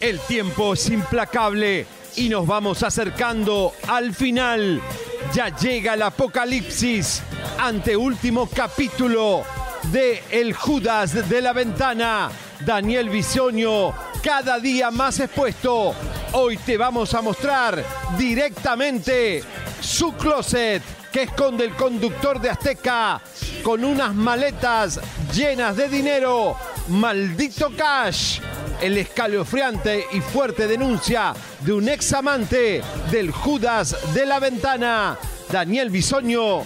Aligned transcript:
El 0.00 0.18
tiempo 0.20 0.74
es 0.74 0.90
implacable 0.90 1.86
y 2.16 2.28
nos 2.28 2.46
vamos 2.46 2.82
acercando 2.82 3.72
al 3.88 4.14
final. 4.14 4.80
Ya 5.32 5.54
llega 5.56 5.94
el 5.94 6.02
apocalipsis 6.02 7.22
ante 7.58 7.96
último 7.96 8.48
capítulo 8.54 9.44
de 9.90 10.22
El 10.30 10.52
Judas 10.52 11.28
de 11.28 11.40
la 11.40 11.52
Ventana. 11.52 12.30
Daniel 12.60 13.08
Bisoño, 13.08 13.94
cada 14.22 14.58
día 14.58 14.90
más 14.90 15.18
expuesto. 15.20 15.94
Hoy 16.32 16.58
te 16.58 16.76
vamos 16.76 17.14
a 17.14 17.22
mostrar 17.22 17.82
directamente 18.18 19.42
su 19.80 20.12
closet 20.14 20.82
que 21.12 21.22
esconde 21.22 21.64
el 21.64 21.74
conductor 21.76 22.40
de 22.40 22.50
Azteca 22.50 23.20
con 23.62 23.84
unas 23.84 24.14
maletas 24.14 24.98
llenas 25.32 25.76
de 25.76 25.88
dinero. 25.88 26.56
Maldito 26.88 27.70
cash 27.76 28.40
el 28.80 28.98
escalofriante 28.98 30.06
y 30.12 30.20
fuerte 30.20 30.66
denuncia 30.66 31.34
de 31.60 31.72
un 31.72 31.88
ex 31.88 32.12
amante 32.14 32.82
del 33.12 33.30
Judas 33.30 33.96
de 34.12 34.26
la 34.26 34.40
Ventana, 34.40 35.16
Daniel 35.52 35.90
Bisoño, 35.90 36.62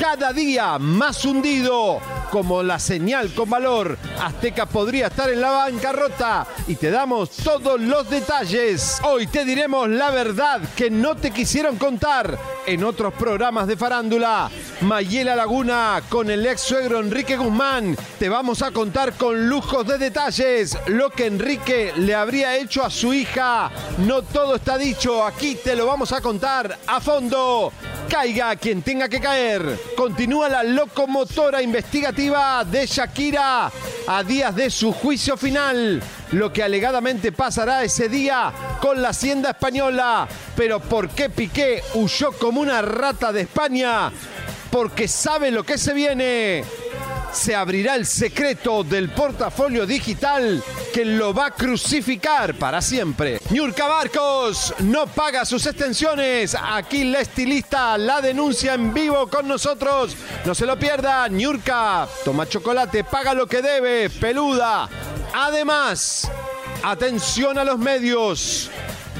cada 0.00 0.32
día 0.32 0.78
más 0.78 1.26
hundido. 1.26 2.00
Como 2.30 2.62
la 2.62 2.78
señal 2.78 3.34
con 3.34 3.50
valor, 3.50 3.98
Azteca 4.20 4.64
podría 4.64 5.08
estar 5.08 5.28
en 5.28 5.40
la 5.40 5.50
bancarrota 5.50 6.46
y 6.68 6.76
te 6.76 6.90
damos 6.90 7.30
todos 7.30 7.78
los 7.80 8.08
detalles. 8.08 9.00
Hoy 9.02 9.26
te 9.26 9.44
diremos 9.44 9.88
la 9.88 10.10
verdad 10.10 10.60
que 10.76 10.90
no 10.90 11.16
te 11.16 11.32
quisieron 11.32 11.76
contar 11.76 12.38
en 12.66 12.84
otros 12.84 13.12
programas 13.14 13.66
de 13.66 13.76
farándula. 13.76 14.48
Mayela 14.82 15.34
Laguna 15.34 16.00
con 16.08 16.30
el 16.30 16.46
ex 16.46 16.60
suegro 16.60 17.00
Enrique 17.00 17.36
Guzmán. 17.36 17.96
Te 18.18 18.28
vamos 18.28 18.62
a 18.62 18.70
contar 18.70 19.14
con 19.14 19.48
lujos 19.48 19.86
de 19.86 19.98
detalles 19.98 20.78
lo 20.86 21.10
que 21.10 21.26
Enrique 21.26 21.92
le 21.96 22.14
habría 22.14 22.56
hecho 22.56 22.84
a 22.84 22.90
su 22.90 23.12
hija. 23.12 23.70
No 24.06 24.22
todo 24.22 24.54
está 24.54 24.78
dicho, 24.78 25.26
aquí 25.26 25.56
te 25.56 25.74
lo 25.74 25.84
vamos 25.84 26.12
a 26.12 26.20
contar 26.20 26.78
a 26.86 27.00
fondo. 27.00 27.72
Caiga 28.08 28.54
quien 28.56 28.82
tenga 28.82 29.08
que 29.08 29.20
caer. 29.20 29.89
Continúa 29.96 30.48
la 30.48 30.62
locomotora 30.62 31.62
investigativa 31.62 32.64
de 32.64 32.86
Shakira 32.86 33.70
a 34.06 34.22
días 34.22 34.54
de 34.54 34.70
su 34.70 34.92
juicio 34.92 35.36
final. 35.36 36.02
Lo 36.32 36.52
que 36.52 36.62
alegadamente 36.62 37.32
pasará 37.32 37.84
ese 37.84 38.08
día 38.08 38.52
con 38.80 39.02
la 39.02 39.10
hacienda 39.10 39.50
española. 39.50 40.26
Pero 40.56 40.80
¿por 40.80 41.10
qué 41.10 41.28
Piqué 41.28 41.82
huyó 41.94 42.32
como 42.32 42.60
una 42.60 42.82
rata 42.82 43.32
de 43.32 43.42
España? 43.42 44.10
Porque 44.70 45.08
sabe 45.08 45.50
lo 45.50 45.64
que 45.64 45.76
se 45.76 45.92
viene 45.92 46.64
se 47.32 47.54
abrirá 47.54 47.94
el 47.94 48.06
secreto 48.06 48.82
del 48.82 49.10
portafolio 49.10 49.86
digital 49.86 50.62
que 50.92 51.04
lo 51.04 51.32
va 51.32 51.46
a 51.46 51.50
crucificar 51.50 52.54
para 52.54 52.82
siempre. 52.82 53.40
Ñurka 53.50 53.86
Barcos 53.86 54.74
no 54.80 55.06
paga 55.06 55.44
sus 55.44 55.66
extensiones. 55.66 56.56
Aquí 56.60 57.04
la 57.04 57.20
estilista 57.20 57.96
la 57.96 58.20
denuncia 58.20 58.74
en 58.74 58.92
vivo 58.92 59.28
con 59.28 59.46
nosotros. 59.46 60.16
No 60.44 60.54
se 60.54 60.66
lo 60.66 60.78
pierda. 60.78 61.28
Ñurka, 61.28 62.08
toma 62.24 62.48
chocolate, 62.48 63.04
paga 63.04 63.34
lo 63.34 63.46
que 63.46 63.62
debe. 63.62 64.10
Peluda. 64.10 64.88
Además, 65.32 66.30
atención 66.82 67.58
a 67.58 67.64
los 67.64 67.78
medios. 67.78 68.70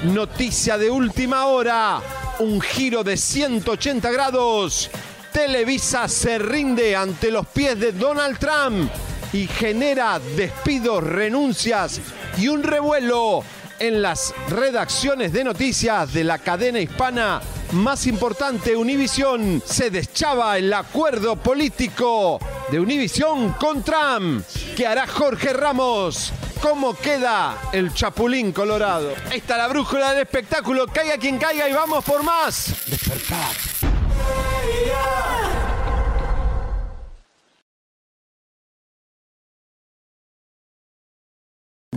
Noticia 0.03 0.79
de 0.79 0.91
última 0.91 1.47
hora. 1.47 2.01
Un 2.41 2.61
giro 2.61 3.05
de 3.05 3.17
180 3.17 4.11
grados 4.11 4.91
Televisa 5.33 6.09
se 6.09 6.39
rinde 6.39 6.97
ante 6.97 7.31
los 7.31 7.47
pies 7.47 7.79
de 7.79 7.93
Donald 7.93 8.39
Trump 8.39 8.91
y 9.33 9.47
genera 9.47 10.19
despidos, 10.19 11.05
renuncias 11.05 12.01
y 12.39 12.49
un 12.49 12.63
revuelo 12.63 13.45
en 13.79 14.03
las 14.03 14.35
redacciones 14.49 15.33
de 15.33 15.45
noticias 15.45 16.13
de 16.13 16.25
la 16.25 16.39
cadena 16.39 16.81
hispana 16.81 17.41
más 17.73 18.07
importante, 18.07 18.77
Univisión. 18.77 19.63
Se 19.65 19.91
deschaba 19.91 20.59
el 20.59 20.73
acuerdo 20.73 21.37
político 21.37 22.39
de 22.71 22.81
Univisión 22.81 23.53
con 23.53 23.83
Trump. 23.83 24.45
¿Qué 24.77 24.87
hará 24.87 25.07
Jorge 25.07 25.53
Ramos? 25.53 26.33
¿Cómo 26.61 26.95
queda 26.95 27.57
el 27.73 27.95
Chapulín 27.95 28.53
Colorado? 28.53 29.15
Está 29.33 29.57
la 29.57 29.69
brújula 29.69 30.11
del 30.11 30.23
espectáculo. 30.23 30.87
Caiga 30.87 31.17
quien 31.17 31.39
caiga 31.39 31.69
y 31.69 31.73
vamos 31.73 32.05
por 32.05 32.23
más. 32.23 32.75
Despertar. 32.87 33.90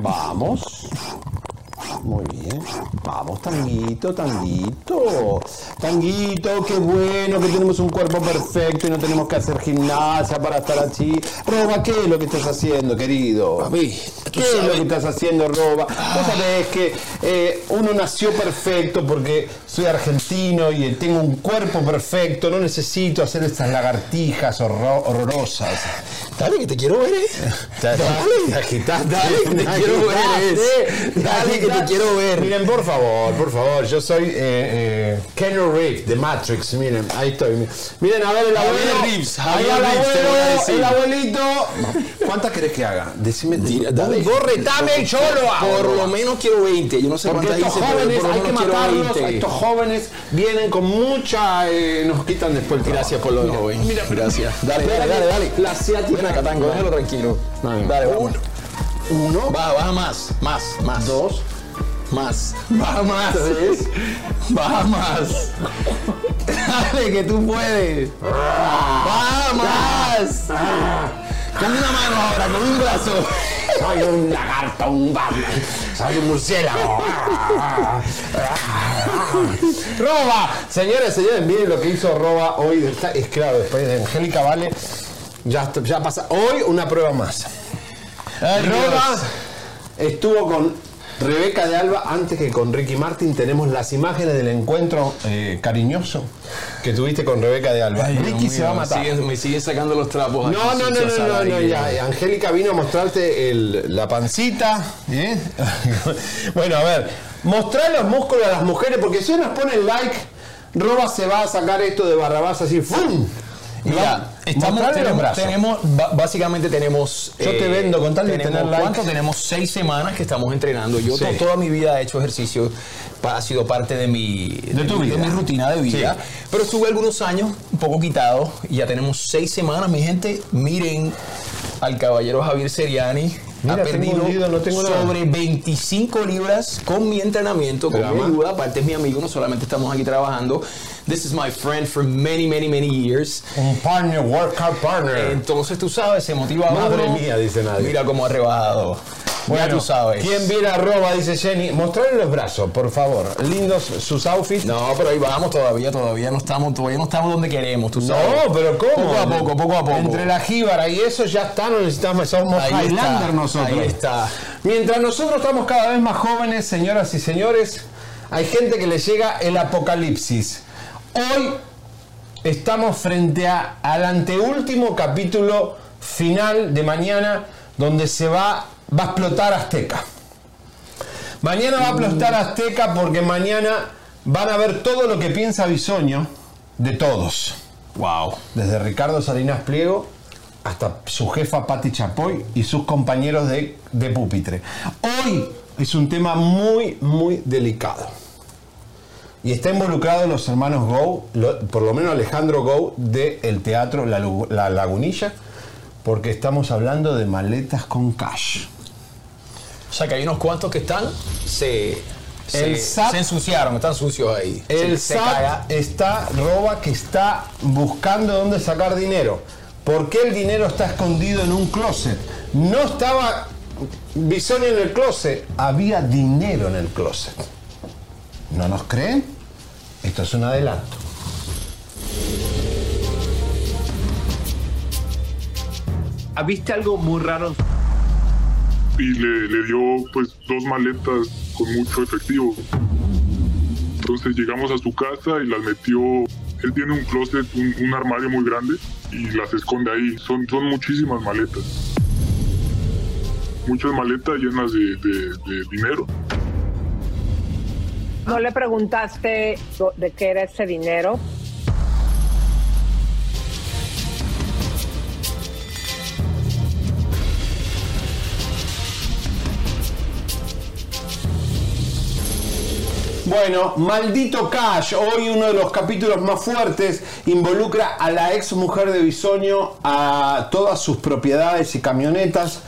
Vamos. 0.03 0.89
Muy 2.03 2.25
bien. 2.31 2.61
Vamos, 3.03 3.41
Tanguito, 3.41 4.13
Tanguito. 4.13 5.39
Tanguito, 5.79 6.65
qué 6.65 6.75
bueno 6.77 7.39
que 7.39 7.47
tenemos 7.47 7.79
un 7.79 7.89
cuerpo 7.89 8.19
perfecto 8.19 8.87
y 8.87 8.89
no 8.89 8.99
tenemos 8.99 9.27
que 9.27 9.37
hacer 9.37 9.57
gimnasia 9.61 10.37
para 10.39 10.57
estar 10.57 10.79
así. 10.79 11.21
Roba, 11.45 11.81
¿qué 11.81 11.91
es 11.91 12.07
lo 12.07 12.19
que 12.19 12.25
estás 12.25 12.45
haciendo, 12.47 12.97
querido? 12.97 13.63
A 13.63 13.69
mí. 13.69 13.97
¿Qué 14.31 14.41
es 14.41 14.63
lo 14.63 14.73
que 14.73 14.81
estás 14.81 15.05
haciendo, 15.05 15.47
Roba? 15.47 15.85
Vos 15.85 16.25
sabés 16.27 16.67
que 16.67 16.93
eh, 17.21 17.63
uno 17.69 17.93
nació 17.93 18.31
perfecto 18.31 19.05
porque 19.05 19.47
soy 19.73 19.85
argentino 19.87 20.71
y 20.71 20.91
tengo 20.93 21.19
un 21.19 21.37
cuerpo 21.37 21.79
perfecto. 21.79 22.49
No 22.51 22.59
necesito 22.59 23.23
hacer 23.23 23.43
estas 23.43 23.69
lagartijas 23.69 24.61
horro- 24.61 25.03
horrorosas. 25.07 25.79
Dale, 26.37 26.59
que 26.59 26.67
te 26.67 26.75
quiero 26.75 26.99
ver, 26.99 27.13
eh. 27.13 27.25
Dale, 27.81 28.03
Dale, 28.03 28.15
dale, 28.47 28.65
que 28.67 28.79
te 29.55 29.65
quiero 29.65 30.07
ver. 30.07 31.13
Dale, 31.15 31.59
que 31.59 31.67
te 31.67 31.85
quiero 31.85 32.15
ver. 32.17 32.41
Miren, 32.41 32.65
por 32.65 32.83
favor, 32.83 33.33
por 33.33 33.51
favor, 33.51 33.85
yo 33.85 33.99
soy 34.01 34.25
eh, 34.25 35.19
eh, 35.19 35.19
Reeves 35.37 36.05
de 36.07 36.15
Matrix, 36.15 36.73
miren, 36.75 37.07
ahí 37.15 37.29
estoy. 37.29 37.67
Miren, 37.99 38.23
a 38.25 38.33
ver 38.33 38.47
el 38.47 38.57
abuelo. 38.57 39.01
Reeves, 39.01 39.39
ahí 39.39 39.63
el 39.65 39.71
abuelo, 39.71 40.67
el 40.67 40.83
abuelito. 40.83 41.39
¿Cuántas 42.25 42.51
querés 42.51 42.71
que 42.73 42.85
haga? 42.85 43.11
Decime. 43.15 43.57
Tira, 43.57 43.91
dale. 43.91 44.21
Vos 44.21 44.39
retame 44.41 44.99
y 45.01 45.05
yo 45.05 45.19
lo 45.41 45.51
hago. 45.51 45.77
Por 45.77 45.95
lo 45.95 46.07
menos 46.07 46.37
quiero 46.39 46.63
20. 46.63 47.01
Yo 47.01 47.09
no 47.09 47.17
sé 47.17 47.29
cuántas 47.29 47.57
hice, 47.59 47.69
pero 47.79 48.19
por 48.19 48.29
lo 48.29 48.33
hay 48.33 48.39
que 48.41 48.47
menos 48.47 48.61
quiero 48.61 48.73
matarlos, 48.73 49.13
20. 49.15 49.39
Jóvenes 49.63 50.09
vienen 50.31 50.69
con 50.69 50.83
mucha, 50.85 51.69
eh, 51.69 52.03
nos 52.05 52.25
quitan 52.25 52.53
después 52.53 52.85
el 52.85 52.91
Gracias 52.93 53.21
por 53.21 53.31
lo 53.31 53.43
de 53.43 53.49
joven. 53.49 53.87
Mira, 53.87 54.03
Gracias. 54.09 54.53
Dale, 54.61 54.85
dale, 54.85 55.07
dale, 55.07 55.25
dale. 55.25 55.51
La 55.57 55.71
asiática. 55.71 56.17
Ven 56.17 56.25
acá, 56.25 56.43
Tango, 56.43 56.67
déjalo 56.67 56.89
tranquilo. 56.91 57.37
Dale. 57.61 57.87
Dale, 57.87 58.05
vamos. 58.07 58.33
Uno, 59.09 59.49
Baja, 59.51 59.73
baja 59.73 59.91
más, 59.91 60.29
más, 60.41 60.63
más. 60.83 61.05
dos, 61.07 61.41
Más. 62.11 62.55
Baja 62.69 63.03
más. 63.03 63.35
Baja 64.49 64.83
más. 64.83 65.29
Dale, 66.45 67.11
que 67.11 67.23
tú 67.23 67.45
puedes. 67.45 68.09
Baja 68.21 69.53
más. 69.53 70.45
Con 71.59 71.71
una 71.71 71.91
mano 71.91 72.15
ahora, 72.15 72.47
con 72.47 72.61
un 72.63 72.79
brazo. 72.79 73.11
Soy 73.83 74.01
un 74.01 74.29
lagarto, 74.31 74.89
un 74.89 75.13
Batman, 75.13 75.43
soy 75.97 76.17
un 76.17 76.27
murciélago. 76.29 77.03
Roba, 79.99 80.49
señores, 80.69 81.13
señores, 81.13 81.41
miren 81.45 81.69
lo 81.69 81.81
que 81.81 81.89
hizo 81.89 82.17
Roba 82.17 82.57
hoy. 82.57 82.85
Está- 82.85 83.11
Es 83.11 83.27
claro, 83.27 83.59
después 83.59 83.85
de 83.85 84.01
Angélica 84.01 84.41
Vale. 84.41 84.69
Ya, 85.45 85.69
ya 85.83 86.01
pasa. 86.01 86.27
Hoy 86.29 86.61
una 86.65 86.87
prueba 86.87 87.11
más. 87.11 87.45
Roba 88.39 89.17
estuvo 89.97 90.49
con 90.49 90.73
Rebeca 91.19 91.67
de 91.67 91.75
Alba 91.77 92.03
antes 92.07 92.37
que 92.37 92.49
con 92.51 92.73
Ricky 92.73 92.95
Martin. 92.97 93.33
Tenemos 93.35 93.69
las 93.69 93.93
imágenes 93.93 94.33
del 94.35 94.47
encuentro 94.49 95.13
eh, 95.25 95.59
cariñoso 95.61 96.23
que 96.83 96.93
tuviste 96.93 97.23
con 97.23 97.41
Rebeca 97.41 97.73
de 97.73 97.81
Alba. 97.83 98.05
Ay, 98.05 98.17
Ricky 98.17 98.49
se 98.49 98.63
va 98.63 98.71
a 98.71 98.73
matar. 98.73 99.05
Me 99.17 99.35
siguen 99.37 99.61
sacando 99.61 99.95
los 99.95 100.09
trapos. 100.09 100.47
aquí, 100.47 100.55
No, 100.57 100.73
no, 100.75 100.89
no, 100.89 101.01
no, 101.01 101.27
no, 101.27 101.43
no, 101.45 101.61
ya. 101.61 102.05
Angélica 102.05 102.51
vino 102.51 102.71
a 102.71 102.73
mostrarte 102.73 103.49
el- 103.51 103.95
la 103.95 104.07
pancita. 104.07 104.83
¿eh? 105.11 105.37
bueno, 106.53 106.75
a 106.75 106.83
ver, 106.83 107.09
mostrar 107.43 107.91
los 107.91 108.05
músculos 108.05 108.45
a 108.47 108.51
las 108.51 108.63
mujeres, 108.63 108.97
porque 109.01 109.21
si 109.21 109.33
nos 109.35 109.57
ponen 109.57 109.85
like, 109.85 110.15
Roba 110.75 111.07
se 111.07 111.25
va 111.27 111.41
a 111.43 111.47
sacar 111.47 111.81
esto 111.81 112.05
de 112.07 112.15
Barrabás 112.15 112.61
así, 112.61 112.81
¡fum! 112.81 113.27
Mira, 113.83 114.31
estamos, 114.45 114.91
tenemos, 114.93 115.33
tenemos- 115.33 115.79
básicamente 116.15 116.69
tenemos. 116.69 117.31
eh, 117.39 117.43
Yo 117.45 117.51
te 117.51 117.67
vendo 117.67 117.99
con 117.99 118.13
tal 118.15 118.27
de 118.27 118.37
tenemos, 118.37 118.61
tener. 118.63 118.79
¿Cuánto? 118.79 119.01
Tenemos 119.01 119.37
seis 119.37 119.71
semanas 119.71 120.15
que 120.15 120.23
estamos 120.23 120.53
entrenando. 120.53 120.99
Yo 120.99 121.17
Sí. 121.17 121.25
toda 121.37 121.55
mi 121.57 121.69
vida 121.69 121.99
he 121.99 122.03
hecho 122.03 122.17
ejercicio, 122.19 122.71
ha 123.23 123.41
sido 123.41 123.65
parte 123.67 123.95
de 123.95 124.07
mi, 124.07 124.47
De 124.49 124.85
tu 124.85 124.99
mi- 124.99 125.07
vida. 125.07 125.17
mi 125.17 125.27
rutina 125.29 125.69
de 125.71 125.81
vida. 125.81 126.13
Sí. 126.13 126.45
Pero 126.51 126.63
estuve 126.63 126.87
algunos 126.87 127.21
años 127.21 127.51
un 127.71 127.77
poco 127.79 127.99
quitado 127.99 128.51
y 128.69 128.77
ya 128.77 128.87
tenemos 128.87 129.25
seis 129.27 129.51
semanas, 129.53 129.89
mi 129.89 130.01
gente. 130.01 130.41
Miren 130.51 131.11
al 131.81 131.97
caballero 131.97 132.41
Javier 132.41 132.69
Seriani. 132.69 133.35
Mira, 133.63 133.75
ha 133.75 133.85
perdido 133.85 134.49
no 134.49 134.57
tengo 134.59 134.81
sobre 134.85 135.23
25 135.23 136.25
libras 136.25 136.81
con 136.83 137.09
mi 137.09 137.21
entrenamiento, 137.21 137.89
con 137.89 138.01
mi 138.01 138.21
ayuda. 138.21 138.49
Aparte 138.51 138.81
es 138.81 138.85
mi 138.85 138.93
amigo, 138.93 139.21
no 139.21 139.29
solamente 139.29 139.63
estamos 139.63 139.93
aquí 139.93 140.03
trabajando. 140.03 140.61
This 141.07 141.25
is 141.25 141.33
my 141.33 141.49
friend 141.51 141.85
for 141.87 142.01
many, 142.03 142.47
many, 142.47 142.67
many 142.69 142.87
years. 142.87 143.43
Un 143.57 143.75
partner, 143.81 144.21
workout 144.21 144.75
partner. 144.81 145.31
Entonces 145.31 145.77
tú 145.77 145.89
sabes, 145.89 146.23
se 146.23 146.33
motiva 146.33 146.71
Madre 146.71 147.03
uno. 147.07 147.13
mía, 147.19 147.35
dice 147.37 147.61
nadie. 147.61 147.87
Mira 147.87 148.05
cómo 148.05 148.25
ha 148.25 148.29
rebajado. 148.29 148.97
ya 149.49 149.67
tú 149.67 149.81
sabes. 149.81 150.23
¿Quién 150.23 150.47
viera 150.47 150.75
arroba? 150.75 151.13
Dice 151.13 151.35
Jenny. 151.35 151.71
Mostrarle 151.71 152.19
los 152.23 152.31
brazos, 152.31 152.71
por 152.71 152.89
favor. 152.89 153.25
Lindos 153.43 153.83
sus 153.99 154.25
outfits. 154.25 154.63
No, 154.63 154.93
pero 154.97 155.09
ahí 155.09 155.17
vamos 155.19 155.49
todavía, 155.49 155.91
todavía 155.91 156.31
no 156.31 156.37
estamos, 156.37 156.73
todavía 156.73 156.97
no 156.97 157.03
estamos 157.03 157.33
donde 157.33 157.49
queremos, 157.49 157.91
tú 157.91 157.99
sabes. 157.99 158.23
No, 158.47 158.53
pero 158.53 158.77
¿cómo? 158.77 158.93
Poco 158.95 159.17
a 159.19 159.29
poco, 159.29 159.57
poco 159.57 159.73
a 159.75 159.79
poco. 159.83 159.97
Entre 159.97 160.25
la 160.25 160.39
jíbara 160.39 160.87
y 160.87 161.01
eso 161.01 161.25
ya 161.25 161.41
está, 161.49 161.69
no 161.69 161.79
necesitamos, 161.79 162.29
somos 162.29 162.53
Ahí 162.63 162.71
Highlander 162.85 163.23
está, 163.29 163.31
nosotros. 163.33 163.77
ahí 163.77 163.87
está. 163.87 164.29
Mientras 164.63 165.01
nosotros 165.01 165.41
estamos 165.41 165.65
cada 165.65 165.89
vez 165.89 165.99
más 165.99 166.15
jóvenes, 166.15 166.65
señoras 166.65 167.13
y 167.13 167.19
señores, 167.19 167.81
hay 168.31 168.45
gente 168.45 168.77
que 168.79 168.87
le 168.87 168.97
llega 168.99 169.39
el 169.39 169.57
apocalipsis. 169.57 170.61
Hoy 171.13 171.53
estamos 172.43 172.97
frente 172.97 173.47
a- 173.47 173.77
al 173.81 174.03
anteúltimo 174.03 174.95
capítulo 174.95 175.77
final 175.99 176.73
de 176.73 176.83
mañana, 176.83 177.45
donde 177.77 178.07
se 178.07 178.27
va, 178.27 178.65
va 178.97 179.03
a 179.03 179.05
explotar 179.07 179.53
Azteca. 179.53 180.03
Mañana 181.41 181.77
va 181.77 181.87
a 181.87 181.89
explotar 181.89 182.33
Azteca 182.33 182.93
porque 182.93 183.21
mañana 183.21 183.71
van 184.25 184.49
a 184.49 184.57
ver 184.57 184.81
todo 184.83 185.07
lo 185.07 185.19
que 185.19 185.29
piensa 185.29 185.65
Bisoño 185.65 186.27
de 186.77 186.91
todos. 186.93 187.55
Wow. 187.95 188.33
Desde 188.55 188.79
Ricardo 188.79 189.21
Salinas 189.21 189.61
Pliego 189.61 190.07
hasta 190.63 190.99
su 191.05 191.29
jefa 191.29 191.67
Patti 191.67 191.91
Chapoy 191.91 192.45
y 192.55 192.63
sus 192.63 192.85
compañeros 192.85 193.49
de, 193.49 193.77
de 193.91 194.09
pupitre. 194.09 194.61
Hoy 195.01 195.49
es 195.77 195.93
un 195.93 196.07
tema 196.09 196.35
muy, 196.35 196.97
muy 197.01 197.41
delicado. 197.45 198.07
Y 199.43 199.51
está 199.51 199.71
involucrado 199.71 200.25
los 200.27 200.47
hermanos 200.47 200.85
Go, 200.87 201.25
lo- 201.33 201.59
por 201.67 201.81
lo 201.83 201.93
menos 201.93 202.11
Alejandro 202.13 202.63
Go, 202.63 202.93
del 202.97 203.61
teatro 203.61 204.05
La, 204.05 204.69
Lagunilla, 204.69 205.33
porque 206.03 206.29
estamos 206.31 206.71
hablando 206.71 207.15
de 207.15 207.25
maletas 207.25 207.85
con 207.85 208.13
cash. 208.13 208.65
O 209.89 209.93
sea 209.93 210.07
que 210.07 210.15
hay 210.15 210.23
unos 210.23 210.37
cuantos 210.37 210.71
que 210.71 210.79
están, 210.79 211.03
se, 211.45 211.91
El 212.53 212.77
se, 212.77 212.81
SAT 212.81 213.11
se 213.11 213.17
ensuciaron, 213.19 213.75
están 213.75 213.93
sucios 213.95 214.35
ahí. 214.35 214.63
El 214.69 214.97
se, 214.97 215.15
SAT 215.15 215.69
está, 215.71 216.27
roba 216.29 216.79
que 216.81 216.91
está 216.91 217.45
buscando 217.61 218.33
dónde 218.33 218.59
sacar 218.59 218.95
dinero. 218.95 219.41
¿Por 219.83 220.09
qué 220.09 220.19
el 220.27 220.33
dinero 220.33 220.65
está 220.67 220.85
escondido 220.85 221.41
en 221.43 221.51
un 221.51 221.67
closet? 221.67 222.17
No 222.53 222.79
estaba 222.79 223.47
Bisoño 224.15 224.65
en 224.65 224.77
el 224.79 224.93
closet, 224.93 225.45
había 225.57 226.01
dinero 226.01 226.69
en 226.69 226.75
el 226.75 226.87
closet. 226.87 227.33
¿No 228.51 228.67
nos 228.67 228.83
creen? 228.83 229.25
Esto 230.03 230.23
es 230.23 230.33
un 230.33 230.43
adelanto. 230.43 230.97
¿Viste 236.45 236.73
algo 236.73 236.97
muy 236.97 237.21
raro? 237.21 237.55
y 238.99 239.05
le, 239.13 239.47
le 239.47 239.65
dio 239.65 239.79
pues 240.13 240.35
dos 240.47 240.63
maletas 240.65 241.51
con 241.57 241.73
mucho 241.75 242.03
efectivo. 242.03 242.55
Entonces 243.99 244.35
llegamos 244.35 244.69
a 244.71 244.77
su 244.77 244.93
casa 244.93 245.41
y 245.43 245.47
las 245.47 245.61
metió, 245.61 245.99
él 246.61 246.73
tiene 246.75 246.93
un 246.93 247.03
closet, 247.05 247.47
un, 247.55 247.73
un 247.83 247.93
armario 247.95 248.29
muy 248.29 248.43
grande 248.45 248.75
y 249.11 249.31
las 249.31 249.51
esconde 249.53 249.89
ahí. 249.91 250.15
Son, 250.19 250.45
son 250.47 250.65
muchísimas 250.65 251.21
maletas. 251.23 251.95
Muchas 253.67 253.93
maletas 253.93 254.35
llenas 254.37 254.71
de, 254.73 254.79
de- 254.97 255.29
de 255.47 255.63
dinero. 255.71 256.05
¿No 258.25 258.39
le 258.39 258.53
preguntaste 258.53 259.57
de 259.97 260.11
qué 260.11 260.29
era 260.29 260.43
ese 260.43 260.65
dinero? 260.65 261.19
Bueno, 273.25 273.73
maldito 273.77 274.49
Cash, 274.49 274.93
hoy 274.93 275.27
uno 275.27 275.47
de 275.47 275.53
los 275.53 275.71
capítulos 275.71 276.21
más 276.21 276.43
fuertes 276.43 277.03
involucra 277.25 277.95
a 277.95 278.11
la 278.11 278.33
ex 278.33 278.53
mujer 278.53 278.91
de 278.91 279.01
Bisoño, 279.01 279.71
a 279.83 280.49
todas 280.51 280.79
sus 280.79 280.97
propiedades 280.97 281.73
y 281.75 281.81
camionetas, 281.81 282.61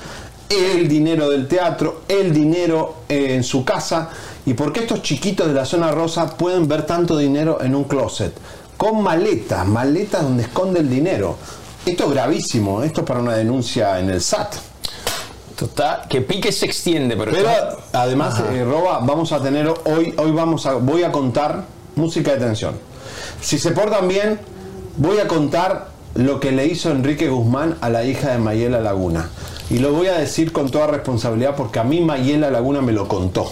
el 0.49 0.87
dinero 0.87 1.29
del 1.29 1.47
teatro, 1.47 2.01
el 2.07 2.33
dinero 2.33 2.95
eh, 3.07 3.35
en 3.35 3.43
su 3.43 3.63
casa 3.63 4.09
y 4.45 4.53
por 4.53 4.71
qué 4.73 4.81
estos 4.81 5.01
chiquitos 5.01 5.47
de 5.47 5.53
la 5.53 5.65
zona 5.65 5.91
rosa 5.91 6.37
pueden 6.37 6.67
ver 6.67 6.85
tanto 6.85 7.17
dinero 7.17 7.61
en 7.61 7.75
un 7.75 7.85
closet, 7.85 8.33
con 8.77 9.01
maletas, 9.01 9.65
maletas 9.65 10.21
donde 10.23 10.43
esconde 10.43 10.79
el 10.81 10.89
dinero. 10.89 11.37
Esto 11.85 12.05
es 12.05 12.11
gravísimo, 12.11 12.83
esto 12.83 13.01
es 13.01 13.07
para 13.07 13.19
una 13.19 13.33
denuncia 13.35 13.99
en 13.99 14.09
el 14.09 14.21
SAT. 14.21 14.53
Está- 15.61 16.05
que 16.09 16.21
pique 16.21 16.51
se 16.51 16.65
extiende, 16.65 17.15
pero, 17.15 17.31
Pero 17.31 17.49
esto- 17.49 17.77
además, 17.93 18.41
eh, 18.51 18.63
Roba, 18.65 18.99
vamos 18.99 19.31
a 19.31 19.41
tener 19.41 19.67
hoy, 19.85 20.13
hoy 20.17 20.31
vamos 20.31 20.65
a, 20.65 20.73
voy 20.73 21.03
a 21.03 21.11
contar 21.11 21.63
música 21.95 22.31
de 22.33 22.37
tensión. 22.39 22.75
Si 23.41 23.57
se 23.57 23.71
portan 23.71 24.07
bien, 24.07 24.39
voy 24.97 25.19
a 25.19 25.27
contar 25.27 25.87
lo 26.15 26.39
que 26.39 26.51
le 26.51 26.65
hizo 26.65 26.91
Enrique 26.91 27.29
Guzmán 27.29 27.77
a 27.81 27.89
la 27.89 28.03
hija 28.03 28.31
de 28.31 28.37
Mayela 28.39 28.81
Laguna. 28.81 29.29
Y 29.69 29.77
lo 29.79 29.93
voy 29.93 30.07
a 30.07 30.17
decir 30.17 30.51
con 30.51 30.69
toda 30.69 30.87
responsabilidad 30.87 31.55
porque 31.55 31.79
a 31.79 31.83
mí 31.83 32.01
Mayela 32.01 32.51
Laguna 32.51 32.81
me 32.81 32.91
lo 32.91 33.07
contó. 33.07 33.51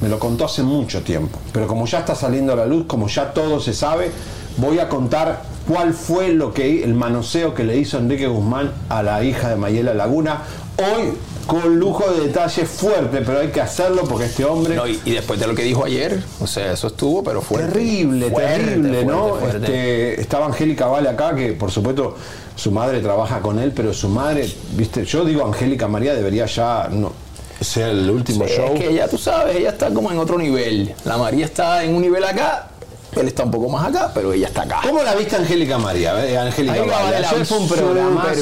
Me 0.00 0.08
lo 0.08 0.18
contó 0.18 0.44
hace 0.44 0.62
mucho 0.62 1.02
tiempo. 1.02 1.38
Pero 1.52 1.66
como 1.66 1.86
ya 1.86 2.00
está 2.00 2.14
saliendo 2.14 2.52
a 2.52 2.56
la 2.56 2.66
luz, 2.66 2.84
como 2.86 3.08
ya 3.08 3.32
todo 3.32 3.60
se 3.60 3.72
sabe, 3.74 4.10
voy 4.56 4.78
a 4.78 4.88
contar 4.88 5.42
cuál 5.66 5.92
fue 5.92 6.28
lo 6.32 6.52
que 6.54 6.84
el 6.84 6.94
manoseo 6.94 7.54
que 7.54 7.64
le 7.64 7.76
hizo 7.76 7.98
Enrique 7.98 8.26
Guzmán 8.26 8.72
a 8.88 9.02
la 9.02 9.22
hija 9.24 9.50
de 9.50 9.56
Mayela 9.56 9.94
Laguna. 9.94 10.42
Hoy 10.78 11.14
con 11.46 11.78
lujo 11.78 12.04
de 12.12 12.26
detalle 12.26 12.66
fuerte, 12.66 13.22
pero 13.24 13.40
hay 13.40 13.48
que 13.48 13.60
hacerlo 13.62 14.02
porque 14.04 14.26
este 14.26 14.44
hombre 14.44 14.76
no, 14.76 14.86
y, 14.86 15.00
y 15.06 15.12
después 15.12 15.40
de 15.40 15.46
lo 15.46 15.54
que 15.54 15.62
dijo 15.62 15.82
ayer, 15.82 16.22
o 16.40 16.46
sea, 16.46 16.72
eso 16.72 16.88
estuvo, 16.88 17.24
pero 17.24 17.40
fuerte. 17.40 17.72
terrible, 17.72 18.28
Fuerte, 18.28 18.64
terrible, 18.66 19.04
¿no? 19.06 19.34
fuerte. 19.36 19.56
Este, 19.56 20.20
estaba 20.20 20.44
Angélica 20.44 20.86
Vale 20.88 21.08
acá, 21.08 21.34
que 21.34 21.52
por 21.54 21.70
supuesto 21.70 22.16
su 22.54 22.70
madre 22.70 23.00
trabaja 23.00 23.40
con 23.40 23.58
él, 23.58 23.72
pero 23.74 23.94
su 23.94 24.10
madre, 24.10 24.46
viste, 24.72 25.06
yo 25.06 25.24
digo 25.24 25.44
Angélica 25.46 25.88
María 25.88 26.14
debería 26.14 26.44
ya 26.44 26.88
no 26.92 27.12
ser 27.60 27.88
el 27.90 28.10
último 28.10 28.46
Sí, 28.46 28.54
show. 28.56 28.74
Es 28.74 28.80
que 28.80 28.88
ella, 28.90 29.08
tú 29.08 29.18
sabes, 29.18 29.56
ella 29.56 29.70
está 29.70 29.90
como 29.90 30.10
en 30.12 30.18
otro 30.18 30.38
nivel. 30.38 30.94
La 31.04 31.16
María 31.18 31.44
está 31.44 31.82
en 31.84 31.94
un 31.94 32.02
nivel 32.02 32.24
acá, 32.24 32.68
él 33.20 33.28
está 33.28 33.44
un 33.44 33.50
poco 33.50 33.68
más 33.68 33.86
acá, 33.88 34.10
pero 34.14 34.32
ella 34.32 34.48
está 34.48 34.62
acá. 34.62 34.80
¿Cómo 34.82 35.02
la 35.02 35.14
viste 35.14 35.36
Angélica 35.36 35.78
María? 35.78 36.24
Eh, 36.26 36.36
Angélica 36.38 36.80
Vale. 36.84 37.20
la 37.20 37.32
vi 37.32 37.44
fue 37.44 37.58
un 37.58 37.68
súper 37.68 37.84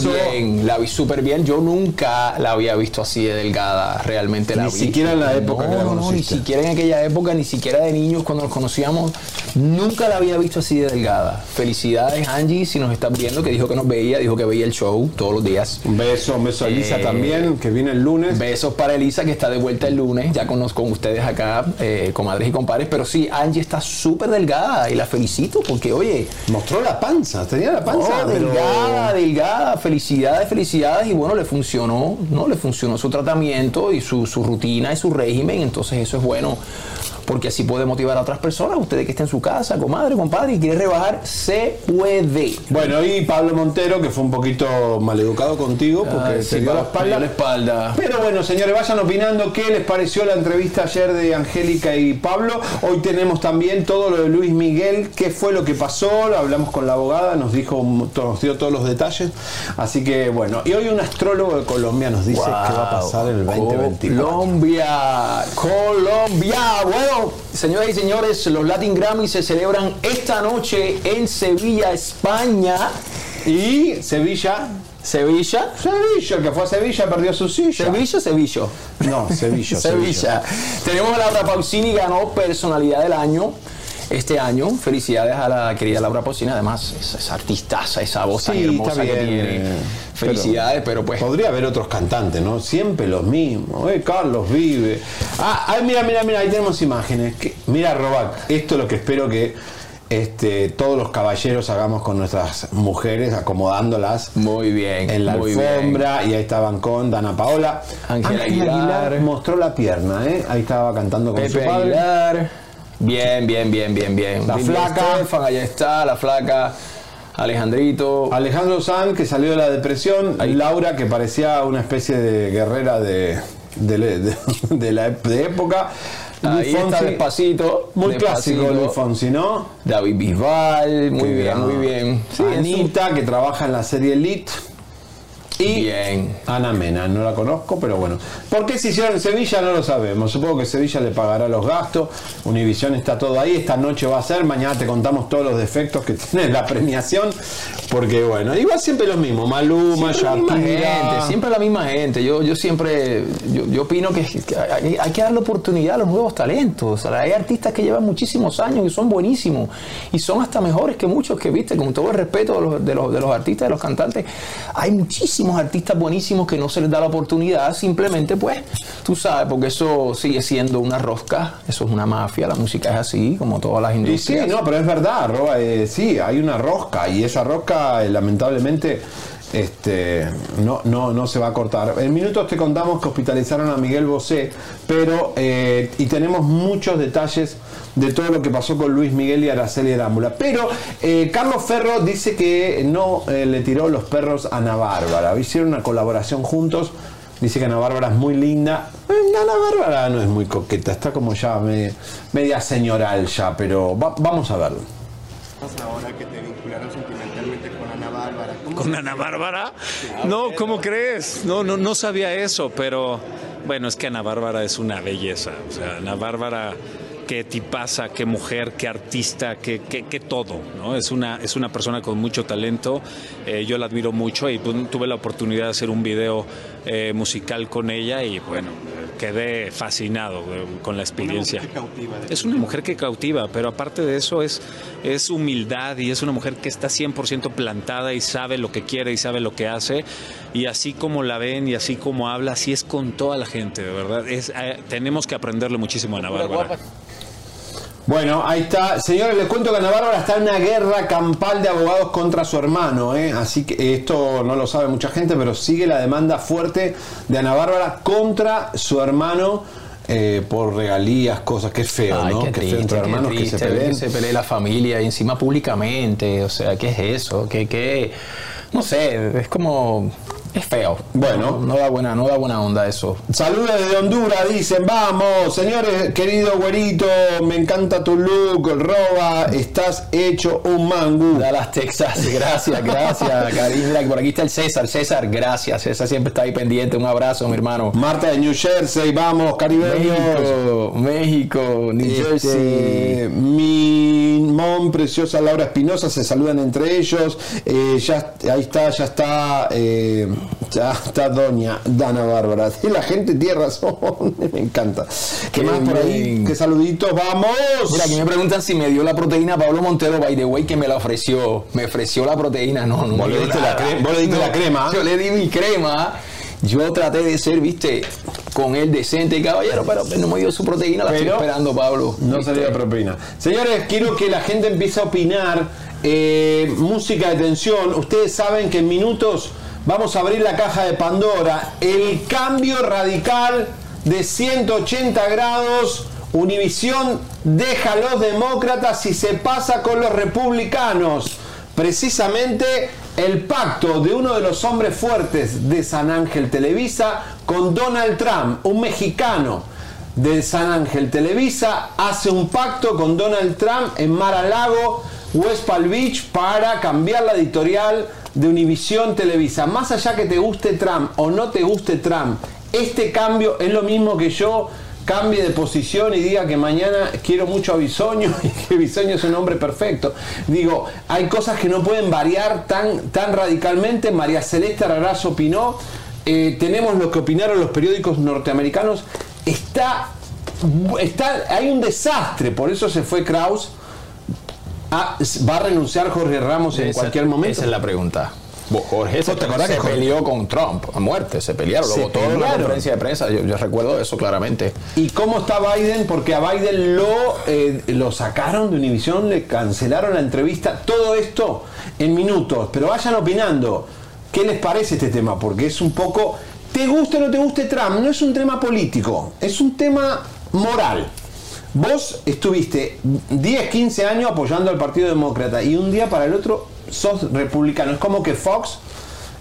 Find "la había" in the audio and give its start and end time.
2.38-2.74, 10.08-10.36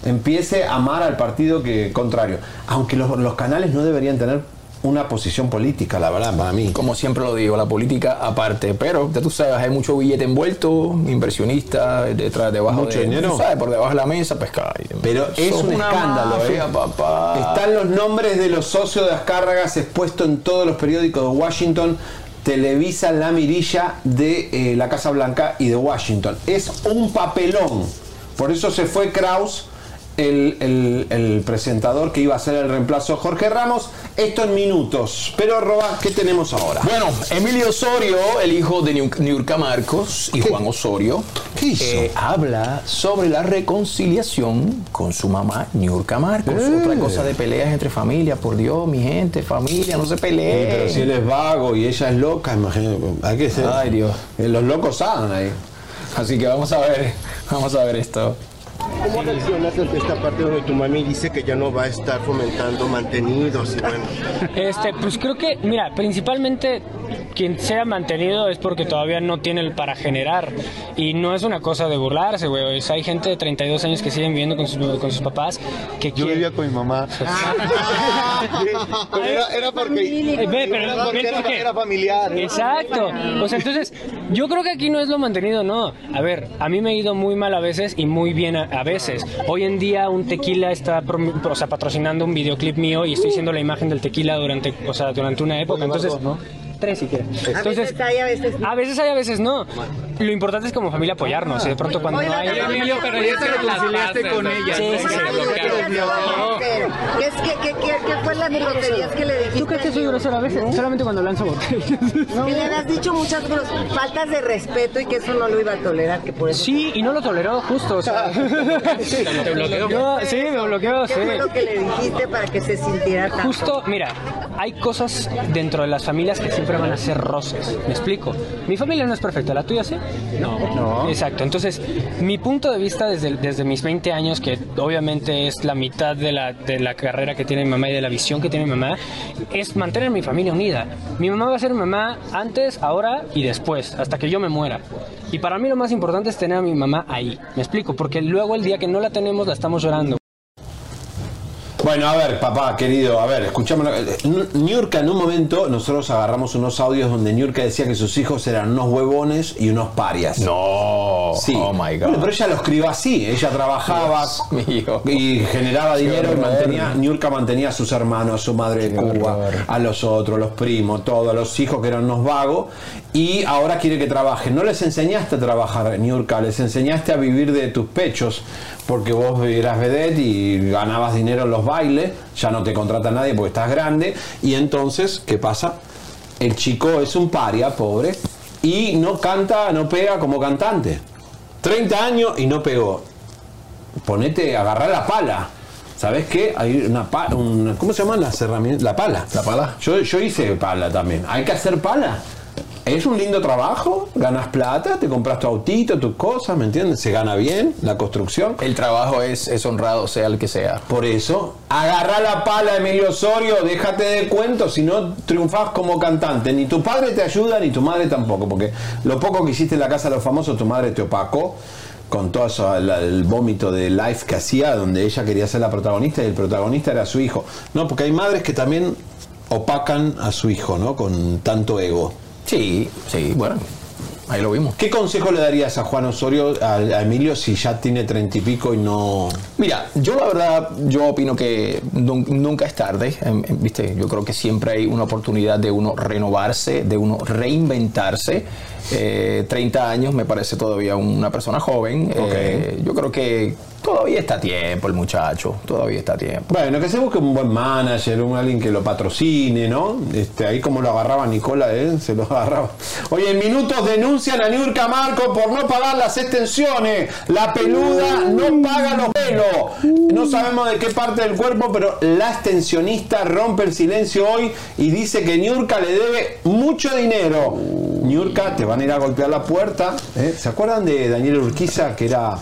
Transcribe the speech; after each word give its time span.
empiece 0.04 0.64
a 0.64 0.74
amar 0.74 1.02
al 1.02 1.16
partido 1.16 1.62
que 1.62 1.92
contrario. 1.92 2.38
Aunque 2.66 2.96
los, 2.96 3.18
los 3.18 3.34
canales 3.34 3.72
no 3.72 3.84
deberían 3.84 4.18
tener 4.18 4.42
una 4.86 5.08
posición 5.08 5.50
política, 5.50 5.98
la 5.98 6.10
verdad, 6.10 6.36
para 6.36 6.52
mí. 6.52 6.72
Como 6.72 6.94
siempre 6.94 7.22
lo 7.24 7.34
digo, 7.34 7.56
la 7.56 7.66
política 7.66 8.18
aparte, 8.20 8.74
pero 8.74 9.10
ya 9.12 9.20
tú 9.20 9.30
sabes, 9.30 9.54
hay 9.54 9.70
mucho 9.70 9.96
billete 9.96 10.24
envuelto, 10.24 10.94
inversionista, 11.06 12.04
detrás, 12.04 12.52
debajo 12.52 12.82
Mucho 12.82 12.98
de, 12.98 13.04
dinero. 13.04 13.32
tú 13.32 13.38
sabes, 13.38 13.56
por 13.56 13.70
debajo 13.70 13.90
de 13.90 13.96
la 13.96 14.06
mesa, 14.06 14.36
cae. 14.38 14.86
Pero 15.02 15.28
es 15.36 15.52
un 15.52 15.72
escándalo, 15.72 16.36
mafia, 16.38 16.64
¿eh? 16.64 16.68
papá. 16.72 17.54
Están 17.54 17.74
los 17.74 17.86
nombres 17.86 18.38
de 18.38 18.48
los 18.48 18.66
socios 18.66 19.06
de 19.06 19.14
Azcárragas 19.14 19.76
expuestos 19.76 20.26
en 20.26 20.38
todos 20.38 20.66
los 20.66 20.76
periódicos 20.76 21.22
de 21.22 21.28
Washington. 21.28 21.98
Televisa 22.42 23.10
la 23.10 23.32
mirilla 23.32 23.96
de 24.04 24.72
eh, 24.72 24.76
la 24.76 24.88
Casa 24.88 25.10
Blanca 25.10 25.56
y 25.58 25.68
de 25.68 25.76
Washington. 25.76 26.38
Es 26.46 26.70
un 26.84 27.12
papelón. 27.12 27.84
Por 28.36 28.52
eso 28.52 28.70
se 28.70 28.86
fue 28.86 29.10
Kraus, 29.10 29.66
el, 30.16 30.56
el- 30.60 31.06
el 31.10 31.42
presentador 31.44 32.12
que 32.12 32.20
iba 32.22 32.34
a 32.34 32.38
ser 32.38 32.54
el 32.54 32.68
reemplazo 32.68 33.16
Jorge 33.16 33.48
Ramos. 33.48 33.90
Esto 34.16 34.44
en 34.44 34.54
minutos. 34.54 35.34
Pero 35.36 35.60
Roba, 35.60 35.98
¿qué 36.00 36.10
tenemos 36.10 36.52
ahora? 36.54 36.80
Bueno, 36.82 37.06
Emilio 37.30 37.68
Osorio, 37.68 38.16
el 38.42 38.52
hijo 38.52 38.80
de 38.82 38.94
Niu- 38.94 39.18
Niurka 39.18 39.56
Marcos 39.58 40.30
y 40.32 40.40
Juan 40.40 40.66
Osorio, 40.66 41.22
¿Qué 41.58 41.66
hizo? 41.66 41.84
eh, 41.84 42.10
habla 42.14 42.82
sobre 42.86 43.28
la 43.28 43.42
reconciliación 43.42 44.84
con 44.92 45.12
su 45.12 45.28
mamá 45.28 45.66
Niurka 45.74 46.18
Marcos. 46.18 46.54
Eh. 46.62 46.80
Otra 46.82 46.98
cosa 46.98 47.22
de 47.22 47.34
peleas 47.34 47.72
entre 47.72 47.90
familias, 47.90 48.38
por 48.38 48.56
Dios, 48.56 48.86
mi 48.88 49.02
gente, 49.02 49.42
familia, 49.42 49.96
no 49.96 50.06
se 50.06 50.16
peleen. 50.16 50.68
pero 50.70 50.88
si 50.88 51.00
él 51.02 51.10
es 51.10 51.26
vago 51.26 51.76
y 51.76 51.86
ella 51.86 52.08
es 52.10 52.16
loca, 52.16 52.54
imagínate. 52.54 52.98
Hay 53.22 53.36
que 53.36 53.50
ser. 53.50 53.66
Ay, 53.66 53.90
Dios. 53.90 54.12
Eh, 54.38 54.48
Los 54.48 54.62
locos 54.62 54.96
saben 54.96 55.30
ahí. 55.32 55.50
Así 56.16 56.38
que 56.38 56.46
vamos 56.46 56.72
a 56.72 56.78
ver, 56.78 57.12
vamos 57.50 57.74
a 57.74 57.84
ver 57.84 57.96
esto. 57.96 58.36
¿Cómo 59.02 59.22
reaccionas 59.22 59.78
ante 59.78 59.98
esta 59.98 60.14
parte 60.20 60.42
donde 60.42 60.62
tu 60.62 60.72
mami 60.74 61.02
dice 61.04 61.30
que 61.30 61.42
ya 61.42 61.54
no 61.54 61.72
va 61.72 61.84
a 61.84 61.86
estar 61.88 62.20
fomentando 62.20 62.88
mantenidos 62.88 63.76
y 63.76 63.80
bueno? 63.80 64.04
Este, 64.54 64.92
pues 65.00 65.18
creo 65.18 65.36
que, 65.36 65.58
mira, 65.62 65.92
principalmente 65.94 66.82
quien 67.34 67.58
sea 67.60 67.84
mantenido 67.84 68.48
es 68.48 68.58
porque 68.58 68.84
todavía 68.84 69.20
no 69.20 69.38
tiene 69.38 69.60
el 69.60 69.72
para 69.72 69.94
generar. 69.94 70.52
Y 70.96 71.14
no 71.14 71.34
es 71.34 71.42
una 71.42 71.60
cosa 71.60 71.88
de 71.88 71.96
burlarse, 71.96 72.46
güey. 72.48 72.78
O 72.78 72.80
sea, 72.80 72.96
hay 72.96 73.04
gente 73.04 73.28
de 73.28 73.36
32 73.36 73.84
años 73.84 74.02
que 74.02 74.10
siguen 74.10 74.32
viviendo 74.32 74.56
con 74.56 74.66
sus, 74.66 74.98
con 74.98 75.12
sus 75.12 75.20
papás. 75.20 75.60
Que 76.00 76.12
Yo 76.12 76.26
vivía 76.26 76.50
con 76.50 76.66
mi 76.66 76.72
mamá. 76.72 77.06
Pero 79.12 79.24
era, 79.24 79.46
era 79.56 79.72
porque, 79.72 80.42
Eh, 80.42 80.46
ve, 80.46 80.68
pero 80.70 80.92
era 80.92 81.04
porque 81.04 81.20
era, 81.20 81.40
era 81.40 81.74
familiar. 81.74 82.32
¿eh? 82.32 82.44
Exacto. 82.44 83.10
O 83.42 83.48
sea, 83.48 83.58
entonces, 83.58 83.92
yo 84.32 84.48
creo 84.48 84.62
que 84.62 84.70
aquí 84.70 84.90
no 84.90 85.00
es 85.00 85.08
lo 85.08 85.18
mantenido, 85.18 85.62
no. 85.62 85.92
A 86.14 86.20
ver, 86.20 86.48
a 86.58 86.68
mí 86.68 86.80
me 86.80 86.90
ha 86.90 86.94
ido 86.94 87.14
muy 87.14 87.34
mal 87.36 87.54
a 87.54 87.60
veces 87.60 87.94
y 87.96 88.06
muy 88.06 88.32
bien 88.32 88.56
a, 88.56 88.64
a 88.64 88.82
veces. 88.86 89.26
Hoy 89.46 89.64
en 89.64 89.78
día 89.78 90.08
un 90.08 90.26
tequila 90.26 90.72
está 90.72 91.02
o 91.06 91.54
sea, 91.54 91.66
patrocinando 91.66 92.24
un 92.24 92.32
videoclip 92.32 92.78
mío 92.78 93.04
y 93.04 93.12
estoy 93.12 93.32
siendo 93.32 93.52
la 93.52 93.60
imagen 93.60 93.90
del 93.90 94.00
tequila 94.00 94.36
durante, 94.36 94.72
o 94.86 94.94
sea, 94.94 95.12
durante 95.12 95.42
una 95.42 95.60
época. 95.60 95.84
Entonces, 95.84 96.16
tres 96.78 96.98
si 97.00 97.06
quieres. 97.06 97.26
Entonces, 97.48 97.94
hay, 98.00 98.18
a 98.18 98.24
veces 98.24 98.54
a 98.62 98.74
veces 98.74 98.98
hay, 98.98 99.08
a 99.10 99.14
veces 99.14 99.40
no. 99.40 99.66
Lo 100.18 100.32
importante 100.32 100.68
es 100.68 100.72
como 100.72 100.90
familia 100.90 101.14
apoyarnos 101.14 101.64
y 101.66 101.70
de 101.70 101.76
pronto 101.76 102.00
cuando 102.00 102.22
no 102.22 102.32
hay... 102.34 102.48
Emilio, 102.48 102.96
pero 103.02 103.22
ya 103.22 103.38
te 103.38 103.46
reconciliaste 103.46 104.28
con 104.30 104.46
ella. 104.46 104.74
Sí, 104.74 104.92
sí, 104.98 105.08
sí. 105.08 105.14
¿Qué, 107.62 107.74
fue 108.24 108.34
las 108.34 108.50
groserías 108.50 109.10
que 109.12 109.24
le 109.24 109.36
dijiste? 109.38 109.58
¿Tú 109.60 109.66
crees 109.66 109.82
que 109.82 109.92
soy 109.92 110.06
grosero 110.06 110.36
a 110.36 110.40
veces? 110.40 110.74
Solamente 110.74 111.04
cuando 111.04 111.22
lanzo 111.22 111.44
botellas. 111.44 111.86
Que 112.46 112.52
le 112.52 112.62
habías 112.62 112.86
dicho 112.86 113.12
muchas 113.12 113.44
gros- 113.48 113.66
faltas 113.94 114.30
de 114.30 114.40
respeto 114.40 115.00
y 115.00 115.06
que 115.06 115.16
eso 115.16 115.34
no 115.34 115.48
lo 115.48 115.60
iba 115.60 115.72
a 115.72 115.76
tolerar, 115.76 116.20
que 116.20 116.32
por 116.32 116.50
eso... 116.50 116.64
Sí, 116.64 116.92
y 116.94 117.02
no 117.02 117.12
lo 117.12 117.22
toleró, 117.22 117.60
justo. 117.62 117.96
O 117.98 118.02
sea. 118.02 118.30
¿Te 118.32 119.50
bloqueó? 119.54 119.88
Yo- 119.88 120.18
sí, 120.24 120.36
me 120.36 120.62
bloqueó, 120.66 121.02
¿Qué 121.06 121.14
sí. 121.14 121.20
fue 121.24 121.38
lo 121.38 121.48
que 121.48 121.62
le 121.62 121.78
dijiste 121.78 122.28
para 122.28 122.46
que 122.46 122.60
se 122.60 122.76
sintiera 122.76 123.28
tanto? 123.28 123.44
Justo, 123.44 123.82
mira, 123.86 124.08
hay 124.58 124.72
cosas 124.72 125.28
dentro 125.52 125.82
de 125.82 125.88
las 125.88 126.04
familias 126.04 126.40
que 126.40 126.50
siempre 126.66 126.82
van 126.82 126.92
a 126.92 126.96
ser 126.96 127.16
roces. 127.16 127.78
¿Me 127.86 127.92
explico? 127.92 128.32
Mi 128.66 128.76
familia 128.76 129.06
no 129.06 129.14
es 129.14 129.20
perfecta, 129.20 129.54
¿la 129.54 129.62
tuya 129.62 129.84
sí? 129.84 129.94
No. 130.40 130.58
no. 130.74 131.08
Exacto. 131.08 131.44
Entonces, 131.44 131.80
mi 132.20 132.38
punto 132.38 132.72
de 132.72 132.78
vista 132.78 133.06
desde, 133.06 133.36
desde 133.36 133.62
mis 133.62 133.82
20 133.82 134.12
años, 134.12 134.40
que 134.40 134.58
obviamente 134.76 135.46
es 135.46 135.64
la 135.64 135.76
mitad 135.76 136.16
de 136.16 136.32
la, 136.32 136.52
de 136.52 136.80
la 136.80 136.94
carrera 136.94 137.36
que 137.36 137.44
tiene 137.44 137.64
mi 137.64 137.70
mamá 137.70 137.88
y 137.88 137.92
de 137.92 138.00
la 138.00 138.08
visión 138.08 138.42
que 138.42 138.50
tiene 138.50 138.64
mi 138.64 138.72
mamá, 138.72 138.96
es 139.52 139.76
mantener 139.76 140.08
a 140.08 140.10
mi 140.10 140.22
familia 140.22 140.52
unida. 140.52 140.86
Mi 141.20 141.30
mamá 141.30 141.50
va 141.50 141.54
a 141.56 141.58
ser 141.60 141.72
mi 141.72 141.78
mamá 141.78 142.18
antes, 142.32 142.82
ahora 142.82 143.22
y 143.32 143.44
después, 143.44 143.94
hasta 143.94 144.18
que 144.18 144.28
yo 144.28 144.40
me 144.40 144.48
muera. 144.48 144.80
Y 145.30 145.38
para 145.38 145.58
mí 145.58 145.68
lo 145.68 145.76
más 145.76 145.92
importante 145.92 146.30
es 146.30 146.36
tener 146.36 146.58
a 146.58 146.62
mi 146.62 146.74
mamá 146.74 147.04
ahí. 147.08 147.38
¿Me 147.54 147.62
explico? 147.62 147.94
Porque 147.94 148.20
luego 148.22 148.56
el 148.56 148.64
día 148.64 148.78
que 148.78 148.88
no 148.88 148.98
la 148.98 149.10
tenemos 149.10 149.46
la 149.46 149.52
estamos 149.52 149.84
llorando. 149.84 150.16
Bueno, 151.86 152.08
a 152.08 152.16
ver, 152.16 152.40
papá, 152.40 152.74
querido, 152.76 153.20
a 153.20 153.26
ver, 153.26 153.44
escuchamos. 153.44 153.86
Niurka, 154.54 154.98
en 154.98 155.08
un 155.08 155.18
momento, 155.18 155.68
nosotros 155.68 156.10
agarramos 156.10 156.56
unos 156.56 156.80
audios 156.80 157.08
donde 157.08 157.32
Niurka 157.32 157.62
decía 157.62 157.86
que 157.86 157.94
sus 157.94 158.18
hijos 158.18 158.44
eran 158.48 158.72
unos 158.72 158.88
huevones 158.88 159.54
y 159.60 159.68
unos 159.68 159.90
parias. 159.90 160.40
No, 160.40 161.30
Sí. 161.40 161.54
oh 161.56 161.72
my 161.72 161.96
God. 161.96 162.08
Bueno, 162.08 162.18
pero 162.18 162.32
ella 162.32 162.46
lo 162.48 162.54
escribió 162.56 162.88
así. 162.88 163.24
Ella 163.26 163.50
trabajaba 163.50 164.26
Dios 164.26 164.66
mío. 164.66 165.00
y 165.06 165.38
generaba 165.52 165.96
dinero 165.96 166.32
y 166.32 166.40
mantenía. 166.40 166.92
Niurka 166.96 167.30
mantenía 167.30 167.68
a 167.68 167.72
sus 167.72 167.92
hermanos, 167.92 168.34
a 168.34 168.44
su 168.44 168.52
madre 168.52 168.88
de 168.88 168.96
Cuba, 168.96 169.38
a 169.68 169.78
los 169.78 170.02
otros, 170.02 170.40
los 170.40 170.50
primos, 170.50 171.04
todos, 171.04 171.28
a 171.28 171.34
los 171.34 171.60
hijos 171.60 171.80
que 171.80 171.86
eran 171.86 172.02
unos 172.02 172.24
vagos. 172.24 172.66
Y 173.12 173.44
ahora 173.44 173.78
quiere 173.78 173.96
que 173.96 174.08
trabajen. 174.08 174.56
No 174.56 174.64
les 174.64 174.82
enseñaste 174.82 175.36
a 175.36 175.38
trabajar, 175.38 175.96
Niurka, 176.00 176.40
les 176.40 176.58
enseñaste 176.58 177.12
a 177.12 177.16
vivir 177.16 177.52
de 177.52 177.68
tus 177.68 177.86
pechos. 177.86 178.42
Porque 178.86 179.12
vos 179.12 179.44
eras 179.44 179.80
vedette 179.80 180.18
y 180.20 180.70
ganabas 180.70 181.12
dinero 181.14 181.42
en 181.42 181.50
los 181.50 181.64
bailes, 181.76 182.12
ya 182.36 182.50
no 182.50 182.62
te 182.62 182.72
contrata 182.72 183.10
nadie 183.10 183.34
porque 183.34 183.48
estás 183.48 183.70
grande. 183.70 184.14
Y 184.42 184.54
entonces, 184.54 185.22
¿qué 185.26 185.38
pasa? 185.38 185.74
El 186.38 186.54
chico 186.56 187.00
es 187.00 187.14
un 187.16 187.30
paria, 187.30 187.70
pobre, 187.74 188.14
y 188.62 188.96
no 188.96 189.18
canta, 189.20 189.72
no 189.72 189.88
pega 189.88 190.18
como 190.18 190.38
cantante. 190.40 191.00
30 191.60 192.04
años 192.04 192.32
y 192.38 192.46
no 192.46 192.62
pegó. 192.62 193.02
Ponete, 194.04 194.56
agarrar 194.56 194.90
la 194.90 195.06
pala. 195.06 195.48
¿Sabes 195.96 196.26
qué? 196.26 196.52
Hay 196.56 196.82
una, 196.86 197.04
pa- 197.10 197.34
una- 197.34 197.74
¿Cómo 197.76 197.92
se 197.94 198.02
llaman 198.02 198.20
las 198.20 198.38
herramientas? 198.42 198.82
La 198.82 198.94
pala. 198.94 199.24
La 199.32 199.42
pala. 199.42 199.74
Yo, 199.80 199.98
yo 200.00 200.20
hice 200.20 200.54
pala 200.56 200.90
también. 200.90 201.24
Hay 201.28 201.44
que 201.44 201.52
hacer 201.52 201.80
pala. 201.80 202.18
Es 202.86 203.04
un 203.04 203.18
lindo 203.18 203.40
trabajo, 203.40 204.08
ganas 204.14 204.46
plata, 204.46 204.96
te 205.00 205.08
compras 205.08 205.40
tu 205.40 205.48
autito, 205.48 205.98
tus 205.98 206.14
cosas, 206.14 206.56
¿me 206.56 206.66
entiendes? 206.66 207.00
Se 207.00 207.10
gana 207.10 207.34
bien 207.34 207.74
la 207.82 207.98
construcción. 207.98 208.54
El 208.60 208.76
trabajo 208.76 209.22
es, 209.22 209.48
es 209.48 209.66
honrado, 209.66 210.06
sea 210.06 210.28
el 210.28 210.38
que 210.38 210.46
sea. 210.46 210.80
Por 210.86 211.04
eso, 211.04 211.56
agarra 211.68 212.20
la 212.20 212.44
pala, 212.44 212.76
Emilio 212.76 213.08
Osorio, 213.10 213.56
déjate 213.64 214.04
de 214.04 214.28
cuentos, 214.28 214.74
si 214.74 214.82
no 214.82 215.14
triunfás 215.26 215.70
como 215.70 215.98
cantante. 215.98 216.52
Ni 216.52 216.66
tu 216.66 216.80
padre 216.80 217.10
te 217.10 217.22
ayuda, 217.22 217.58
ni 217.58 217.70
tu 217.70 217.82
madre 217.82 218.06
tampoco, 218.06 218.48
porque 218.48 218.72
lo 219.02 219.18
poco 219.18 219.44
que 219.44 219.50
hiciste 219.50 219.74
en 219.74 219.80
la 219.80 219.88
casa 219.88 220.08
de 220.08 220.14
los 220.14 220.22
famosos, 220.22 220.56
tu 220.56 220.64
madre 220.64 220.92
te 220.92 221.02
opacó 221.02 221.56
con 222.08 222.30
todo 222.30 222.46
eso, 222.46 222.78
la- 222.78 223.00
el 223.00 223.24
vómito 223.24 223.72
de 223.72 223.90
live 223.90 224.20
que 224.24 224.36
hacía, 224.36 224.76
donde 224.76 225.04
ella 225.04 225.24
quería 225.24 225.48
ser 225.48 225.60
la 225.60 225.70
protagonista 225.72 226.22
y 226.22 226.26
el 226.26 226.34
protagonista 226.34 226.92
era 226.92 227.04
su 227.04 227.18
hijo. 227.18 227.44
No, 227.74 227.88
porque 227.88 228.04
hay 228.04 228.12
madres 228.12 228.44
que 228.44 228.52
también 228.52 228.96
opacan 229.48 230.14
a 230.20 230.30
su 230.30 230.50
hijo, 230.50 230.78
¿no? 230.78 230.94
Con 230.94 231.40
tanto 231.40 231.80
ego. 231.80 232.12
Sí, 232.46 232.88
sí, 233.10 233.32
bueno, 233.36 233.56
ahí 234.28 234.40
lo 234.40 234.50
vimos. 234.52 234.74
¿Qué 234.76 234.88
consejo 234.88 235.30
le 235.32 235.40
darías 235.40 235.76
a 235.78 235.84
Juan 235.84 236.04
Osorio, 236.06 236.54
a, 236.62 236.74
a 236.76 237.02
Emilio, 237.02 237.34
si 237.34 237.54
ya 237.56 237.80
tiene 237.80 238.04
treinta 238.04 238.38
y 238.38 238.40
pico 238.40 238.72
y 238.72 238.76
no... 238.76 239.28
Mira, 239.58 239.86
yo 239.96 240.14
la 240.16 240.26
verdad, 240.26 240.70
yo 240.86 241.06
opino 241.06 241.34
que 241.34 241.80
nun- 241.92 242.26
nunca 242.28 242.64
es 242.66 242.74
tarde, 242.74 243.16
em, 243.22 243.42
em, 243.46 243.58
¿viste? 243.60 243.94
Yo 243.98 244.06
creo 244.08 244.24
que 244.24 244.32
siempre 244.32 244.72
hay 244.72 244.86
una 244.86 245.02
oportunidad 245.04 245.58
de 245.58 245.70
uno 245.70 245.94
renovarse, 245.96 246.84
de 246.84 246.96
uno 246.96 247.18
reinventarse. 247.18 248.44
Eh, 248.92 249.44
30 249.48 249.90
años 249.90 250.14
me 250.14 250.24
parece 250.24 250.56
todavía 250.56 250.94
una 250.94 251.30
persona 251.30 251.58
joven. 251.58 252.12
Eh, 252.14 252.80
yo 252.84 252.94
creo 252.94 253.10
que 253.10 253.54
todavía 253.86 254.18
está 254.18 254.34
a 254.34 254.40
tiempo 254.40 254.88
el 254.88 254.94
muchacho, 254.94 255.60
todavía 255.64 256.00
está 256.00 256.14
a 256.14 256.16
tiempo. 256.16 256.46
Bueno, 256.48 256.80
que 256.80 256.88
se 256.88 256.98
busque 256.98 257.18
un 257.18 257.32
buen 257.32 257.46
manager, 257.46 258.20
un 258.20 258.36
alguien 258.36 258.58
que 258.58 258.72
lo 258.72 258.82
patrocine, 258.82 259.68
¿no? 259.68 260.00
Este, 260.12 260.44
ahí 260.44 260.60
como 260.60 260.82
lo 260.82 260.90
agarraba 260.90 261.24
Nicola, 261.28 261.72
¿eh? 261.72 261.96
Se 262.00 262.16
lo 262.16 262.24
agarraba. 262.24 262.70
Oye, 263.10 263.30
en 263.30 263.38
minutos 263.38 263.86
denuncian 263.86 264.40
a 264.40 264.48
Niurka 264.48 264.88
Marco 264.88 265.32
por 265.32 265.52
no 265.52 265.68
pagar 265.68 265.96
las 265.96 266.16
extensiones. 266.16 267.10
La 267.28 267.54
peluda 267.54 268.24
no 268.24 268.60
paga 268.60 268.96
los 268.96 269.08
pelos. 269.10 269.94
No 270.12 270.26
sabemos 270.26 270.68
de 270.68 270.78
qué 270.78 270.88
parte 270.88 271.22
del 271.22 271.36
cuerpo, 271.36 271.70
pero 271.72 271.98
la 272.00 272.32
extensionista 272.32 273.22
rompe 273.22 273.62
el 273.62 273.72
silencio 273.72 274.28
hoy 274.28 274.50
y 274.78 274.90
dice 274.90 275.22
que 275.22 275.38
Niurka 275.38 275.78
le 275.78 275.92
debe 275.92 276.38
mucho 276.42 276.92
dinero. 276.96 277.56
Niurka, 278.02 278.56
te 278.56 278.64
van 278.64 278.80
a 278.80 278.84
ir 278.84 278.90
a 278.90 278.98
golpear 278.98 279.28
la 279.28 279.44
puerta. 279.44 279.94
¿eh? 280.16 280.34
¿Se 280.36 280.48
acuerdan 280.48 280.84
de 280.84 281.08
Daniel 281.08 281.38
Urquiza, 281.38 281.94
que 281.94 282.06
era 282.06 282.36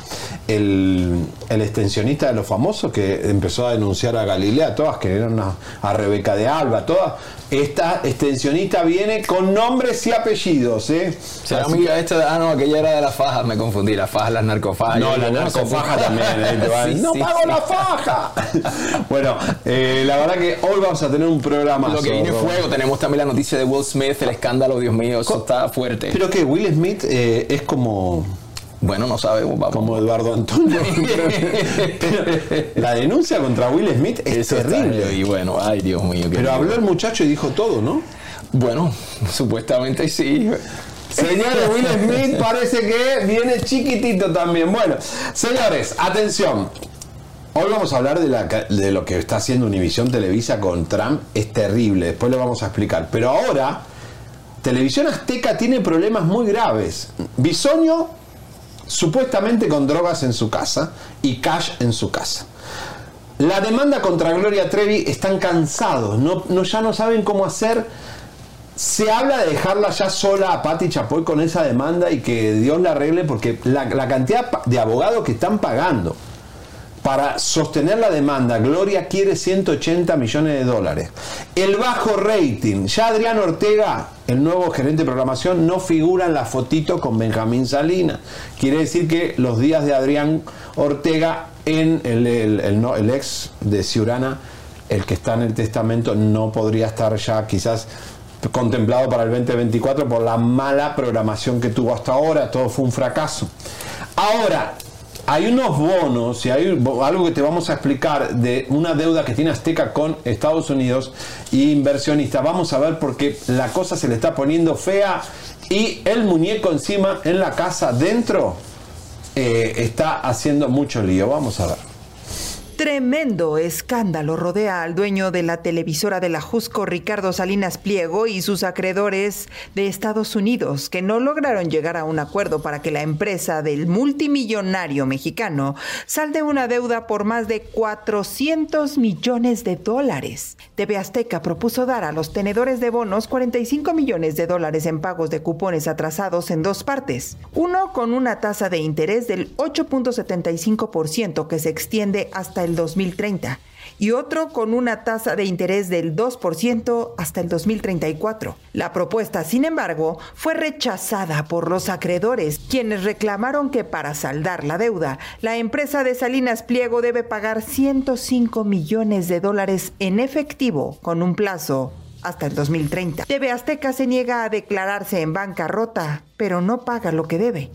el, 0.48 1.26
el 1.48 1.62
extensionista 1.62 2.26
de 2.26 2.34
los 2.34 2.46
famosos, 2.46 2.92
que 2.92 3.30
empezó 3.30 3.66
a 3.66 3.72
denunciar 3.72 4.16
a 4.16 4.24
Galilea, 4.24 4.68
a 4.68 4.74
todas, 4.74 4.98
que 4.98 5.14
eran 5.14 5.38
a, 5.38 5.54
a 5.82 5.92
Rebeca 5.94 6.36
de 6.36 6.48
Alba, 6.48 6.84
todas? 6.84 7.14
Esta 7.50 8.00
extensionista 8.02 8.82
viene 8.82 9.22
con 9.22 9.54
nombres 9.54 10.04
y 10.06 10.12
apellidos. 10.12 10.90
¿eh? 10.90 11.16
Será 11.44 11.64
amiga 11.64 11.98
esta 11.98 12.34
ah 12.34 12.38
no, 12.38 12.48
aquella 12.48 12.80
era 12.80 12.90
de 12.92 13.00
las 13.00 13.14
fajas, 13.14 13.44
me 13.46 13.56
confundí, 13.56 13.94
las 13.94 14.10
fajas, 14.10 14.32
las 14.32 14.44
narcofajas. 14.44 14.98
No, 14.98 15.16
la 15.16 15.30
narcofaja 15.30 15.96
también. 15.96 16.24
Sí, 16.84 17.00
no 17.00 17.12
sí, 17.12 17.20
pago 17.20 17.38
sí. 17.42 17.48
la 17.48 17.56
faja. 17.58 18.32
bueno, 19.08 19.36
eh, 19.64 20.02
la 20.06 20.16
verdad 20.16 20.34
que 20.34 20.58
hoy 20.62 20.80
vamos 20.80 21.02
a 21.02 21.10
tener 21.10 21.28
un 21.28 21.40
programa. 21.40 21.88
Lo 21.88 22.02
que 22.02 22.10
viene 22.10 22.30
es 22.30 22.34
fuego, 22.34 22.68
tenemos 22.68 22.98
también 22.98 23.26
la 23.26 23.32
noticia 23.32 23.56
de 23.56 23.64
Will 23.64 23.84
Smith, 23.84 24.20
el 24.22 24.30
escándalo, 24.30 24.78
Dios 24.80 24.92
mío, 24.92 25.20
eso 25.20 25.38
está 25.38 25.68
fuerte. 25.68 26.10
Pero 26.12 26.28
que 26.28 26.44
Will 26.44 26.66
Smith 26.74 27.04
eh, 27.04 27.46
es 27.48 27.62
como. 27.62 28.24
Bueno, 28.84 29.06
no 29.06 29.16
sabemos, 29.18 29.58
vamos. 29.58 29.74
Como 29.74 29.96
Eduardo 29.96 30.34
Antonio. 30.34 30.78
La 32.76 32.94
denuncia 32.94 33.38
contra 33.38 33.68
Will 33.70 33.88
Smith 33.94 34.20
es 34.24 34.36
Eso 34.38 34.56
está- 34.58 34.68
terrible. 34.70 35.12
Y 35.14 35.22
bueno, 35.22 35.56
ay 35.60 35.80
Dios 35.80 36.02
mío. 36.04 36.26
Pero 36.30 36.52
habló 36.52 36.74
el 36.74 36.80
muchacho 36.82 37.24
y 37.24 37.28
dijo 37.28 37.48
todo, 37.48 37.80
¿no? 37.80 38.02
Bueno, 38.52 38.92
supuestamente 39.32 40.08
sí. 40.08 40.50
Señores, 41.10 41.68
Will 41.72 41.86
Smith 41.86 42.38
parece 42.38 42.80
que 42.80 43.24
viene 43.26 43.60
chiquitito 43.60 44.32
también. 44.32 44.70
Bueno, 44.72 44.96
señores, 45.32 45.94
atención. 45.98 46.68
Hoy 47.54 47.70
vamos 47.70 47.92
a 47.92 47.98
hablar 47.98 48.18
de, 48.18 48.28
la 48.28 48.48
ca- 48.48 48.64
de 48.68 48.90
lo 48.90 49.04
que 49.04 49.16
está 49.18 49.36
haciendo 49.36 49.66
Univisión 49.66 50.10
Televisa 50.10 50.58
con 50.60 50.86
Trump. 50.86 51.20
Es 51.34 51.52
terrible, 51.52 52.06
después 52.06 52.32
lo 52.32 52.38
vamos 52.38 52.62
a 52.64 52.66
explicar. 52.66 53.08
Pero 53.12 53.30
ahora, 53.30 53.82
Televisión 54.60 55.06
Azteca 55.06 55.56
tiene 55.56 55.80
problemas 55.80 56.24
muy 56.24 56.46
graves. 56.46 57.08
Bisoño, 57.36 58.08
supuestamente 58.86 59.68
con 59.68 59.86
drogas 59.86 60.22
en 60.22 60.32
su 60.32 60.50
casa 60.50 60.92
y 61.22 61.36
cash 61.36 61.72
en 61.80 61.92
su 61.92 62.10
casa. 62.10 62.46
La 63.38 63.60
demanda 63.60 64.00
contra 64.00 64.32
Gloria 64.32 64.70
Trevi 64.70 65.04
están 65.06 65.38
cansados, 65.38 66.18
no, 66.18 66.62
ya 66.62 66.80
no 66.80 66.92
saben 66.92 67.22
cómo 67.22 67.44
hacer. 67.44 67.86
Se 68.76 69.10
habla 69.10 69.38
de 69.38 69.50
dejarla 69.52 69.90
ya 69.90 70.10
sola 70.10 70.52
a 70.52 70.62
Patti 70.62 70.88
Chapoy 70.88 71.24
con 71.24 71.40
esa 71.40 71.62
demanda 71.62 72.10
y 72.10 72.20
que 72.20 72.54
Dios 72.54 72.80
la 72.80 72.92
arregle 72.92 73.24
porque 73.24 73.60
la, 73.64 73.84
la 73.86 74.08
cantidad 74.08 74.50
de 74.64 74.80
abogados 74.80 75.24
que 75.24 75.32
están 75.32 75.58
pagando 75.58 76.16
para 77.04 77.38
sostener 77.38 77.98
la 77.98 78.08
demanda, 78.08 78.58
Gloria 78.60 79.08
quiere 79.08 79.36
180 79.36 80.16
millones 80.16 80.54
de 80.54 80.64
dólares. 80.64 81.10
El 81.54 81.76
bajo 81.76 82.16
rating, 82.16 82.86
ya 82.86 83.08
Adrián 83.08 83.38
Ortega, 83.38 84.08
el 84.26 84.42
nuevo 84.42 84.70
gerente 84.70 85.02
de 85.02 85.04
programación, 85.04 85.66
no 85.66 85.80
figura 85.80 86.24
en 86.24 86.32
la 86.32 86.46
fotito 86.46 87.02
con 87.02 87.18
Benjamín 87.18 87.66
Salinas. 87.66 88.20
Quiere 88.58 88.78
decir 88.78 89.06
que 89.06 89.34
los 89.36 89.58
días 89.58 89.84
de 89.84 89.94
Adrián 89.94 90.44
Ortega 90.76 91.48
en 91.66 92.00
el 92.04 93.10
ex 93.10 93.50
de 93.60 93.82
Ciurana, 93.82 94.38
el 94.88 95.04
que 95.04 95.12
está 95.12 95.34
en 95.34 95.42
el 95.42 95.52
testamento, 95.52 96.14
no 96.14 96.52
podría 96.52 96.86
estar 96.86 97.14
ya 97.16 97.46
quizás 97.46 97.86
contemplado 98.50 99.10
para 99.10 99.24
el 99.24 99.30
2024 99.30 100.08
por 100.08 100.22
la 100.22 100.38
mala 100.38 100.96
programación 100.96 101.60
que 101.60 101.68
tuvo 101.68 101.94
hasta 101.94 102.12
ahora, 102.12 102.50
todo 102.50 102.70
fue 102.70 102.86
un 102.86 102.92
fracaso. 102.92 103.46
Ahora, 104.16 104.74
hay 105.26 105.46
unos 105.46 105.78
bonos 105.78 106.44
y 106.44 106.50
hay 106.50 106.68
algo 107.02 107.24
que 107.24 107.30
te 107.30 107.40
vamos 107.40 107.70
a 107.70 107.74
explicar 107.74 108.34
de 108.34 108.66
una 108.68 108.94
deuda 108.94 109.24
que 109.24 109.34
tiene 109.34 109.50
Azteca 109.50 109.92
con 109.92 110.16
Estados 110.24 110.70
Unidos 110.70 111.12
y 111.50 111.72
inversionistas. 111.72 112.42
Vamos 112.42 112.72
a 112.72 112.78
ver 112.78 112.98
porque 112.98 113.38
la 113.46 113.68
cosa 113.68 113.96
se 113.96 114.08
le 114.08 114.14
está 114.14 114.34
poniendo 114.34 114.76
fea 114.76 115.22
y 115.70 116.02
el 116.04 116.24
muñeco 116.24 116.70
encima 116.72 117.20
en 117.24 117.40
la 117.40 117.52
casa 117.52 117.92
dentro 117.92 118.56
eh, 119.34 119.72
está 119.78 120.20
haciendo 120.20 120.68
mucho 120.68 121.02
lío. 121.02 121.28
Vamos 121.28 121.58
a 121.60 121.68
ver. 121.68 121.93
Tremendo 122.76 123.56
escándalo 123.56 124.36
rodea 124.36 124.82
al 124.82 124.96
dueño 124.96 125.30
de 125.30 125.44
la 125.44 125.58
televisora 125.58 126.18
de 126.18 126.28
la 126.28 126.40
Jusco, 126.40 126.84
Ricardo 126.84 127.32
Salinas 127.32 127.78
Pliego, 127.78 128.26
y 128.26 128.42
sus 128.42 128.64
acreedores 128.64 129.48
de 129.76 129.86
Estados 129.86 130.34
Unidos, 130.34 130.90
que 130.90 131.00
no 131.00 131.20
lograron 131.20 131.70
llegar 131.70 131.96
a 131.96 132.02
un 132.02 132.18
acuerdo 132.18 132.62
para 132.62 132.82
que 132.82 132.90
la 132.90 133.02
empresa 133.02 133.62
del 133.62 133.86
multimillonario 133.86 135.06
mexicano 135.06 135.76
salde 136.06 136.42
una 136.42 136.66
deuda 136.66 137.06
por 137.06 137.22
más 137.22 137.46
de 137.46 137.60
400 137.60 138.98
millones 138.98 139.62
de 139.62 139.76
dólares. 139.76 140.56
TV 140.74 140.96
Azteca 140.96 141.42
propuso 141.42 141.86
dar 141.86 142.02
a 142.02 142.10
los 142.10 142.32
tenedores 142.32 142.80
de 142.80 142.90
bonos 142.90 143.28
45 143.28 143.94
millones 143.94 144.34
de 144.34 144.48
dólares 144.48 144.86
en 144.86 145.00
pagos 145.00 145.30
de 145.30 145.42
cupones 145.42 145.86
atrasados 145.86 146.50
en 146.50 146.64
dos 146.64 146.82
partes. 146.82 147.36
Uno 147.54 147.92
con 147.92 148.12
una 148.12 148.40
tasa 148.40 148.68
de 148.68 148.78
interés 148.78 149.28
del 149.28 149.56
8.75% 149.58 151.46
que 151.46 151.60
se 151.60 151.68
extiende 151.68 152.30
hasta 152.32 152.63
el 152.64 152.76
2030 152.76 153.58
y 153.98 154.10
otro 154.10 154.48
con 154.48 154.74
una 154.74 155.04
tasa 155.04 155.36
de 155.36 155.44
interés 155.44 155.88
del 155.88 156.16
2% 156.16 157.14
hasta 157.16 157.40
el 157.40 157.48
2034. 157.48 158.56
La 158.72 158.92
propuesta, 158.92 159.44
sin 159.44 159.64
embargo, 159.64 160.18
fue 160.34 160.54
rechazada 160.54 161.44
por 161.44 161.70
los 161.70 161.88
acreedores, 161.88 162.60
quienes 162.68 163.04
reclamaron 163.04 163.70
que 163.70 163.84
para 163.84 164.14
saldar 164.14 164.64
la 164.64 164.78
deuda, 164.78 165.18
la 165.40 165.56
empresa 165.56 166.04
de 166.04 166.14
Salinas 166.14 166.62
Pliego 166.62 167.02
debe 167.02 167.22
pagar 167.22 167.62
105 167.62 168.64
millones 168.64 169.28
de 169.28 169.40
dólares 169.40 169.92
en 169.98 170.20
efectivo 170.20 170.98
con 171.02 171.22
un 171.22 171.34
plazo 171.34 171.92
hasta 172.24 172.46
el 172.46 172.54
2030. 172.54 173.24
TV 173.26 173.50
Azteca 173.50 173.92
se 173.92 174.06
niega 174.06 174.44
a 174.44 174.48
declararse 174.48 175.20
en 175.20 175.32
bancarrota, 175.32 176.22
pero 176.36 176.60
no 176.60 176.84
paga 176.84 177.12
lo 177.12 177.28
que 177.28 177.38
debe. 177.38 177.70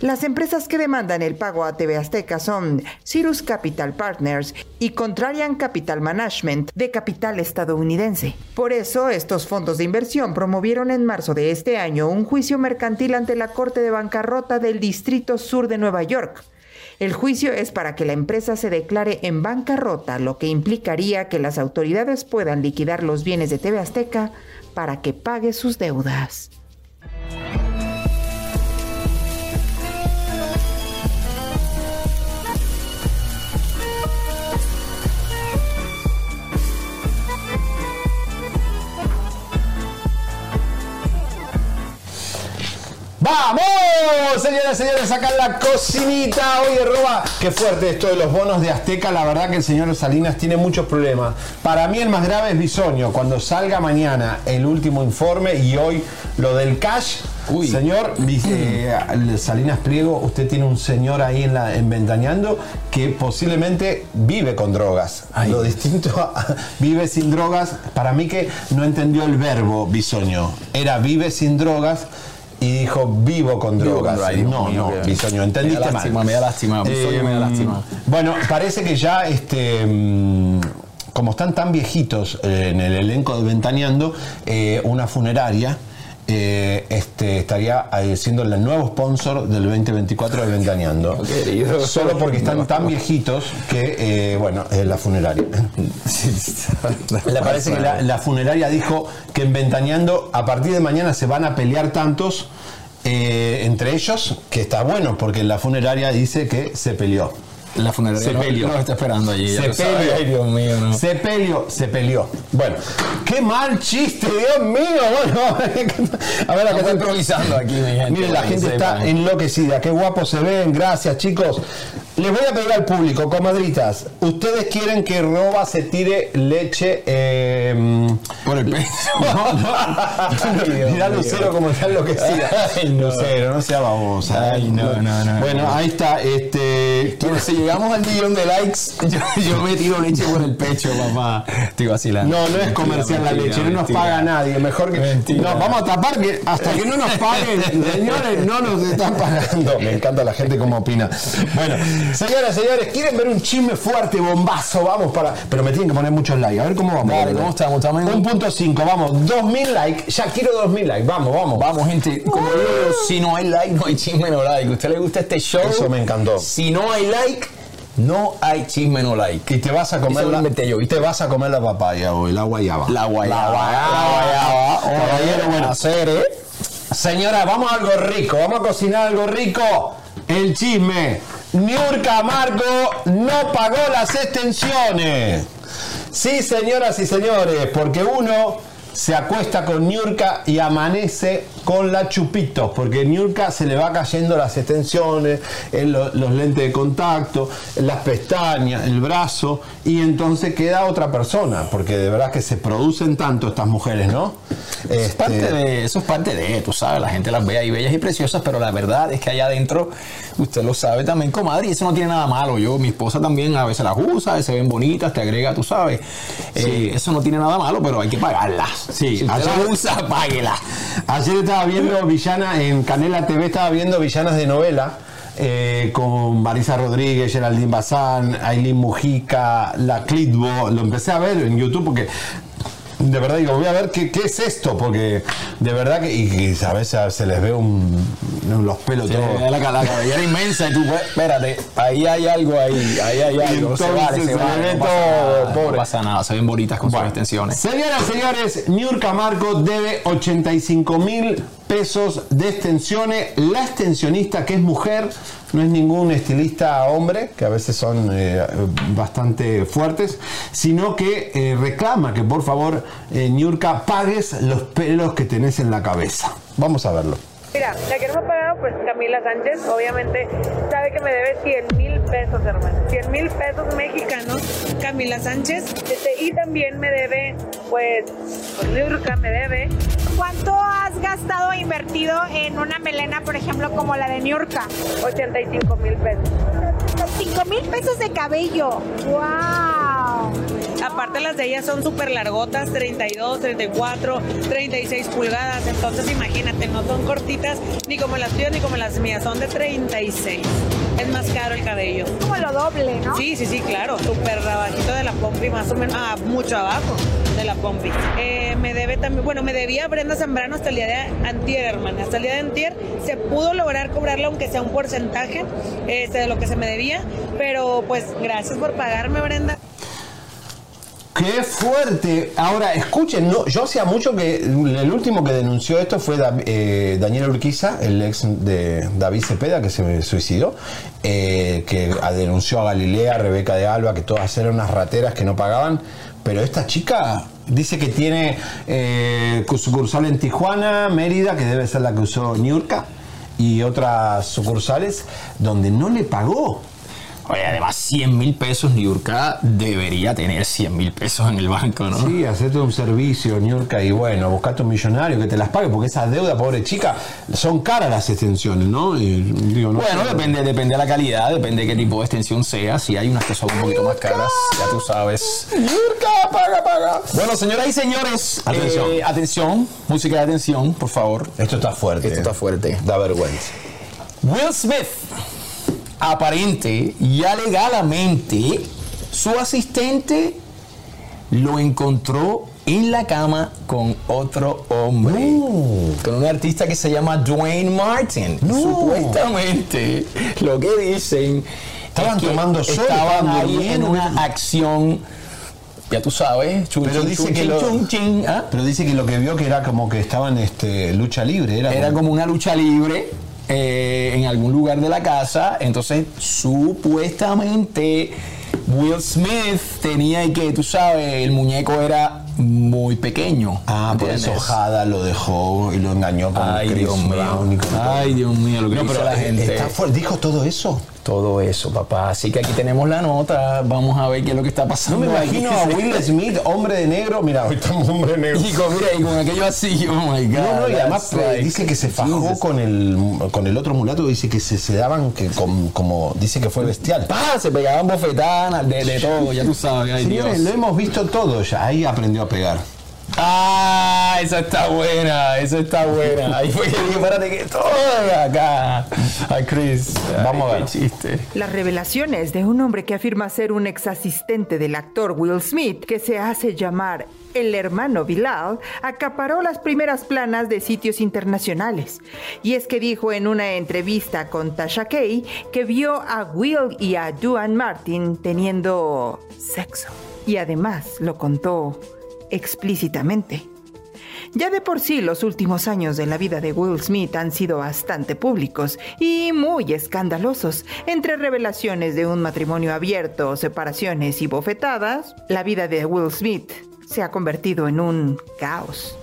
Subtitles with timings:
[0.00, 5.54] Las empresas que demandan el pago a TV Azteca son Cirrus Capital Partners y Contrarian
[5.54, 8.34] Capital Management de capital estadounidense.
[8.54, 13.14] Por eso, estos fondos de inversión promovieron en marzo de este año un juicio mercantil
[13.14, 16.44] ante la Corte de Bancarrota del Distrito Sur de Nueva York.
[17.02, 21.40] El juicio es para que la empresa se declare en bancarrota, lo que implicaría que
[21.40, 24.30] las autoridades puedan liquidar los bienes de TV Azteca
[24.72, 26.61] para que pague sus deudas.
[43.22, 43.62] ¡Vamos!
[44.42, 46.62] Señoras y señores, acá en la cocinita.
[46.62, 49.12] Oye, Roba, qué fuerte esto de los bonos de Azteca.
[49.12, 51.34] La verdad que el señor Salinas tiene muchos problemas.
[51.62, 53.12] Para mí el más grave es Bisoño.
[53.12, 56.02] Cuando salga mañana el último informe y hoy
[56.36, 57.18] lo del cash.
[57.70, 58.98] Señor eh,
[59.36, 62.58] Salinas Pliego, usted tiene un señor ahí en, la, en Ventaneando
[62.90, 65.26] que posiblemente vive con drogas.
[65.48, 70.50] Lo distinto a vive sin drogas, para mí que no entendió el verbo Bisoño.
[70.72, 72.06] Era vive sin drogas
[72.62, 74.20] y dijo vivo con drogas.
[74.38, 76.26] no, no, Bisoño, entendiste me da lástima, mal.
[76.26, 77.82] Me da lástima, Bisoño me da Eh, lástima.
[78.06, 79.84] Bueno, parece que ya este.
[79.84, 80.60] mm,
[81.12, 84.14] Como están tan viejitos eh, en el elenco de Ventaneando,
[84.46, 85.76] eh, una funeraria
[86.28, 91.22] eh, este, estaría eh, siendo el nuevo sponsor del 2024 de Ventaneando.
[91.44, 91.86] querido.
[91.86, 95.44] Solo porque están tan viejitos que, eh, bueno, es la funeraria.
[97.26, 101.26] Le parece que la, la funeraria dijo que en Ventaneando a partir de mañana se
[101.26, 102.48] van a pelear tantos
[103.04, 107.32] eh, entre ellos, que está bueno, porque la funeraria dice que se peleó.
[107.76, 110.14] La funeraria se no- está esperando allí, peleó.
[110.14, 110.92] Ay, Dios mío, no.
[110.92, 112.28] Se peleó, se peleó.
[112.52, 112.76] Bueno,
[113.24, 114.82] qué mal chiste, Dios mío.
[115.24, 115.40] Bueno,
[116.48, 119.08] a ver, acá está improvisando aquí, mi gente, Miren, la gente está sepan.
[119.08, 119.80] enloquecida.
[119.80, 120.72] Qué guapos se ven.
[120.72, 121.62] Gracias, chicos.
[122.16, 124.04] Les voy a pedir al público, comadritas.
[124.20, 128.06] ¿Ustedes quieren que Roba se tire leche eh,
[128.44, 128.86] por el pecho?
[129.22, 130.90] No, no.
[130.92, 132.50] Mirá Lucero como está enloquecida.
[132.76, 133.06] Ay, no.
[133.08, 134.50] Lucero, no sea babosa.
[134.52, 135.40] Ay, no, no, no.
[135.40, 136.20] Bueno, ahí está.
[136.20, 137.16] Este.
[137.40, 141.44] Si llegamos al millón de likes, yo, yo me tiro leche por el pecho, papá.
[141.68, 142.36] Estoy vacilando.
[142.36, 144.58] No, no es comercial la leche, no nos paga nadie.
[144.58, 145.00] Mejor que.
[145.00, 145.42] Mentira.
[145.54, 149.78] No, vamos a tapar que hasta que no nos paguen, señores, no nos están pagando.
[149.80, 151.08] Me encanta la gente como opina.
[151.54, 151.76] Bueno,
[152.14, 154.84] señoras, señores, ¿quieren ver un chisme fuerte, bombazo?
[154.84, 155.34] Vamos para.
[155.48, 156.60] Pero me tienen que poner muchos likes.
[156.60, 157.12] A ver cómo vamos.
[157.12, 157.76] Dale, ¿cómo estamos?
[157.76, 159.26] Estamos en Un punto cinco, vamos.
[159.26, 160.10] Dos mil likes.
[160.10, 161.06] Ya quiero dos mil likes.
[161.06, 161.58] Vamos, vamos.
[161.58, 162.22] Vamos, gente.
[162.22, 164.68] Como digo si no hay like, no hay chisme, no like.
[164.68, 165.62] ¿A usted le gusta este show?
[165.68, 166.38] Eso me encantó.
[166.38, 167.46] Si no hay like,
[167.96, 169.54] no hay chisme, no like.
[169.54, 170.96] Y te vas a comer la, yo, ¿viste?
[170.96, 172.88] te vas a comer la papaya hoy, la guayaba.
[172.88, 173.42] La guayaba.
[173.42, 173.90] La guayaba.
[173.90, 175.06] La guayaba.
[175.06, 175.68] Caballero, bueno.
[175.68, 176.24] hacer, ¿eh?
[176.94, 179.96] Señora, vamos a algo rico, vamos a cocinar algo rico.
[180.28, 181.20] El chisme.
[181.52, 182.64] Niurka Marco
[183.06, 185.46] no pagó las extensiones.
[186.10, 188.56] Sí, señoras y señores, porque uno
[188.92, 194.36] se acuesta con Niurka y amanece con la chupitos, porque Niurka se le va cayendo
[194.36, 195.40] las extensiones,
[195.72, 201.96] el- los lentes de contacto, las pestañas, el brazo, y entonces queda otra persona, porque
[201.96, 204.34] de verdad que se producen tanto estas mujeres, ¿no?
[204.88, 207.70] Es Este, parte de, eso es parte de, tú sabes, la gente las ve ahí
[207.70, 209.90] bellas y preciosas, pero la verdad es que allá adentro,
[210.38, 212.58] usted lo sabe también, comadre, y eso no tiene nada malo.
[212.58, 216.00] Yo, mi esposa también a veces las usa, se ven bonitas, te agrega, tú sabes.
[216.54, 218.70] Eh, eso no tiene nada malo, pero hay que pagarlas.
[218.92, 220.54] Sí, si usted ayer- las usa, páguela.
[221.06, 224.94] Ayer estaba viendo Villana en Canela TV, estaba viendo villanas de novela.
[225.36, 231.58] eh, con Marisa Rodríguez, Geraldine Bazán, Aileen Mujica, La Clitbo, lo empecé a ver en
[231.58, 232.06] YouTube porque
[233.10, 235.22] de verdad digo, voy a ver qué, qué es esto, porque
[235.60, 236.22] de verdad que y,
[236.58, 238.04] y a veces se les ve un,
[238.64, 239.40] los pelos Sí, todos.
[239.50, 243.76] la, la cabellera inmensa y tú, espérate, ahí hay algo ahí, ahí hay algo.
[243.76, 245.70] se entonces vale, se se vale, le ve no pasa todo, nada, pobre.
[245.70, 247.58] No pasa nada, se ven bonitas con sus extensiones.
[247.58, 253.28] Señoras y señores, Niurka Marco debe 85 mil pesos de extensiones.
[253.36, 255.08] La extensionista, que es mujer,
[255.54, 258.46] no es ningún estilista hombre, que a veces son eh,
[258.94, 260.18] bastante fuertes,
[260.52, 265.70] sino que eh, reclama que por favor, eh, Niurka, pagues los pelos que tenés en
[265.70, 266.34] la cabeza.
[266.58, 267.31] Vamos a verlo.
[267.54, 270.26] Mira, la que no me ha pagado, pues Camila Sánchez, obviamente
[270.70, 272.88] sabe que me debe 100 mil pesos, hermano.
[272.88, 275.74] 100 mil pesos mexicanos, Camila Sánchez.
[275.74, 277.34] Este, y también me debe,
[277.68, 278.04] pues,
[278.56, 279.68] pues me debe.
[280.16, 284.66] ¿Cuánto has gastado o invertido en una melena, por ejemplo, como la de Niurka?
[285.04, 286.30] 85 mil pesos.
[287.06, 288.80] 5 mil pesos de cabello.
[289.06, 290.32] ¡Wow!
[290.84, 295.66] Aparte las de ellas son súper largotas, 32, 34, 36 pulgadas.
[295.66, 299.46] Entonces imagínate, no son cortitas ni como las tuyas ni como las mías, son de
[299.46, 300.40] 36.
[300.98, 302.04] Es más caro el cabello.
[302.20, 303.16] Como lo doble, ¿no?
[303.16, 303.98] Sí, sí, sí, claro.
[303.98, 305.94] Súper abajito de la pompi, más o menos.
[305.98, 306.96] Ah, mucho abajo
[307.36, 307.90] de la pompi.
[308.18, 312.02] Eh, me debe también, bueno, me debía Brenda Zambrano hasta el día de antier, hermana.
[312.02, 315.44] Hasta el día de antier se pudo lograr cobrarla, aunque sea un porcentaje
[315.88, 317.02] este, de lo que se me debía.
[317.38, 319.58] Pero pues gracias por pagarme, Brenda.
[321.14, 322.32] ¡Qué fuerte!
[322.36, 327.78] Ahora, escuchen, yo hacía mucho que el último que denunció esto fue eh, Daniel Urquiza,
[327.82, 330.54] el ex de David Cepeda, que se suicidó,
[331.02, 335.24] eh, que denunció a Galilea, a Rebeca de Alba, que todas eran unas rateras que
[335.24, 335.82] no pagaban.
[336.22, 341.92] Pero esta chica dice que tiene eh, sucursal en Tijuana, Mérida, que debe ser la
[341.92, 342.86] que usó Niurka.
[343.36, 345.04] y otras sucursales
[345.38, 346.62] donde no le pagó.
[347.28, 352.04] Oye, además 100 mil pesos, Niurka debería tener 100 mil pesos en el banco, ¿no?
[352.06, 355.86] Sí, hacerte un servicio, Niurka, y bueno, buscate un millonario que te las pague, porque
[355.86, 356.96] esa deuda, pobre chica,
[357.32, 358.98] son caras las extensiones, ¿no?
[358.98, 362.42] Y, digo, no bueno, depende, depende de la calidad, depende de qué tipo de extensión
[362.42, 362.78] sea.
[362.80, 365.46] Si hay unas que son un poquito más caras, ya tú sabes.
[365.56, 367.02] Niurka, paga, paga.
[367.14, 368.90] Bueno, señoras y señores, Atención.
[368.90, 371.30] eh, atención, música de atención, por favor.
[371.38, 372.08] Esto está fuerte.
[372.08, 372.78] Esto está fuerte.
[372.84, 373.52] Da vergüenza.
[374.24, 374.86] Will Smith,
[376.02, 378.60] aparente y alegadamente,
[379.12, 380.36] su asistente
[381.30, 385.14] lo encontró en la cama con otro hombre.
[386.02, 388.40] Con un artista que se llama Dwayne Martin.
[388.40, 390.04] Supuestamente,
[390.40, 391.44] lo que dicen.
[391.86, 394.98] Estaban es que tomando sol, Estaban ahí en una acción.
[395.90, 398.46] Ya tú sabes, chun, Pero chun, dice, chun, que lo, ¿ah?
[398.50, 401.58] pero dice que lo que vio que era como que estaban este, lucha libre.
[401.58, 403.10] Era, Era como una lucha libre
[403.54, 405.58] eh, en algún lugar de la casa.
[405.60, 408.12] Entonces, supuestamente,
[408.68, 413.60] Will Smith tenía y que, tú sabes, el muñeco era muy pequeño.
[413.66, 414.34] Ah, por eso.
[414.38, 417.08] Jada lo dejó y lo engañó con Ay, Chris Dios mío.
[417.10, 417.68] Brown y con.
[417.78, 419.56] Ay, Dios mío, lo que No, pero la eh, gente.
[419.56, 419.86] está.
[419.88, 420.80] ¿Dijo todo eso?
[421.02, 422.10] Todo eso, papá.
[422.10, 423.62] Así que aquí tenemos la nota.
[423.62, 425.06] Vamos a ver qué es lo que está No pasando.
[425.06, 425.38] me aquí.
[425.38, 427.22] imagino a Will Smith, hombre de negro.
[427.22, 428.40] Mira, ahorita estamos hombre de negro.
[428.48, 430.36] Y con, mira, y con aquello así, oh my God.
[430.38, 432.96] No, no, y además eh, like- dice que se fajó con el,
[433.32, 436.64] con el otro mulato, dice que se, se daban que com- como, dice que fue
[436.64, 437.06] bestial.
[437.06, 439.92] Pa, se pegaban bofetanas de, de todo, ya tú sabes.
[439.94, 440.44] Ay, Señores, Dios.
[440.44, 442.58] lo hemos visto todo ya, ahí aprendió a pegar.
[443.16, 446.38] Ah, esa está buena, esa está buena.
[446.38, 447.62] Ahí fue que dije, espérate que todo
[448.24, 448.86] acá.
[449.28, 449.94] Ay, Chris.
[450.24, 450.64] Vamos a ver.
[450.64, 451.18] chiste.
[451.34, 455.84] Las revelaciones de un hombre que afirma ser un ex asistente del actor Will Smith,
[455.84, 462.00] que se hace llamar el hermano Bilal, acaparó las primeras planas de sitios internacionales.
[462.42, 466.96] Y es que dijo en una entrevista con Tasha Kay que vio a Will y
[466.96, 469.88] a Duan Martin teniendo sexo.
[470.26, 471.78] Y además lo contó
[472.32, 473.46] explícitamente.
[474.34, 477.58] Ya de por sí los últimos años de la vida de Will Smith han sido
[477.58, 480.64] bastante públicos y muy escandalosos.
[480.86, 486.50] Entre revelaciones de un matrimonio abierto, separaciones y bofetadas, la vida de Will Smith
[486.86, 488.96] se ha convertido en un caos.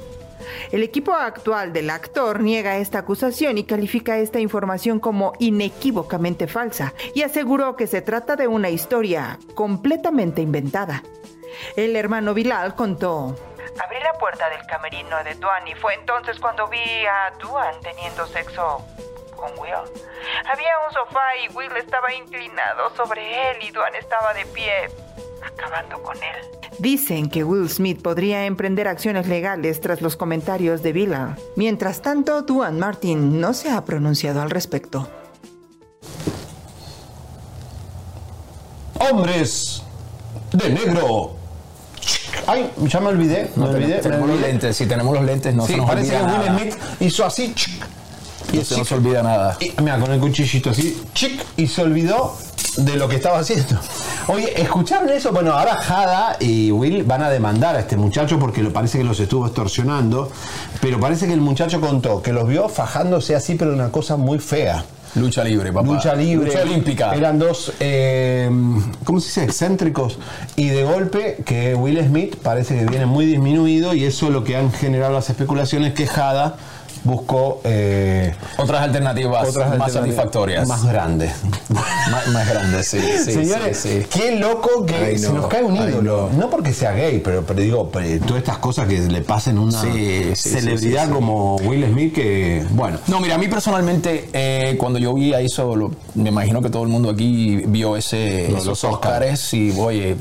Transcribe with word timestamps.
El 0.72 0.82
equipo 0.82 1.14
actual 1.14 1.74
del 1.74 1.92
actor 1.92 2.40
niega 2.40 2.78
esta 2.78 3.00
acusación 3.00 3.60
y 3.60 3.66
califica 3.66 4.18
esta 4.18 4.40
información 4.40 5.00
como 5.00 5.34
inequívocamente 5.38 6.48
falsa 6.48 6.94
y 7.14 7.22
aseguró 7.22 7.76
que 7.76 7.86
se 7.86 8.02
trata 8.02 8.36
de 8.36 8.48
una 8.48 8.72
historia 8.72 9.38
completamente 9.54 10.42
inventada. 10.42 11.04
El 11.76 11.96
hermano 11.96 12.34
Bilal 12.34 12.76
contó. 12.76 13.36
Abrí 13.84 14.00
la 14.02 14.14
puerta 14.14 14.50
del 14.50 14.66
camerino 14.68 15.24
de 15.24 15.36
Duan 15.36 15.68
y 15.68 15.76
fue 15.76 15.94
entonces 15.94 16.38
cuando 16.40 16.68
vi 16.68 16.78
a 16.78 17.32
Duan 17.40 17.80
teniendo 17.82 18.28
sexo 18.28 18.86
con 19.36 19.52
Will. 19.58 19.74
Había 20.52 20.70
un 20.86 20.94
sofá 20.94 21.36
y 21.44 21.54
Will 21.56 21.72
estaba 21.78 22.14
inclinado 22.14 22.94
sobre 22.96 23.52
él 23.52 23.58
y 23.62 23.72
Duan 23.72 23.96
estaba 23.96 24.34
de 24.34 24.46
pie, 24.48 24.90
acabando 25.42 26.02
con 26.04 26.18
él. 26.18 26.60
Dicen 26.78 27.30
que 27.30 27.44
Will 27.44 27.70
Smith 27.70 28.02
podría 28.02 28.46
emprender 28.46 28.88
acciones 28.88 29.28
legales 29.28 29.82
tras 29.82 30.02
los 30.02 30.16
comentarios 30.16 30.84
de 30.84 30.94
Bilal. 30.94 31.36
Mientras 31.56 32.02
tanto, 32.02 32.42
Duan 32.42 32.80
Martin 32.80 33.40
no 33.40 33.54
se 33.54 33.72
ha 33.72 33.84
pronunciado 33.86 34.42
al 34.42 34.50
respecto. 34.50 35.10
Hombres 39.00 39.84
de 40.52 40.70
negro. 40.70 41.39
Ay, 42.48 42.70
ya 42.88 43.00
me 43.00 43.08
olvidé, 43.08 43.52
me 43.56 43.66
No, 43.66 43.72
olvidé. 43.72 43.96
me 43.96 44.02
tenemos 44.02 44.28
los 44.28 44.36
olvidé. 44.38 44.52
lentes, 44.52 44.78
si 44.78 44.86
tenemos 44.86 45.14
los 45.16 45.24
lentes 45.26 45.54
no 45.56 45.66
Sí, 45.66 45.74
se 45.74 45.78
nos 45.78 45.90
parece 45.90 46.12
que 46.12 46.18
olvida 46.18 46.38
Will 46.38 46.46
nada. 46.46 46.60
Smith 46.60 46.76
hizo 47.02 47.26
así. 47.26 47.54
chic, 47.56 47.86
y 48.54 48.58
No 48.58 48.64
se 48.64 48.78
nos 48.78 48.92
olvida 48.92 49.24
nada. 49.24 49.58
y, 49.60 49.74
mira, 49.82 50.00
con 50.00 50.12
el 50.12 50.20
cuchillito 50.20 50.70
así, 50.72 51.02
chic, 51.14 51.44
y 51.58 51.68
se 51.68 51.82
olvidó 51.84 52.36
de 52.78 52.96
lo 52.96 53.08
que 53.10 53.16
estaba 53.18 53.40
haciendo. 53.40 53.80
Oye, 54.28 54.62
¿escucharon 54.62 55.10
eso? 55.10 55.32
Bueno, 55.32 55.54
ahora 55.54 55.76
Jada 55.76 56.38
y 56.40 56.72
Will 56.72 57.04
van 57.04 57.24
a 57.24 57.30
demandar 57.30 57.76
a 57.76 57.80
este 57.80 57.98
muchacho 57.98 58.40
porque 58.40 58.62
lo, 58.62 58.72
parece 58.72 58.98
que 59.00 59.04
los 59.04 59.20
estuvo 59.20 59.46
extorsionando, 59.46 60.32
pero 60.82 61.00
parece 61.00 61.28
que 61.28 61.34
el 61.34 61.42
muchacho 61.42 61.82
contó 61.82 62.22
que 62.22 62.32
los 62.32 62.48
vio 62.48 62.70
fajándose 62.70 63.36
así, 63.36 63.56
pero 63.56 63.74
una 63.74 63.90
cosa 63.92 64.16
muy 64.18 64.40
fea. 64.40 64.86
Lucha 65.16 65.44
libre, 65.44 65.74
papá. 65.74 65.88
Lucha 65.88 66.16
libre. 66.16 66.48
Lucha 66.48 66.62
olímpica. 66.62 67.16
Eran 67.16 67.40
dos, 67.40 67.74
eh, 67.80 68.50
¿cómo 69.04 69.20
se 69.20 69.28
dice? 69.28 69.44
Excéntricos. 69.44 70.20
Y 70.56 70.70
de 70.70 70.84
golpe 70.84 71.38
que 71.46 71.76
Will 71.76 72.00
Smith 72.06 72.36
parece 72.38 72.78
que 72.78 72.86
viene 72.86 73.06
muy 73.06 73.26
disminuido 73.26 73.94
y 73.94 74.06
eso 74.06 74.28
es 74.28 74.34
lo 74.34 74.44
que 74.44 74.56
han 74.56 74.72
generado 74.72 75.14
las 75.14 75.30
especulaciones 75.30 75.94
que 75.94 76.08
Buscó 77.10 77.60
eh, 77.64 78.34
Otras 78.58 78.82
alternativas 78.84 79.48
otras 79.50 79.56
más 79.56 79.88
alternativas 79.88 79.94
satisfactorias. 79.94 80.68
Más 80.68 80.86
grandes. 80.86 81.32
más, 81.70 82.28
más 82.28 82.48
grandes, 82.48 82.88
sí. 82.88 83.00
sí 83.26 83.32
Señores, 83.34 83.78
sí, 83.80 84.02
sí. 84.04 84.08
qué 84.12 84.36
loco 84.36 84.86
que 84.86 84.96
Ay, 84.96 85.18
se 85.18 85.28
no. 85.30 85.34
nos 85.40 85.48
cae 85.48 85.64
un 85.64 85.76
ídolo. 85.76 86.30
no. 86.38 86.50
porque 86.52 86.72
sea 86.72 86.92
gay, 86.92 87.20
pero, 87.24 87.44
pero 87.44 87.62
digo, 87.62 87.90
pero 87.92 88.20
todas 88.26 88.38
estas 88.44 88.60
cosas 88.60 88.88
que 88.88 89.00
le 89.00 89.22
pasen 89.22 89.58
a 89.58 89.62
una 89.62 89.82
celebridad 90.36 91.10
como 91.10 91.56
Will 91.58 91.86
Smith 91.86 92.14
que, 92.14 92.64
bueno. 92.72 93.00
No, 93.08 93.20
mira, 93.20 93.36
a 93.36 93.38
mí 93.38 93.48
personalmente, 93.48 94.30
eh, 94.34 94.76
cuando 94.80 95.00
yo 95.00 95.14
vi 95.16 95.34
a 95.34 95.40
eso, 95.40 95.92
me 96.16 96.30
imagino 96.30 96.62
que 96.62 96.70
todo 96.70 96.84
el 96.84 96.90
mundo 96.90 97.10
aquí 97.10 97.58
vio 97.68 97.98
ese, 97.98 98.50
Los- 98.50 98.62
esos 98.62 98.66
los 98.68 98.84
Oscars. 98.84 99.16
Oscars 99.16 99.54
y, 99.56 99.74
oye, 99.80 100.16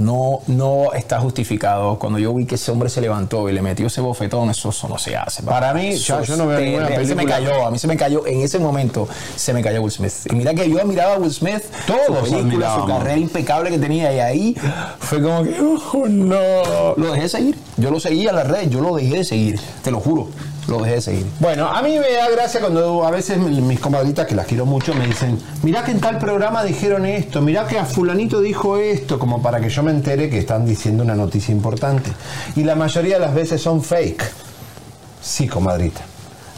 no, 0.00 0.40
no 0.46 0.92
está 0.94 1.20
justificado. 1.20 1.98
Cuando 1.98 2.18
yo 2.18 2.34
vi 2.34 2.46
que 2.46 2.56
ese 2.56 2.70
hombre 2.70 2.88
se 2.88 3.00
levantó 3.00 3.48
y 3.48 3.52
le 3.52 3.62
metió 3.62 3.86
ese 3.86 4.00
bofetón, 4.00 4.50
eso, 4.50 4.70
eso 4.70 4.88
no 4.88 4.98
se 4.98 5.16
hace. 5.16 5.42
Para 5.42 5.72
mí, 5.74 5.96
yo 5.96 6.36
no 6.36 6.46
veo 6.46 6.60
ninguna. 6.60 6.86
A 6.86 6.98
mí 6.98 7.06
se 7.06 7.14
me 7.14 7.26
cayó, 7.26 7.66
a 7.66 7.70
mí 7.70 7.78
se 7.78 7.86
me 7.86 7.96
cayó, 7.96 8.26
en 8.26 8.40
ese 8.40 8.58
momento 8.58 9.08
se 9.36 9.52
me 9.52 9.62
cayó 9.62 9.82
Will 9.82 9.92
Smith. 9.92 10.12
Y 10.30 10.34
mira 10.34 10.54
que 10.54 10.68
yo 10.68 10.80
admiraba 10.80 11.14
a 11.14 11.18
Will 11.18 11.32
Smith, 11.32 11.62
Todos 11.86 12.28
su 12.28 12.36
película, 12.36 12.74
su 12.74 12.86
carrera 12.86 13.18
impecable 13.18 13.70
que 13.70 13.78
tenía 13.78 14.12
y 14.12 14.20
ahí 14.20 14.56
fue 14.98 15.22
como 15.22 15.44
que, 15.44 15.60
oh 15.60 16.06
no, 16.08 16.94
lo 16.96 17.12
dejé 17.12 17.28
seguir. 17.28 17.58
Yo 17.76 17.90
lo 17.90 18.00
seguía 18.00 18.30
en 18.30 18.36
la 18.36 18.44
red, 18.44 18.68
yo 18.68 18.80
lo 18.80 18.96
dejé 18.96 19.18
de 19.18 19.24
seguir, 19.24 19.60
te 19.82 19.90
lo 19.90 20.00
juro, 20.00 20.28
lo 20.68 20.78
dejé 20.78 20.94
de 20.96 21.00
seguir. 21.00 21.26
Bueno, 21.40 21.68
a 21.68 21.82
mí 21.82 21.98
me 21.98 22.12
da 22.12 22.28
gracia 22.30 22.60
cuando 22.60 23.04
a 23.04 23.10
veces 23.10 23.38
mis 23.38 23.80
comadritas, 23.80 24.26
que 24.26 24.34
las 24.34 24.46
quiero 24.46 24.66
mucho, 24.66 24.94
me 24.94 25.06
dicen, 25.06 25.38
mirá 25.62 25.84
que 25.84 25.92
en 25.92 26.00
tal 26.00 26.18
programa 26.18 26.62
dijeron 26.64 27.06
esto, 27.06 27.40
mirá 27.40 27.66
que 27.66 27.78
a 27.78 27.84
fulanito 27.84 28.40
dijo 28.40 28.76
esto, 28.76 29.18
como 29.18 29.42
para 29.42 29.60
que 29.60 29.68
yo 29.68 29.82
me 29.82 29.90
entere 29.90 30.30
que 30.30 30.38
están 30.38 30.66
diciendo 30.66 31.02
una 31.02 31.14
noticia 31.14 31.52
importante. 31.52 32.10
Y 32.56 32.64
la 32.64 32.74
mayoría 32.74 33.14
de 33.14 33.20
las 33.20 33.34
veces 33.34 33.60
son 33.60 33.82
fake. 33.82 34.22
Sí, 35.20 35.48
comadrita. 35.48 36.09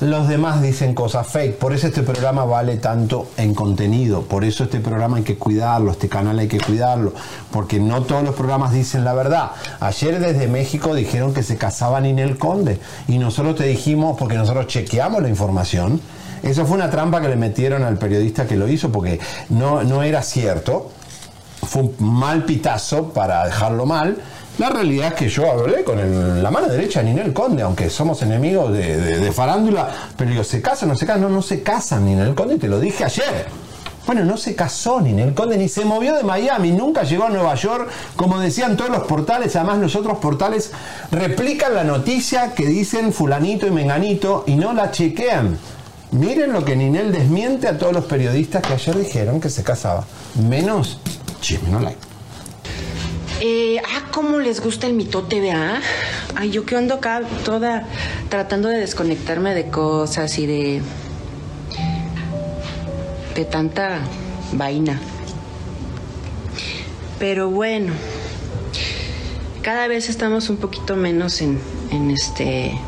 Los 0.03 0.27
demás 0.27 0.61
dicen 0.61 0.95
cosas 0.95 1.29
fake, 1.29 1.59
por 1.59 1.73
eso 1.73 1.87
este 1.87 2.03
programa 2.03 2.45
vale 2.45 2.77
tanto 2.77 3.29
en 3.37 3.55
contenido, 3.55 4.23
por 4.23 4.45
eso 4.45 4.65
este 4.65 4.81
programa 4.81 5.19
hay 5.19 5.23
que 5.23 5.39
cuidarlo, 5.39 5.93
este 5.93 6.09
canal 6.09 6.41
hay 6.41 6.49
que 6.49 6.59
cuidarlo, 6.59 7.13
porque 7.53 7.79
no 7.79 8.03
todos 8.03 8.25
los 8.25 8.35
programas 8.35 8.73
dicen 8.73 9.05
la 9.05 9.15
verdad. 9.15 9.53
Ayer 9.79 10.19
desde 10.19 10.49
México 10.49 10.97
dijeron 10.97 11.33
que 11.33 11.45
se 11.45 11.57
casaba 11.57 12.01
Ninel 12.01 12.37
Conde 12.37 12.81
y 13.07 13.19
nosotros 13.19 13.55
te 13.55 13.63
dijimos, 13.63 14.17
porque 14.19 14.35
nosotros 14.35 14.67
chequeamos 14.67 15.23
la 15.23 15.29
información, 15.29 16.01
Eso 16.43 16.67
fue 16.67 16.75
una 16.75 16.91
trampa 16.91 17.21
que 17.21 17.29
le 17.29 17.37
metieron 17.37 17.85
al 17.85 17.97
periodista 17.97 18.49
que 18.49 18.57
lo 18.57 18.67
hizo 18.67 18.91
porque 18.91 19.21
no, 19.51 19.85
no 19.85 20.03
era 20.03 20.23
cierto. 20.23 20.91
Fue 21.63 21.83
un 21.83 21.95
mal 22.01 22.43
pitazo 22.45 23.13
para 23.13 23.45
dejarlo 23.45 23.87
mal. 23.87 24.17
La 24.59 24.69
realidad 24.69 25.09
es 25.09 25.15
que 25.15 25.29
yo 25.29 25.51
hablé 25.51 25.83
con 25.83 26.43
la 26.43 26.51
mano 26.51 26.69
derecha 26.69 27.03
de 27.03 27.07
Ninel 27.07 27.33
Conde, 27.33 27.63
aunque 27.63 27.89
somos 27.89 28.21
enemigos 28.23 28.73
de, 28.73 29.33
farándula, 29.33 29.89
pero 30.17 30.31
digo, 30.31 30.45
¿se 30.45 30.61
casan 30.61 30.91
no 30.91 30.95
se 30.95 31.07
casan? 31.07 31.23
No, 31.23 31.31
no 31.31 31.41
se 31.41 31.63
casan 31.63 32.05
Ninel 32.05 32.35
Conde, 32.35 32.59
te 32.59 32.69
lo 32.69 32.79
dije 32.79 33.05
ayer. 33.05 33.47
Bueno, 34.07 34.25
no 34.25 34.37
se 34.37 34.55
casó 34.55 35.01
Ninel 35.01 35.33
Conde, 35.33 35.57
ni 35.57 35.69
se 35.69 35.85
movió 35.87 36.15
de 36.15 36.23
Miami, 36.23 36.73
nunca 36.73 37.03
llegó 37.05 37.25
a 37.25 37.31
Nueva 37.31 37.55
York, 37.55 37.89
como 38.15 38.41
decían 38.41 38.77
todos 38.77 38.91
los 38.91 39.05
portales, 39.05 39.57
además 39.57 39.79
los 39.79 39.97
otros 39.97 40.19
portales 40.19 40.73
replican 41.11 41.75
la 41.75 41.85
noticia 41.85 42.53
que 42.55 42.67
dicen 42.67 43.13
fulanito 43.13 43.67
y 43.67 43.71
menganito 43.71 44.45
y 44.47 44.57
no 44.57 44.75
la 44.75 44.91
chequean. 44.91 45.57
Miren 46.11 46.53
lo 46.53 46.63
que 46.63 46.77
Ninel 46.77 47.11
desmiente 47.11 47.69
a 47.69 47.79
todos 47.79 47.95
los 47.95 48.05
periodistas 48.05 48.61
que 48.63 48.75
ayer 48.75 48.99
dijeron 48.99 49.41
que 49.41 49.49
se 49.49 49.63
casaba. 49.63 50.05
Menos 50.35 50.99
chisme, 51.41 51.71
no 51.71 51.81
like. 51.81 52.12
Eh, 53.45 53.83
ah, 53.85 54.05
cómo 54.13 54.39
les 54.39 54.61
gusta 54.61 54.87
el 54.87 54.93
mitote, 54.93 55.41
¿vea? 55.41 55.83
Ay, 56.37 56.53
yo 56.53 56.65
que 56.65 56.77
ando 56.77 56.95
acá 56.95 57.23
toda 57.45 57.89
tratando 58.29 58.69
de 58.69 58.79
desconectarme 58.79 59.53
de 59.53 59.67
cosas 59.67 60.39
y 60.39 60.47
de. 60.47 60.81
de 63.35 63.45
tanta 63.45 63.99
vaina. 64.53 65.01
Pero 67.19 67.51
bueno, 67.51 67.93
cada 69.63 69.89
vez 69.89 70.09
estamos 70.09 70.49
un 70.49 70.59
poquito 70.59 70.95
menos 70.95 71.41
en, 71.43 71.59
en 71.91 72.13
este. 72.13 72.79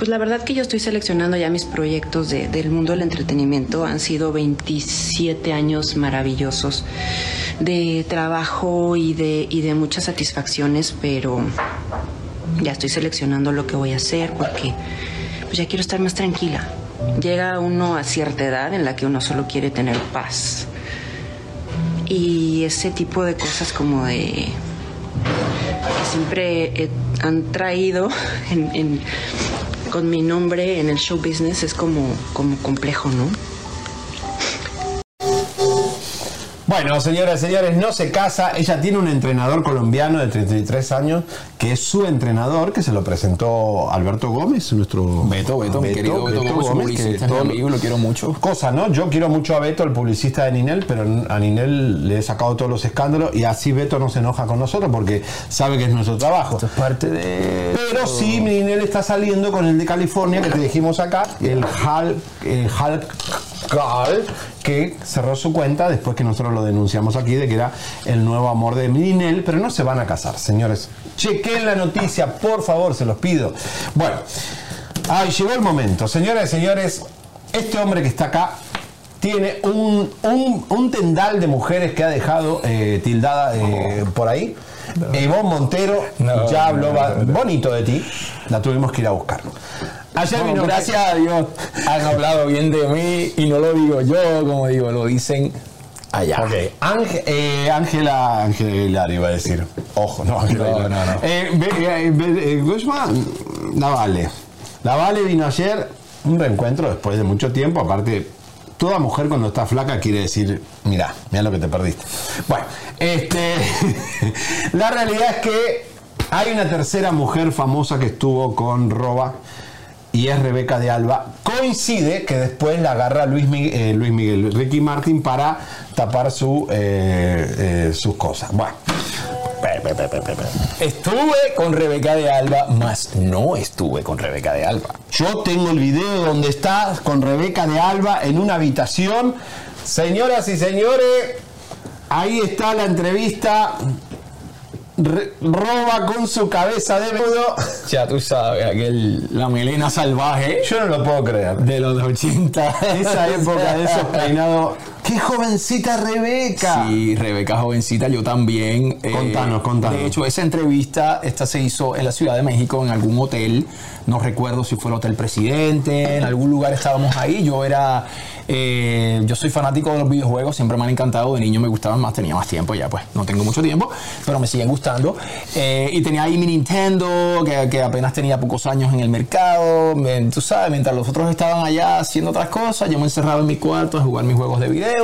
Pues 0.00 0.08
la 0.08 0.16
verdad 0.16 0.42
que 0.44 0.54
yo 0.54 0.62
estoy 0.62 0.80
seleccionando 0.80 1.36
ya 1.36 1.50
mis 1.50 1.64
proyectos 1.66 2.30
de- 2.30 2.48
del 2.48 2.70
mundo 2.70 2.92
del 2.92 3.02
entretenimiento. 3.02 3.84
Han 3.84 4.00
sido 4.00 4.32
27 4.32 5.52
años 5.52 5.94
maravillosos 5.96 6.84
de 7.60 8.06
trabajo 8.08 8.96
y 8.96 9.12
de, 9.12 9.46
y 9.50 9.60
de 9.60 9.74
muchas 9.74 10.04
satisfacciones, 10.04 10.94
pero 11.02 11.42
ya 12.62 12.72
estoy 12.72 12.88
seleccionando 12.88 13.52
lo 13.52 13.66
que 13.66 13.76
voy 13.76 13.92
a 13.92 13.96
hacer 13.96 14.32
porque 14.32 14.72
pues 15.44 15.58
ya 15.58 15.66
quiero 15.66 15.82
estar 15.82 16.00
más 16.00 16.14
tranquila. 16.14 16.66
Llega 17.20 17.58
uno 17.60 17.96
a 17.96 18.02
cierta 18.04 18.42
edad 18.44 18.72
en 18.72 18.86
la 18.86 18.96
que 18.96 19.04
uno 19.04 19.20
solo 19.20 19.46
quiere 19.48 19.70
tener 19.70 19.98
paz. 20.14 20.66
Y 22.06 22.64
ese 22.64 22.90
tipo 22.90 23.22
de 23.22 23.34
cosas 23.34 23.74
como 23.74 24.06
de 24.06 24.16
que 24.16 26.10
siempre 26.10 26.88
han 27.22 27.52
traído 27.52 28.08
en- 28.50 28.70
en- 28.74 29.00
con 29.90 30.08
mi 30.08 30.22
nombre 30.22 30.80
en 30.80 30.88
el 30.88 30.96
show 30.96 31.18
business 31.18 31.62
es 31.62 31.74
como, 31.74 32.14
como 32.32 32.56
complejo, 32.58 33.10
¿no? 33.10 33.28
Bueno, 36.70 37.00
señoras 37.00 37.42
y 37.42 37.46
señores, 37.46 37.76
no 37.76 37.92
se 37.92 38.12
casa. 38.12 38.52
Ella 38.56 38.80
tiene 38.80 38.96
un 38.96 39.08
entrenador 39.08 39.64
colombiano 39.64 40.20
de 40.20 40.28
33 40.28 40.92
años 40.92 41.24
que 41.58 41.72
es 41.72 41.80
su 41.80 42.06
entrenador, 42.06 42.72
que 42.72 42.84
se 42.84 42.92
lo 42.92 43.02
presentó 43.02 43.90
Alberto 43.90 44.30
Gómez, 44.30 44.72
nuestro. 44.74 45.24
Beto, 45.24 45.58
Beto, 45.58 45.80
mi 45.80 45.92
querido 45.92 46.22
Beto 46.22 46.44
Gómez, 46.44 46.66
su 46.68 46.72
publicista, 46.72 47.26
es 47.26 47.32
mi 47.32 47.38
amigo, 47.38 47.70
lo 47.70 47.78
quiero 47.78 47.98
mucho. 47.98 48.34
Cosa, 48.34 48.70
¿no? 48.70 48.86
Yo 48.92 49.10
quiero 49.10 49.28
mucho 49.28 49.56
a 49.56 49.58
Beto, 49.58 49.82
el 49.82 49.90
publicista 49.92 50.44
de 50.44 50.52
Ninel, 50.52 50.84
pero 50.86 51.02
a 51.28 51.40
Ninel 51.40 52.06
le 52.06 52.18
he 52.18 52.22
sacado 52.22 52.54
todos 52.54 52.70
los 52.70 52.84
escándalos 52.84 53.34
y 53.34 53.42
así 53.42 53.72
Beto 53.72 53.98
no 53.98 54.08
se 54.08 54.20
enoja 54.20 54.46
con 54.46 54.60
nosotros 54.60 54.92
porque 54.92 55.24
sabe 55.48 55.76
que 55.76 55.86
es 55.86 55.92
nuestro 55.92 56.18
trabajo. 56.18 56.56
es 56.62 56.70
parte 56.70 57.10
de. 57.10 57.74
Pero 57.74 58.06
sí, 58.06 58.40
Ninel 58.40 58.82
está 58.82 59.02
saliendo 59.02 59.50
con 59.50 59.66
el 59.66 59.76
de 59.76 59.86
California 59.86 60.40
que 60.40 60.50
te 60.50 60.58
dijimos 60.58 61.00
acá, 61.00 61.24
el 61.40 61.64
Hulk, 61.64 62.44
el 62.44 62.66
Hulk 62.66 63.49
Girl, 63.68 64.24
que 64.62 64.96
cerró 65.04 65.36
su 65.36 65.52
cuenta 65.52 65.88
después 65.88 66.16
que 66.16 66.24
nosotros 66.24 66.52
lo 66.54 66.64
denunciamos 66.64 67.16
aquí 67.16 67.34
de 67.34 67.46
que 67.48 67.54
era 67.54 67.72
el 68.06 68.24
nuevo 68.24 68.48
amor 68.48 68.74
de 68.74 68.88
Ninel, 68.88 69.44
pero 69.44 69.58
no 69.58 69.70
se 69.70 69.82
van 69.82 69.98
a 70.00 70.06
casar, 70.06 70.38
señores. 70.38 70.88
Chequen 71.16 71.66
la 71.66 71.74
noticia, 71.74 72.34
por 72.36 72.62
favor, 72.62 72.94
se 72.94 73.04
los 73.04 73.18
pido. 73.18 73.52
Bueno, 73.94 74.16
ay, 75.08 75.30
llegó 75.30 75.52
el 75.52 75.60
momento. 75.60 76.08
Señoras 76.08 76.44
y 76.44 76.56
señores, 76.56 77.02
este 77.52 77.78
hombre 77.78 78.02
que 78.02 78.08
está 78.08 78.26
acá 78.26 78.52
tiene 79.20 79.58
un, 79.64 80.10
un- 80.22 80.64
un 80.70 80.90
tendal 80.90 81.38
de 81.40 81.46
mujeres 81.46 81.92
que 81.92 82.02
ha 82.02 82.08
dejado 82.08 82.62
eh, 82.64 83.00
tildada 83.04 83.54
eh, 83.56 84.04
por 84.14 84.28
ahí. 84.28 84.56
Ivonne 85.12 85.42
Montero 85.44 86.02
No, 86.18 86.50
ya 86.50 86.66
habló 86.66 86.92
no, 86.92 87.08
no, 87.08 87.24
no. 87.24 87.32
bonito 87.34 87.70
de 87.70 87.82
ti. 87.82 88.04
La 88.48 88.60
tuvimos 88.62 88.90
que 88.90 89.02
ir 89.02 89.06
a 89.06 89.10
buscar. 89.12 89.40
Ayer 90.14 90.40
No, 90.40 90.46
vino 90.46 90.62
gracias 90.64 90.96
a 90.96 91.14
Dios 91.14 91.46
han 91.86 92.00
hablado 92.02 92.46
bien 92.46 92.70
de 92.70 92.88
mí 92.88 93.32
y 93.36 93.48
no 93.48 93.58
lo 93.58 93.72
digo 93.72 94.00
yo, 94.02 94.40
como 94.46 94.66
digo, 94.66 94.90
lo 94.90 95.06
dicen 95.06 95.52
allá. 96.12 96.42
Ok, 96.42 96.50
eh, 97.26 97.70
Ángela, 97.70 98.42
Ángela 98.44 98.70
Hilar 98.74 99.10
iba 99.12 99.28
a 99.28 99.30
decir. 99.30 99.64
Ojo, 99.94 100.24
no, 100.24 100.40
Ángela 100.40 100.64
No, 100.72 100.88
no, 100.88 101.06
no. 101.06 101.12
Eh, 101.22 101.50
eh, 101.52 102.10
ve- 102.12 102.52
eh, 102.54 102.60
¿cómo 102.60 102.74
se 102.78 102.86
llama? 102.86 103.08
La 103.76 103.88
Vale. 103.90 104.28
La 104.82 104.96
Vale 104.96 105.22
vino 105.22 105.46
ayer, 105.46 105.88
un 106.24 106.38
reencuentro 106.38 106.88
después 106.90 107.16
de 107.16 107.22
mucho 107.22 107.52
tiempo. 107.52 107.80
Aparte, 107.80 108.26
toda 108.78 108.98
mujer 108.98 109.28
cuando 109.28 109.48
está 109.48 109.64
flaca 109.66 110.00
quiere 110.00 110.20
decir, 110.22 110.60
mira, 110.84 111.14
mira 111.30 111.42
lo 111.44 111.50
que 111.52 111.58
te 111.58 111.68
perdiste. 111.68 112.04
Bueno, 112.48 112.64
este, 112.98 113.54
la 114.72 114.90
realidad 114.90 115.30
es 115.30 115.36
que 115.36 115.86
hay 116.30 116.52
una 116.52 116.68
tercera 116.68 117.12
mujer 117.12 117.52
famosa 117.52 117.98
que 117.98 118.06
estuvo 118.06 118.54
con 118.56 118.90
Roba 118.90 119.34
y 120.12 120.28
es 120.28 120.38
Rebeca 120.40 120.78
de 120.78 120.90
Alba. 120.90 121.26
Coincide 121.42 122.24
que 122.24 122.36
después 122.36 122.80
la 122.80 122.92
agarra 122.92 123.26
Luis 123.26 123.48
Miguel, 123.48 123.74
eh, 123.74 123.92
Luis 123.94 124.10
Miguel 124.10 124.52
Ricky 124.52 124.80
Martin 124.80 125.22
para 125.22 125.58
tapar 125.94 126.30
su, 126.30 126.66
eh, 126.70 127.88
eh, 127.88 127.92
sus 127.94 128.16
cosas. 128.16 128.52
Bueno. 128.52 128.74
Estuve 130.80 131.54
con 131.56 131.72
Rebeca 131.72 132.14
de 132.14 132.30
Alba, 132.30 132.66
más 132.68 133.14
no 133.16 133.56
estuve 133.56 134.02
con 134.02 134.18
Rebeca 134.18 134.52
de 134.52 134.64
Alba. 134.64 134.90
Yo 135.12 135.42
tengo 135.42 135.70
el 135.70 135.78
video 135.78 136.24
donde 136.24 136.48
estás 136.48 137.00
con 137.00 137.22
Rebeca 137.22 137.66
de 137.66 137.78
Alba 137.78 138.20
en 138.22 138.38
una 138.38 138.54
habitación. 138.54 139.34
Señoras 139.84 140.48
y 140.48 140.56
señores, 140.56 141.36
ahí 142.08 142.40
está 142.40 142.74
la 142.74 142.84
entrevista. 142.84 143.74
Roba 145.40 146.06
con 146.06 146.28
su 146.28 146.48
cabeza 146.48 147.00
de 147.00 147.12
nudo. 147.12 147.54
Ya 147.88 148.06
tú 148.06 148.20
sabes, 148.20 148.64
aquel, 148.64 149.26
la 149.36 149.48
melena 149.48 149.90
salvaje. 149.90 150.62
Yo 150.68 150.80
no 150.80 150.98
lo 150.98 151.04
puedo 151.04 151.24
creer. 151.24 151.56
De 151.56 151.80
los 151.80 152.02
80. 152.02 152.68
Esa 153.00 153.28
época 153.28 153.76
de 153.76 153.84
esos 153.84 154.04
peinados. 154.06 154.74
¡Qué 155.10 155.18
jovencita 155.18 155.96
Rebeca! 155.96 156.86
Sí, 156.88 157.16
Rebeca 157.16 157.56
jovencita, 157.56 158.06
yo 158.06 158.22
también. 158.22 158.96
eh, 159.02 159.10
Contanos, 159.10 159.60
contanos. 159.62 159.98
De 159.98 160.06
hecho, 160.06 160.24
esa 160.24 160.42
entrevista, 160.42 161.18
esta 161.24 161.46
se 161.46 161.60
hizo 161.60 161.96
en 161.96 162.04
la 162.04 162.12
Ciudad 162.12 162.36
de 162.36 162.44
México, 162.44 162.84
en 162.84 162.92
algún 162.92 163.18
hotel. 163.18 163.66
No 164.06 164.20
recuerdo 164.20 164.62
si 164.62 164.76
fue 164.76 164.90
el 164.92 164.96
Hotel 164.98 165.14
Presidente, 165.14 166.16
en 166.16 166.22
algún 166.22 166.48
lugar 166.50 166.72
estábamos 166.72 167.16
ahí. 167.16 167.42
Yo 167.42 167.64
era. 167.64 168.06
eh, 168.48 169.20
yo 169.24 169.36
soy 169.36 169.50
fanático 169.50 169.92
de 169.92 169.98
los 169.98 170.08
videojuegos, 170.08 170.54
siempre 170.56 170.76
me 170.76 170.84
han 170.84 170.90
encantado. 170.90 171.34
De 171.34 171.40
niño 171.40 171.60
me 171.60 171.68
gustaban 171.68 172.00
más, 172.00 172.12
tenía 172.14 172.34
más 172.36 172.46
tiempo, 172.46 172.74
ya 172.76 172.88
pues 172.88 173.02
no 173.14 173.24
tengo 173.24 173.42
mucho 173.44 173.62
tiempo, 173.62 173.90
pero 174.24 174.38
me 174.40 174.46
siguen 174.46 174.68
gustando. 174.68 175.16
Eh, 175.56 175.90
y 175.92 176.02
tenía 176.02 176.22
ahí 176.24 176.38
mi 176.38 176.46
Nintendo, 176.46 177.42
que, 177.44 177.68
que 177.68 177.82
apenas 177.82 178.12
tenía 178.12 178.38
pocos 178.40 178.66
años 178.66 178.92
en 178.92 179.00
el 179.00 179.08
mercado. 179.08 179.94
Me- 179.96 180.20
tú 180.30 180.40
sabes, 180.40 180.70
mientras 180.70 180.94
los 180.94 181.08
otros 181.08 181.28
estaban 181.30 181.64
allá 181.64 181.98
haciendo 181.98 182.30
otras 182.30 182.48
cosas, 182.48 182.88
yo 182.90 182.98
me 182.98 183.04
encerraba 183.04 183.40
en 183.40 183.46
mi 183.46 183.56
cuarto 183.56 183.98
a 183.98 184.02
jugar 184.02 184.24
mis 184.24 184.36
juegos 184.36 184.58
de 184.60 184.68
video. 184.68 184.99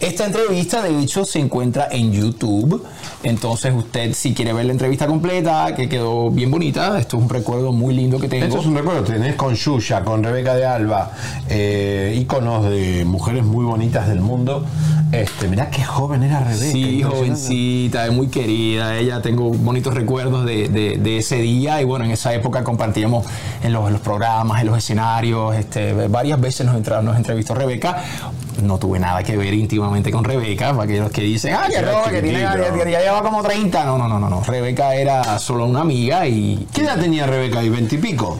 Esta 0.00 0.26
entrevista, 0.26 0.82
de 0.82 0.98
hecho, 1.00 1.24
se 1.24 1.38
encuentra 1.38 1.88
en 1.90 2.12
YouTube. 2.12 2.84
Entonces, 3.22 3.72
usted, 3.72 4.12
si 4.14 4.34
quiere 4.34 4.52
ver 4.52 4.64
la 4.66 4.72
entrevista 4.72 5.06
completa, 5.06 5.74
que 5.76 5.88
quedó 5.88 6.28
bien 6.30 6.50
bonita, 6.50 6.98
esto 6.98 7.16
es 7.18 7.22
un 7.22 7.28
recuerdo 7.28 7.70
muy 7.72 7.94
lindo 7.94 8.18
que 8.18 8.28
tengo. 8.28 8.46
Esto 8.46 8.58
es 8.60 8.66
un 8.66 8.74
recuerdo, 8.76 9.02
tenés 9.04 9.36
con 9.36 9.54
Yuya, 9.54 10.02
con 10.02 10.24
Rebeca 10.24 10.56
de 10.56 10.66
Alba, 10.66 11.12
eh, 11.48 12.16
íconos 12.20 12.64
de 12.68 13.04
mujeres 13.04 13.44
muy 13.44 13.64
bonitas 13.64 14.08
del 14.08 14.20
mundo. 14.20 14.64
Este, 15.12 15.46
mirá 15.46 15.70
qué 15.70 15.84
joven 15.84 16.22
era 16.24 16.40
Rebeca. 16.40 16.72
Sí, 16.72 17.02
jovencita, 17.02 18.06
es 18.06 18.12
muy 18.12 18.26
querida. 18.28 18.96
Ella 18.98 19.22
tengo 19.22 19.50
bonitos 19.50 19.94
recuerdos 19.94 20.44
de, 20.46 20.68
de- 20.68 20.96
de 20.96 21.18
ese 21.18 21.36
día. 21.36 21.80
Y 21.80 21.84
bueno, 21.84 22.04
en 22.06 22.10
esa 22.10 22.32
época 22.34 22.64
compartíamos 22.64 23.24
en 23.62 23.72
los, 23.72 23.86
en 23.86 23.92
los 23.92 24.02
programas, 24.02 24.62
en 24.62 24.66
los 24.68 24.78
escenarios. 24.78 25.54
Este, 25.54 25.92
varias 26.08 26.40
veces 26.40 26.66
nos, 26.66 26.74
entra- 26.74 27.02
nos 27.02 27.16
entrevistó 27.16 27.54
Rebeca. 27.54 28.02
No 28.62 28.78
tuve 28.78 28.98
nada 28.98 29.22
que 29.22 29.36
ver 29.36 29.52
íntimamente 29.54 30.10
con 30.10 30.24
Rebeca, 30.24 30.70
para 30.70 30.84
aquellos 30.84 31.10
que 31.10 31.22
dicen, 31.22 31.54
ah, 31.54 31.66
que 31.68 31.80
Roba, 31.82 32.10
que 32.10 32.22
tiene, 32.22 32.40
ya, 32.40 32.56
ya 32.88 33.00
lleva 33.00 33.22
como 33.22 33.42
30. 33.42 33.84
No, 33.84 33.98
no, 33.98 34.08
no, 34.08 34.18
no, 34.18 34.28
no. 34.28 34.42
Rebeca 34.42 34.94
era 34.94 35.38
solo 35.38 35.66
una 35.66 35.80
amiga 35.80 36.26
y. 36.26 36.66
¿Qué 36.72 36.82
edad 36.82 36.98
tenía 36.98 37.26
Rebeca 37.26 37.58
ahí? 37.60 37.68
¿Veintipico? 37.68 38.38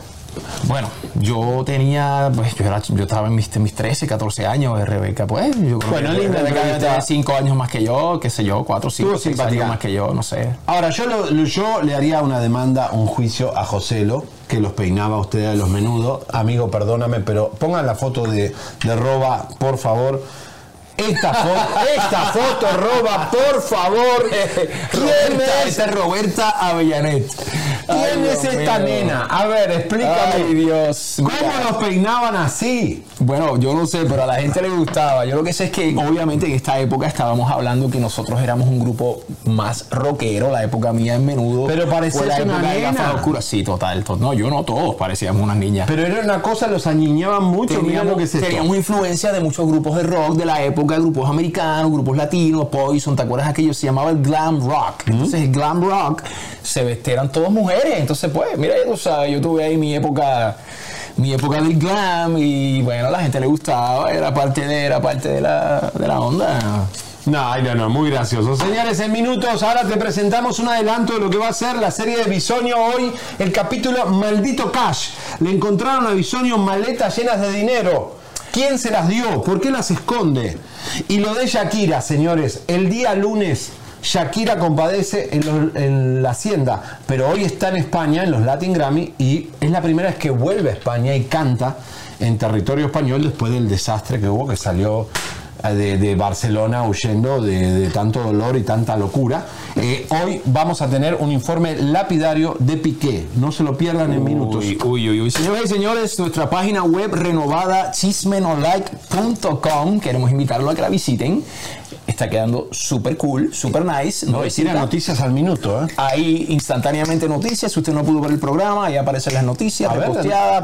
Bueno, 0.64 0.88
yo 1.16 1.62
tenía, 1.66 2.30
pues 2.34 2.54
yo, 2.54 2.64
era, 2.64 2.80
yo 2.80 3.02
estaba 3.02 3.28
en 3.28 3.34
mis, 3.34 3.54
mis 3.58 3.74
13, 3.74 4.06
14 4.06 4.46
años, 4.46 4.80
Rebeca, 4.88 5.26
pues. 5.26 5.54
Yo 5.60 5.78
creo 5.78 5.92
Bueno, 5.92 6.12
que 6.14 6.20
linda 6.20 6.38
Rebeca 6.40 6.78
tiene 6.78 7.00
5 7.02 7.34
años 7.36 7.54
más 7.56 7.68
que 7.70 7.82
yo, 7.84 8.18
qué 8.18 8.30
sé 8.30 8.42
yo, 8.44 8.64
4, 8.64 8.88
5, 8.90 9.12
Estuvo 9.14 9.22
6 9.34 9.40
años 9.40 9.68
más 9.68 9.78
que 9.78 9.92
yo, 9.92 10.14
no 10.14 10.22
sé. 10.22 10.48
Ahora, 10.66 10.88
yo, 10.90 11.06
lo- 11.06 11.30
lo- 11.30 11.44
yo 11.44 11.82
le 11.82 11.94
haría 11.94 12.22
una 12.22 12.40
demanda, 12.40 12.90
un 12.92 13.06
juicio 13.06 13.56
a 13.56 13.64
Joselo, 13.66 14.24
que 14.52 14.60
los 14.60 14.74
peinaba 14.74 15.16
a 15.16 15.20
ustedes 15.20 15.48
a 15.48 15.54
los 15.54 15.70
menudos. 15.70 16.26
Amigo, 16.30 16.70
perdóname, 16.70 17.20
pero 17.20 17.48
pongan 17.58 17.86
la 17.86 17.94
foto 17.94 18.24
de, 18.24 18.54
de 18.84 18.96
Roba, 18.96 19.48
por 19.58 19.78
favor. 19.78 20.22
Esta 20.96 21.32
foto, 21.34 21.58
esta 21.96 22.18
foto, 22.32 22.66
Roba, 22.76 23.30
por 23.30 23.62
favor. 23.62 24.28
¿Quién 24.90 25.02
Roberta, 25.02 25.62
es? 25.62 25.68
esta 25.68 25.84
es 25.86 25.90
Roberta 25.94 26.50
Avellanet. 26.50 27.26
¿Quién 27.86 27.98
Ay, 27.98 28.28
es 28.28 28.42
Dios 28.42 28.54
esta 28.54 28.78
mío. 28.78 28.88
nena? 28.88 29.22
A 29.28 29.46
ver, 29.46 29.70
explícame. 29.72 30.32
Ay, 30.34 30.54
Dios. 30.54 31.14
¿Cómo 31.16 31.30
Mira. 31.30 31.64
los 31.70 31.76
peinaban 31.84 32.36
así? 32.36 33.04
Bueno, 33.18 33.56
yo 33.58 33.74
no 33.74 33.86
sé, 33.86 34.04
pero 34.08 34.22
a 34.22 34.26
la 34.26 34.34
gente 34.36 34.62
le 34.62 34.68
gustaba. 34.68 35.24
Yo 35.24 35.34
lo 35.34 35.42
que 35.42 35.52
sé 35.52 35.64
es 35.64 35.70
que 35.70 35.88
obviamente 35.96 36.46
en 36.46 36.52
esta 36.52 36.78
época 36.78 37.06
estábamos 37.08 37.50
hablando 37.50 37.90
que 37.90 37.98
nosotros 37.98 38.40
éramos 38.40 38.68
un 38.68 38.78
grupo 38.78 39.22
más 39.44 39.86
rockero, 39.90 40.50
la 40.52 40.62
época 40.62 40.92
mía 40.92 41.14
en 41.14 41.26
menudo. 41.26 41.66
Pero 41.66 41.88
parecías 41.88 42.24
fue 42.24 42.36
la 42.36 42.42
una 42.44 42.52
época 42.54 42.68
de 42.72 42.78
nena. 42.80 42.92
gafas 42.92 43.14
oscuras. 43.16 43.44
Sí, 43.44 43.64
total, 43.64 44.04
to- 44.04 44.16
No, 44.16 44.32
yo 44.34 44.48
no, 44.48 44.62
todos 44.64 44.94
parecíamos 44.94 45.42
unas 45.42 45.56
niñas. 45.56 45.86
Pero 45.88 46.02
era 46.06 46.20
una 46.20 46.40
cosa, 46.42 46.68
los 46.68 46.86
añiñaban 46.86 47.42
mucho. 47.44 47.74
Teníamos, 47.80 48.12
lo 48.12 48.16
que 48.18 48.24
esto. 48.24 48.38
teníamos 48.38 48.76
influencia 48.76 49.32
de 49.32 49.40
muchos 49.40 49.66
grupos 49.66 49.96
de 49.96 50.02
rock 50.04 50.36
de 50.36 50.44
la 50.44 50.62
época, 50.62 50.81
grupos 50.86 51.28
americanos, 51.28 51.90
grupos 51.90 52.16
latinos, 52.16 52.66
Poison, 52.66 53.16
¿te 53.16 53.22
acuerdas 53.22 53.48
aquello? 53.48 53.74
Se 53.74 53.86
llamaba 53.86 54.10
el 54.10 54.22
glam 54.22 54.60
rock. 54.60 55.02
Entonces 55.06 55.42
el 55.42 55.52
glam 55.52 55.82
rock 55.82 56.22
se 56.62 56.84
vestían 56.84 57.30
todas 57.30 57.50
mujeres. 57.50 57.98
Entonces, 57.98 58.30
pues, 58.32 58.56
mira, 58.58 58.74
ya 58.76 58.90
tú 58.90 58.96
sabes, 58.96 59.32
yo 59.32 59.40
tuve 59.40 59.64
ahí 59.64 59.76
mi 59.76 59.94
época, 59.94 60.56
mi 61.16 61.32
época 61.32 61.60
del 61.60 61.78
glam 61.78 62.36
y 62.38 62.82
bueno, 62.82 63.08
a 63.08 63.10
la 63.10 63.20
gente 63.20 63.40
le 63.40 63.46
gustaba, 63.46 64.10
era 64.12 64.32
parte 64.32 64.66
de, 64.66 64.84
era 64.84 65.00
parte 65.00 65.28
de 65.28 65.40
la, 65.40 65.92
de 65.94 66.08
la 66.08 66.20
onda. 66.20 66.88
No, 67.24 67.56
no, 67.58 67.74
no, 67.76 67.88
muy 67.88 68.10
gracioso. 68.10 68.56
Señores, 68.56 68.98
en 68.98 69.12
minutos 69.12 69.62
ahora 69.62 69.84
te 69.84 69.96
presentamos 69.96 70.58
un 70.58 70.68
adelanto 70.68 71.12
de 71.12 71.20
lo 71.20 71.30
que 71.30 71.38
va 71.38 71.48
a 71.48 71.52
ser 71.52 71.76
la 71.76 71.92
serie 71.92 72.16
de 72.16 72.24
Bisonio 72.24 72.76
hoy, 72.76 73.12
el 73.38 73.52
capítulo 73.52 74.06
Maldito 74.06 74.72
Cash. 74.72 75.10
Le 75.38 75.52
encontraron 75.52 76.06
a 76.08 76.10
Bisonio 76.10 76.58
maletas 76.58 77.16
llenas 77.16 77.40
de 77.40 77.52
dinero. 77.52 78.16
¿Quién 78.50 78.78
se 78.78 78.90
las 78.90 79.08
dio? 79.08 79.40
¿Por 79.42 79.60
qué 79.60 79.70
las 79.70 79.90
esconde? 79.92 80.58
Y 81.08 81.18
lo 81.18 81.34
de 81.34 81.46
Shakira, 81.46 82.00
señores, 82.00 82.62
el 82.66 82.88
día 82.88 83.14
lunes 83.14 83.72
Shakira 84.02 84.58
compadece 84.58 85.30
en, 85.32 86.22
la 86.22 86.30
hacienda, 86.30 86.98
pero 87.06 87.28
hoy 87.28 87.44
está 87.44 87.68
en 87.68 87.76
España, 87.76 88.24
en 88.24 88.32
los 88.32 88.42
Latin 88.42 88.72
Grammy, 88.72 89.14
y 89.16 89.50
es 89.60 89.70
la 89.70 89.80
primera 89.80 90.08
vez 90.08 90.18
que 90.18 90.30
vuelve 90.30 90.70
a 90.70 90.72
España 90.72 91.14
y 91.14 91.24
canta 91.24 91.76
en 92.18 92.36
territorio 92.36 92.86
español 92.86 93.22
después 93.22 93.52
del 93.52 93.68
desastre 93.68 94.20
que 94.20 94.28
hubo, 94.28 94.48
que 94.48 94.56
salió 94.56 95.08
de, 95.70 95.98
de 95.98 96.14
Barcelona 96.16 96.84
huyendo 96.84 97.40
de, 97.40 97.72
de 97.72 97.90
tanto 97.90 98.22
dolor 98.22 98.56
y 98.56 98.62
tanta 98.62 98.96
locura. 98.96 99.46
Eh, 99.76 100.06
hoy 100.10 100.40
vamos 100.46 100.82
a 100.82 100.88
tener 100.88 101.14
un 101.14 101.30
informe 101.32 101.76
lapidario 101.76 102.56
de 102.58 102.76
Piqué. 102.76 103.26
No 103.36 103.52
se 103.52 103.62
lo 103.62 103.76
pierdan 103.76 104.12
en 104.12 104.24
minutos. 104.24 104.64
Uy, 104.64 104.78
uy, 104.84 105.20
uy, 105.20 105.28
y 105.28 105.68
señores, 105.68 106.18
nuestra 106.18 106.50
página 106.50 106.82
web 106.82 107.14
renovada 107.14 107.92
chismenolike.com, 107.92 110.00
queremos 110.00 110.30
invitarlo 110.30 110.70
a 110.70 110.74
que 110.74 110.82
la 110.82 110.88
visiten. 110.88 111.42
Está 112.06 112.28
quedando 112.28 112.68
súper 112.72 113.16
cool, 113.16 113.54
súper 113.54 113.84
nice. 113.84 114.26
No, 114.26 114.42
tiene 114.42 114.72
noticias 114.72 115.20
al 115.20 115.32
minuto, 115.32 115.84
¿eh? 115.84 115.88
Ahí 115.96 116.46
instantáneamente 116.48 117.28
noticias. 117.28 117.72
Si 117.72 117.78
usted 117.78 117.92
no 117.92 118.02
pudo 118.02 118.20
ver 118.20 118.32
el 118.32 118.38
programa, 118.38 118.86
ahí 118.86 118.96
aparecen 118.96 119.34
las 119.34 119.44
noticias 119.44 119.90
A 119.90 119.94
ver, 119.94 120.10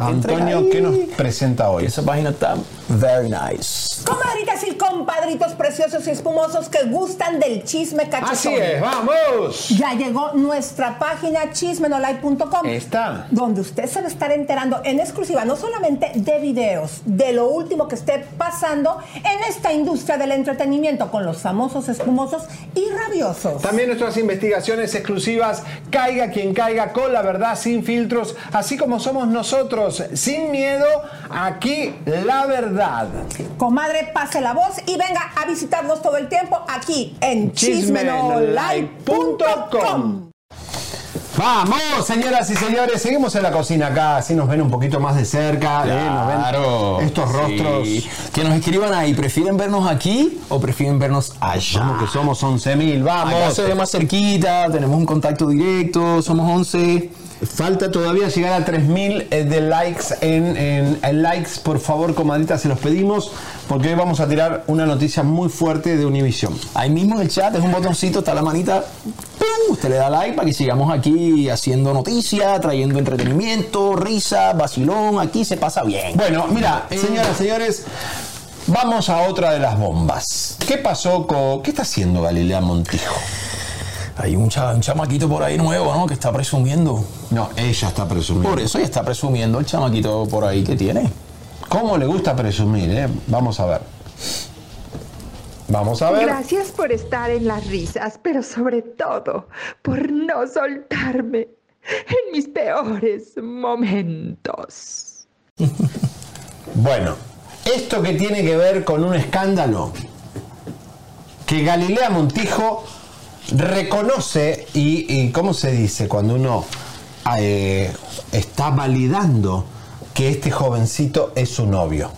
Antonio, 0.01 0.59
ahí. 0.59 0.69
¿qué 0.71 0.81
nos 0.81 0.97
presenta 1.17 1.71
hoy? 1.71 1.87
Esa 1.87 2.03
página 2.03 2.31
está 2.31 2.57
very 2.89 3.29
nice. 3.29 4.03
Comadritas 4.05 4.67
y 4.67 4.75
compadritos 4.77 5.53
preciosos 5.53 6.07
y 6.07 6.11
espumosos 6.11 6.69
que 6.69 6.85
gustan 6.85 7.39
del 7.39 7.65
chisme 7.65 8.09
cachotón. 8.09 8.33
Así 8.33 8.55
es, 8.55 8.81
vamos. 8.81 9.69
Ya 9.71 9.95
llegó 9.95 10.33
nuestra 10.35 10.99
página 10.99 11.53
chismenolite.com. 11.53 12.67
Está. 12.67 13.27
Donde 13.31 13.61
usted 13.61 13.87
se 13.87 14.01
va 14.01 14.07
a 14.07 14.09
estar 14.09 14.33
enterando 14.33 14.81
en 14.85 15.01
exclusiva 15.01 15.45
no 15.45 15.57
solamente 15.57 16.13
de 16.15 16.39
videos, 16.39 17.03
de 17.05 17.33
lo 17.33 17.49
último 17.49 17.89
que 17.89 17.97
esté 17.97 18.25
pasando 18.37 18.99
en 19.17 19.45
esta 19.49 19.73
industria 19.73 20.17
del 20.17 20.33
entretenimiento 20.33 21.11
con 21.11 21.25
los 21.25 21.39
famosos 21.39 21.89
espumosos 21.89 22.45
y 22.75 22.89
rabiosos. 22.91 23.63
También 23.63 23.89
nuestras 23.89 24.17
investigaciones 24.17 24.95
exclusivas, 24.95 25.63
caiga 25.91 26.31
quien 26.31 26.55
caiga, 26.55 26.93
con 26.93 27.13
la 27.13 27.23
verdad, 27.23 27.59
sin 27.59 27.85
filtros, 27.85 28.37
así 28.53 28.77
como 28.77 29.01
somos 29.01 29.29
nosotros, 29.29 30.03
sin 30.15 30.51
miedo, 30.51 30.87
aquí 31.31 31.95
la 32.07 32.47
verdad. 32.47 32.78
Comadre, 33.57 34.11
pase 34.15 34.41
la 34.41 34.53
voz 34.53 34.77
y 34.87 34.97
venga 34.97 35.33
a 35.37 35.45
visitarnos 35.47 36.01
todo 36.03 36.17
el 36.17 36.29
tiempo 36.29 36.59
aquí 36.69 37.17
en 37.21 37.53
chismenolite.com. 37.53 40.29
Vamos, 41.37 42.05
señoras 42.05 42.51
y 42.51 42.57
señores, 42.57 43.01
seguimos 43.01 43.33
en 43.37 43.45
la 43.45 43.53
cocina 43.53 43.87
acá, 43.89 44.17
así 44.17 44.35
nos 44.35 44.49
ven 44.49 44.61
un 44.61 44.71
poquito 44.73 44.99
más 44.99 45.15
de 45.15 45.25
cerca, 45.25 45.85
¿eh? 45.87 46.11
Nos 46.11 46.27
ven 46.27 46.37
Claro. 46.39 47.01
estos 47.01 47.33
rostros. 47.33 47.87
Sí. 47.87 48.09
Que 48.33 48.43
nos 48.43 48.55
escriban 48.55 48.93
ahí. 48.93 49.15
¿Prefieren 49.15 49.57
vernos 49.57 49.89
aquí 49.89 50.41
o 50.49 50.59
prefieren 50.59 50.99
vernos 50.99 51.37
allá? 51.39 51.79
Vamos, 51.81 52.03
que 52.03 52.09
somos 52.11 52.43
11.000, 52.43 53.05
vamos. 53.05 53.35
Acá 53.35 53.53
se 53.53 53.63
ve 53.63 53.77
más 53.77 53.89
cerquita, 53.89 54.67
tenemos 54.73 54.97
un 54.97 55.07
contacto 55.07 55.47
directo, 55.49 56.21
somos 56.23 56.51
11. 56.51 57.09
Falta 57.45 57.91
todavía 57.91 58.29
llegar 58.29 58.61
a 58.61 58.65
3000 58.65 59.29
eh, 59.31 59.45
de 59.45 59.61
likes 59.61 60.07
en, 60.21 60.57
en- 60.57 60.99
en 61.03 61.23
likes, 61.23 61.51
por 61.63 61.79
favor, 61.79 62.15
comadita, 62.15 62.59
se 62.59 62.69
los 62.69 62.79
pedimos, 62.81 63.31
porque 63.69 63.89
hoy 63.91 63.95
vamos 63.95 64.19
a 64.19 64.29
tirar 64.29 64.65
una 64.67 64.87
noticia 64.87 65.23
muy 65.23 65.49
fuerte 65.49 65.97
de 65.97 66.05
Univision. 66.05 66.53
Ahí 66.75 66.91
mismo 66.91 67.15
en 67.17 67.23
el 67.23 67.29
chat 67.29 67.55
es 67.55 67.63
un 67.63 67.71
botoncito, 67.71 68.19
está 68.21 68.35
la 68.35 68.43
manita. 68.43 68.85
¡pum! 69.39 69.47
Usted 69.73 69.89
le 69.91 69.97
da 69.97 70.11
like 70.11 70.35
para 70.35 70.47
que 70.47 70.53
sigamos 70.55 70.93
aquí 70.93 71.49
haciendo 71.49 71.93
noticias, 71.95 72.61
trayendo 72.61 72.99
entretenimiento, 72.99 73.95
risa, 73.95 74.53
vacilón. 74.55 75.21
Aquí 75.21 75.45
se 75.45 75.57
pasa 75.57 75.85
bien. 75.85 76.17
Bueno, 76.17 76.47
mira, 76.49 76.87
señoras 76.91 77.29
y 77.35 77.39
señores, 77.45 77.85
vamos 78.67 79.09
a 79.11 79.29
otra 79.29 79.53
de 79.53 79.61
las 79.61 79.79
bombas. 79.79 80.57
¿Qué 80.67 80.79
pasó 80.79 81.27
con. 81.27 81.63
¿Qué 81.63 81.71
está 81.71 81.83
haciendo 81.83 82.23
Galilea 82.23 82.61
Montijo? 82.61 83.15
Hay 84.19 84.35
un, 84.37 84.49
cha- 84.49 84.75
un 84.75 84.81
chamaquito 84.81 85.29
por 85.29 85.43
ahí 85.43 85.57
nuevo, 85.57 85.95
¿no? 85.95 86.07
Que 86.07 86.15
está 86.15 86.33
presumiendo. 86.33 87.05
No, 87.31 87.51
ella 87.57 87.89
está 87.89 88.07
presumiendo. 88.09 88.51
Por 88.51 88.61
eso 88.61 88.79
ella 88.79 88.87
está 88.87 89.03
presumiendo 89.05 89.59
el 89.61 89.67
chamaquito 89.67 90.27
por 90.27 90.45
ahí 90.45 90.65
que 90.65 90.75
tiene. 90.77 91.09
¿Cómo 91.69 91.97
le 91.97 92.07
gusta 92.07 92.35
presumir, 92.35 92.91
eh? 92.91 93.09
Vamos 93.29 93.61
a 93.61 93.67
ver. 93.67 93.81
Vamos 95.69 96.01
a 96.03 96.11
ver. 96.11 96.27
Gracias 96.27 96.69
por 96.73 96.91
estar 96.93 97.31
en 97.31 97.47
las 97.47 97.67
risas, 97.67 98.19
pero 98.23 98.43
sobre 98.43 98.83
todo 98.83 99.49
por 99.83 100.11
no 100.11 100.47
soltarme 100.47 101.41
en 101.41 102.33
mis 102.33 102.49
peores 102.49 103.37
momentos. 103.43 105.27
Bueno, 106.75 107.17
esto 107.65 108.03
que 108.03 108.13
tiene 108.13 108.43
que 108.45 108.55
ver 108.57 108.85
con 108.85 109.03
un 109.03 109.15
escándalo 109.15 109.91
que 111.47 111.63
Galilea 111.65 112.11
Montijo 112.11 112.85
reconoce 113.49 114.67
y, 114.75 115.31
¿cómo 115.31 115.55
se 115.55 115.73
dice? 115.73 116.09
Cuando 116.09 116.35
uno 116.35 116.65
eh, 117.39 117.93
está 118.33 118.71
validando 118.71 119.65
que 120.15 120.31
este 120.31 120.51
jovencito 120.51 121.33
es 121.35 121.51
su 121.51 121.67
novio. 121.67 122.11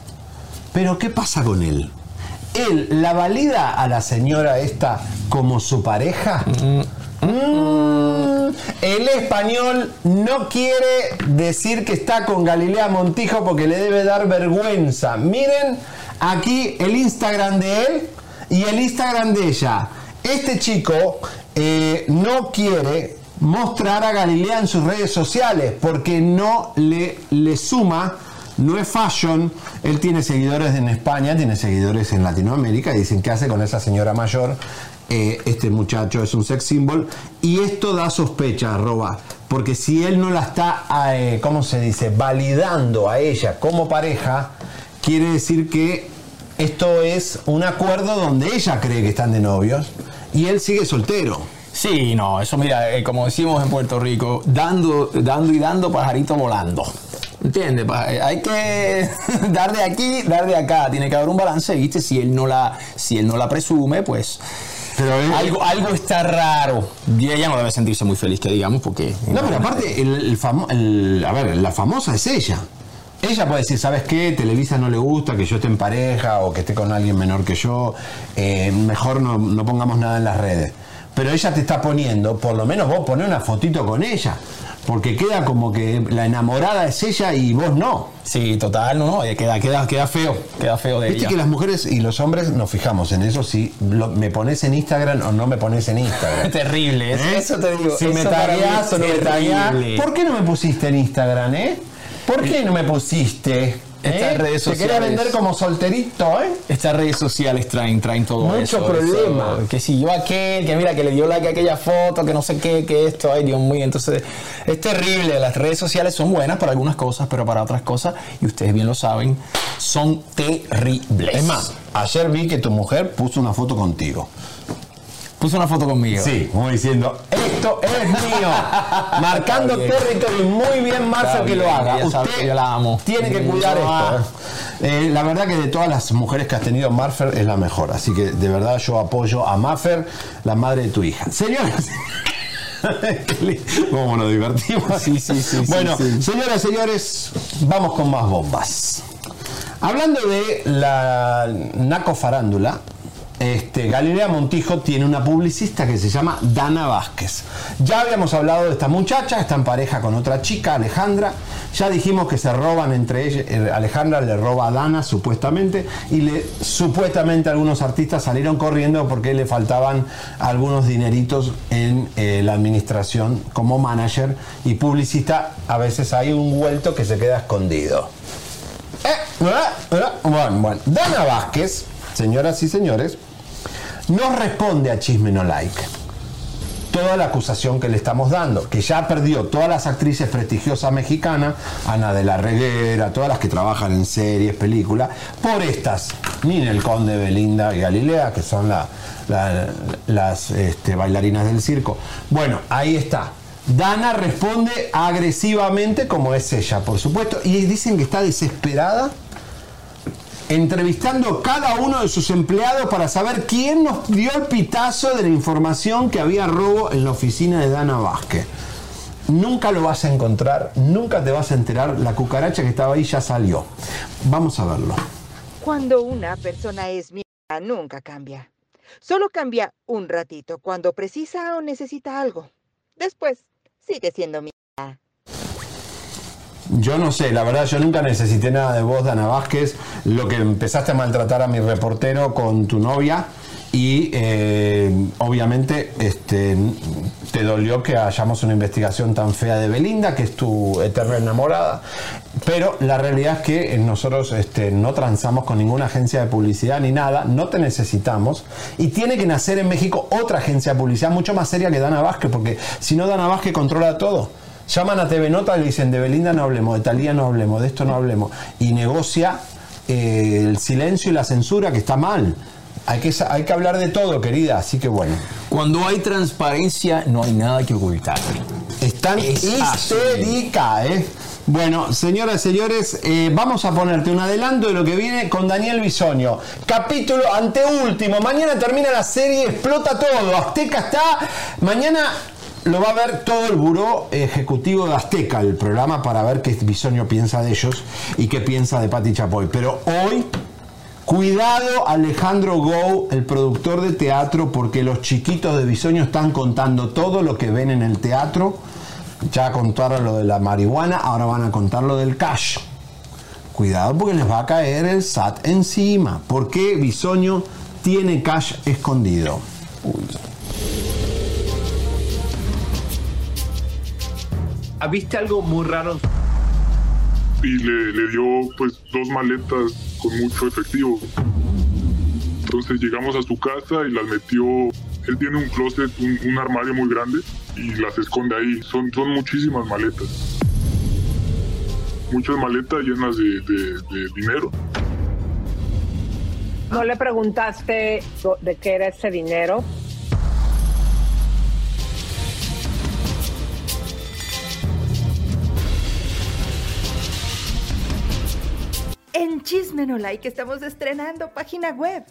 Pero 0.72 0.98
¿qué 0.98 1.10
pasa 1.10 1.42
con 1.42 1.62
él? 1.62 1.90
¿Él 2.54 2.88
la 2.90 3.12
valida 3.12 3.70
a 3.74 3.86
la 3.88 4.00
señora 4.00 4.58
esta 4.58 5.00
como 5.28 5.60
su 5.60 5.82
pareja? 5.82 6.44
Mm, 7.22 8.48
el 8.80 9.08
español 9.08 9.92
no 10.04 10.48
quiere 10.48 11.16
decir 11.26 11.84
que 11.84 11.92
está 11.92 12.24
con 12.24 12.44
Galilea 12.44 12.88
Montijo 12.88 13.44
porque 13.44 13.66
le 13.66 13.76
debe 13.76 14.04
dar 14.04 14.26
vergüenza. 14.26 15.16
Miren 15.16 15.78
aquí 16.18 16.76
el 16.80 16.96
Instagram 16.96 17.60
de 17.60 17.82
él 17.84 18.08
y 18.48 18.62
el 18.62 18.80
Instagram 18.80 19.34
de 19.34 19.48
ella. 19.48 19.88
Este 20.32 20.60
chico 20.60 21.18
eh, 21.56 22.04
no 22.06 22.52
quiere 22.52 23.16
mostrar 23.40 24.04
a 24.04 24.12
Galilea 24.12 24.60
en 24.60 24.68
sus 24.68 24.84
redes 24.84 25.12
sociales 25.12 25.72
porque 25.80 26.20
no 26.20 26.72
le, 26.76 27.18
le 27.30 27.56
suma, 27.56 28.14
no 28.58 28.78
es 28.78 28.86
fashion. 28.86 29.52
Él 29.82 29.98
tiene 29.98 30.22
seguidores 30.22 30.76
en 30.76 30.88
España, 30.88 31.36
tiene 31.36 31.56
seguidores 31.56 32.12
en 32.12 32.22
Latinoamérica 32.22 32.94
y 32.94 33.00
dicen 33.00 33.22
qué 33.22 33.32
hace 33.32 33.48
con 33.48 33.60
esa 33.60 33.80
señora 33.80 34.14
mayor. 34.14 34.56
Eh, 35.08 35.42
este 35.46 35.68
muchacho 35.68 36.22
es 36.22 36.32
un 36.32 36.44
sex 36.44 36.62
symbol 36.62 37.08
y 37.42 37.58
esto 37.58 37.96
da 37.96 38.08
sospecha, 38.08 38.76
arroba, 38.76 39.18
porque 39.48 39.74
si 39.74 40.04
él 40.04 40.20
no 40.20 40.30
la 40.30 40.42
está, 40.42 40.84
eh, 41.08 41.40
¿cómo 41.42 41.64
se 41.64 41.80
dice?, 41.80 42.10
validando 42.10 43.10
a 43.10 43.18
ella 43.18 43.58
como 43.58 43.88
pareja, 43.88 44.50
quiere 45.02 45.32
decir 45.32 45.68
que 45.68 46.08
esto 46.58 47.02
es 47.02 47.40
un 47.46 47.64
acuerdo 47.64 48.16
donde 48.16 48.54
ella 48.54 48.80
cree 48.80 49.00
que 49.00 49.08
están 49.08 49.32
de 49.32 49.40
novios 49.40 49.88
y 50.34 50.46
él 50.46 50.60
sigue 50.60 50.84
soltero. 50.86 51.40
Sí, 51.72 52.14
no, 52.16 52.40
eso 52.40 52.58
mira, 52.58 52.94
eh, 52.96 53.02
como 53.04 53.24
decimos 53.26 53.62
en 53.62 53.70
Puerto 53.70 54.00
Rico, 54.00 54.42
dando, 54.44 55.10
dando 55.14 55.52
y 55.52 55.58
dando, 55.58 55.92
pajarito 55.92 56.34
volando. 56.34 56.82
¿Entiendes? 57.42 57.86
Eh, 58.08 58.20
Hay 58.20 58.42
que 58.42 59.08
dar 59.50 59.72
de 59.74 59.82
aquí, 59.84 60.22
dar 60.22 60.46
de 60.46 60.56
acá. 60.56 60.90
Tiene 60.90 61.08
que 61.08 61.16
haber 61.16 61.28
un 61.28 61.36
balance, 61.36 61.74
¿viste? 61.76 62.00
Si 62.00 62.18
él 62.20 62.34
no 62.34 62.46
la, 62.46 62.76
si 62.96 63.18
él 63.18 63.26
no 63.26 63.36
la 63.36 63.48
presume, 63.48 64.02
pues. 64.02 64.40
algo, 65.38 65.62
algo 65.62 65.88
está 65.90 66.22
raro. 66.24 66.88
Y 67.18 67.30
ella 67.30 67.48
no 67.48 67.56
debe 67.56 67.70
sentirse 67.70 68.04
muy 68.04 68.16
feliz, 68.16 68.40
que 68.40 68.50
digamos, 68.50 68.82
porque. 68.82 69.14
No, 69.28 69.40
pero 69.40 69.56
aparte, 69.56 70.02
el, 70.02 70.14
el 70.14 70.38
famo- 70.38 70.66
el- 70.70 71.24
a 71.26 71.32
ver, 71.32 71.56
la 71.56 71.70
famosa 71.70 72.14
es 72.16 72.26
ella. 72.26 72.58
Ella 73.22 73.46
puede 73.46 73.60
decir, 73.60 73.78
¿sabes 73.78 74.02
qué? 74.04 74.32
Televisa 74.32 74.78
no 74.78 74.88
le 74.88 74.96
gusta 74.96 75.36
que 75.36 75.44
yo 75.44 75.56
esté 75.56 75.68
en 75.68 75.76
pareja 75.76 76.40
o 76.40 76.52
que 76.52 76.60
esté 76.60 76.74
con 76.74 76.90
alguien 76.92 77.16
menor 77.16 77.44
que 77.44 77.54
yo. 77.54 77.94
eh, 78.36 78.72
mejor 78.72 79.20
no, 79.20 79.36
no 79.38 79.64
pongamos 79.64 79.98
nada 79.98 80.16
en 80.18 80.24
las 80.24 80.38
redes. 80.38 80.72
Pero 81.14 81.30
ella 81.30 81.52
te 81.52 81.60
está 81.60 81.80
poniendo, 81.82 82.38
por 82.38 82.56
lo 82.56 82.64
menos 82.64 82.88
vos 82.88 83.00
ponés 83.04 83.26
una 83.26 83.40
fotito 83.40 83.84
con 83.84 84.02
ella. 84.02 84.36
Porque 84.86 85.14
queda 85.14 85.44
como 85.44 85.70
que 85.70 86.02
la 86.08 86.24
enamorada 86.24 86.86
es 86.86 87.02
ella 87.02 87.34
y 87.34 87.52
vos 87.52 87.76
no. 87.76 88.08
Sí, 88.24 88.56
total, 88.56 88.98
no, 88.98 89.06
no, 89.06 89.24
eh, 89.24 89.36
queda, 89.36 89.60
queda, 89.60 89.86
queda 89.86 90.06
feo, 90.06 90.36
queda 90.58 90.78
feo 90.78 90.98
de 91.00 91.08
Viste 91.10 91.20
ella. 91.24 91.28
que 91.28 91.36
las 91.36 91.46
mujeres 91.46 91.84
y 91.84 92.00
los 92.00 92.18
hombres 92.20 92.50
nos 92.50 92.70
fijamos 92.70 93.12
en 93.12 93.22
eso, 93.22 93.42
si 93.42 93.74
lo- 93.90 94.08
me 94.08 94.30
pones 94.30 94.64
en 94.64 94.72
Instagram 94.72 95.20
o 95.26 95.32
no 95.32 95.46
me 95.46 95.58
pones 95.58 95.86
en 95.88 95.98
Instagram. 95.98 96.50
Terrible, 96.52 97.12
eso- 97.12 97.24
¿Eh? 97.24 97.36
eso 97.36 97.58
te 97.58 97.76
digo, 97.76 97.96
Si 97.98 98.06
me 98.06 98.20
eso 98.22 98.30
tagueás 98.30 98.92
o 98.92 98.98
no 98.98 99.06
me 99.06 99.12
tagueás. 99.14 99.74
¿Por 100.02 100.14
qué 100.14 100.24
no 100.24 100.32
me 100.32 100.42
pusiste 100.42 100.88
en 100.88 100.96
Instagram, 100.96 101.54
eh? 101.54 101.78
¿Por 102.34 102.42
qué 102.44 102.62
no 102.64 102.72
me 102.72 102.84
pusiste? 102.84 103.80
Estas 104.02 104.32
¿Eh? 104.32 104.38
redes 104.38 104.64
Te 104.64 104.70
quería 104.70 104.86
sociales. 104.86 105.08
vender 105.10 105.30
como 105.30 105.52
solterito, 105.52 106.42
¿eh? 106.42 106.52
Estas 106.70 106.96
redes 106.96 107.18
sociales 107.18 107.68
traen, 107.68 108.00
traen 108.00 108.24
todo 108.24 108.46
Mucho 108.46 108.62
eso. 108.62 108.86
problema. 108.86 109.56
eso, 109.58 109.68
Que 109.68 109.78
si 109.78 110.00
yo 110.00 110.10
aquel, 110.10 110.64
que 110.64 110.74
mira, 110.74 110.94
que 110.94 111.04
le 111.04 111.10
dio 111.10 111.26
like 111.26 111.46
a 111.46 111.50
aquella 111.50 111.76
foto, 111.76 112.24
que 112.24 112.32
no 112.32 112.40
sé 112.40 112.56
qué, 112.58 112.86
que 112.86 113.06
esto, 113.06 113.30
ay 113.30 113.44
Dios 113.44 113.60
mío. 113.60 113.84
Entonces, 113.84 114.22
es 114.64 114.80
terrible. 114.80 115.38
Las 115.38 115.54
redes 115.54 115.78
sociales 115.78 116.14
son 116.14 116.32
buenas 116.32 116.56
para 116.56 116.72
algunas 116.72 116.96
cosas, 116.96 117.26
pero 117.28 117.44
para 117.44 117.62
otras 117.62 117.82
cosas, 117.82 118.14
y 118.40 118.46
ustedes 118.46 118.72
bien 118.72 118.86
lo 118.86 118.94
saben, 118.94 119.36
son 119.76 120.22
terribles. 120.34 121.34
Es 121.34 121.44
más, 121.44 121.72
ayer 121.92 122.30
vi 122.30 122.46
que 122.48 122.56
tu 122.56 122.70
mujer 122.70 123.10
puso 123.14 123.38
una 123.38 123.52
foto 123.52 123.76
contigo. 123.76 124.28
Puso 125.40 125.56
una 125.56 125.66
foto 125.66 125.86
conmigo. 125.86 126.22
Sí, 126.22 126.50
como 126.52 126.68
diciendo, 126.68 127.18
esto 127.30 127.80
es 127.82 128.08
mío. 128.08 128.48
Marcando 129.22 129.74
territorio. 129.78 130.44
Muy 130.44 130.80
bien, 130.84 131.10
Está 131.10 131.42
que 131.46 131.56
lo 131.56 131.70
haga. 131.70 131.96
Usted 132.04 132.46
yo 132.46 132.54
la 132.54 132.74
amo. 132.74 133.00
tiene 133.04 133.30
que 133.30 133.42
cuidar 133.44 133.78
esto. 133.78 134.18
¿eh? 134.82 135.06
Eh, 135.06 135.10
la 135.10 135.22
verdad 135.22 135.46
que 135.46 135.56
de 135.56 135.68
todas 135.68 135.88
las 135.88 136.12
mujeres 136.12 136.46
que 136.46 136.56
has 136.56 136.60
tenido, 136.60 136.90
Marfer 136.90 137.38
es 137.38 137.46
la 137.46 137.56
mejor. 137.56 137.90
Así 137.90 138.12
que 138.12 138.32
de 138.32 138.48
verdad 138.50 138.76
yo 138.76 138.98
apoyo 138.98 139.48
a 139.48 139.56
Marfer, 139.56 140.06
la 140.44 140.54
madre 140.54 140.82
de 140.82 140.88
tu 140.88 141.02
hija. 141.02 141.30
Señoras. 141.32 141.88
¿Cómo 143.90 144.16
nos 144.18 144.30
divertimos? 144.30 145.00
Sí, 145.00 145.18
sí, 145.20 145.42
sí, 145.42 145.62
Bueno, 145.68 145.96
sí. 145.96 146.20
señoras 146.22 146.56
y 146.64 146.68
señores, 146.68 147.30
vamos 147.62 147.94
con 147.94 148.10
más 148.10 148.26
bombas. 148.28 149.02
Hablando 149.80 150.20
de 150.26 150.62
la 150.66 151.46
Naco 151.74 152.14
Farándula, 152.14 152.80
este, 153.40 153.88
Galilea 153.88 154.28
Montijo 154.28 154.80
tiene 154.80 155.06
una 155.06 155.24
publicista 155.24 155.86
que 155.86 155.96
se 155.96 156.10
llama 156.10 156.38
Dana 156.42 156.86
Vázquez. 156.86 157.42
Ya 157.78 158.02
habíamos 158.02 158.34
hablado 158.34 158.66
de 158.66 158.72
esta 158.72 158.86
muchacha, 158.86 159.40
está 159.40 159.54
en 159.54 159.64
pareja 159.64 160.02
con 160.02 160.14
otra 160.14 160.42
chica, 160.42 160.74
Alejandra. 160.74 161.32
Ya 161.74 161.88
dijimos 161.88 162.28
que 162.28 162.36
se 162.36 162.52
roban 162.52 162.92
entre 162.92 163.26
ellos. 163.26 163.44
eh, 163.48 163.70
Alejandra 163.72 164.20
le 164.20 164.36
roba 164.36 164.68
a 164.68 164.70
Dana 164.70 165.02
supuestamente 165.02 165.86
y 166.10 166.16
le, 166.20 166.44
supuestamente 166.60 167.48
algunos 167.48 167.80
artistas 167.80 168.24
salieron 168.24 168.56
corriendo 168.56 169.08
porque 169.08 169.32
le 169.32 169.46
faltaban 169.46 170.04
algunos 170.38 170.86
dineritos 170.86 171.52
en 171.70 172.10
eh, 172.16 172.42
la 172.44 172.52
administración 172.52 173.42
como 173.54 173.78
manager 173.78 174.36
y 174.66 174.74
publicista. 174.74 175.52
A 175.66 175.78
veces 175.78 176.12
hay 176.12 176.32
un 176.32 176.58
vuelto 176.60 176.94
que 176.94 177.06
se 177.06 177.16
queda 177.16 177.38
escondido. 177.38 178.10
Eh, 179.04 179.08
Bueno, 180.22 180.58
bueno. 180.60 180.78
Dana 180.84 181.24
Vázquez, 181.24 181.86
señoras 182.12 182.62
y 182.62 182.68
señores, 182.68 183.16
nos 184.10 184.38
responde 184.38 184.90
a 184.90 184.98
Chisme 184.98 185.30
No 185.32 185.44
Like. 185.44 185.80
Toda 186.90 187.16
la 187.16 187.26
acusación 187.26 187.78
que 187.78 187.88
le 187.88 187.96
estamos 187.96 188.30
dando, 188.30 188.68
que 188.68 188.80
ya 188.80 189.06
perdió 189.06 189.44
todas 189.44 189.68
las 189.68 189.86
actrices 189.86 190.28
prestigiosas 190.28 190.90
mexicanas, 190.90 191.54
Ana 191.86 192.12
de 192.12 192.24
la 192.24 192.36
Reguera, 192.36 193.12
todas 193.12 193.28
las 193.28 193.38
que 193.38 193.46
trabajan 193.46 193.92
en 193.92 194.04
series, 194.04 194.56
películas, 194.56 195.08
por 195.40 195.62
estas, 195.62 196.08
Ninel 196.42 196.82
Conde, 196.82 197.16
Belinda 197.16 197.74
y 197.76 197.80
Galilea, 197.80 198.32
que 198.32 198.42
son 198.42 198.68
la- 198.68 198.88
la- 199.28 199.68
las 200.08 200.50
este, 200.50 200.96
bailarinas 200.96 201.44
del 201.46 201.62
circo. 201.62 201.96
Bueno, 202.28 202.58
ahí 202.68 202.96
está. 202.96 203.30
Dana 203.68 204.12
responde 204.12 204.72
agresivamente 204.92 206.08
como 206.08 206.34
es 206.34 206.52
ella, 206.52 206.80
por 206.80 206.98
supuesto, 206.98 207.38
y 207.44 207.66
dicen 207.66 207.96
que 207.98 208.02
está 208.02 208.20
desesperada 208.20 209.10
entrevistando 210.50 211.42
cada 211.42 211.76
uno 211.76 212.02
de 212.02 212.08
sus 212.08 212.28
empleados 212.30 212.90
para 212.90 213.06
saber 213.06 213.46
quién 213.46 213.84
nos 213.84 214.08
dio 214.08 214.32
el 214.34 214.48
pitazo 214.48 215.14
de 215.14 215.22
la 215.22 215.28
información 215.28 216.10
que 216.10 216.18
había 216.18 216.48
robo 216.48 216.90
en 216.90 217.04
la 217.04 217.12
oficina 217.12 217.60
de 217.60 217.70
Dana 217.70 217.98
Vázquez. 217.98 218.46
Nunca 219.28 219.70
lo 219.70 219.82
vas 219.82 220.04
a 220.04 220.12
encontrar, 220.12 220.72
nunca 220.74 221.22
te 221.22 221.30
vas 221.30 221.52
a 221.52 221.54
enterar, 221.54 222.00
la 222.00 222.16
cucaracha 222.16 222.62
que 222.62 222.68
estaba 222.68 222.94
ahí 222.94 223.04
ya 223.04 223.20
salió. 223.20 223.64
Vamos 224.24 224.58
a 224.58 224.64
verlo. 224.64 224.96
Cuando 225.60 226.02
una 226.02 226.36
persona 226.36 226.90
es 226.90 227.12
mierda, 227.12 227.60
nunca 227.62 228.00
cambia. 228.00 228.50
Solo 228.98 229.28
cambia 229.28 229.72
un 229.86 230.08
ratito 230.08 230.58
cuando 230.58 230.94
precisa 230.94 231.56
o 231.56 231.60
necesita 231.60 232.20
algo. 232.20 232.50
Después, 232.96 233.44
sigue 233.78 234.10
siendo 234.10 234.42
mierda. 234.42 234.98
Yo 236.72 236.98
no 236.98 237.10
sé, 237.10 237.32
la 237.32 237.42
verdad 237.42 237.66
yo 237.66 237.78
nunca 237.80 238.00
necesité 238.00 238.50
nada 238.50 238.74
de 238.74 238.82
vos, 238.82 239.04
Dana 239.04 239.26
Vázquez. 239.26 239.74
Lo 240.04 240.28
que 240.28 240.36
empezaste 240.36 240.92
a 240.92 240.94
maltratar 240.94 241.42
a 241.42 241.48
mi 241.48 241.58
reportero 241.58 242.32
con 242.32 242.66
tu 242.66 242.78
novia 242.78 243.26
y 243.72 244.10
eh, 244.12 244.92
obviamente 245.18 245.92
este, 246.00 246.56
te 247.30 247.44
dolió 247.44 247.82
que 247.82 247.96
hayamos 247.96 248.42
una 248.42 248.52
investigación 248.52 249.14
tan 249.14 249.32
fea 249.32 249.56
de 249.56 249.68
Belinda, 249.68 250.14
que 250.14 250.24
es 250.24 250.34
tu 250.34 250.80
eterna 250.80 251.18
enamorada. 251.18 251.82
Pero 252.44 252.76
la 252.80 252.98
realidad 252.98 253.38
es 253.38 253.42
que 253.42 253.78
nosotros 253.78 254.32
este, 254.32 254.70
no 254.70 254.92
transamos 254.92 255.44
con 255.44 255.58
ninguna 255.58 255.86
agencia 255.86 256.20
de 256.20 256.26
publicidad 256.26 256.80
ni 256.80 256.90
nada, 256.90 257.24
no 257.24 257.48
te 257.48 257.58
necesitamos. 257.58 258.44
Y 258.78 258.88
tiene 258.88 259.16
que 259.16 259.26
nacer 259.26 259.58
en 259.58 259.68
México 259.68 260.08
otra 260.10 260.38
agencia 260.38 260.74
de 260.74 260.80
publicidad 260.80 261.10
mucho 261.10 261.34
más 261.34 261.48
seria 261.48 261.70
que 261.70 261.78
Dana 261.78 262.02
Vázquez, 262.02 262.30
porque 262.30 262.58
si 262.80 262.96
no 262.96 263.06
Dana 263.06 263.28
Vázquez 263.28 263.52
controla 263.52 263.98
todo. 263.98 264.30
Llaman 264.70 265.00
a 265.00 265.08
TV 265.08 265.28
Nota 265.30 265.56
y 265.56 265.60
le 265.60 265.66
dicen 265.66 265.90
de 265.90 265.98
Belinda 265.98 266.32
no 266.32 266.44
hablemos, 266.44 266.78
de 266.78 266.84
Talía 266.84 267.12
no 267.12 267.26
hablemos, 267.26 267.60
de 267.60 267.66
esto 267.66 267.84
no 267.84 267.96
hablemos. 267.96 268.30
Y 268.60 268.72
negocia 268.72 269.40
eh, 269.88 270.44
el 270.44 270.58
silencio 270.58 271.10
y 271.10 271.14
la 271.14 271.24
censura, 271.24 271.72
que 271.72 271.78
está 271.78 271.96
mal. 271.96 272.36
Hay 272.86 273.00
que, 273.00 273.12
hay 273.28 273.44
que 273.44 273.52
hablar 273.52 273.78
de 273.78 273.88
todo, 273.88 274.20
querida. 274.20 274.58
Así 274.58 274.78
que 274.78 274.86
bueno. 274.86 275.16
Cuando 275.48 275.84
hay 275.88 275.98
transparencia, 275.98 277.02
no 277.08 277.24
hay 277.24 277.32
nada 277.32 277.64
que 277.66 277.74
ocultar. 277.74 278.18
Están 278.80 279.18
Es 279.18 279.42
histérica, 279.42 280.86
¿eh? 280.86 281.04
Bueno, 281.46 281.92
señoras 281.92 282.36
y 282.36 282.50
señores, 282.50 283.00
eh, 283.02 283.28
vamos 283.34 283.64
a 283.64 283.72
ponerte 283.72 284.12
un 284.12 284.20
adelanto 284.20 284.68
de 284.68 284.74
lo 284.74 284.84
que 284.84 284.94
viene 284.94 285.28
con 285.28 285.48
Daniel 285.48 285.80
Bisoño. 285.80 286.38
Capítulo 286.64 287.34
anteúltimo. 287.34 288.20
Mañana 288.20 288.56
termina 288.56 288.92
la 288.92 289.02
serie, 289.02 289.46
explota 289.46 289.98
todo. 289.98 290.36
Azteca 290.36 290.78
está. 290.78 291.18
Mañana 291.60 292.12
lo 292.64 292.80
va 292.80 292.90
a 292.90 292.92
ver 292.92 293.24
todo 293.24 293.46
el 293.46 293.56
buró 293.56 294.08
ejecutivo 294.10 294.86
de 294.86 294.94
Azteca, 294.94 295.40
el 295.40 295.56
programa, 295.56 296.02
para 296.02 296.22
ver 296.22 296.42
qué 296.42 296.56
Bisoño 296.60 297.06
piensa 297.06 297.42
de 297.42 297.50
ellos 297.50 297.82
y 298.18 298.28
qué 298.28 298.40
piensa 298.40 298.80
de 298.80 298.88
Pati 298.88 299.12
Chapoy. 299.12 299.48
Pero 299.50 299.80
hoy 299.86 300.26
Cuidado 301.10 301.88
Alejandro 301.88 302.58
Gou, 302.58 303.08
el 303.10 303.24
productor 303.24 303.80
de 303.80 303.94
teatro, 303.94 304.52
porque 304.52 304.84
los 304.84 305.00
chiquitos 305.00 305.56
de 305.56 305.64
Bisoño 305.64 306.04
están 306.04 306.30
contando 306.30 306.90
todo 306.90 307.22
lo 307.22 307.36
que 307.36 307.50
ven 307.50 307.70
en 307.70 307.82
el 307.82 307.98
teatro. 307.98 308.58
Ya 309.32 309.50
contaron 309.50 310.04
lo 310.04 310.18
de 310.18 310.24
la 310.24 310.38
marihuana, 310.38 310.98
ahora 310.98 311.24
van 311.24 311.42
a 311.42 311.50
contar 311.50 311.82
lo 311.82 311.96
del 311.96 312.16
cash. 312.16 312.58
Cuidado 313.52 313.98
porque 313.98 314.14
les 314.14 314.30
va 314.30 314.38
a 314.38 314.46
caer 314.46 314.84
el 314.84 315.02
SAT 315.02 315.48
encima. 315.48 316.20
¿Por 316.28 316.48
qué 316.48 316.76
Bisoño 316.76 317.42
tiene 317.82 318.22
cash 318.22 318.54
escondido? 318.64 319.40
Uy. 319.82 320.06
¿Viste 324.88 325.16
algo 325.16 325.42
muy 325.42 325.66
raro? 325.66 325.98
y 327.42 327.56
le, 327.56 327.92
le 327.92 328.08
dio 328.10 328.22
pues 328.58 328.82
dos 328.92 329.08
maletas 329.08 329.96
con 330.02 330.14
mucho 330.20 330.46
efectivo. 330.46 331.00
Entonces 332.44 332.78
llegamos 332.82 333.16
a 333.16 333.22
su 333.22 333.34
casa 333.38 333.86
y 333.88 333.92
las 333.92 334.04
metió, 334.04 334.44
él 335.08 335.16
tiene 335.18 335.38
un 335.38 335.48
closet, 335.48 335.90
un, 336.00 336.18
un 336.28 336.36
armario 336.38 336.74
muy 336.74 336.86
grande 336.90 337.20
y 337.56 337.74
las 337.76 337.96
esconde 337.96 338.36
ahí. 338.36 338.60
Son, 338.62 338.92
son 338.92 339.10
muchísimas 339.12 339.66
maletas. 339.66 340.38
Muchas 342.12 342.36
maletas 342.36 342.80
llenas 342.82 343.16
de, 343.16 343.24
de- 343.40 343.74
de 343.90 344.08
dinero. 344.16 344.50
¿No 346.70 346.84
le 346.84 346.94
preguntaste 346.96 348.02
de 348.42 348.56
qué 348.56 348.74
era 348.74 348.88
ese 348.88 349.10
dinero? 349.10 349.64
En 359.12 359.42
Chismenolike 359.42 360.28
estamos 360.28 360.62
estrenando 360.62 361.30
página 361.30 361.70
web. 361.70 362.04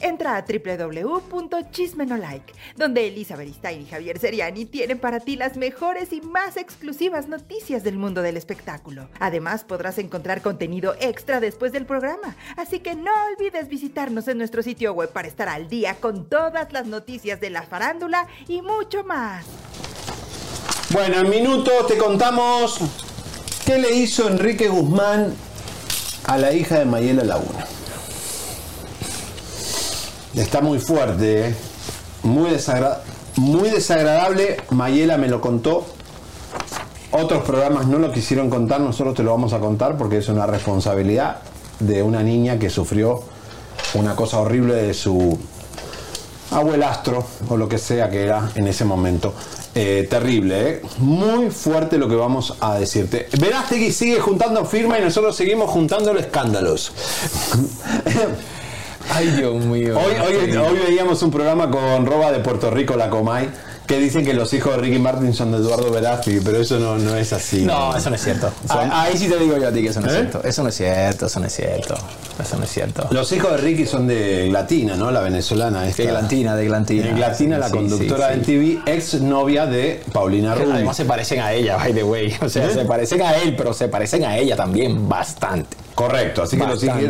Entra 0.00 0.36
a 0.36 0.42
www.chismenolike, 0.42 2.54
donde 2.76 3.08
Elisa 3.08 3.36
Beristain 3.36 3.82
y 3.82 3.86
Javier 3.86 4.18
Seriani 4.18 4.64
tienen 4.64 4.98
para 4.98 5.20
ti 5.20 5.36
las 5.36 5.58
mejores 5.58 6.14
y 6.14 6.22
más 6.22 6.56
exclusivas 6.56 7.28
noticias 7.28 7.84
del 7.84 7.98
mundo 7.98 8.22
del 8.22 8.38
espectáculo. 8.38 9.10
Además, 9.20 9.64
podrás 9.64 9.98
encontrar 9.98 10.40
contenido 10.40 10.94
extra 11.00 11.40
después 11.40 11.72
del 11.72 11.84
programa, 11.84 12.34
así 12.56 12.80
que 12.80 12.94
no 12.94 13.10
olvides 13.32 13.68
visitarnos 13.68 14.26
en 14.28 14.38
nuestro 14.38 14.62
sitio 14.62 14.94
web 14.94 15.10
para 15.10 15.28
estar 15.28 15.50
al 15.50 15.68
día 15.68 15.96
con 15.96 16.26
todas 16.26 16.72
las 16.72 16.86
noticias 16.86 17.38
de 17.40 17.50
la 17.50 17.64
farándula 17.64 18.28
y 18.48 18.62
mucho 18.62 19.04
más. 19.04 19.44
Bueno, 20.90 21.20
en 21.20 21.28
minutos 21.28 21.86
te 21.86 21.98
contamos 21.98 22.80
qué 23.66 23.76
le 23.78 23.90
hizo 23.90 24.26
Enrique 24.28 24.68
Guzmán 24.68 25.34
a 26.26 26.38
la 26.38 26.52
hija 26.52 26.78
de 26.78 26.84
Mayela 26.84 27.24
Laguna. 27.24 27.64
Está 30.34 30.60
muy 30.60 30.78
fuerte, 30.78 31.48
¿eh? 31.48 31.54
muy, 32.22 32.50
muy 33.36 33.70
desagradable. 33.70 34.56
Mayela 34.70 35.16
me 35.16 35.28
lo 35.28 35.40
contó. 35.40 35.86
Otros 37.12 37.44
programas 37.44 37.86
no 37.86 37.98
lo 37.98 38.12
quisieron 38.12 38.50
contar, 38.50 38.80
nosotros 38.80 39.14
te 39.14 39.22
lo 39.22 39.30
vamos 39.30 39.52
a 39.52 39.60
contar 39.60 39.96
porque 39.96 40.18
es 40.18 40.28
una 40.28 40.44
responsabilidad 40.44 41.38
de 41.78 42.02
una 42.02 42.22
niña 42.22 42.58
que 42.58 42.68
sufrió 42.68 43.22
una 43.94 44.16
cosa 44.16 44.40
horrible 44.40 44.74
de 44.74 44.92
su 44.92 45.38
abuelastro 46.50 47.24
o 47.48 47.56
lo 47.56 47.68
que 47.68 47.78
sea 47.78 48.10
que 48.10 48.24
era 48.24 48.50
en 48.54 48.66
ese 48.66 48.84
momento. 48.84 49.32
Eh, 49.78 50.06
terrible, 50.08 50.70
¿eh? 50.70 50.82
muy 50.96 51.50
fuerte 51.50 51.98
lo 51.98 52.08
que 52.08 52.14
vamos 52.14 52.54
a 52.60 52.78
decirte. 52.78 53.28
Verástegui 53.38 53.92
sigue 53.92 54.18
juntando 54.20 54.64
firma 54.64 54.98
y 54.98 55.02
nosotros 55.02 55.36
seguimos 55.36 55.68
juntando 55.68 56.14
los 56.14 56.22
escándalos. 56.22 56.92
Ay, 59.12 59.26
Dios 59.32 59.62
mío. 59.66 59.98
Hoy, 59.98 60.56
hoy 60.56 60.78
veíamos 60.78 61.22
un 61.22 61.30
programa 61.30 61.70
con 61.70 62.06
Roba 62.06 62.32
de 62.32 62.38
Puerto 62.38 62.70
Rico, 62.70 62.96
la 62.96 63.10
Comay, 63.10 63.50
que 63.86 63.98
dicen 63.98 64.24
que 64.24 64.34
los 64.34 64.52
hijos 64.52 64.74
de 64.76 64.82
Ricky 64.82 64.98
Martin 64.98 65.32
son 65.34 65.52
de 65.52 65.58
Eduardo 65.58 65.90
Verástegui, 65.90 66.40
pero 66.40 66.60
eso 66.60 66.78
no, 66.78 66.98
no 66.98 67.16
es 67.16 67.32
así. 67.32 67.64
No, 67.64 67.96
eso 67.96 68.10
no 68.10 68.16
es 68.16 68.22
cierto. 68.22 68.50
Son- 68.66 68.78
Ah, 68.90 69.02
Ahí 69.02 69.16
sí 69.16 69.28
te 69.28 69.38
digo 69.38 69.56
yo 69.56 69.68
a 69.68 69.72
ti 69.72 69.82
que 69.82 69.88
eso 69.88 70.00
no 70.00 70.06
es 70.08 70.12
¿Eh? 70.14 70.16
cierto. 70.16 70.42
Eso 70.46 70.62
no 70.62 70.68
es 70.68 70.74
cierto, 70.76 71.26
eso 71.26 71.40
no 71.40 71.46
es 71.46 71.52
cierto. 71.54 71.94
Eso 72.40 72.56
no 72.58 72.64
es 72.64 72.70
cierto. 72.70 73.06
Los 73.10 73.30
hijos 73.32 73.50
de 73.52 73.56
Ricky 73.58 73.86
son 73.86 74.06
de 74.06 74.48
Glatina, 74.48 74.96
¿no? 74.96 75.10
La 75.10 75.20
venezolana. 75.20 75.86
Esta. 75.88 76.02
De 76.02 76.08
Glantina, 76.08 76.56
de 76.56 76.64
Glantina. 76.66 77.06
De 77.06 77.12
Glatina, 77.14 77.58
la 77.58 77.70
conductora 77.70 78.28
sí, 78.32 78.38
de 78.40 78.44
sí. 78.44 78.52
MTV, 78.84 78.90
ex 78.94 79.20
novia 79.20 79.66
de 79.66 80.02
Paulina 80.12 80.54
Rubio. 80.54 80.74
Además 80.74 80.96
se 80.96 81.04
parecen 81.04 81.40
a 81.40 81.52
ella, 81.52 81.76
by 81.76 81.94
the 81.94 82.02
way. 82.04 82.34
O 82.42 82.48
sea, 82.48 82.66
¿Eh? 82.66 82.70
se 82.74 82.84
parecen 82.84 83.22
a 83.22 83.36
él, 83.36 83.54
pero 83.56 83.72
se 83.72 83.88
parecen 83.88 84.24
a 84.24 84.36
ella 84.36 84.56
también 84.56 85.08
bastante. 85.08 85.76
Correcto, 85.96 86.42
así 86.42 86.58
que 86.58 86.66
los 86.66 86.84
hijos, 86.84 87.00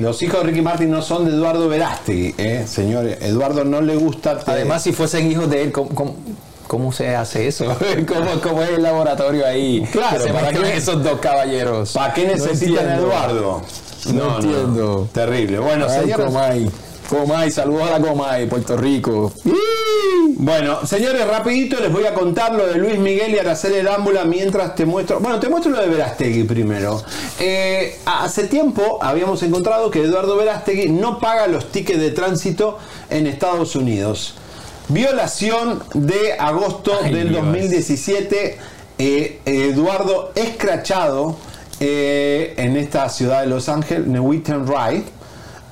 los 0.00 0.20
hijos 0.24 0.40
de 0.40 0.46
Ricky 0.50 0.62
Martin 0.62 0.90
no 0.90 1.00
son 1.00 1.26
de 1.26 1.30
Eduardo 1.30 1.68
Verástegui, 1.68 2.34
¿eh? 2.38 2.64
Señores, 2.66 3.18
Eduardo 3.22 3.62
no 3.64 3.80
le 3.80 3.94
gusta. 3.94 4.40
Además, 4.46 4.82
si 4.82 4.92
fuesen 4.92 5.30
hijos 5.30 5.48
de 5.48 5.62
él, 5.62 5.70
¿cómo, 5.70 5.90
cómo, 5.90 6.16
cómo 6.66 6.92
se 6.92 7.14
hace 7.14 7.48
eso? 7.48 7.66
¿Cómo, 8.08 8.40
cómo 8.42 8.62
es 8.62 8.70
el 8.70 8.82
laboratorio 8.82 9.46
ahí? 9.46 9.86
Claro, 9.92 10.22
se 10.24 10.32
¿para 10.32 10.50
qué- 10.50 10.76
esos 10.76 11.02
dos 11.02 11.18
caballeros. 11.20 11.92
¿Para 11.92 12.14
qué 12.14 12.26
necesitan 12.26 12.88
a. 12.88 12.96
Eduardo? 12.96 13.62
No, 14.12 14.36
entiendo. 14.36 15.08
Terrible. 15.12 15.58
Bueno, 15.58 15.86
Ay, 15.88 16.00
señores. 16.00 16.26
Comay. 16.26 16.70
Comay, 17.08 17.50
saludos 17.50 17.90
a 17.90 17.98
la 17.98 18.08
Comay, 18.08 18.46
Puerto 18.46 18.76
Rico. 18.76 19.32
Bueno, 20.36 20.86
señores, 20.86 21.26
rapidito 21.28 21.78
les 21.78 21.92
voy 21.92 22.06
a 22.06 22.14
contar 22.14 22.54
lo 22.54 22.66
de 22.66 22.76
Luis 22.76 22.98
Miguel 22.98 23.34
y 23.34 23.38
Araceli 23.38 23.80
Arámbula 23.80 24.24
mientras 24.24 24.74
te 24.74 24.86
muestro... 24.86 25.20
Bueno, 25.20 25.38
te 25.38 25.48
muestro 25.48 25.72
lo 25.72 25.80
de 25.80 25.88
Verástegui 25.88 26.44
primero. 26.44 27.02
Eh, 27.38 27.98
hace 28.06 28.44
tiempo 28.48 28.98
habíamos 29.02 29.42
encontrado 29.42 29.90
que 29.90 30.02
Eduardo 30.02 30.36
Verástegui 30.36 30.88
no 30.88 31.18
paga 31.18 31.46
los 31.48 31.70
tickets 31.70 32.00
de 32.00 32.10
tránsito 32.12 32.78
en 33.10 33.26
Estados 33.26 33.76
Unidos. 33.76 34.34
Violación 34.92 35.82
de 35.94 36.34
agosto 36.38 36.92
Ay, 37.02 37.12
del 37.14 37.28
Dios. 37.30 37.44
2017. 37.44 38.58
eh, 38.98 39.40
Eduardo 39.44 40.32
escrachado 40.34 41.36
eh, 41.80 42.54
en 42.58 42.76
esta 42.76 43.08
ciudad 43.08 43.40
de 43.40 43.46
Los 43.46 43.68
Ángeles, 43.68 44.06
Newton 44.06 44.66
Ride. 44.66 45.04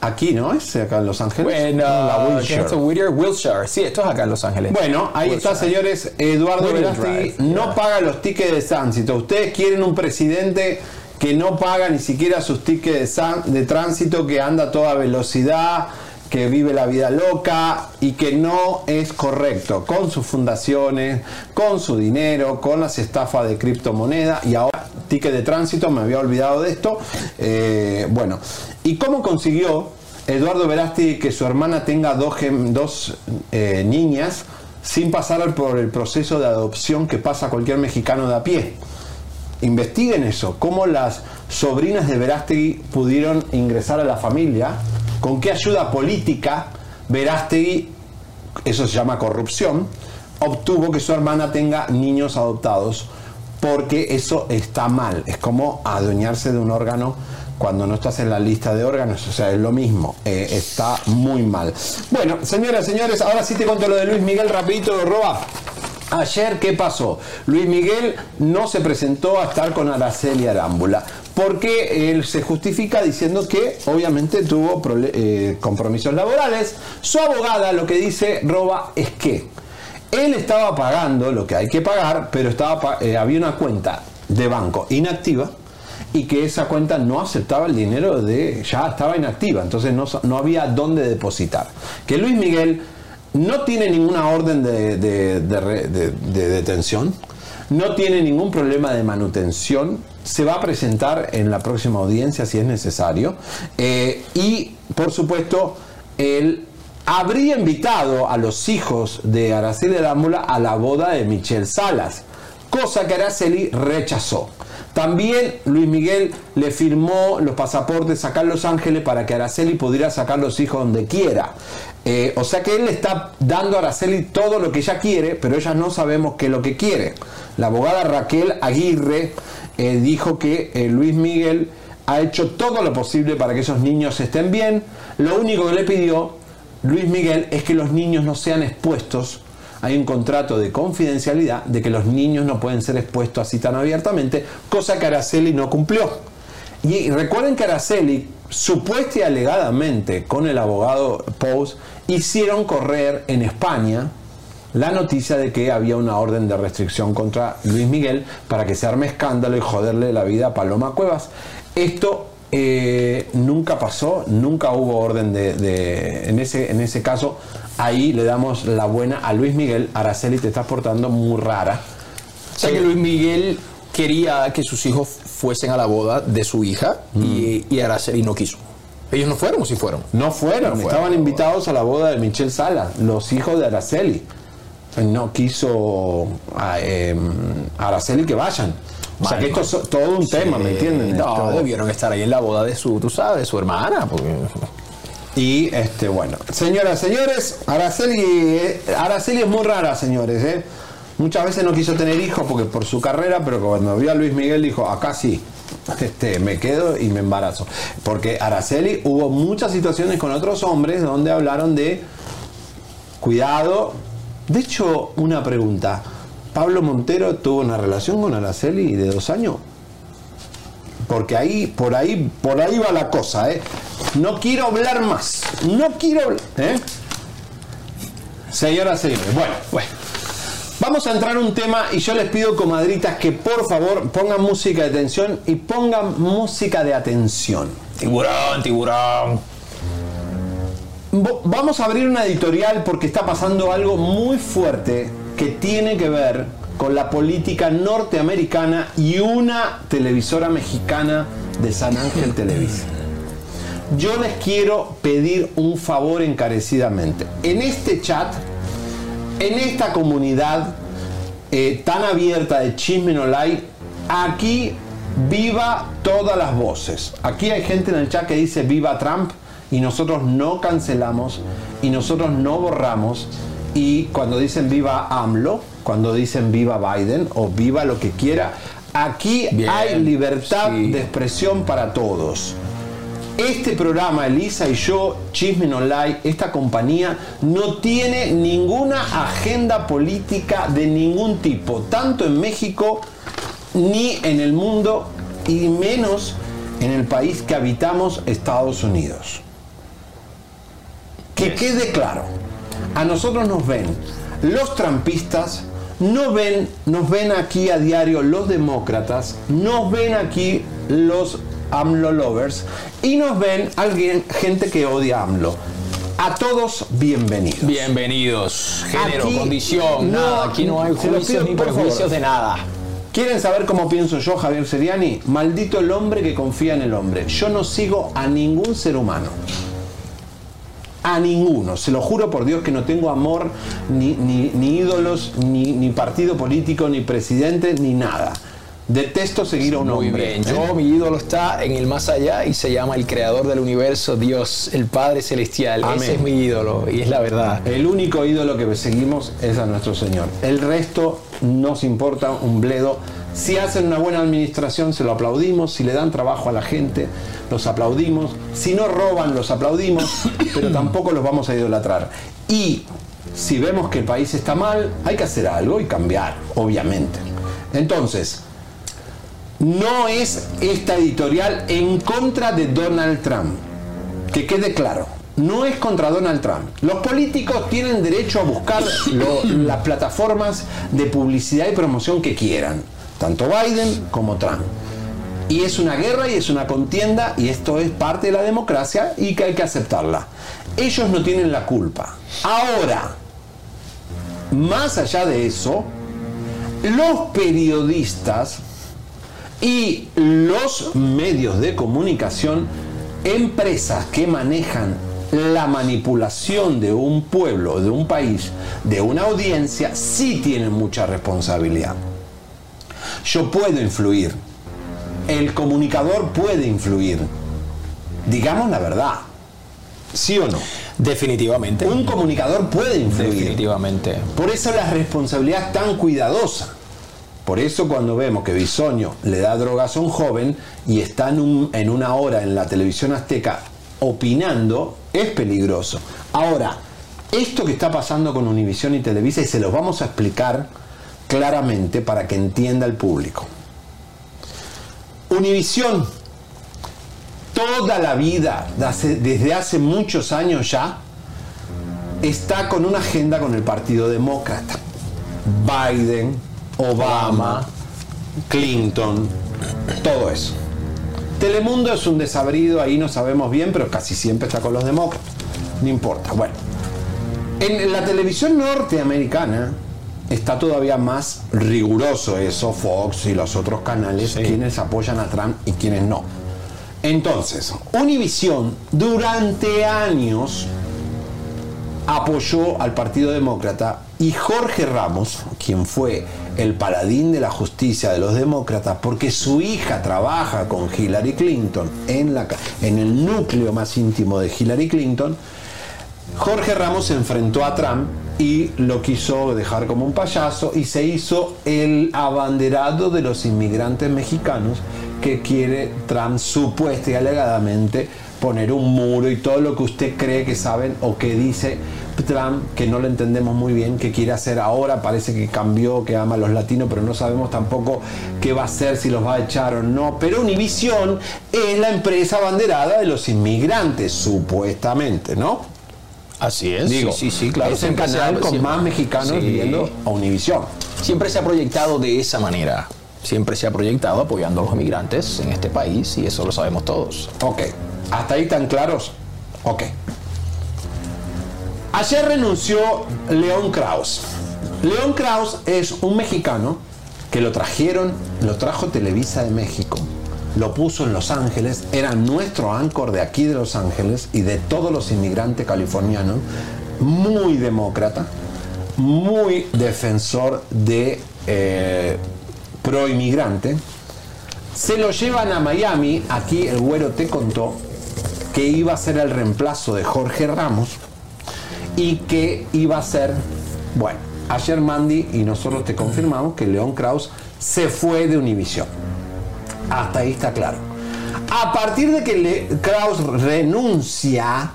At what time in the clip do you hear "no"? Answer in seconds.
0.32-0.54, 1.86-2.06, 7.38-7.64, 11.34-11.58, 18.32-18.82, 57.86-57.96, 68.38-68.66, 86.98-87.20, 89.92-90.04, 90.24-90.36, 93.34-93.62, 97.70-97.94, 125.74-125.90, 138.24-138.34, 142.44-142.60, 145.52-145.70, 178.22-178.34, 179.28-179.36, 180.12-180.30, 180.70-180.76, 185.02-185.32, 191.18-191.50, 201.64-201.74, 224.14-224.40, 225.68-225.88, 263.12-263.26, 270.22-270.60, 272.30-272.60, 287.40-287.78, 305.98-306.34, 320.12-320.18, 320.64-320.82, 327.48-327.64, 332.70-332.84, 358.74-358.88, 369.60-370.08, 375.36-375.64, 391.10-391.22, 420.48-420.58, 462.96-463.08, 465.82-465.88, 476.02-476.22, 512.86-512.98, 517.02-517.14, 519.82-520.16, 525.36-525.62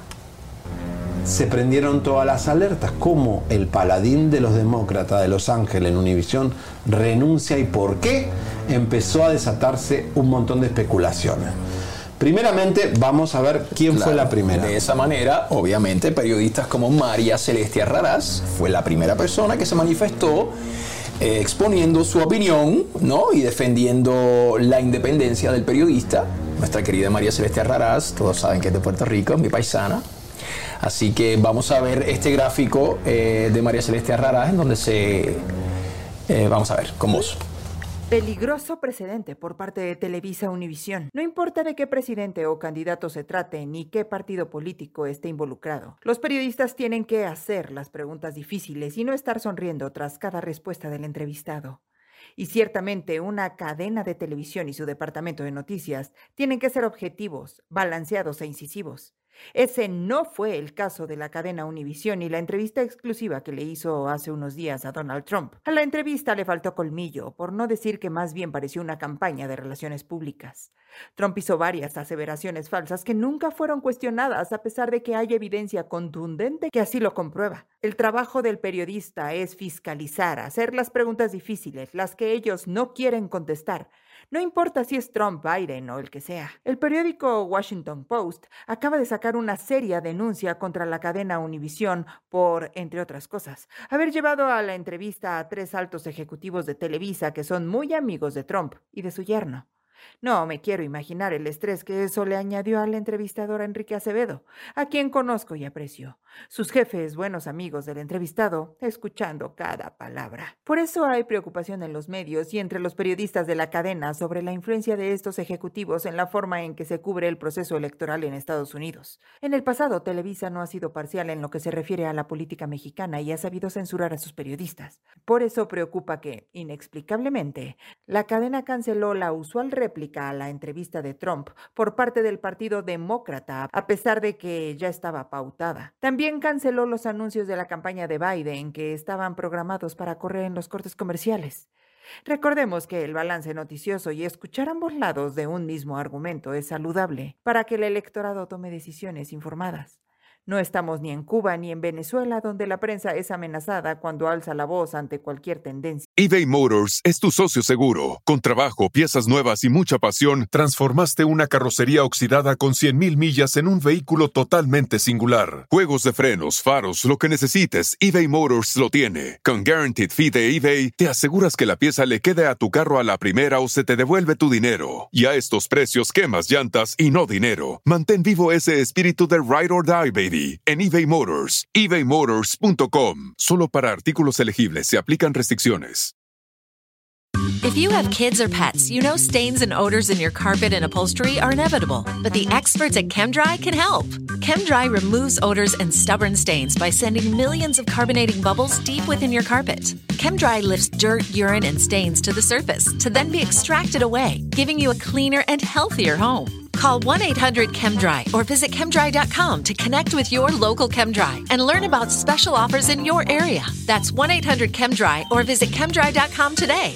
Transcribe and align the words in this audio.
se 1.26 1.48
prendieron 1.48 2.04
todas 2.04 2.26
las 2.26 2.48
alertas. 2.48 2.92
Como 3.00 3.44
el 3.50 3.68
paladín 3.68 4.30
de 4.30 4.42
los 4.42 4.54
demócratas 4.54 5.22
de 5.22 5.28
Los 5.28 5.50
Ángeles 5.50 5.92
en 5.92 5.98
Univision 5.98 6.54
renuncia 6.86 7.58
y 7.58 7.64
por 7.64 7.96
qué 7.98 8.28
empezó 8.70 9.24
a 9.24 9.30
desatarse 9.30 10.08
un 10.16 10.30
montón 10.30 10.62
de 10.62 10.68
especulaciones. 10.68 11.50
Primeramente, 12.18 12.94
vamos 12.98 13.36
a 13.36 13.42
ver 13.42 13.66
quién 13.76 14.00
fue 14.00 14.14
la 14.14 14.30
primera. 14.30 14.64
De 14.64 14.78
esa 14.78 14.96
manera, 14.96 15.48
obviamente, 15.50 16.12
periodistas 16.14 16.66
como 16.68 16.90
María 16.90 17.38
Celestia 17.38 17.86
Raraz 17.86 18.42
fue 18.58 18.70
la 18.70 18.84
primera 18.86 19.16
persona 19.16 19.58
que 19.58 19.66
se 19.66 19.76
manifestó 19.76 20.52
eh, 21.20 21.40
exponiendo 21.42 22.04
su 22.06 22.20
opinión 22.20 22.86
¿no? 23.02 23.34
y 23.34 23.42
defendiendo 23.42 24.56
la 24.60 24.80
independencia 24.80 25.52
del 25.52 25.64
periodista. 25.64 26.24
Nuestra 26.58 26.84
querida 26.84 27.10
María 27.10 27.34
Celestia 27.34 27.66
Raraz, 27.66 28.14
todos 28.14 28.40
saben 28.40 28.62
que 28.62 28.70
es 28.70 28.74
de 28.74 28.80
Puerto 28.80 29.04
Rico, 29.04 29.38
mi 29.38 29.50
paisana. 29.50 30.02
Así 30.80 31.12
que 31.12 31.36
vamos 31.36 31.70
a 31.72 31.82
ver 31.82 32.08
este 32.08 32.32
gráfico 32.32 32.98
eh, 33.06 33.50
de 33.54 33.62
María 33.62 33.82
Celestia 33.82 34.16
Raraz 34.16 34.50
en 34.50 34.58
donde 34.58 34.78
se... 34.78 35.36
eh, 36.30 36.48
vamos 36.50 36.72
a 36.72 36.78
ver, 36.78 36.94
con 36.98 37.12
vos. 37.12 37.38
Peligroso 38.10 38.80
precedente 38.80 39.36
por 39.36 39.58
parte 39.58 39.82
de 39.82 39.96
Televisa 39.96 40.52
Univisión. 40.52 41.10
No 41.12 41.24
importa 41.24 41.64
de 41.64 41.74
qué 41.74 41.88
presidente 41.88 42.46
o 42.46 42.60
candidato 42.60 43.10
se 43.10 43.24
trate 43.24 43.66
ni 43.66 43.90
qué 43.90 44.06
partido 44.06 44.52
político 44.52 45.08
esté 45.08 45.28
involucrado. 45.30 45.98
Los 46.04 46.20
periodistas 46.20 46.76
tienen 46.76 47.04
que 47.04 47.26
hacer 47.26 47.72
las 47.72 47.90
preguntas 47.90 48.36
difíciles 48.36 48.96
y 49.00 49.06
no 49.06 49.14
estar 49.14 49.40
sonriendo 49.40 49.92
tras 49.92 50.20
cada 50.20 50.40
respuesta 50.40 50.92
del 50.92 51.04
entrevistado. 51.04 51.82
Y 52.36 52.46
ciertamente 52.46 53.22
una 53.22 53.56
cadena 53.56 54.04
de 54.04 54.14
televisión 54.14 54.70
y 54.70 54.74
su 54.74 54.86
departamento 54.86 55.44
de 55.44 55.52
noticias 55.52 56.14
tienen 56.36 56.60
que 56.60 56.70
ser 56.70 56.86
objetivos, 56.86 57.64
balanceados 57.70 58.40
e 58.42 58.46
incisivos. 58.46 59.16
Ese 59.54 59.88
no 59.88 60.26
fue 60.26 60.58
el 60.58 60.74
caso 60.74 61.08
de 61.08 61.18
la 61.18 61.30
cadena 61.30 61.66
Univision 61.66 62.22
y 62.22 62.30
la 62.30 62.40
entrevista 62.40 62.82
exclusiva 62.82 63.42
que 63.42 63.52
le 63.52 63.64
hizo 63.64 64.08
hace 64.08 64.32
unos 64.32 64.56
días 64.56 64.86
a 64.86 64.92
Donald 64.92 65.26
Trump. 65.26 65.56
A 65.66 65.72
la 65.72 65.84
entrevista 65.84 66.36
le 66.36 66.46
faltó 66.46 66.76
colmillo, 66.76 67.32
por 67.32 67.54
no 67.54 67.68
decir 67.68 68.00
que 68.00 68.10
más 68.10 68.34
bien 68.34 68.52
pareció 68.52 68.82
una 68.82 68.98
campaña 68.98 69.48
de 69.48 69.56
relaciones 69.56 70.04
públicas. 70.04 70.72
Trump 71.16 71.38
hizo 71.38 71.58
varias 71.58 71.98
aseveraciones 71.98 72.70
falsas 72.70 73.04
que 73.04 73.14
nunca 73.14 73.52
fueron 73.52 73.82
cuestionadas 73.82 74.54
a 74.54 74.62
pesar 74.62 74.92
de 74.92 75.04
que 75.04 75.16
hay 75.16 75.34
evidencia 75.34 75.88
contundente 75.88 76.70
que 76.72 76.80
así 76.80 77.00
lo 77.00 77.14
comprueba. 77.14 77.68
El 77.82 77.96
trabajo 77.96 78.42
del 78.42 78.60
periodista 78.60 79.34
es 79.34 79.56
fiscalizar, 79.56 80.40
hacer 80.40 80.74
las 80.74 80.90
preguntas 80.90 81.32
difíciles, 81.32 81.94
las 81.94 82.16
que 82.16 82.32
ellos 82.32 82.68
no 82.68 82.94
quieren 82.94 83.28
contestar. 83.28 83.90
No 84.32 84.40
importa 84.40 84.84
si 84.84 84.96
es 84.96 85.12
Trump, 85.12 85.46
Biden 85.46 85.90
o 85.90 86.00
el 86.00 86.10
que 86.10 86.22
sea. 86.22 86.52
El 86.64 86.78
periódico 86.78 87.44
Washington 87.44 88.06
Post 88.06 88.48
acaba 88.68 88.98
de 88.98 89.06
sacar 89.06 89.36
una 89.36 89.56
seria 89.56 90.02
denuncia 90.02 90.58
contra 90.58 90.86
la 90.86 91.00
cadena 91.00 91.40
Univision 91.40 92.06
por, 92.30 92.72
entre 92.76 93.02
otras 93.02 93.28
cosas, 93.28 93.70
haber 93.90 94.12
llevado 94.12 94.48
a 94.48 94.62
la 94.62 94.76
entrevista 94.76 95.40
a 95.40 95.48
tres 95.48 95.76
altos 95.76 96.08
ejecutivos 96.08 96.66
de 96.66 96.76
Televisa 96.76 97.34
que 97.34 97.44
son 97.44 97.68
muy 97.68 97.94
amigos 97.94 98.34
de 98.34 98.44
Trump 98.44 98.76
y 98.92 99.02
de 99.04 99.12
su 99.12 99.22
yerno. 99.22 99.68
No 100.22 100.46
me 100.46 100.62
quiero 100.62 100.84
imaginar 100.84 101.34
el 101.34 101.48
estrés 101.48 101.84
que 101.84 102.04
eso 102.04 102.26
le 102.26 102.36
añadió 102.36 102.82
al 102.82 102.94
entrevistador 102.94 103.62
Enrique 103.62 103.96
Acevedo, 103.96 104.44
a 104.76 104.88
quien 104.88 105.10
conozco 105.10 105.56
y 105.56 105.66
aprecio. 105.66 106.20
Sus 106.50 106.72
jefes, 106.72 107.16
buenos 107.16 107.48
amigos 107.48 107.86
del 107.86 107.98
entrevistado, 107.98 108.78
escuchando 108.82 109.56
cada 109.56 109.98
palabra. 109.98 110.58
Por 110.64 110.80
eso 110.80 111.06
hay 111.06 111.24
preocupación 111.24 111.84
en 111.84 111.94
los 111.94 112.10
medios 112.10 112.54
y 112.54 112.60
entre 112.60 112.80
los 112.80 112.96
periodistas 112.96 113.48
de 113.48 113.56
la 113.56 113.70
cadena 113.70 114.14
sobre 114.14 114.42
la 114.42 114.52
influencia 114.52 114.96
de 114.98 115.14
estos 115.14 115.40
ejecutivos 115.40 116.06
en 116.06 116.18
la 116.18 116.28
forma 116.28 116.64
en 116.64 116.76
que 116.76 116.86
se 116.86 117.02
cubre 117.02 117.28
el 117.28 117.38
proceso 117.38 117.78
electoral 117.78 118.24
en 118.24 118.34
Estados 118.34 118.74
Unidos. 118.74 119.20
En 119.42 119.54
el 119.54 119.64
pasado, 119.64 120.02
Televisa 120.02 120.50
no 120.50 120.62
ha 120.62 120.68
sido 120.68 120.94
parcial 120.94 121.30
en 121.30 121.42
lo 121.42 121.50
que 121.50 121.60
se 121.60 121.72
refiere 121.72 122.06
a 122.06 122.14
la 122.14 122.28
política 122.28 122.68
mexicana 122.68 123.22
y 123.22 123.32
ha 123.32 123.38
sabido 123.38 123.70
censurar 123.70 124.14
a 124.14 124.18
sus 124.18 124.34
periodistas. 124.34 125.02
Por 125.26 125.44
eso 125.44 125.68
preocupa 125.68 126.22
que, 126.22 126.50
inexplicablemente, 126.54 127.78
la 128.06 128.26
cadena 128.26 128.64
canceló 128.64 129.14
la 129.14 129.32
usual 129.32 129.72
réplica 129.72 130.30
a 130.30 130.34
la 130.34 130.50
entrevista 130.50 131.02
de 131.02 131.14
Trump 131.14 131.50
por 131.74 131.96
parte 131.96 132.22
del 132.24 132.40
Partido 132.40 132.82
Demócrata, 132.82 133.70
a 133.72 133.88
pesar 133.88 134.22
de 134.22 134.38
que 134.38 134.76
ya 134.78 134.88
estaba 134.88 135.30
pautada. 135.30 135.94
También 136.00 136.25
canceló 136.40 136.86
los 136.86 137.06
anuncios 137.06 137.48
de 137.48 137.56
la 137.56 137.68
campaña 137.68 138.08
de 138.08 138.18
Biden 138.18 138.74
que 138.74 138.94
estaban 138.94 139.36
programados 139.36 139.96
para 139.96 140.18
correr 140.18 140.46
en 140.46 140.56
los 140.56 140.68
cortes 140.68 140.96
comerciales. 140.96 141.70
Recordemos 142.24 142.88
que 142.88 143.04
el 143.04 143.14
balance 143.14 143.54
noticioso 143.54 144.12
y 144.12 144.26
escuchar 144.26 144.70
ambos 144.70 144.94
lados 144.94 145.36
de 145.36 145.48
un 145.48 145.66
mismo 145.66 145.98
argumento 145.98 146.54
es 146.54 146.68
saludable 146.68 147.38
para 147.44 147.64
que 147.64 147.76
el 147.76 147.84
electorado 147.84 148.48
tome 148.48 148.70
decisiones 148.70 149.34
informadas. 149.34 150.05
No 150.48 150.60
estamos 150.60 151.02
ni 151.02 151.10
en 151.10 151.24
Cuba 151.24 151.58
ni 151.58 151.72
en 151.72 151.82
Venezuela, 151.82 152.40
donde 152.40 152.68
la 152.68 152.80
prensa 152.80 153.16
es 153.16 153.32
amenazada 153.32 154.00
cuando 154.00 154.28
alza 154.28 154.54
la 154.54 154.66
voz 154.66 154.94
ante 154.94 155.20
cualquier 155.20 155.58
tendencia. 155.58 156.08
eBay 156.16 156.46
Motors 156.46 157.02
es 157.04 157.20
tu 157.20 157.32
socio 157.32 157.64
seguro. 157.64 158.22
Con 158.26 158.42
trabajo, 158.42 158.92
piezas 158.92 159.28
nuevas 159.28 159.64
y 159.64 159.70
mucha 159.70 159.98
pasión, 159.98 160.46
transformaste 160.52 161.26
una 161.26 161.48
carrocería 161.48 162.04
oxidada 162.04 162.58
con 162.58 162.74
100.000 162.74 163.18
millas 163.18 163.58
en 163.58 163.68
un 163.68 163.80
vehículo 163.80 164.30
totalmente 164.30 165.00
singular. 165.00 165.66
Juegos 165.72 166.04
de 166.04 166.14
frenos, 166.14 166.62
faros, 166.62 167.06
lo 167.06 167.18
que 167.18 167.28
necesites, 167.28 167.98
eBay 168.00 168.28
Motors 168.28 168.76
lo 168.76 168.92
tiene. 168.92 169.40
Con 169.44 169.64
Guaranteed 169.64 170.12
Fee 170.12 170.30
de 170.30 170.56
eBay, 170.56 170.92
te 170.92 171.10
aseguras 171.10 171.56
que 171.56 171.66
la 171.66 171.78
pieza 171.78 172.06
le 172.06 172.20
quede 172.20 172.46
a 172.46 172.54
tu 172.54 172.70
carro 172.70 173.00
a 173.00 173.04
la 173.04 173.18
primera 173.18 173.62
o 173.62 173.68
se 173.68 173.84
te 173.84 173.96
devuelve 173.96 174.36
tu 174.36 174.52
dinero. 174.52 175.10
Y 175.12 175.26
a 175.26 175.34
estos 175.34 175.68
precios, 175.68 176.12
quemas 176.12 176.52
llantas 176.52 176.94
y 177.00 177.10
no 177.10 177.26
dinero. 177.26 177.82
Mantén 177.84 178.22
vivo 178.22 178.52
ese 178.52 178.80
espíritu 178.80 179.28
de 179.28 179.40
Ride 179.40 179.74
or 179.74 179.84
Die, 179.84 180.12
baby, 180.12 180.35
en 180.66 180.82
eBay 180.82 181.06
Motors. 181.06 181.66
ebaymotors.com. 181.74 183.34
Solo 183.38 183.68
para 183.68 183.92
artículos 183.92 184.40
elegibles 184.40 184.88
se 184.88 184.98
aplican 184.98 185.34
restricciones. 185.34 186.16
If 187.64 187.76
you 187.78 187.90
have 187.90 188.10
kids 188.12 188.40
or 188.40 188.48
pets, 188.48 188.90
you 188.92 189.02
know 189.02 189.18
stains 189.18 189.62
and 189.62 189.74
odors 189.74 190.10
in 190.10 190.20
your 190.20 190.32
carpet 190.32 190.72
and 190.72 190.86
upholstery 190.86 191.40
are 191.40 191.52
inevitable. 191.52 192.06
But 192.22 192.32
the 192.32 192.48
experts 192.52 192.96
at 192.96 193.08
ChemDry 193.08 193.62
can 193.62 193.74
help. 193.74 194.06
ChemDry 194.40 194.90
removes 194.92 195.40
odors 195.42 195.74
and 195.74 195.94
stubborn 195.94 196.36
stains 196.36 196.78
by 196.78 196.92
sending 196.92 197.36
millions 197.36 197.80
of 197.80 197.88
carbonating 197.88 198.42
bubbles 198.42 198.80
deep 198.80 199.08
within 199.08 199.32
your 199.32 199.44
carpet. 199.44 199.82
ChemDry 200.20 200.62
lifts 200.62 200.90
dirt, 200.90 201.28
urine, 201.32 201.66
and 201.66 201.82
stains 201.82 202.22
to 202.22 202.32
the 202.32 202.42
surface 202.42 202.94
to 203.00 203.10
then 203.10 203.32
be 203.32 203.42
extracted 203.42 204.04
away, 204.04 204.44
giving 204.52 204.80
you 204.80 204.92
a 204.92 204.96
cleaner 204.96 205.44
and 205.48 205.62
healthier 205.62 206.16
home. 206.16 206.65
Call 206.76 207.00
1 207.00 207.22
800 207.22 207.70
ChemDry 207.70 208.34
or 208.34 208.44
visit 208.44 208.72
chemdry.com 208.72 209.64
to 209.64 209.74
connect 209.74 210.14
with 210.14 210.32
your 210.32 210.50
local 210.50 210.88
ChemDry 210.88 211.46
and 211.50 211.62
learn 211.62 211.84
about 211.84 212.12
special 212.12 212.54
offers 212.54 212.90
in 212.90 213.04
your 213.04 213.24
area. 213.30 213.66
That's 213.86 214.12
1 214.12 214.32
800 214.32 214.72
ChemDry 214.72 215.26
or 215.32 215.44
visit 215.44 215.70
chemdry.com 215.70 216.56
today. 216.56 216.96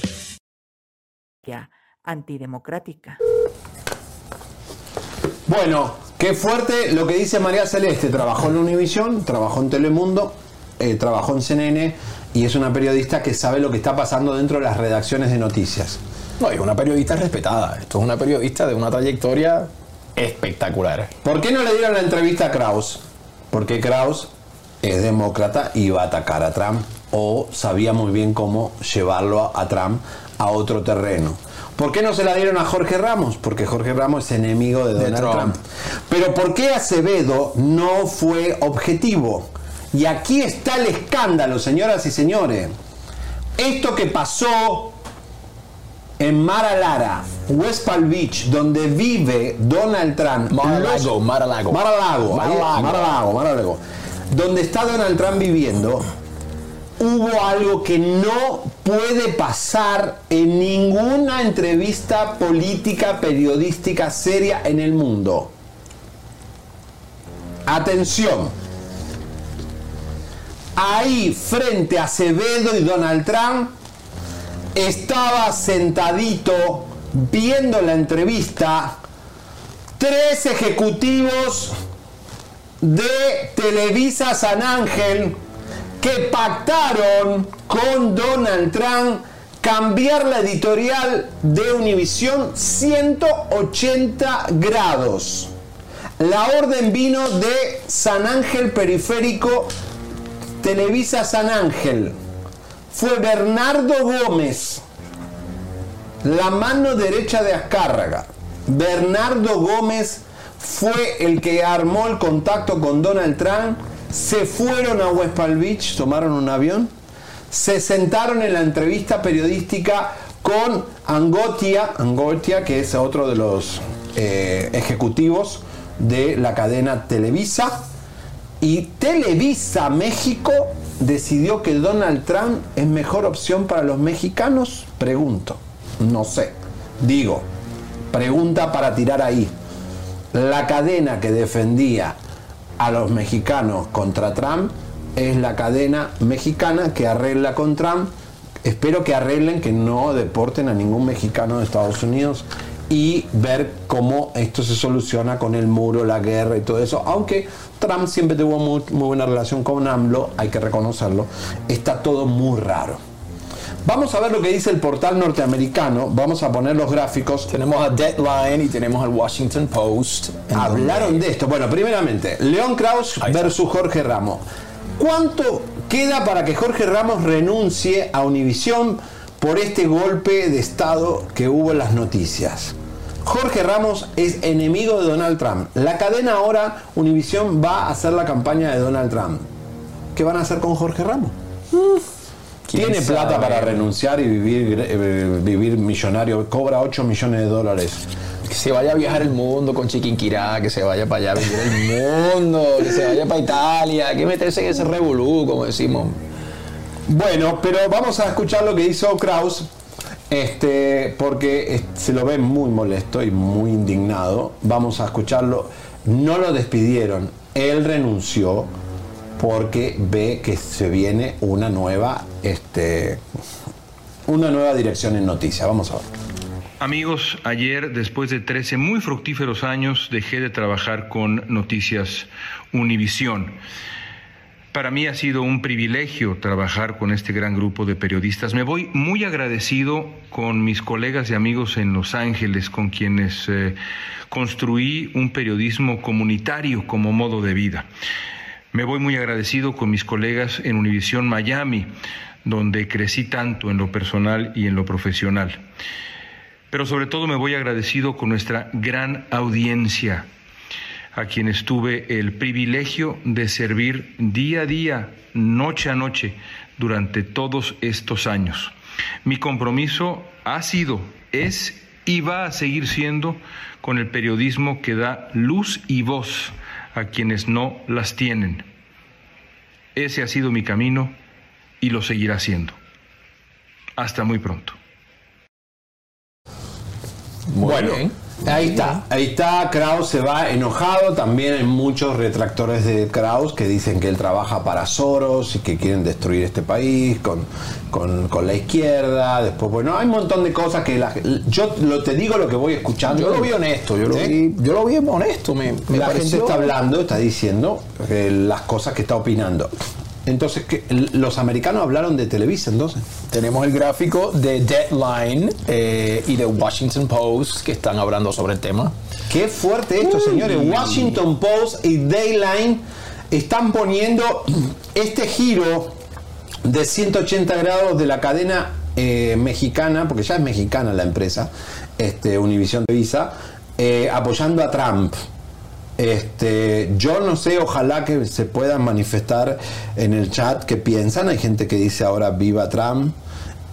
Antidemocrática. 2.03 3.17
Bueno, 5.47 5.95
qué 6.17 6.33
fuerte 6.33 6.91
lo 6.93 7.05
que 7.05 7.15
dice 7.15 7.39
María 7.39 7.65
Celeste. 7.65 8.09
Trabajó 8.09 8.49
en 8.49 8.57
Univisión, 8.57 9.25
trabajó 9.25 9.61
en 9.61 9.69
Telemundo, 9.69 10.33
eh, 10.79 10.95
trabajó 10.95 11.33
en 11.33 11.41
CNN 11.41 11.95
y 12.33 12.45
es 12.45 12.55
una 12.55 12.71
periodista 12.71 13.21
que 13.21 13.33
sabe 13.33 13.59
lo 13.59 13.69
que 13.71 13.77
está 13.77 13.95
pasando 13.95 14.35
dentro 14.35 14.57
de 14.59 14.65
las 14.65 14.77
redacciones 14.77 15.31
de 15.31 15.37
noticias. 15.37 15.99
No, 16.39 16.49
es 16.49 16.59
una 16.59 16.75
periodista 16.75 17.15
respetada. 17.15 17.77
Esto 17.79 17.97
es 17.97 18.03
una 18.03 18.17
periodista 18.17 18.65
de 18.65 18.73
una 18.73 18.89
trayectoria 18.89 19.67
espectacular. 20.15 21.09
¿Por 21.23 21.41
qué 21.41 21.51
no 21.51 21.63
le 21.63 21.73
dieron 21.73 21.93
la 21.93 21.99
entrevista 21.99 22.45
a 22.45 22.51
Kraus? 22.51 22.99
Porque 23.51 23.79
Kraus 23.79 24.29
es 24.81 25.01
demócrata 25.01 25.71
y 25.73 25.81
iba 25.85 26.01
a 26.01 26.05
atacar 26.05 26.43
a 26.43 26.53
Trump 26.53 26.81
o 27.11 27.47
sabía 27.51 27.91
muy 27.91 28.11
bien 28.11 28.33
cómo 28.33 28.71
llevarlo 28.93 29.51
a 29.53 29.67
Trump 29.67 30.01
a 30.37 30.49
otro 30.51 30.81
terreno. 30.81 31.35
¿Por 31.75 31.91
qué 31.91 32.01
no 32.01 32.13
se 32.13 32.23
la 32.23 32.35
dieron 32.35 32.57
a 32.57 32.65
Jorge 32.65 32.97
Ramos? 32.97 33.37
Porque 33.37 33.65
Jorge 33.65 33.93
Ramos 33.93 34.25
es 34.25 34.31
enemigo 34.31 34.85
de 34.85 34.93
Donald 34.93 35.15
Trump. 35.15 35.33
Trump. 35.33 35.55
Pero 36.09 36.33
¿por 36.33 36.53
qué 36.53 36.69
Acevedo 36.69 37.53
no 37.55 38.07
fue 38.07 38.57
objetivo? 38.61 39.49
Y 39.93 40.05
aquí 40.05 40.41
está 40.41 40.75
el 40.75 40.87
escándalo, 40.87 41.57
señoras 41.57 42.05
y 42.05 42.11
señores. 42.11 42.69
Esto 43.57 43.95
que 43.95 44.05
pasó 44.05 44.93
en 46.19 46.43
Mar-a-Lara, 46.43 47.23
West 47.47 47.85
Palm 47.85 48.09
Beach, 48.09 48.47
donde 48.49 48.87
vive 48.87 49.55
Donald 49.57 50.17
Trump. 50.17 50.51
Mar-a-Lago, 50.51 51.21
Mar-a-Lago. 51.21 51.71
Mar-a-Lago. 51.71 52.35
Mar-a-Lago, 52.35 53.33
Mar-a-Lago. 53.33 53.77
Donde 54.35 54.61
está 54.61 54.85
Donald 54.85 55.17
Trump 55.17 55.39
viviendo, 55.39 56.01
hubo 56.99 57.41
algo 57.41 57.83
que 57.83 57.97
no 57.97 58.63
puede 58.83 59.29
pasar 59.29 60.19
en 60.29 60.59
ninguna 60.59 61.41
entrevista 61.41 62.37
política, 62.37 63.21
periodística 63.21 64.11
seria 64.11 64.61
en 64.65 64.81
el 64.81 64.93
mundo. 64.93 65.51
Atención. 67.65 68.49
Ahí 70.75 71.33
frente 71.33 71.97
a 71.97 72.03
Acevedo 72.03 72.75
y 72.77 72.83
Donald 72.83 73.25
Trump 73.25 73.78
estaba 74.87 75.51
sentadito 75.51 76.85
viendo 77.13 77.81
la 77.81 77.93
entrevista 77.93 78.97
tres 79.97 80.45
ejecutivos 80.45 81.71
de 82.81 83.51
Televisa 83.55 84.33
San 84.33 84.61
Ángel 84.61 85.35
que 86.01 86.29
pactaron 86.31 87.47
con 87.67 88.15
Donald 88.15 88.71
Trump 88.71 89.21
cambiar 89.61 90.25
la 90.25 90.39
editorial 90.39 91.29
de 91.41 91.73
Univisión 91.73 92.51
180 92.55 94.47
grados. 94.51 95.49
La 96.19 96.47
orden 96.59 96.93
vino 96.93 97.29
de 97.29 97.81
San 97.87 98.25
Ángel 98.25 98.71
Periférico, 98.71 99.67
Televisa 100.61 101.23
San 101.25 101.49
Ángel. 101.49 102.13
Fue 102.91 103.19
Bernardo 103.19 103.93
Gómez, 104.03 104.81
la 106.23 106.49
mano 106.49 106.95
derecha 106.95 107.43
de 107.43 107.53
Azcárraga. 107.53 108.25
Bernardo 108.67 109.61
Gómez 109.61 110.21
fue 110.57 111.17
el 111.19 111.39
que 111.39 111.63
armó 111.63 112.07
el 112.07 112.17
contacto 112.17 112.79
con 112.79 113.01
Donald 113.01 113.37
Trump. 113.37 113.77
Se 114.11 114.45
fueron 114.45 115.01
a 115.01 115.09
West 115.09 115.33
Palm 115.33 115.59
Beach, 115.59 115.95
tomaron 115.95 116.31
un 116.31 116.49
avión, 116.49 116.89
se 117.49 117.79
sentaron 117.79 118.41
en 118.41 118.53
la 118.53 118.61
entrevista 118.61 119.21
periodística 119.21 120.13
con 120.41 120.83
Angotia, 121.05 121.91
Angotia 121.97 122.63
que 122.63 122.79
es 122.79 122.95
otro 122.95 123.27
de 123.27 123.35
los 123.35 123.81
eh, 124.15 124.69
ejecutivos 124.73 125.61
de 125.99 126.37
la 126.37 126.55
cadena 126.55 127.07
Televisa. 127.07 127.83
Y 128.61 128.89
Televisa 128.99 129.89
México 129.89 130.51
decidió 130.99 131.61
que 131.61 131.75
Donald 131.75 132.25
Trump 132.25 132.59
es 132.75 132.85
mejor 132.85 133.25
opción 133.25 133.65
para 133.65 133.83
los 133.83 133.97
mexicanos. 133.97 134.85
Pregunto, 134.97 135.55
no 135.99 136.23
sé. 136.23 136.53
Digo, 137.01 137.41
pregunta 138.11 138.71
para 138.71 138.95
tirar 138.95 139.21
ahí. 139.21 139.49
La 140.33 140.67
cadena 140.67 141.19
que 141.19 141.31
defendía 141.31 142.15
a 142.77 142.91
los 142.91 143.11
mexicanos 143.11 143.87
contra 143.87 144.33
Trump 144.33 144.71
es 145.15 145.35
la 145.37 145.55
cadena 145.55 146.11
mexicana 146.19 146.93
que 146.93 147.07
arregla 147.07 147.55
con 147.55 147.75
Trump. 147.75 148.09
Espero 148.63 149.03
que 149.03 149.15
arreglen 149.15 149.61
que 149.61 149.71
no 149.71 150.13
deporten 150.13 150.67
a 150.67 150.73
ningún 150.73 151.05
mexicano 151.05 151.59
de 151.59 151.63
Estados 151.63 152.03
Unidos 152.03 152.43
y 152.89 153.25
ver 153.33 153.71
cómo 153.87 154.31
esto 154.35 154.63
se 154.63 154.75
soluciona 154.75 155.37
con 155.37 155.53
el 155.55 155.67
muro, 155.67 156.03
la 156.05 156.19
guerra 156.19 156.57
y 156.57 156.61
todo 156.61 156.79
eso. 156.79 157.03
Aunque 157.05 157.47
Trump 157.79 158.07
siempre 158.07 158.35
tuvo 158.35 158.57
muy, 158.57 158.81
muy 158.91 159.07
buena 159.07 159.25
relación 159.25 159.63
con 159.63 159.87
AMLO, 159.87 160.31
hay 160.37 160.49
que 160.49 160.59
reconocerlo, 160.59 161.25
está 161.67 162.01
todo 162.01 162.25
muy 162.25 162.59
raro. 162.59 162.97
Vamos 163.85 164.13
a 164.13 164.19
ver 164.19 164.31
lo 164.31 164.41
que 164.41 164.49
dice 164.49 164.69
el 164.71 164.79
portal 164.79 165.17
norteamericano. 165.17 166.09
Vamos 166.11 166.43
a 166.43 166.51
poner 166.51 166.75
los 166.75 166.91
gráficos. 166.91 167.47
Tenemos 167.47 167.79
a 167.81 167.89
Deadline 167.89 168.61
y 168.63 168.67
tenemos 168.67 169.01
al 169.01 169.09
Washington 169.09 169.67
Post. 169.67 170.29
Hablaron 170.53 171.11
donde- 171.13 171.27
de 171.27 171.31
esto. 171.31 171.47
Bueno, 171.47 171.69
primeramente, 171.69 172.37
León 172.41 172.75
Kraus 172.75 173.19
versus 173.31 173.69
Jorge 173.69 174.03
Ramos. 174.03 174.39
¿Cuánto 174.97 175.61
queda 175.87 176.25
para 176.25 176.43
que 176.43 176.55
Jorge 176.55 176.85
Ramos 176.85 177.23
renuncie 177.23 178.09
a 178.11 178.21
Univisión 178.23 178.99
por 179.39 179.57
este 179.57 179.87
golpe 179.87 180.49
de 180.49 180.59
Estado 180.59 181.23
que 181.33 181.47
hubo 181.47 181.71
en 181.71 181.77
las 181.77 181.93
noticias? 181.93 182.75
Jorge 183.23 183.63
Ramos 183.63 184.09
es 184.15 184.39
enemigo 184.41 185.01
de 185.01 185.09
Donald 185.09 185.37
Trump. 185.37 185.69
La 185.75 185.97
cadena 185.97 186.33
ahora, 186.33 186.83
Univisión, 186.95 187.63
va 187.63 187.83
a 187.83 187.91
hacer 187.91 188.13
la 188.13 188.25
campaña 188.25 188.71
de 188.71 188.79
Donald 188.79 189.09
Trump. 189.09 189.41
¿Qué 190.15 190.23
van 190.23 190.37
a 190.37 190.41
hacer 190.41 190.59
con 190.59 190.75
Jorge 190.75 191.03
Ramos? 191.03 191.31
¿Quién 192.69 192.91
Tiene 192.91 193.01
plata 193.01 193.39
para 193.39 193.61
renunciar 193.61 194.19
y 194.19 194.23
vivir, 194.23 194.79
eh, 194.79 195.39
vivir 195.43 195.77
millonario. 195.77 196.49
Cobra 196.49 196.81
8 196.81 197.03
millones 197.03 197.41
de 197.41 197.45
dólares. 197.47 197.91
Que 198.47 198.53
se 198.53 198.71
vaya 198.71 198.91
a 198.91 198.95
viajar 198.95 199.21
el 199.21 199.29
mundo 199.29 199.73
con 199.73 199.87
Chiquinquirá, 199.87 200.59
que 200.61 200.69
se 200.69 200.83
vaya 200.83 201.05
para 201.05 201.31
allá 201.31 201.31
a 201.31 201.35
vivir 201.35 201.59
el 201.59 202.41
mundo, 202.41 202.65
que 202.79 202.91
se 202.91 203.05
vaya 203.05 203.25
para 203.25 203.39
Italia, 203.39 204.15
que 204.15 204.25
meterse 204.25 204.61
en 204.61 204.71
ese 204.71 204.83
revolú, 204.83 205.45
como 205.47 205.65
decimos. 205.65 206.07
Bueno, 207.11 207.59
pero 207.59 207.79
vamos 207.89 208.19
a 208.19 208.27
escuchar 208.27 208.63
lo 208.63 208.75
que 208.75 208.85
hizo 208.85 209.17
Kraus, 209.17 209.67
este, 210.29 211.15
porque 211.17 211.81
se 211.95 212.13
lo 212.13 212.23
ve 212.23 212.37
muy 212.37 212.69
molesto 212.69 213.23
y 213.23 213.31
muy 213.31 213.71
indignado. 213.71 214.53
Vamos 214.61 215.01
a 215.01 215.05
escucharlo. 215.05 215.71
No 216.05 216.37
lo 216.37 216.53
despidieron, 216.53 217.31
él 217.55 217.83
renunció 217.83 218.67
porque 219.41 219.95
ve 219.97 220.41
que 220.43 220.55
se 220.55 220.87
viene 220.87 221.33
una 221.41 221.69
nueva, 221.69 222.25
este, 222.43 223.17
una 224.27 224.51
nueva 224.51 224.75
dirección 224.75 225.15
en 225.15 225.25
noticias. 225.25 225.67
Vamos 225.67 225.89
a 225.89 225.95
ver. 225.95 226.05
Amigos, 226.79 227.39
ayer, 227.43 227.91
después 227.91 228.29
de 228.29 228.39
13 228.39 228.77
muy 228.77 229.01
fructíferos 229.01 229.63
años, 229.63 230.09
dejé 230.11 230.41
de 230.41 230.51
trabajar 230.51 231.09
con 231.09 231.43
Noticias 231.47 232.27
Univisión. 232.71 233.51
Para 234.79 234.91
mí 234.91 235.07
ha 235.07 235.13
sido 235.13 235.41
un 235.41 235.61
privilegio 235.61 236.37
trabajar 236.37 236.97
con 236.97 237.11
este 237.11 237.33
gran 237.33 237.53
grupo 237.53 237.83
de 237.83 237.97
periodistas. 237.97 238.53
Me 238.53 238.63
voy 238.63 238.89
muy 238.93 239.25
agradecido 239.25 240.09
con 240.29 240.63
mis 240.63 240.81
colegas 240.81 241.29
y 241.29 241.33
amigos 241.33 241.75
en 241.75 241.91
Los 241.91 242.15
Ángeles, 242.15 242.69
con 242.69 242.89
quienes 242.89 243.49
eh, 243.49 243.75
construí 244.29 245.11
un 245.15 245.31
periodismo 245.31 246.01
comunitario 246.01 246.87
como 246.87 247.11
modo 247.11 247.41
de 247.41 247.53
vida. 247.53 247.87
Me 248.71 248.85
voy 248.85 248.99
muy 248.99 249.17
agradecido 249.17 249.73
con 249.73 249.89
mis 249.89 250.05
colegas 250.05 250.61
en 250.63 250.77
Univisión 250.77 251.27
Miami, 251.27 251.85
donde 252.45 252.87
crecí 252.87 253.25
tanto 253.25 253.71
en 253.71 253.75
lo 253.75 253.91
personal 253.91 254.53
y 254.55 254.67
en 254.67 254.75
lo 254.75 254.85
profesional. 254.85 255.59
Pero 256.69 256.85
sobre 256.85 257.05
todo 257.05 257.27
me 257.27 257.35
voy 257.35 257.53
agradecido 257.53 258.15
con 258.15 258.29
nuestra 258.29 258.69
gran 258.71 259.25
audiencia, 259.29 260.23
a 261.13 261.25
quienes 261.25 261.65
tuve 261.65 262.19
el 262.19 262.33
privilegio 262.33 263.17
de 263.23 263.47
servir 263.47 264.15
día 264.17 264.61
a 264.61 264.65
día, 264.65 265.09
noche 265.33 265.89
a 265.89 265.95
noche, 265.95 266.35
durante 266.77 267.23
todos 267.23 267.75
estos 267.81 268.27
años. 268.27 268.71
Mi 269.23 269.37
compromiso 269.37 270.23
ha 270.43 270.61
sido, 270.61 271.01
es 271.31 271.81
y 272.05 272.21
va 272.21 272.45
a 272.45 272.51
seguir 272.51 272.87
siendo 272.87 273.37
con 273.81 273.97
el 273.97 274.07
periodismo 274.07 274.81
que 274.81 274.95
da 274.95 275.29
luz 275.33 275.81
y 275.87 276.01
voz 276.01 276.51
a 276.95 277.05
quienes 277.05 277.47
no 277.47 277.77
las 277.87 278.15
tienen. 278.15 278.63
Ese 279.95 280.23
ha 280.23 280.27
sido 280.27 280.51
mi 280.51 280.63
camino 280.63 281.13
y 281.81 281.91
lo 281.91 282.01
seguirá 282.01 282.39
siendo. 282.39 282.73
Hasta 283.95 284.23
muy 284.23 284.39
pronto. 284.39 284.73
bueno, 287.55 287.91
ahí 288.45 288.69
está, 288.69 289.03
ahí 289.09 289.25
está, 289.25 289.69
Kraus 289.71 290.07
se 290.09 290.21
va 290.21 290.49
enojado, 290.49 291.13
también 291.13 291.53
hay 291.55 291.63
muchos 291.63 292.17
retractores 292.17 292.85
de 292.85 293.07
Kraus 293.07 293.53
que 293.53 293.67
dicen 293.67 293.99
que 293.99 294.07
él 294.09 294.17
trabaja 294.17 294.63
para 294.63 294.85
Soros 294.85 295.55
y 295.55 295.59
que 295.59 295.77
quieren 295.77 296.03
destruir 296.03 296.43
este 296.43 296.61
país 296.61 297.19
con, 297.19 297.39
con, 297.91 298.27
con 298.27 298.47
la 298.47 298.53
izquierda, 298.53 299.43
después, 299.43 299.71
bueno, 299.71 299.97
hay 299.97 300.05
un 300.05 300.11
montón 300.11 300.43
de 300.43 300.53
cosas 300.53 300.83
que 300.83 300.97
la- 300.97 301.13
yo 301.47 301.75
lo, 301.81 302.01
te 302.03 302.15
digo 302.15 302.37
lo 302.37 302.47
que 302.47 302.55
voy 302.55 302.73
escuchando. 302.73 303.21
Yo 303.21 303.29
lo 303.35 303.41
vi 303.41 303.51
honesto, 303.51 303.97
yo 303.97 304.07
lo 304.07 304.15
¿Sí? 304.15 304.27
vi, 304.27 304.55
yo 304.63 304.73
lo 304.73 304.85
vi 304.85 304.97
honesto. 304.97 305.53
Me, 305.55 305.73
me 305.89 305.97
la 305.97 306.07
pareció- 306.07 306.29
gente 306.31 306.37
está 306.45 306.53
hablando, 306.55 307.01
está 307.01 307.17
diciendo 307.17 307.81
eh, 308.09 308.29
las 308.31 308.61
cosas 308.61 308.93
que 308.93 309.01
está 309.03 309.15
opinando. 309.15 309.69
Entonces, 310.25 310.65
¿qué? 310.65 310.83
los 311.13 311.37
americanos 311.37 311.81
hablaron 311.81 312.17
de 312.17 312.27
Televisa, 312.27 312.71
entonces. 312.71 313.01
Tenemos 313.31 313.65
el 313.65 313.71
gráfico 313.71 314.31
de 314.31 314.61
Deadline 314.61 315.49
eh, 315.67 316.23
y 316.27 316.35
de 316.35 316.45
Washington 316.45 317.07
Post 317.07 317.61
que 317.63 317.71
están 317.71 317.97
hablando 317.97 318.31
sobre 318.31 318.53
el 318.53 318.59
tema. 318.59 318.91
Qué 319.31 319.47
fuerte 319.47 320.01
esto, 320.01 320.19
señores. 320.19 320.57
Washington 320.61 321.39
Post 321.39 321.85
y 321.85 321.97
Dayline 321.97 322.81
están 323.31 323.71
poniendo 323.71 324.23
este 324.95 325.27
giro 325.27 325.93
de 326.63 326.83
180 326.85 327.55
grados 327.55 327.97
de 327.97 328.05
la 328.05 328.19
cadena 328.19 328.71
eh, 328.95 329.35
mexicana, 329.37 330.07
porque 330.07 330.23
ya 330.23 330.35
es 330.35 330.41
mexicana 330.41 330.93
la 330.93 331.03
empresa, 331.03 331.49
este, 331.97 332.37
Univision 332.37 332.85
Televisa, 332.85 333.33
eh, 333.77 334.09
apoyando 334.11 334.63
a 334.63 334.71
Trump. 334.71 335.13
Este, 335.99 336.93
yo 336.97 337.19
no 337.19 337.35
sé, 337.35 337.57
ojalá 337.59 338.05
que 338.05 338.25
se 338.25 338.45
puedan 338.45 338.81
manifestar 338.83 339.57
en 339.97 340.13
el 340.13 340.31
chat 340.31 340.63
qué 340.63 340.77
piensan. 340.77 341.27
Hay 341.27 341.37
gente 341.37 341.67
que 341.67 341.75
dice 341.75 342.05
ahora 342.05 342.29
viva 342.29 342.69
Trump. 342.69 343.13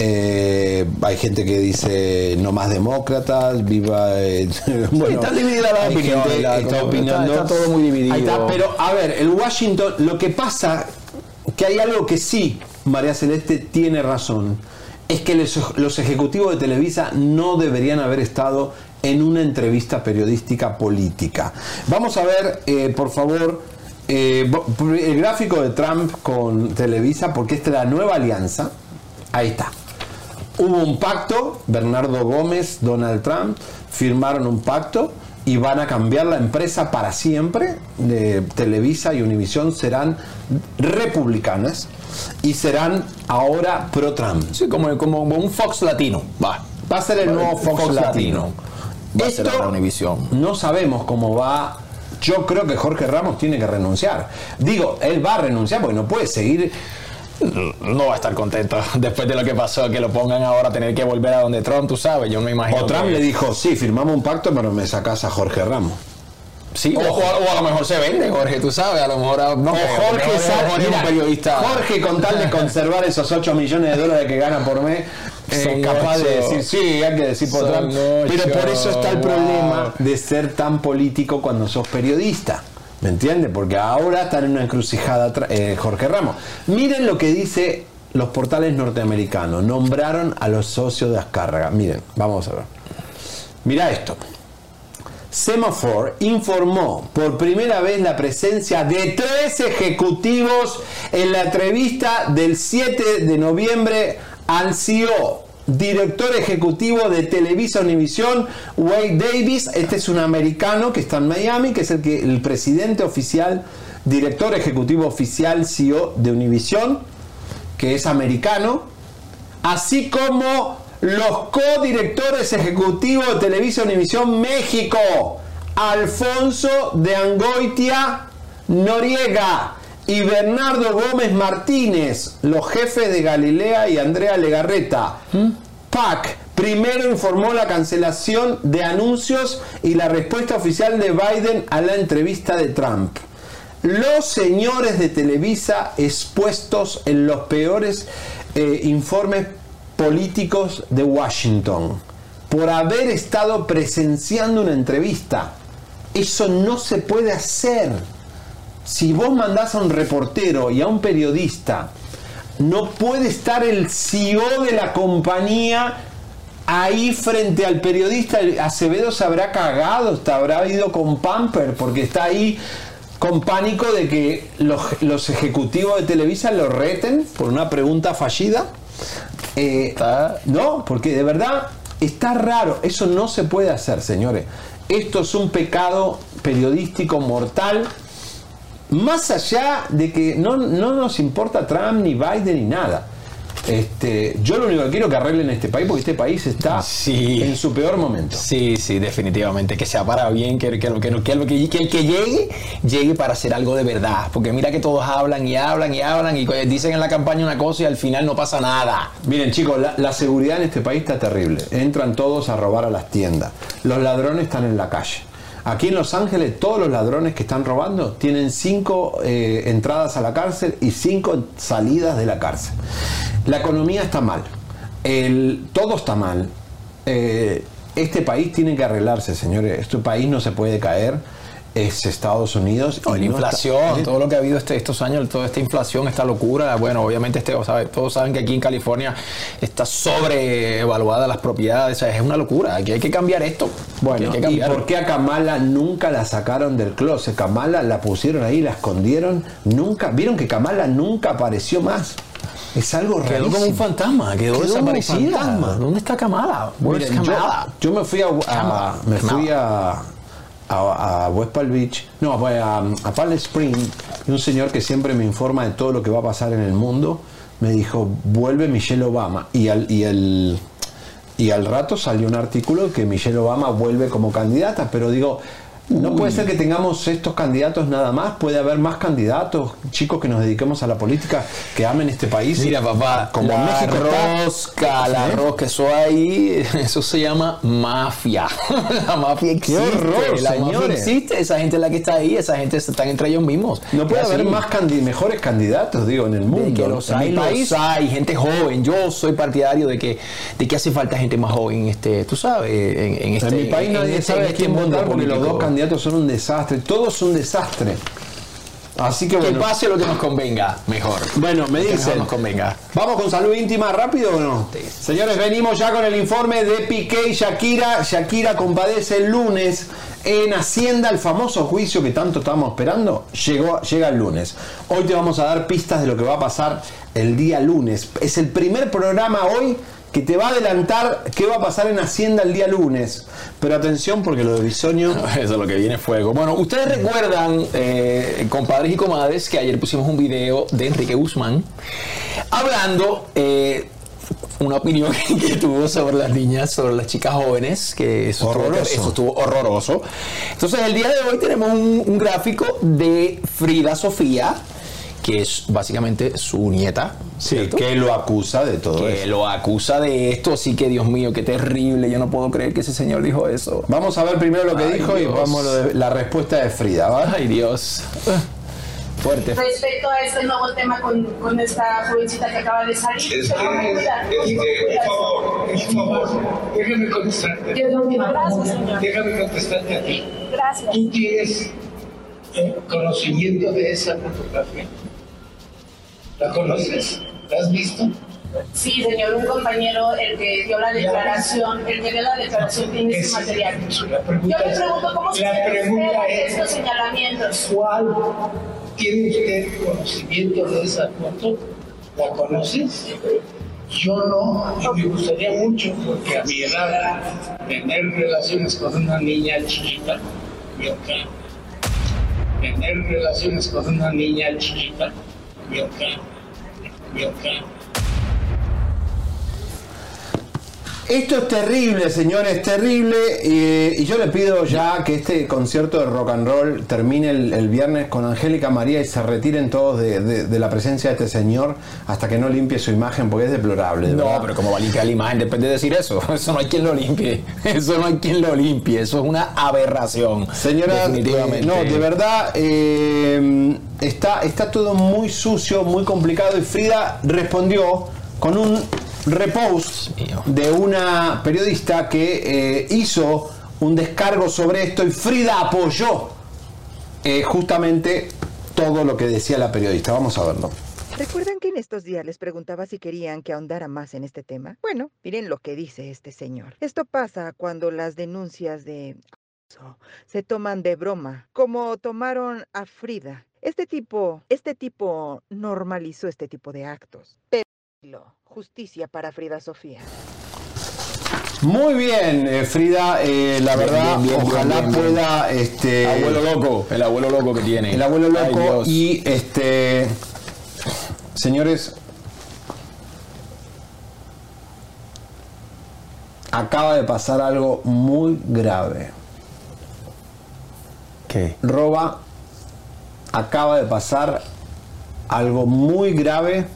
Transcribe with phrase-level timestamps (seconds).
[0.01, 4.21] Eh, hay gente que dice no más demócratas, viva.
[4.21, 4.49] eh,
[4.91, 8.15] bueno, está dividida la opinión, gente la- que está está- está todo muy dividido.
[8.15, 10.85] Ahí está, pero a ver, el Washington, lo que pasa,
[11.57, 14.59] que hay algo que sí, María Celeste tiene razón,
[15.09, 18.75] es que los, los ejecutivos de Televisa no deberían haber estado
[19.11, 21.53] en una entrevista periodística política.
[21.89, 23.63] Vamos a ver, eh, por favor,
[24.09, 24.51] eh,
[24.81, 28.71] el gráfico de Trump con Televisa, porque esta es la nueva alianza.
[29.33, 29.71] Ahí está.
[30.59, 33.59] Hubo un pacto, Bernardo Gómez, Donald Trump
[33.91, 35.13] firmaron un pacto
[35.45, 37.79] y van a cambiar la empresa para siempre.
[38.55, 40.19] Televisa y Univisión serán
[40.79, 41.89] republicanas
[42.43, 44.45] y serán ahora pro Trump.
[44.53, 46.23] Sí, como, como un Fox latino.
[46.43, 46.63] Va.
[46.91, 48.51] Va a ser el nuevo Fox, latino.
[49.21, 50.29] Va a ser Esto Univision.
[50.33, 51.79] no sabemos cómo va.
[52.21, 54.29] Yo creo que Jorge Ramos tiene que renunciar.
[54.59, 56.73] Digo, él va a renunciar porque no puede seguir.
[57.83, 60.73] No va a estar contento después de lo que pasó, que lo pongan ahora a
[60.73, 62.81] tener que volver a donde Trump, tú sabes, yo me imagino.
[62.83, 65.93] O Trump que- le dijo, sí, firmamos un pacto, pero me sacas a Jorge Ramos.
[66.73, 69.73] Sí, o, a lo mejor se vende, Jorge, tú sabes, a lo mejor a- no,
[69.73, 71.57] O Jorge, Jorge, Jorge es mira, un periodista.
[71.59, 75.05] Jorge, con tal de conservar esos 8 millones de dólares que gana por mes,
[75.51, 77.93] Son capaz de decir, sí, hay que decir por Trump.
[78.29, 79.23] Pero por eso está el wow.
[79.23, 82.63] problema de ser tan político cuando sos periodista.
[83.01, 83.51] ¿Me entiendes?
[83.53, 86.37] Porque ahora están en una encrucijada eh, Jorge Ramos.
[86.67, 89.63] Miren lo que dice los portales norteamericanos.
[89.63, 91.71] Nombraron a los socios de Azcárraga.
[91.71, 92.65] Miren, vamos a ver.
[93.65, 94.17] Mira esto.
[95.31, 100.81] Semaphore informó por primera vez la presencia de tres ejecutivos
[101.13, 108.47] en la entrevista del 7 de noviembre al CEO, director ejecutivo de Televisa Univisión,
[108.77, 109.69] Wade Davis.
[109.75, 113.65] Este es un americano que está en Miami, que es el, que, el presidente oficial,
[114.05, 117.01] director ejecutivo oficial, CEO de Univisión,
[117.77, 118.95] que es americano
[119.63, 124.99] así como los codirectores ejecutivos de Televisa Univisión México,
[125.75, 128.27] Alfonso de Angoitia
[128.69, 129.75] Noriega
[130.07, 135.17] y Bernardo Gómez Martínez, los jefes de Galilea y Andrea Legarreta.
[135.91, 141.97] PAC primero informó la cancelación de anuncios y la respuesta oficial de Biden a la
[141.97, 143.19] entrevista de Trump.
[143.83, 148.09] Los señores de Televisa expuestos en los peores
[148.55, 149.47] eh, informes
[149.97, 152.01] políticos de Washington
[152.49, 155.53] por haber estado presenciando una entrevista.
[156.15, 157.93] Eso no se puede hacer.
[158.87, 161.91] Si vos mandás a un reportero y a un periodista,
[162.59, 165.99] no puede estar el CEO de la compañía
[166.67, 168.39] ahí frente al periodista.
[168.61, 172.59] Acevedo se habrá cagado, habrá ido con Pamper, porque está ahí
[173.19, 178.67] con pánico de que los, los ejecutivos de Televisa lo reten por una pregunta fallida.
[179.57, 179.95] Eh,
[180.47, 181.69] no, porque de verdad
[182.01, 184.45] Está raro, eso no se puede hacer, señores.
[184.89, 187.87] Esto es un pecado periodístico mortal.
[188.91, 193.07] Más allá de que no, no nos importa Trump, ni Biden, ni nada.
[193.67, 196.81] Este, yo lo único que quiero es que arreglen este país porque este país está
[197.07, 198.37] en su peor momento.
[198.37, 199.77] Sí, sí, definitivamente.
[199.77, 202.49] Que sea para bien, que, que, que, que, que el que llegue,
[202.87, 204.29] llegue para hacer algo de verdad.
[204.33, 207.59] Porque mira que todos hablan y hablan y hablan y dicen en la campaña una
[207.59, 209.11] cosa y al final no pasa nada.
[209.27, 211.65] Miren chicos, la, la seguridad en este país está terrible.
[211.73, 213.51] Entran todos a robar a las tiendas.
[213.83, 215.23] Los ladrones están en la calle.
[215.67, 220.21] Aquí en Los Ángeles todos los ladrones que están robando tienen cinco eh, entradas a
[220.21, 222.75] la cárcel y cinco salidas de la cárcel.
[223.47, 224.45] La economía está mal.
[225.03, 226.49] El, todo está mal.
[227.05, 227.65] Eh,
[227.97, 229.81] este país tiene que arreglarse, señores.
[229.81, 231.19] Este país no se puede caer.
[231.77, 233.03] Es Estados Unidos.
[233.05, 235.61] No, la no inflación, está- todo lo que ha habido este- estos años, toda esta
[235.61, 236.75] inflación, esta locura.
[236.77, 239.15] Bueno, obviamente este, o sea, todos saben que aquí en California
[239.61, 241.99] está sobrevaluada las propiedades.
[241.99, 242.77] o sea, es una locura.
[242.77, 243.69] Aquí hay que cambiar esto.
[244.01, 247.35] Bueno, hay que ¿y por qué a Kamala nunca la sacaron del closet?
[247.35, 249.45] Kamala la pusieron ahí, la escondieron.
[249.65, 252.15] Nunca, vieron que Kamala nunca apareció más.
[252.75, 253.53] Es algo Quedó rarísimo.
[253.55, 255.39] como un fantasma, quedó, un desaparecida.
[255.39, 255.73] fantasma.
[255.75, 256.71] ¿Dónde está Kamala?
[256.81, 257.69] Where's Miren, Kamala?
[257.81, 258.29] yo me fui a,
[259.07, 259.95] me fui a,
[260.69, 263.77] a, West Palm Beach, no, a, a Palm Spring,
[264.27, 266.61] y un señor que siempre me informa de todo lo que va a pasar en
[266.61, 267.21] el mundo,
[267.61, 269.49] me dijo, vuelve Michelle Obama.
[269.53, 270.59] Y al, y el,
[271.39, 275.41] y al rato salió un artículo que Michelle Obama vuelve como candidata, pero digo,
[275.89, 280.27] no puede ser que tengamos estos candidatos nada más, puede haber más candidatos, chicos que
[280.27, 281.45] nos dediquemos a la política,
[281.77, 282.59] que amen este país.
[282.59, 285.33] Mira, papá, como la México está- rosca, la ¿Eh?
[285.37, 288.49] rosca, eso ahí, eso se llama mafia.
[289.07, 289.81] la mafia existe.
[289.81, 290.99] horror, la mafia señores.
[291.07, 293.81] existe, esa gente es la que está ahí, esa gente están entre ellos mismos.
[293.93, 294.49] No puede haber así.
[294.49, 296.67] más candi- mejores candidatos, digo, en el mundo.
[296.67, 298.83] De que los hay, país, los hay, gente joven.
[298.83, 300.19] Yo soy partidario de que,
[300.59, 303.65] de que hace falta gente más joven, este, tú sabes, en, en este en mi
[303.71, 306.79] país en nadie este- sabe este quién votar porque los dos candidatos son un desastre.
[306.79, 307.97] Todo es un desastre.
[308.99, 309.61] Así que Que bueno.
[309.61, 311.21] pase lo que nos convenga, mejor.
[311.37, 311.99] Bueno, me que dicen.
[311.99, 312.77] mejor nos convenga.
[312.95, 314.69] Vamos con salud íntima rápido o no?
[315.01, 318.03] Señores, venimos ya con el informe de Piqué y Shakira.
[318.03, 319.89] Shakira compadece el lunes
[320.25, 323.27] en Hacienda, el famoso juicio que tanto estábamos esperando.
[323.47, 324.57] Llegó, llega el lunes.
[324.89, 326.81] Hoy te vamos a dar pistas de lo que va a pasar
[327.15, 328.09] el día lunes.
[328.23, 329.77] Es el primer programa hoy
[330.17, 333.27] que te va a adelantar qué va a pasar en Hacienda el día lunes.
[333.61, 335.11] Pero atención porque lo de Bisoño...
[335.39, 336.33] Eso es lo que viene fuego.
[336.33, 341.63] Bueno, ustedes recuerdan, eh, compadres y comadres, que ayer pusimos un video de Enrique Guzmán
[342.51, 343.91] hablando eh,
[344.61, 348.95] una opinión que tuvo sobre las niñas, sobre las chicas jóvenes, que eso estuvo, Horroroso.
[348.95, 350.03] eso estuvo horroroso.
[350.51, 354.55] Entonces, el día de hoy tenemos un, un gráfico de Frida Sofía,
[355.27, 357.17] que es básicamente su nieta.
[357.37, 359.27] Sí, que lo acusa de todo que eso.
[359.27, 362.83] lo acusa de esto, así que Dios mío, qué terrible, yo no puedo creer que
[362.83, 363.83] ese señor dijo eso.
[363.89, 365.35] Vamos a ver primero lo que Ay, dijo y Dios.
[365.35, 367.09] vamos a lo de- la respuesta de Frida.
[367.11, 367.33] ¿va?
[367.37, 368.05] Ay Dios.
[369.19, 369.55] Fuerte.
[369.55, 374.55] Respecto a este nuevo tema con, con esta jovencita que acaba de salir, Es que,
[374.55, 377.73] que, por favor, por favor, déjame contestarte.
[377.75, 379.01] Gracias, señor.
[379.01, 380.25] Déjame contestarte a ti.
[380.53, 380.93] Gracias.
[380.93, 381.71] ¿Tú tienes
[382.55, 384.85] eh, conocimiento de esa fotografía?
[386.39, 387.23] ¿La conoces?
[387.51, 388.09] ¿La has visto?
[388.73, 393.19] Sí, señor, un compañero, el que dio la declaración, el que dio la declaración tiene
[393.19, 393.89] ese material.
[393.89, 397.71] Yo me es- pregunto cómo se es- estos señalamientos.
[397.75, 398.07] ¿Cuál?
[398.97, 401.59] ¿Tiene usted conocimiento de esa foto?
[402.17, 403.15] ¿La conoces?
[403.91, 407.21] Yo no, y me gustaría mucho, porque a mi edad,
[407.69, 410.19] tener relaciones con una niña chiquita,
[410.81, 411.15] y otra.
[412.61, 415.13] Tener relaciones con una niña chiquita,
[415.71, 416.09] y otra.
[417.15, 417.76] Y otra.
[421.09, 423.17] Esto es terrible, señores, terrible.
[423.43, 427.53] eh, y yo le pido ya que este concierto de rock and roll termine el,
[427.53, 431.15] el viernes con Angélica María y se retiren todos de, de- de la presencia de
[431.15, 431.77] este señor
[432.09, 434.09] hasta que no limpie su imagen porque es deplorable.
[434.09, 434.39] de No, verdad.
[434.43, 436.21] pero como va a limpiar la imagen, depende de decir eso.
[436.35, 437.45] Eso no hay quien lo limpie.
[437.65, 439.01] Eso no hay quien lo limpie.
[439.01, 440.49] Eso es una aberración.
[440.53, 441.61] Señora, definitivamente.
[441.61, 448.09] eh, no, de verdad, eh, está, está todo muy sucio, muy complicado y Frida respondió
[448.41, 448.83] con un
[449.27, 450.17] repost
[450.47, 453.51] de una periodista que eh, hizo
[453.81, 456.31] un descargo sobre esto y Frida apoyó
[457.25, 458.29] eh, justamente
[458.75, 460.13] todo lo que decía la periodista.
[460.13, 460.71] Vamos a verlo.
[461.19, 464.79] ¿Recuerdan que en estos días les preguntaba si querían que ahondara más en este tema?
[464.83, 466.77] Bueno, miren lo que dice este señor.
[466.81, 473.47] Esto pasa cuando las denuncias de abuso se toman de broma, como tomaron a Frida.
[473.63, 477.39] Este tipo, este tipo normalizó este tipo de actos.
[477.49, 479.99] Pero justicia para Frida Sofía.
[481.61, 485.13] Muy bien, eh, Frida, eh, la Bien, verdad, bien, bien, ojalá bien, bien, bien.
[485.15, 487.93] pueda este Abuelo loco, el abuelo loco que tiene.
[487.95, 490.09] el abuelo loco y este
[491.35, 491.97] señores
[496.51, 499.11] acaba de pasar algo muy grave.
[501.29, 501.57] ¿Qué?
[501.61, 502.21] Roba
[503.33, 504.43] acaba de pasar
[505.29, 506.67] algo muy grave.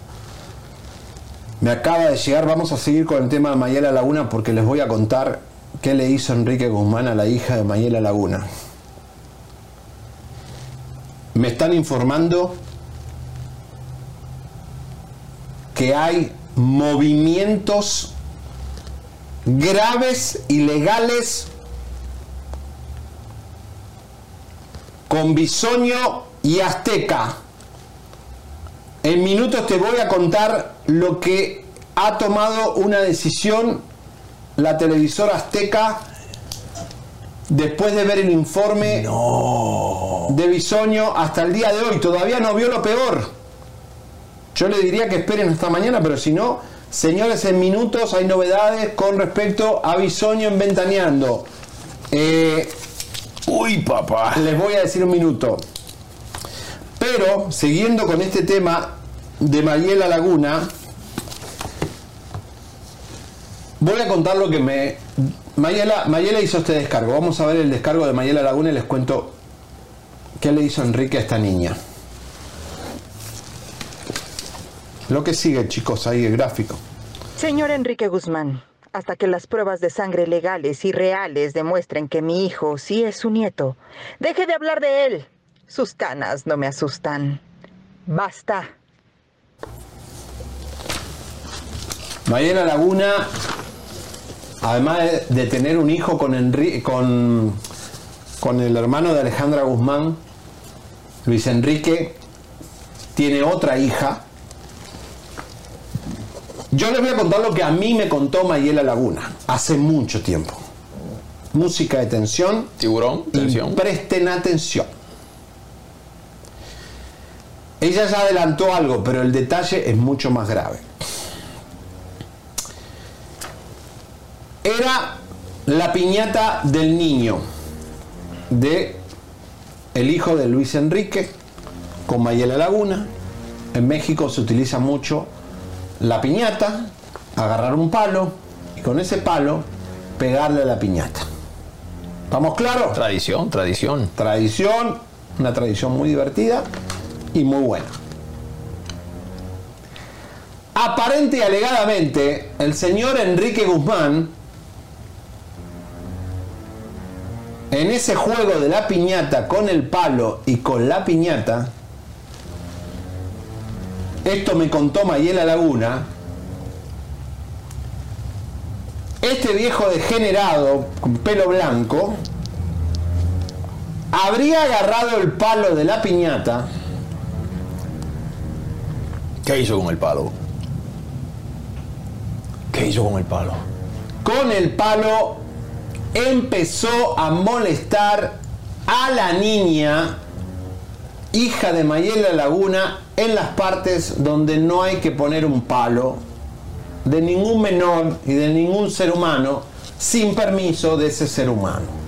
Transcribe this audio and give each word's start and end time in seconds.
Me 1.60 1.70
acaba 1.70 2.04
de 2.06 2.16
llegar, 2.16 2.46
vamos 2.46 2.72
a 2.72 2.78
seguir 2.78 3.04
con 3.04 3.22
el 3.22 3.28
tema 3.28 3.50
de 3.50 3.56
Mayela 3.56 3.92
Laguna 3.92 4.30
porque 4.30 4.54
les 4.54 4.64
voy 4.64 4.80
a 4.80 4.88
contar 4.88 5.40
qué 5.82 5.92
le 5.92 6.08
hizo 6.08 6.32
Enrique 6.32 6.68
Guzmán 6.68 7.06
a 7.06 7.14
la 7.14 7.26
hija 7.26 7.56
de 7.56 7.64
Mayela 7.64 8.00
Laguna. 8.00 8.46
Me 11.34 11.48
están 11.48 11.74
informando 11.74 12.54
que 15.74 15.94
hay 15.94 16.32
movimientos 16.56 18.14
graves 19.44 20.42
y 20.48 20.62
legales 20.62 21.48
con 25.08 25.34
Bisoño 25.34 26.22
y 26.42 26.60
Azteca. 26.60 27.36
En 29.02 29.24
minutos 29.24 29.66
te 29.66 29.78
voy 29.78 29.98
a 29.98 30.08
contar 30.08 30.74
lo 30.86 31.20
que 31.20 31.64
ha 31.94 32.18
tomado 32.18 32.74
una 32.74 33.00
decisión 33.00 33.80
la 34.56 34.76
televisora 34.76 35.36
Azteca 35.36 36.00
después 37.48 37.94
de 37.94 38.04
ver 38.04 38.18
el 38.18 38.30
informe 38.30 39.06
de 40.30 40.46
Bisoño 40.48 41.16
hasta 41.16 41.42
el 41.42 41.52
día 41.52 41.72
de 41.72 41.80
hoy. 41.82 42.00
Todavía 42.00 42.40
no 42.40 42.54
vio 42.54 42.68
lo 42.68 42.82
peor. 42.82 43.30
Yo 44.54 44.68
le 44.68 44.78
diría 44.80 45.08
que 45.08 45.16
esperen 45.16 45.48
hasta 45.48 45.70
mañana, 45.70 46.00
pero 46.02 46.18
si 46.18 46.32
no, 46.32 46.60
señores, 46.90 47.44
en 47.46 47.58
minutos 47.58 48.12
hay 48.12 48.26
novedades 48.26 48.92
con 48.94 49.18
respecto 49.18 49.80
a 49.82 49.96
Bisoño 49.96 50.48
en 50.48 50.58
Ventaneando. 50.58 51.44
Eh, 52.10 52.68
Uy, 53.46 53.78
papá. 53.78 54.36
les 54.36 54.58
voy 54.58 54.74
a 54.74 54.80
decir 54.80 55.02
un 55.02 55.10
minuto. 55.10 55.56
Pero, 57.00 57.50
siguiendo 57.50 58.06
con 58.06 58.20
este 58.20 58.42
tema 58.42 58.96
de 59.40 59.62
Mayela 59.62 60.06
Laguna, 60.06 60.68
voy 63.80 64.00
a 64.00 64.06
contar 64.06 64.36
lo 64.36 64.50
que 64.50 64.60
me... 64.60 64.98
Mayela, 65.56 66.04
Mayela 66.04 66.42
hizo 66.42 66.58
este 66.58 66.74
descargo. 66.74 67.14
Vamos 67.14 67.40
a 67.40 67.46
ver 67.46 67.56
el 67.56 67.70
descargo 67.70 68.06
de 68.06 68.12
Mayela 68.12 68.42
Laguna 68.42 68.68
y 68.68 68.74
les 68.74 68.84
cuento 68.84 69.32
qué 70.40 70.52
le 70.52 70.62
hizo 70.62 70.82
Enrique 70.82 71.16
a 71.16 71.22
esta 71.22 71.38
niña. 71.38 71.74
Lo 75.08 75.24
que 75.24 75.32
sigue, 75.32 75.66
chicos, 75.68 76.06
ahí 76.06 76.26
el 76.26 76.36
gráfico. 76.36 76.78
Señor 77.36 77.70
Enrique 77.70 78.08
Guzmán, 78.08 78.62
hasta 78.92 79.16
que 79.16 79.26
las 79.26 79.46
pruebas 79.46 79.80
de 79.80 79.88
sangre 79.88 80.26
legales 80.26 80.84
y 80.84 80.92
reales 80.92 81.54
demuestren 81.54 82.08
que 82.08 82.20
mi 82.20 82.44
hijo 82.44 82.76
sí 82.76 83.04
es 83.04 83.16
su 83.16 83.30
nieto, 83.30 83.76
deje 84.18 84.46
de 84.46 84.52
hablar 84.52 84.80
de 84.80 85.06
él. 85.06 85.26
Sus 85.70 85.94
canas 85.94 86.48
no 86.48 86.56
me 86.56 86.66
asustan. 86.66 87.40
Basta. 88.04 88.70
Mayela 92.28 92.64
Laguna, 92.64 93.12
además 94.62 94.98
de, 94.98 95.26
de 95.28 95.46
tener 95.46 95.78
un 95.78 95.88
hijo 95.88 96.18
con, 96.18 96.32
Enri- 96.32 96.82
con, 96.82 97.54
con 98.40 98.60
el 98.60 98.76
hermano 98.76 99.14
de 99.14 99.20
Alejandra 99.20 99.62
Guzmán, 99.62 100.16
Luis 101.26 101.46
Enrique, 101.46 102.16
tiene 103.14 103.44
otra 103.44 103.78
hija. 103.78 104.24
Yo 106.72 106.90
les 106.90 107.00
voy 107.00 107.10
a 107.10 107.16
contar 107.16 107.40
lo 107.42 107.54
que 107.54 107.62
a 107.62 107.70
mí 107.70 107.94
me 107.94 108.08
contó 108.08 108.42
Mayela 108.42 108.82
Laguna 108.82 109.36
hace 109.46 109.74
mucho 109.76 110.20
tiempo. 110.20 110.56
Música 111.52 111.98
de 111.98 112.06
tensión. 112.06 112.66
Tiburón, 112.76 113.30
tensión. 113.30 113.70
Y 113.70 113.74
presten 113.76 114.26
atención. 114.26 114.86
Ella 117.80 118.06
ya 118.06 118.20
adelantó 118.20 118.74
algo, 118.74 119.02
pero 119.02 119.22
el 119.22 119.32
detalle 119.32 119.88
es 119.88 119.96
mucho 119.96 120.30
más 120.30 120.50
grave. 120.50 120.78
Era 124.62 125.16
la 125.66 125.92
piñata 125.92 126.60
del 126.64 126.98
niño 126.98 127.38
de 128.50 128.96
el 129.94 130.10
hijo 130.10 130.36
de 130.36 130.46
Luis 130.46 130.74
Enrique 130.74 131.30
con 132.06 132.22
Mayela 132.22 132.58
Laguna. 132.58 133.06
En 133.72 133.88
México 133.88 134.28
se 134.28 134.42
utiliza 134.42 134.78
mucho 134.78 135.26
la 136.00 136.20
piñata, 136.20 136.86
agarrar 137.36 137.74
un 137.74 137.90
palo 137.90 138.32
y 138.76 138.82
con 138.82 139.00
ese 139.00 139.18
palo 139.18 139.62
pegarle 140.18 140.62
a 140.62 140.66
la 140.66 140.78
piñata. 140.78 141.20
¿Estamos 142.24 142.54
claros? 142.56 142.92
Tradición, 142.92 143.48
tradición. 143.48 144.10
Tradición, 144.14 144.98
una 145.38 145.54
tradición 145.54 145.92
muy 145.92 146.10
divertida 146.10 146.62
y 147.34 147.44
muy 147.44 147.62
buena. 147.62 147.86
Aparente 150.74 151.38
y 151.38 151.42
alegadamente, 151.42 152.52
el 152.58 152.74
señor 152.74 153.18
Enrique 153.18 153.66
Guzmán, 153.66 154.30
en 157.70 157.90
ese 157.90 158.14
juego 158.14 158.58
de 158.58 158.68
la 158.68 158.88
piñata 158.88 159.46
con 159.46 159.68
el 159.68 159.88
palo 159.88 160.40
y 160.46 160.56
con 160.58 160.88
la 160.88 161.04
piñata, 161.04 161.68
esto 164.24 164.54
me 164.54 164.70
contó 164.70 165.04
Mayela 165.04 165.44
Laguna, 165.44 166.04
este 169.22 169.52
viejo 169.52 169.88
degenerado 169.88 170.86
con 171.00 171.18
pelo 171.18 171.48
blanco 171.48 172.16
habría 174.12 174.62
agarrado 174.62 175.18
el 175.18 175.32
palo 175.32 175.74
de 175.74 175.84
la 175.84 176.00
piñata. 176.02 176.66
¿Qué 179.44 179.60
hizo 179.60 179.78
con 179.78 179.90
el 179.90 179.98
palo? 179.98 180.30
¿Qué 182.72 182.88
hizo 182.88 183.04
con 183.04 183.18
el 183.18 183.24
palo? 183.24 183.52
Con 184.22 184.52
el 184.52 184.74
palo 184.76 185.36
empezó 186.14 187.18
a 187.18 187.30
molestar 187.30 188.38
a 188.86 189.10
la 189.10 189.32
niña, 189.32 190.18
hija 191.32 191.72
de 191.72 191.84
Mayela 191.84 192.32
Laguna, 192.32 193.00
en 193.16 193.34
las 193.34 193.48
partes 193.50 194.22
donde 194.22 194.58
no 194.58 194.82
hay 194.82 194.96
que 194.96 195.10
poner 195.10 195.44
un 195.44 195.62
palo 195.62 196.16
de 197.04 197.20
ningún 197.20 197.62
menor 197.62 198.18
y 198.26 198.34
de 198.34 198.48
ningún 198.48 198.90
ser 198.90 199.12
humano 199.12 199.62
sin 199.98 200.34
permiso 200.34 200.96
de 200.96 201.08
ese 201.08 201.26
ser 201.26 201.48
humano. 201.48 201.99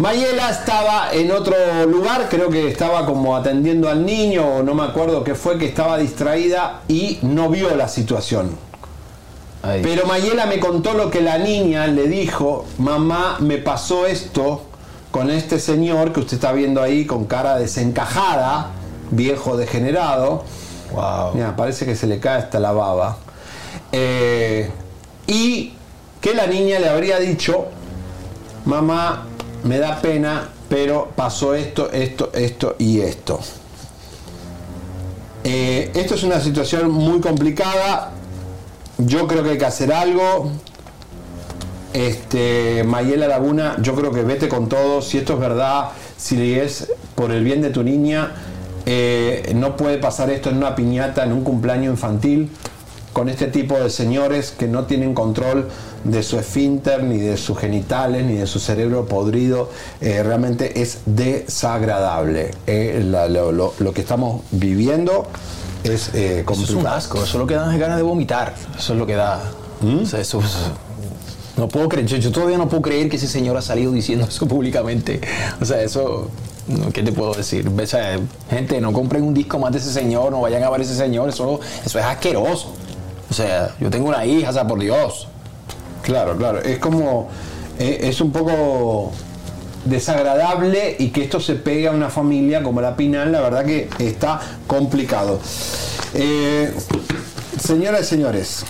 Mayela 0.00 0.48
estaba 0.48 1.12
en 1.12 1.30
otro 1.30 1.54
lugar, 1.84 2.28
creo 2.30 2.48
que 2.48 2.68
estaba 2.68 3.04
como 3.04 3.36
atendiendo 3.36 3.86
al 3.86 4.06
niño, 4.06 4.56
o 4.56 4.62
no 4.62 4.74
me 4.74 4.84
acuerdo 4.84 5.22
qué 5.22 5.34
fue, 5.34 5.58
que 5.58 5.66
estaba 5.66 5.98
distraída 5.98 6.80
y 6.88 7.18
no 7.20 7.50
vio 7.50 7.76
la 7.76 7.86
situación. 7.86 8.56
Pero 9.60 10.06
Mayela 10.06 10.46
me 10.46 10.58
contó 10.58 10.94
lo 10.94 11.10
que 11.10 11.20
la 11.20 11.36
niña 11.36 11.86
le 11.86 12.08
dijo, 12.08 12.64
mamá, 12.78 13.36
me 13.40 13.58
pasó 13.58 14.06
esto 14.06 14.62
con 15.10 15.28
este 15.30 15.60
señor 15.60 16.14
que 16.14 16.20
usted 16.20 16.36
está 16.36 16.52
viendo 16.52 16.80
ahí 16.80 17.04
con 17.04 17.26
cara 17.26 17.58
desencajada, 17.58 18.70
viejo 19.10 19.58
degenerado. 19.58 20.44
Mira, 21.34 21.56
parece 21.56 21.84
que 21.84 21.94
se 21.94 22.06
le 22.06 22.20
cae 22.20 22.38
hasta 22.38 22.58
la 22.58 22.72
baba. 22.72 23.18
Eh, 23.92 24.70
y 25.26 25.74
que 26.22 26.32
la 26.32 26.46
niña 26.46 26.78
le 26.78 26.88
habría 26.88 27.18
dicho, 27.18 27.66
mamá, 28.64 29.26
me 29.64 29.78
da 29.78 30.00
pena, 30.00 30.48
pero 30.68 31.10
pasó 31.14 31.54
esto, 31.54 31.90
esto, 31.90 32.30
esto 32.34 32.76
y 32.78 33.00
esto. 33.00 33.40
Eh, 35.44 35.90
esto 35.94 36.14
es 36.14 36.22
una 36.22 36.40
situación 36.40 36.90
muy 36.90 37.20
complicada. 37.20 38.12
Yo 38.98 39.26
creo 39.26 39.42
que 39.42 39.50
hay 39.50 39.58
que 39.58 39.66
hacer 39.66 39.92
algo. 39.92 40.50
Este, 41.92 42.84
Mayela 42.84 43.26
Laguna, 43.26 43.76
yo 43.80 43.94
creo 43.94 44.12
que 44.12 44.22
vete 44.22 44.48
con 44.48 44.68
todo. 44.68 45.02
Si 45.02 45.18
esto 45.18 45.34
es 45.34 45.40
verdad, 45.40 45.90
si 46.16 46.54
es 46.54 46.92
por 47.14 47.32
el 47.32 47.42
bien 47.42 47.62
de 47.62 47.70
tu 47.70 47.82
niña, 47.82 48.32
eh, 48.86 49.52
no 49.54 49.76
puede 49.76 49.98
pasar 49.98 50.30
esto 50.30 50.50
en 50.50 50.56
una 50.56 50.74
piñata, 50.74 51.24
en 51.24 51.32
un 51.32 51.44
cumpleaños 51.44 51.92
infantil, 51.92 52.50
con 53.12 53.28
este 53.28 53.46
tipo 53.48 53.74
de 53.76 53.90
señores 53.90 54.52
que 54.56 54.66
no 54.68 54.84
tienen 54.84 55.14
control 55.14 55.68
de 56.04 56.22
su 56.22 56.38
esfínter, 56.38 57.02
ni 57.02 57.18
de 57.18 57.36
sus 57.36 57.58
genitales, 57.58 58.24
ni 58.24 58.34
de 58.34 58.46
su 58.46 58.58
cerebro 58.60 59.06
podrido. 59.06 59.68
Eh, 60.00 60.22
realmente 60.22 60.80
es 60.80 60.98
desagradable. 61.06 62.52
Eh, 62.66 63.02
la- 63.04 63.28
lo, 63.28 63.52
lo- 63.52 63.74
lo 63.78 63.92
que 63.92 64.00
estamos 64.00 64.42
viviendo 64.50 65.26
es 65.84 66.10
eh, 66.14 66.44
Eso 66.48 66.62
es 66.62 66.70
un 66.70 66.86
asco, 66.86 67.18
eso 67.18 67.26
es 67.26 67.34
lo 67.34 67.46
que 67.46 67.54
da 67.54 67.74
ganas 67.76 67.96
de 67.96 68.02
vomitar. 68.02 68.54
Eso 68.78 68.92
es 68.92 68.98
lo 68.98 69.06
que 69.06 69.14
da. 69.14 69.40
O 70.02 70.06
sea, 70.06 70.20
eso, 70.20 70.38
eso- 70.40 70.72
no 71.56 71.68
puedo 71.68 71.88
creer, 71.88 72.06
yo, 72.06 72.16
yo 72.16 72.30
todavía 72.32 72.56
no 72.58 72.68
puedo 72.68 72.80
creer 72.82 73.08
que 73.10 73.16
ese 73.16 73.26
señor 73.26 73.56
ha 73.56 73.62
salido 73.62 73.92
diciendo 73.92 74.26
eso 74.28 74.46
públicamente. 74.46 75.20
O 75.60 75.64
sea, 75.64 75.82
eso, 75.82 76.30
¿qué 76.94 77.02
te 77.02 77.12
puedo 77.12 77.34
decir? 77.34 77.68
O 77.68 77.86
sea, 77.86 78.18
gente, 78.48 78.80
no 78.80 78.92
compren 78.92 79.22
un 79.24 79.34
disco 79.34 79.58
más 79.58 79.72
de 79.72 79.78
ese 79.78 79.92
señor, 79.92 80.30
no 80.32 80.40
vayan 80.40 80.62
a 80.62 80.70
ver 80.70 80.80
ese 80.82 80.94
señor, 80.96 81.28
eso, 81.28 81.60
eso 81.84 81.98
es 81.98 82.04
asqueroso. 82.04 82.72
O 83.30 83.34
sea, 83.34 83.74
yo 83.80 83.90
tengo 83.90 84.08
una 84.08 84.26
hija, 84.26 84.50
o 84.50 84.52
sea, 84.52 84.66
por 84.66 84.80
Dios. 84.80 85.28
Claro, 86.02 86.36
claro. 86.36 86.60
Es 86.60 86.78
como. 86.78 87.28
eh, 87.78 88.00
es 88.02 88.20
un 88.20 88.32
poco 88.32 89.12
desagradable 89.84 90.96
y 90.98 91.08
que 91.08 91.24
esto 91.24 91.40
se 91.40 91.54
pegue 91.54 91.88
a 91.88 91.92
una 91.92 92.10
familia 92.10 92.62
como 92.62 92.80
la 92.80 92.96
Pinal, 92.96 93.32
la 93.32 93.40
verdad 93.40 93.64
que 93.64 93.88
está 93.98 94.40
complicado. 94.66 95.40
Eh, 96.14 96.74
señoras 97.58 98.02
y 98.02 98.04
señores, 98.04 98.64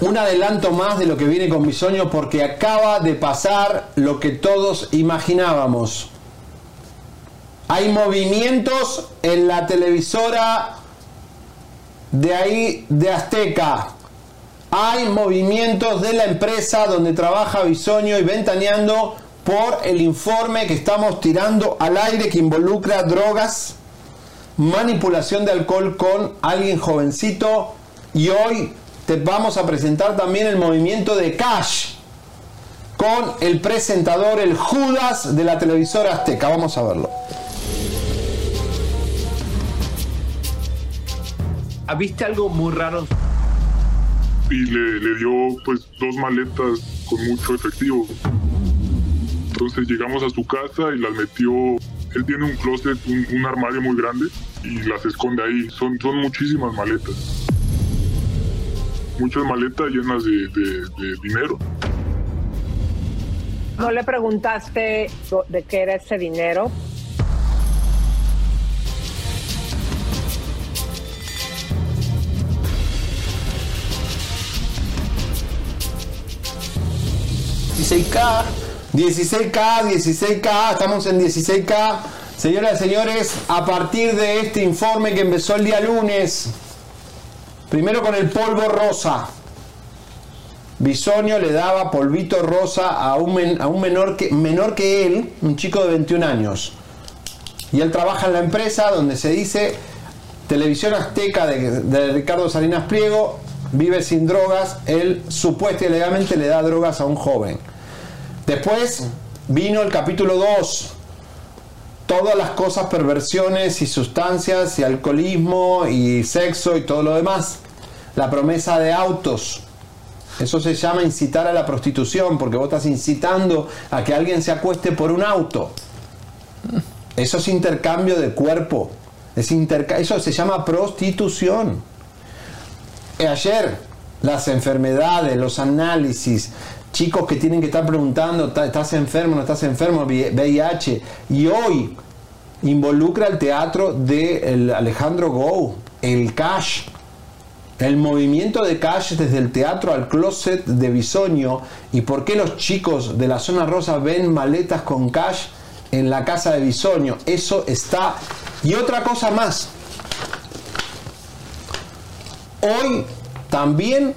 un 0.00 0.16
adelanto 0.16 0.72
más 0.72 0.98
de 0.98 1.06
lo 1.06 1.16
que 1.16 1.24
viene 1.24 1.48
con 1.48 1.66
Bisoño 1.66 2.10
porque 2.10 2.42
acaba 2.42 3.00
de 3.00 3.14
pasar 3.14 3.90
lo 3.96 4.20
que 4.20 4.30
todos 4.30 4.88
imaginábamos. 4.92 6.08
Hay 7.68 7.90
movimientos 7.90 9.08
en 9.22 9.48
la 9.48 9.66
televisora 9.66 10.76
de 12.12 12.34
ahí 12.34 12.86
de 12.88 13.10
Azteca. 13.10 13.88
Hay 14.70 15.08
movimientos 15.08 16.02
de 16.02 16.12
la 16.12 16.24
empresa 16.24 16.86
donde 16.86 17.12
trabaja 17.12 17.62
Bisoño 17.62 18.18
y 18.18 18.22
Ventaneando 18.22 19.16
por 19.44 19.80
el 19.84 20.00
informe 20.00 20.66
que 20.66 20.74
estamos 20.74 21.20
tirando 21.20 21.76
al 21.80 21.96
aire 21.96 22.28
que 22.28 22.38
involucra 22.38 23.02
drogas, 23.02 23.74
manipulación 24.56 25.44
de 25.44 25.52
alcohol 25.52 25.96
con 25.96 26.34
alguien 26.42 26.78
jovencito 26.78 27.74
y 28.14 28.28
hoy 28.28 28.72
te 29.06 29.16
vamos 29.16 29.56
a 29.56 29.66
presentar 29.66 30.16
también 30.16 30.46
el 30.46 30.56
movimiento 30.56 31.16
de 31.16 31.36
Cash 31.36 31.94
con 32.96 33.32
el 33.40 33.60
presentador, 33.60 34.38
el 34.38 34.56
Judas 34.56 35.34
de 35.34 35.42
la 35.44 35.58
televisora 35.58 36.12
Azteca. 36.12 36.48
Vamos 36.48 36.78
a 36.78 36.82
verlo. 36.82 37.10
¿Viste 41.98 42.24
algo 42.24 42.48
muy 42.48 42.72
raro? 42.72 43.06
y 44.50 44.66
le, 44.66 45.00
le 45.00 45.16
dio 45.16 45.30
pues 45.64 45.86
dos 45.98 46.14
maletas 46.16 47.06
con 47.08 47.26
mucho 47.26 47.54
efectivo. 47.54 48.06
Entonces 49.52 49.88
llegamos 49.88 50.22
a 50.22 50.28
su 50.28 50.44
casa 50.44 50.94
y 50.94 50.98
las 50.98 51.12
metió, 51.12 51.52
él 52.14 52.24
tiene 52.26 52.44
un 52.44 52.56
closet, 52.56 52.98
un, 53.06 53.26
un 53.34 53.46
armario 53.46 53.80
muy 53.80 53.96
grande 53.96 54.26
y 54.62 54.82
las 54.82 55.06
esconde 55.06 55.42
ahí. 55.42 55.70
Son, 55.70 55.98
son 56.00 56.16
muchísimas 56.18 56.74
maletas. 56.74 57.46
Muchas 59.18 59.44
maletas 59.44 59.86
llenas 59.90 60.22
de, 60.24 60.32
de- 60.48 60.80
de 60.82 61.16
dinero. 61.22 61.58
¿No 63.78 63.90
le 63.90 64.04
preguntaste 64.04 65.08
de 65.48 65.62
qué 65.62 65.82
era 65.82 65.94
ese 65.94 66.18
dinero? 66.18 66.70
K 77.82 78.44
16K, 78.94 79.82
16K, 79.82 80.72
estamos 80.72 81.06
en 81.06 81.20
16K. 81.20 81.96
Señoras 82.36 82.74
y 82.80 82.84
señores, 82.84 83.32
a 83.48 83.64
partir 83.64 84.14
de 84.14 84.40
este 84.40 84.62
informe 84.62 85.14
que 85.14 85.22
empezó 85.22 85.56
el 85.56 85.64
día 85.64 85.80
lunes, 85.80 86.50
primero 87.70 88.02
con 88.02 88.14
el 88.14 88.30
polvo 88.30 88.68
rosa. 88.68 89.26
Bisonio 90.78 91.38
le 91.40 91.52
daba 91.52 91.90
polvito 91.90 92.42
rosa 92.42 92.88
a 92.90 93.16
un, 93.16 93.34
men- 93.34 93.60
a 93.60 93.66
un 93.66 93.80
menor, 93.80 94.16
que, 94.16 94.30
menor 94.30 94.74
que 94.74 95.06
él, 95.06 95.32
un 95.42 95.56
chico 95.56 95.82
de 95.82 95.90
21 95.90 96.24
años. 96.26 96.72
Y 97.72 97.80
él 97.80 97.90
trabaja 97.90 98.26
en 98.28 98.32
la 98.34 98.40
empresa 98.40 98.90
donde 98.90 99.16
se 99.16 99.30
dice 99.30 99.74
Televisión 100.48 100.94
Azteca 100.94 101.46
de, 101.46 102.12
Ricardo 102.12 102.48
Salinas 102.50 102.84
Pliego, 102.84 103.38
vive 103.72 104.02
sin 104.02 104.26
drogas, 104.26 104.76
él 104.86 105.22
supuestamente 105.28 105.88
legalmente 105.90 106.36
le 106.36 106.46
da 106.48 106.62
drogas 106.62 107.00
a 107.00 107.06
un 107.06 107.14
joven. 107.16 107.58
Después 108.46 109.06
vino 109.48 109.82
el 109.82 109.92
capítulo 109.92 110.36
2, 110.36 110.92
todas 112.06 112.34
las 112.34 112.50
cosas, 112.50 112.86
perversiones 112.86 113.80
y 113.82 113.86
sustancias 113.86 114.78
y 114.78 114.84
alcoholismo 114.84 115.86
y 115.86 116.24
sexo 116.24 116.76
y 116.76 116.82
todo 116.82 117.02
lo 117.02 117.14
demás. 117.14 117.58
La 118.16 118.28
promesa 118.30 118.78
de 118.78 118.92
autos. 118.92 119.62
Eso 120.40 120.60
se 120.60 120.74
llama 120.74 121.02
incitar 121.02 121.46
a 121.46 121.52
la 121.52 121.64
prostitución 121.64 122.36
porque 122.36 122.56
vos 122.56 122.64
estás 122.64 122.86
incitando 122.86 123.68
a 123.90 124.02
que 124.02 124.14
alguien 124.14 124.42
se 124.42 124.50
acueste 124.50 124.92
por 124.92 125.12
un 125.12 125.22
auto. 125.22 125.70
Eso 127.16 127.38
es 127.38 127.48
intercambio 127.48 128.18
de 128.18 128.32
cuerpo. 128.32 128.90
Eso 129.36 130.20
se 130.20 130.32
llama 130.32 130.64
prostitución. 130.64 131.82
Eh, 133.18 133.28
Ayer, 133.28 133.78
las 134.22 134.48
enfermedades, 134.48 135.36
los 135.36 135.58
análisis, 135.58 136.50
chicos 136.92 137.26
que 137.26 137.36
tienen 137.36 137.60
que 137.60 137.66
estar 137.66 137.84
preguntando, 137.86 138.52
"¿Ta- 138.52 138.66
¿estás 138.66 138.92
enfermo, 138.92 139.34
no 139.36 139.40
estás 139.42 139.62
enfermo? 139.62 140.04
Vi- 140.06 140.30
VIH. 140.32 141.02
Y 141.30 141.46
hoy 141.46 141.96
involucra 142.62 143.26
el 143.26 143.38
teatro 143.38 143.92
de 143.92 144.72
Alejandro 144.76 145.30
Gou, 145.30 145.74
el 146.02 146.34
Cash. 146.34 146.82
El 147.78 147.96
movimiento 147.96 148.62
de 148.62 148.78
Cash 148.78 149.14
desde 149.14 149.38
el 149.38 149.50
teatro 149.50 149.92
al 149.92 150.06
closet 150.08 150.64
de 150.66 150.90
Bisoño 150.90 151.62
y 151.92 152.02
por 152.02 152.24
qué 152.24 152.36
los 152.36 152.56
chicos 152.56 153.18
de 153.18 153.26
la 153.26 153.40
zona 153.40 153.66
rosa 153.66 153.98
ven 153.98 154.32
maletas 154.32 154.82
con 154.82 155.10
Cash 155.10 155.46
en 155.90 156.08
la 156.08 156.24
casa 156.24 156.52
de 156.52 156.60
Bisoño. 156.60 157.16
Eso 157.26 157.64
está. 157.66 158.14
Y 158.62 158.74
otra 158.74 159.02
cosa 159.02 159.32
más. 159.32 159.68
Hoy 162.60 163.04
también 163.50 164.14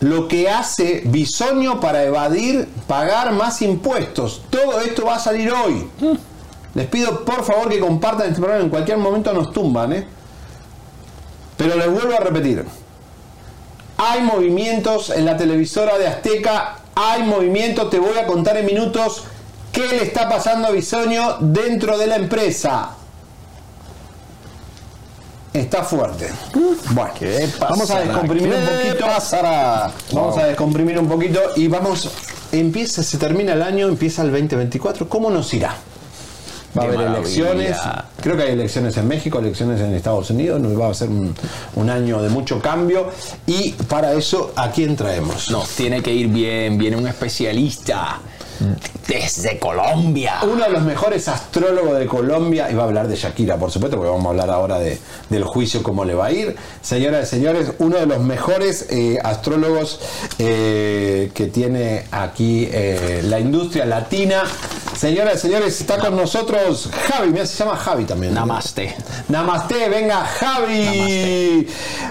lo 0.00 0.28
que 0.28 0.50
hace 0.50 1.02
Bisoño 1.06 1.80
para 1.80 2.04
evadir 2.04 2.68
pagar 2.86 3.32
más 3.32 3.62
impuestos. 3.62 4.42
Todo 4.50 4.80
esto 4.80 5.06
va 5.06 5.16
a 5.16 5.18
salir 5.18 5.52
hoy. 5.52 5.88
Les 6.74 6.86
pido 6.86 7.24
por 7.24 7.44
favor 7.44 7.68
que 7.68 7.80
compartan 7.80 8.28
este 8.28 8.40
programa. 8.40 8.62
En 8.62 8.70
cualquier 8.70 8.98
momento 8.98 9.32
nos 9.32 9.52
tumban, 9.52 9.92
¿eh? 9.92 10.06
Pero 11.56 11.76
les 11.76 11.90
vuelvo 11.90 12.14
a 12.14 12.20
repetir. 12.20 12.64
Hay 13.96 14.20
movimientos 14.20 15.08
en 15.10 15.24
la 15.24 15.36
televisora 15.36 15.96
de 15.96 16.06
Azteca. 16.06 16.76
Hay 16.94 17.22
movimientos, 17.22 17.88
te 17.88 17.98
voy 17.98 18.18
a 18.18 18.26
contar 18.26 18.58
en 18.58 18.66
minutos 18.66 19.24
qué 19.72 19.88
le 19.88 20.02
está 20.02 20.28
pasando 20.28 20.68
a 20.68 20.70
Bisoño 20.70 21.38
dentro 21.40 21.96
de 21.96 22.06
la 22.06 22.16
empresa. 22.16 22.90
Está 25.56 25.82
fuerte. 25.82 26.28
Bueno, 26.90 27.10
vamos 27.60 27.90
a 27.90 28.00
descomprimir 28.00 28.48
un 28.52 28.60
¿Qué 28.60 28.88
poquito. 28.90 29.06
pasará? 29.06 29.90
Vamos 30.12 30.34
Wow. 30.34 30.44
a 30.44 30.46
descomprimir 30.48 30.98
un 30.98 31.08
poquito 31.08 31.40
y 31.56 31.66
vamos. 31.68 32.10
Empieza, 32.52 33.02
se 33.02 33.16
termina 33.16 33.54
el 33.54 33.62
año, 33.62 33.88
empieza 33.88 34.22
el 34.22 34.30
2024. 34.32 35.08
¿Cómo 35.08 35.30
nos 35.30 35.52
irá? 35.54 35.74
Va 36.78 36.82
a 36.82 36.84
haber 36.84 36.98
maravilla. 36.98 37.18
elecciones. 37.20 37.76
Creo 38.20 38.36
que 38.36 38.42
hay 38.42 38.52
elecciones 38.52 38.96
en 38.98 39.08
México, 39.08 39.38
elecciones 39.38 39.80
en 39.80 39.94
Estados 39.94 40.28
Unidos. 40.30 40.60
Nos 40.60 40.78
va 40.78 40.90
a 40.90 40.94
ser 40.94 41.08
un, 41.08 41.34
un 41.74 41.90
año 41.90 42.20
de 42.20 42.28
mucho 42.28 42.60
cambio. 42.60 43.08
Y 43.46 43.72
para 43.72 44.12
eso, 44.12 44.52
¿a 44.56 44.70
quién 44.70 44.94
traemos? 44.94 45.50
Nos 45.50 45.70
tiene 45.70 46.02
que 46.02 46.12
ir 46.12 46.28
bien, 46.28 46.76
viene 46.76 46.98
un 46.98 47.06
especialista 47.06 48.20
desde 49.06 49.58
Colombia. 49.58 50.40
Uno 50.42 50.64
de 50.64 50.70
los 50.70 50.82
mejores 50.82 51.28
astrólogos 51.28 51.98
de 51.98 52.06
Colombia, 52.06 52.70
y 52.70 52.74
va 52.74 52.82
a 52.82 52.86
hablar 52.86 53.08
de 53.08 53.16
Shakira, 53.16 53.56
por 53.56 53.70
supuesto, 53.70 53.96
porque 53.96 54.10
vamos 54.10 54.26
a 54.26 54.30
hablar 54.30 54.50
ahora 54.50 54.78
de, 54.78 54.98
del 55.28 55.44
juicio, 55.44 55.82
cómo 55.82 56.04
le 56.04 56.14
va 56.14 56.26
a 56.26 56.32
ir. 56.32 56.56
Señoras 56.80 57.28
y 57.28 57.36
señores, 57.36 57.72
uno 57.78 57.96
de 57.96 58.06
los 58.06 58.20
mejores 58.20 58.86
eh, 58.90 59.18
astrólogos 59.22 60.00
eh, 60.38 61.30
que 61.34 61.46
tiene 61.46 62.04
aquí 62.10 62.68
eh, 62.72 63.22
la 63.24 63.40
industria 63.40 63.86
latina. 63.86 64.42
Señoras 64.96 65.36
y 65.36 65.38
señores, 65.38 65.80
está 65.80 65.98
con 65.98 66.16
nosotros 66.16 66.88
Javi, 67.08 67.30
mira, 67.30 67.46
se 67.46 67.62
llama 67.62 67.76
Javi 67.76 68.04
también. 68.04 68.34
Namaste. 68.34 68.94
Namaste, 69.28 69.88
venga 69.88 70.24
Javi. 70.24 71.66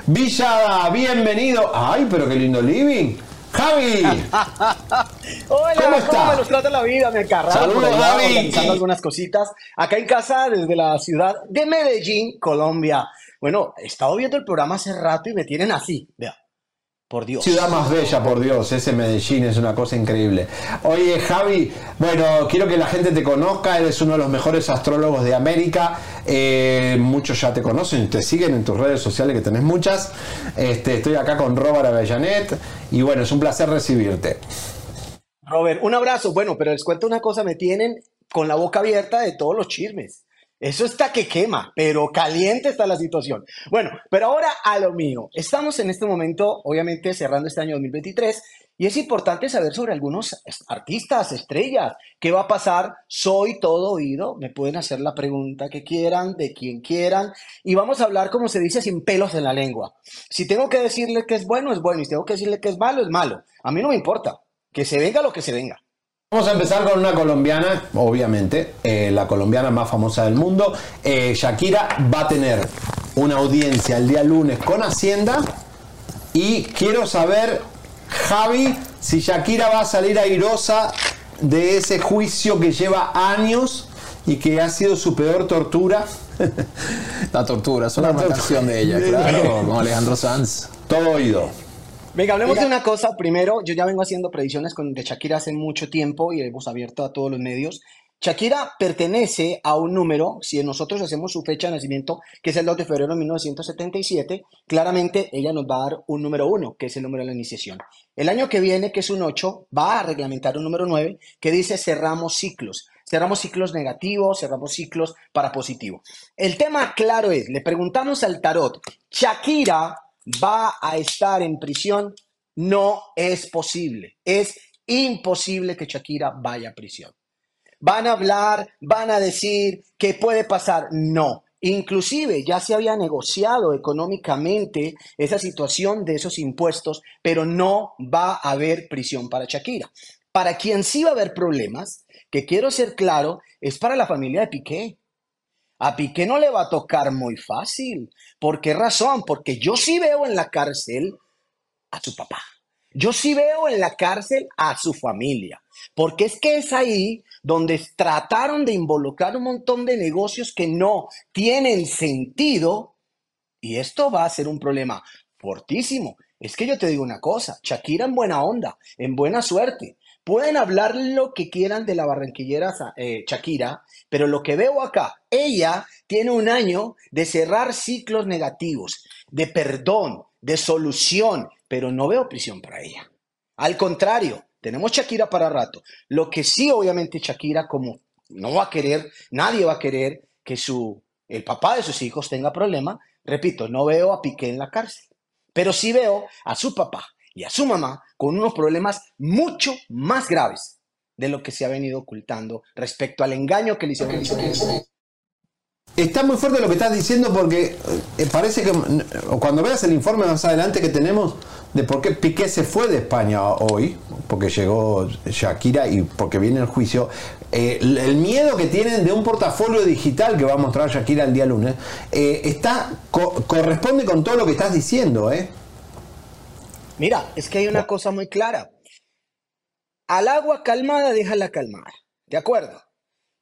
Villada, 0.05 0.89
bienvenido. 0.89 1.71
Ay, 1.73 2.07
pero 2.09 2.27
qué 2.27 2.35
lindo 2.35 2.61
living. 2.61 3.17
Javi. 3.55 4.03
Hola, 5.49 5.81
¿Cómo 5.81 5.95
está? 5.97 6.31
me 6.31 6.35
los 6.37 6.47
trata 6.47 6.69
la 6.69 6.83
vida? 6.83 7.11
Me 7.11 7.25
carraba 7.25 7.51
Saludos, 7.53 7.83
por 7.83 7.93
allá 7.93 8.05
Javi. 8.11 8.25
organizando 8.25 8.73
algunas 8.73 9.01
cositas. 9.01 9.51
Acá 9.77 9.97
en 9.97 10.05
casa, 10.05 10.49
desde 10.49 10.75
la 10.75 10.97
ciudad 10.99 11.35
de 11.49 11.65
Medellín, 11.65 12.39
Colombia. 12.39 13.07
Bueno, 13.39 13.73
he 13.77 13.85
estado 13.85 14.15
viendo 14.15 14.37
el 14.37 14.43
programa 14.43 14.75
hace 14.75 14.93
rato 14.99 15.29
y 15.29 15.33
me 15.33 15.43
tienen 15.45 15.71
así, 15.71 16.07
vea. 16.17 16.35
Por 17.07 17.27
Dios. 17.27 17.43
Ciudad 17.43 17.69
más 17.69 17.91
bella, 17.91 18.23
por 18.23 18.39
Dios, 18.39 18.71
ese 18.71 18.91
Medellín 18.91 19.43
es 19.43 19.57
una 19.57 19.75
cosa 19.75 19.95
increíble. 19.95 20.47
Oye, 20.81 21.19
Javi, 21.19 21.71
bueno, 21.99 22.47
quiero 22.49 22.67
que 22.67 22.77
la 22.77 22.87
gente 22.87 23.11
te 23.11 23.21
conozca, 23.21 23.77
eres 23.77 24.01
uno 24.01 24.13
de 24.13 24.17
los 24.17 24.29
mejores 24.29 24.71
astrólogos 24.71 25.23
de 25.23 25.35
América, 25.35 25.99
eh, 26.25 26.97
muchos 26.99 27.39
ya 27.39 27.53
te 27.53 27.61
conocen, 27.61 28.09
te 28.09 28.23
siguen 28.23 28.55
en 28.55 28.63
tus 28.63 28.75
redes 28.75 29.01
sociales, 29.01 29.35
que 29.35 29.41
tenés 29.43 29.61
muchas. 29.61 30.13
Este, 30.57 30.95
estoy 30.95 31.13
acá 31.13 31.37
con 31.37 31.55
Robert 31.55 31.85
Avellanet 31.85 32.57
y 32.89 33.03
bueno, 33.03 33.21
es 33.21 33.31
un 33.31 33.39
placer 33.39 33.69
recibirte. 33.69 34.37
Robert, 35.43 35.81
un 35.83 35.93
abrazo. 35.93 36.33
Bueno, 36.33 36.57
pero 36.57 36.71
les 36.71 36.83
cuento 36.83 37.05
una 37.05 37.19
cosa, 37.19 37.43
me 37.43 37.53
tienen 37.53 38.01
con 38.31 38.47
la 38.47 38.55
boca 38.55 38.79
abierta 38.79 39.21
de 39.21 39.33
todos 39.33 39.55
los 39.55 39.67
chismes. 39.67 40.25
Eso 40.59 40.85
está 40.85 41.11
que 41.11 41.27
quema, 41.27 41.73
pero 41.75 42.11
caliente 42.11 42.69
está 42.69 42.87
la 42.87 42.95
situación. 42.95 43.43
Bueno, 43.69 43.91
pero 44.09 44.27
ahora 44.27 44.47
a 44.63 44.79
lo 44.79 44.93
mío. 44.93 45.29
Estamos 45.33 45.79
en 45.79 45.89
este 45.89 46.05
momento, 46.05 46.61
obviamente, 46.63 47.13
cerrando 47.13 47.47
este 47.47 47.61
año 47.61 47.75
2023 47.75 48.41
y 48.77 48.87
es 48.87 48.97
importante 48.97 49.47
saber 49.47 49.73
sobre 49.73 49.93
algunos 49.93 50.41
artistas, 50.67 51.31
estrellas. 51.31 51.93
¿Qué 52.19 52.31
va 52.31 52.41
a 52.41 52.47
pasar? 52.47 52.93
Soy 53.07 53.59
todo 53.59 53.91
oído. 53.91 54.35
Me 54.35 54.49
pueden 54.49 54.75
hacer 54.75 54.99
la 54.99 55.15
pregunta 55.15 55.69
que 55.69 55.83
quieran, 55.83 56.35
de 56.35 56.53
quien 56.53 56.81
quieran. 56.81 57.31
Y 57.63 57.75
vamos 57.75 58.01
a 58.01 58.05
hablar, 58.05 58.29
como 58.29 58.49
se 58.49 58.59
dice, 58.59 58.81
sin 58.81 59.01
pelos 59.01 59.33
en 59.33 59.45
la 59.45 59.53
lengua. 59.53 59.93
Si 60.03 60.45
tengo 60.45 60.67
que 60.67 60.79
decirle 60.79 61.25
que 61.25 61.35
es 61.35 61.45
bueno, 61.45 61.71
es 61.71 61.79
bueno. 61.79 62.01
Y 62.01 62.05
si 62.05 62.09
tengo 62.09 62.25
que 62.25 62.33
decirle 62.33 62.59
que 62.59 62.69
es 62.69 62.77
malo, 62.77 63.01
es 63.01 63.09
malo. 63.09 63.43
A 63.63 63.71
mí 63.71 63.81
no 63.81 63.89
me 63.89 63.95
importa. 63.95 64.41
Que 64.73 64.83
se 64.83 64.99
venga 64.99 65.21
lo 65.21 65.31
que 65.31 65.41
se 65.41 65.53
venga. 65.53 65.81
Vamos 66.31 66.49
a 66.49 66.53
empezar 66.53 66.83
con 66.89 66.99
una 66.99 67.13
colombiana, 67.13 67.83
obviamente, 67.93 68.73
eh, 68.83 69.11
la 69.11 69.27
colombiana 69.27 69.69
más 69.69 69.89
famosa 69.89 70.25
del 70.25 70.33
mundo. 70.33 70.73
Eh, 71.03 71.33
Shakira 71.35 71.87
va 72.13 72.21
a 72.21 72.27
tener 72.27 72.67
una 73.15 73.35
audiencia 73.35 73.97
el 73.97 74.07
día 74.07 74.23
lunes 74.23 74.57
con 74.57 74.81
Hacienda 74.81 75.41
y 76.33 76.63
quiero 76.63 77.05
saber, 77.05 77.61
Javi, 78.09 78.75
si 78.99 79.19
Shakira 79.19 79.69
va 79.69 79.81
a 79.81 79.85
salir 79.85 80.17
airosa 80.17 80.91
de 81.41 81.77
ese 81.77 81.99
juicio 81.99 82.59
que 82.59 82.71
lleva 82.71 83.11
años 83.13 83.87
y 84.25 84.37
que 84.37 84.59
ha 84.59 84.69
sido 84.69 84.95
su 84.95 85.15
peor 85.15 85.45
tortura. 85.45 86.05
La 87.31 87.45
tortura, 87.45 87.85
es 87.87 87.97
una 87.97 88.15
canción 88.15 88.65
de 88.65 88.81
ella, 88.81 88.99
claro, 88.99 89.61
con 89.67 89.77
Alejandro 89.77 90.15
Sanz. 90.15 90.69
Todo 90.87 91.11
oído. 91.11 91.64
Venga, 92.15 92.35
hablemos 92.35 92.57
de 92.57 92.65
una 92.65 92.81
cosa. 92.81 93.17
Primero, 93.17 93.57
yo 93.65 93.73
ya 93.73 93.85
vengo 93.85 94.01
haciendo 94.01 94.31
predicciones 94.31 94.73
con, 94.73 94.93
de 94.93 95.03
Shakira 95.03 95.35
hace 95.35 95.51
mucho 95.51 95.89
tiempo 95.89 96.31
y 96.31 96.39
hemos 96.39 96.65
abierto 96.65 97.03
a 97.03 97.11
todos 97.11 97.29
los 97.29 97.41
medios. 97.41 97.81
Shakira 98.21 98.71
pertenece 98.79 99.59
a 99.65 99.75
un 99.75 99.93
número, 99.93 100.37
si 100.41 100.63
nosotros 100.63 101.01
hacemos 101.01 101.33
su 101.33 101.41
fecha 101.41 101.67
de 101.67 101.73
nacimiento, 101.73 102.21
que 102.41 102.51
es 102.51 102.55
el 102.55 102.65
2 102.67 102.77
de 102.77 102.85
febrero 102.85 103.13
de 103.13 103.19
1977, 103.19 104.45
claramente 104.65 105.29
ella 105.33 105.51
nos 105.51 105.65
va 105.65 105.75
a 105.75 105.89
dar 105.89 106.03
un 106.07 106.23
número 106.23 106.47
1, 106.47 106.77
que 106.79 106.85
es 106.85 106.95
el 106.95 107.03
número 107.03 107.23
de 107.23 107.27
la 107.27 107.33
iniciación. 107.33 107.79
El 108.15 108.29
año 108.29 108.47
que 108.47 108.61
viene, 108.61 108.93
que 108.93 109.01
es 109.01 109.09
un 109.09 109.21
8, 109.21 109.67
va 109.77 109.99
a 109.99 110.03
reglamentar 110.03 110.57
un 110.57 110.63
número 110.63 110.85
9, 110.85 111.19
que 111.41 111.51
dice 111.51 111.77
cerramos 111.77 112.35
ciclos. 112.35 112.87
Cerramos 113.05 113.39
ciclos 113.39 113.73
negativos, 113.73 114.39
cerramos 114.39 114.71
ciclos 114.71 115.15
para 115.33 115.51
positivo. 115.51 116.01
El 116.37 116.55
tema 116.55 116.93
claro 116.95 117.31
es, 117.31 117.49
le 117.49 117.59
preguntamos 117.59 118.23
al 118.23 118.39
tarot, 118.39 118.79
Shakira 119.11 119.97
va 120.43 120.75
a 120.81 120.97
estar 120.97 121.41
en 121.41 121.59
prisión, 121.59 122.13
no 122.55 123.01
es 123.15 123.49
posible. 123.49 124.17
Es 124.23 124.55
imposible 124.87 125.75
que 125.75 125.85
Shakira 125.85 126.31
vaya 126.31 126.69
a 126.69 126.73
prisión. 126.73 127.11
Van 127.79 128.07
a 128.07 128.13
hablar, 128.13 128.67
van 128.79 129.11
a 129.11 129.19
decir 129.19 129.83
que 129.97 130.13
puede 130.13 130.43
pasar. 130.45 130.87
No. 130.91 131.43
Inclusive 131.61 132.43
ya 132.45 132.59
se 132.59 132.73
había 132.73 132.95
negociado 132.95 133.73
económicamente 133.73 134.95
esa 135.17 135.39
situación 135.39 136.05
de 136.05 136.15
esos 136.15 136.37
impuestos, 136.37 137.01
pero 137.21 137.45
no 137.45 137.93
va 137.99 138.33
a 138.35 138.51
haber 138.51 138.87
prisión 138.87 139.29
para 139.29 139.45
Shakira. 139.45 139.91
Para 140.31 140.57
quien 140.57 140.83
sí 140.83 141.03
va 141.03 141.09
a 141.09 141.13
haber 141.13 141.33
problemas, 141.33 142.05
que 142.29 142.45
quiero 142.45 142.69
ser 142.69 142.95
claro, 142.95 143.39
es 143.61 143.79
para 143.79 143.95
la 143.95 144.05
familia 144.05 144.41
de 144.41 144.47
Piqué. 144.47 144.97
A 145.79 145.95
Piqué 145.95 146.25
no 146.25 146.37
le 146.37 146.49
va 146.49 146.63
a 146.63 146.69
tocar 146.69 147.11
muy 147.11 147.35
fácil. 147.37 148.09
¿Por 148.39 148.61
qué 148.61 148.73
razón? 148.73 149.23
Porque 149.25 149.57
yo 149.57 149.75
sí 149.75 149.99
veo 149.99 150.25
en 150.25 150.35
la 150.35 150.49
cárcel 150.49 151.13
a 151.91 151.99
su 151.99 152.15
papá. 152.15 152.41
Yo 152.91 153.11
sí 153.11 153.33
veo 153.33 153.67
en 153.67 153.81
la 153.81 153.95
cárcel 153.95 154.47
a 154.55 154.77
su 154.77 154.93
familia. 154.93 155.61
Porque 155.93 156.25
es 156.25 156.39
que 156.39 156.57
es 156.57 156.71
ahí 156.71 157.23
donde 157.43 157.81
trataron 157.97 158.63
de 158.63 158.71
involucrar 158.71 159.35
un 159.35 159.43
montón 159.43 159.85
de 159.85 159.97
negocios 159.97 160.53
que 160.53 160.67
no 160.67 161.09
tienen 161.33 161.85
sentido. 161.85 162.95
Y 163.59 163.77
esto 163.77 164.09
va 164.09 164.23
a 164.23 164.29
ser 164.29 164.47
un 164.47 164.59
problema 164.59 165.03
fortísimo. 165.37 166.15
Es 166.39 166.55
que 166.55 166.67
yo 166.67 166.77
te 166.77 166.87
digo 166.87 167.03
una 167.03 167.19
cosa, 167.19 167.59
Shakira 167.63 168.05
en 168.05 168.15
buena 168.15 168.43
onda, 168.43 168.77
en 168.97 169.15
buena 169.15 169.41
suerte. 169.41 169.97
Pueden 170.23 170.57
hablar 170.57 170.95
lo 170.95 171.33
que 171.33 171.49
quieran 171.49 171.85
de 171.85 171.95
la 171.95 172.05
barranquillera 172.05 172.73
eh, 172.97 173.23
Shakira, 173.27 173.83
pero 174.15 174.27
lo 174.27 174.43
que 174.43 174.55
veo 174.55 174.81
acá, 174.81 175.21
ella 175.29 175.85
tiene 176.07 176.31
un 176.31 176.47
año 176.47 176.95
de 177.11 177.25
cerrar 177.25 177.73
ciclos 177.73 178.25
negativos, 178.25 179.03
de 179.29 179.45
perdón, 179.45 180.23
de 180.39 180.55
solución, 180.55 181.49
pero 181.67 181.91
no 181.91 182.07
veo 182.07 182.29
prisión 182.29 182.61
para 182.61 182.81
ella. 182.81 183.11
Al 183.57 183.75
contrario, 183.75 184.45
tenemos 184.61 184.93
Shakira 184.93 185.29
para 185.29 185.49
rato. 185.49 185.83
Lo 186.07 186.29
que 186.29 186.45
sí, 186.45 186.71
obviamente, 186.71 187.19
Shakira, 187.19 187.67
como 187.67 187.99
no 188.29 188.53
va 188.53 188.63
a 188.63 188.69
querer, 188.69 189.11
nadie 189.31 189.65
va 189.65 189.73
a 189.73 189.79
querer 189.79 190.21
que 190.45 190.55
su, 190.55 191.03
el 191.27 191.43
papá 191.43 191.75
de 191.75 191.83
sus 191.83 192.01
hijos 192.01 192.29
tenga 192.29 192.53
problema. 192.53 192.97
Repito, 193.25 193.67
no 193.67 193.83
veo 193.83 194.13
a 194.13 194.21
Piqué 194.21 194.47
en 194.47 194.59
la 194.59 194.69
cárcel, 194.69 195.09
pero 195.51 195.73
sí 195.73 195.91
veo 195.91 196.25
a 196.45 196.55
su 196.55 196.73
papá 196.73 197.05
y 197.33 197.43
a 197.43 197.49
su 197.49 197.65
mamá 197.65 198.01
con 198.15 198.39
unos 198.39 198.53
problemas 198.53 199.11
mucho 199.17 199.75
más 199.89 200.29
graves 200.29 200.74
de 201.17 201.29
lo 201.29 201.43
que 201.43 201.51
se 201.51 201.65
ha 201.65 201.69
venido 201.69 201.99
ocultando 201.99 202.63
respecto 202.75 203.23
al 203.23 203.33
engaño 203.33 203.77
que 203.77 203.87
le 203.87 203.93
hicieron. 203.93 204.21
Está 205.95 206.23
muy 206.23 206.35
fuerte 206.35 206.59
lo 206.59 206.67
que 206.67 206.73
estás 206.73 206.93
diciendo 206.93 207.33
porque 207.33 207.77
eh, 208.17 208.27
parece 208.29 208.63
que 208.63 208.71
cuando 209.39 209.63
veas 209.63 209.81
el 209.85 209.93
informe 209.93 210.25
más 210.25 210.43
adelante 210.43 210.81
que 210.81 210.89
tenemos 210.89 211.35
de 211.73 211.85
por 211.85 212.01
qué 212.01 212.11
Piqué 212.11 212.49
se 212.49 212.63
fue 212.63 212.87
de 212.89 212.97
España 212.97 213.47
hoy, 213.47 213.95
porque 214.27 214.49
llegó 214.49 215.07
Shakira 215.25 215.87
y 215.87 216.01
porque 216.01 216.37
viene 216.37 216.59
el 216.59 216.65
juicio, 216.65 217.09
eh, 217.51 217.79
el 217.81 218.17
miedo 218.17 218.57
que 218.57 218.65
tienen 218.65 219.05
de 219.05 219.13
un 219.13 219.23
portafolio 219.23 219.83
digital 219.83 220.35
que 220.35 220.43
va 220.43 220.53
a 220.53 220.57
mostrar 220.57 220.89
Shakira 220.89 221.23
el 221.23 221.33
día 221.33 221.45
lunes, 221.45 221.75
eh, 222.11 222.41
está 222.43 222.91
corresponde 223.11 224.03
con 224.03 224.21
todo 224.21 224.35
lo 224.35 224.45
que 224.45 224.51
estás 224.51 224.73
diciendo, 224.73 225.31
¿eh? 225.31 225.49
Mira, 226.97 227.25
es 227.37 227.49
que 227.49 227.59
hay 227.59 227.67
una 227.67 227.87
cosa 227.87 228.11
muy 228.11 228.27
clara. 228.27 228.69
Al 230.07 230.27
agua 230.27 230.61
calmada, 230.63 231.13
déjala 231.13 231.49
calmar. 231.49 231.91
¿De 232.27 232.37
acuerdo? 232.37 232.81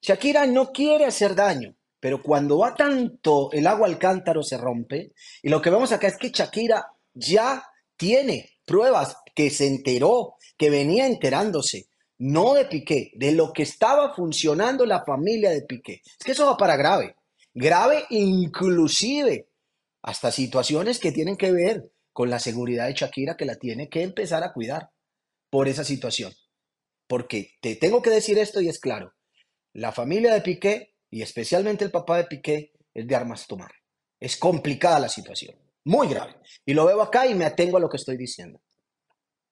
Shakira 0.02 0.46
no 0.46 0.72
quiere 0.72 1.06
hacer 1.06 1.36
daño, 1.36 1.76
pero 2.00 2.22
cuando 2.22 2.60
va 2.60 2.74
tanto 2.76 3.52
el 3.52 3.68
agua 3.68 3.88
al 3.88 3.98
cántaro 3.98 4.44
se 4.44 4.58
rompe. 4.58 5.14
Y 5.42 5.50
lo 5.50 5.62
que 5.62 5.70
vemos 5.70 5.92
acá 5.92 6.08
es 6.08 6.18
que 6.18 6.30
Shakira 6.30 6.88
ya 7.14 7.66
tiene 7.98 8.58
pruebas 8.66 9.18
que 9.36 9.50
se 9.50 9.68
enteró, 9.68 10.36
que 10.58 10.70
venía 10.70 11.06
enterándose, 11.06 11.88
no 12.18 12.54
de 12.54 12.66
Piqué, 12.66 13.12
de 13.16 13.34
lo 13.34 13.52
que 13.52 13.64
estaba 13.64 14.14
funcionando 14.14 14.86
la 14.86 15.04
familia 15.04 15.52
de 15.52 15.64
Piqué. 15.64 16.02
Es 16.04 16.26
que 16.26 16.32
eso 16.32 16.46
va 16.46 16.56
para 16.56 16.78
grave. 16.78 17.16
Grave 17.54 18.06
inclusive 18.10 19.50
hasta 20.02 20.32
situaciones 20.32 21.00
que 21.00 21.12
tienen 21.12 21.36
que 21.36 21.52
ver 21.52 21.92
con 22.14 22.30
la 22.30 22.40
seguridad 22.40 22.88
de 22.88 22.94
Shakira 22.94 23.36
que 23.36 23.46
la 23.46 23.56
tiene 23.56 23.90
que 23.90 24.02
empezar 24.02 24.44
a 24.44 24.54
cuidar 24.54 24.92
por 25.50 25.68
esa 25.68 25.84
situación. 25.84 26.34
Porque 27.14 27.52
te 27.62 27.76
tengo 27.76 28.02
que 28.02 28.10
decir 28.10 28.40
esto 28.40 28.60
y 28.60 28.68
es 28.68 28.80
claro, 28.80 29.14
la 29.74 29.92
familia 29.92 30.34
de 30.34 30.42
Piqué 30.42 30.96
y 31.12 31.22
especialmente 31.22 31.86
el 31.86 31.92
papá 31.92 32.18
de 32.18 32.24
Piqué 32.24 32.72
es 32.92 33.06
de 33.06 33.16
armas 33.16 33.46
tomar. 33.46 33.70
Es 34.20 34.36
complicada 34.36 35.00
la 35.00 35.10
situación, 35.10 35.56
muy 35.86 36.08
grave. 36.08 36.34
Y 36.66 36.74
lo 36.74 36.88
veo 36.88 37.04
acá 37.04 37.28
y 37.28 37.36
me 37.36 37.46
atengo 37.46 37.78
a 37.78 37.80
lo 37.80 37.88
que 37.88 37.98
estoy 37.98 38.18
diciendo. 38.18 38.60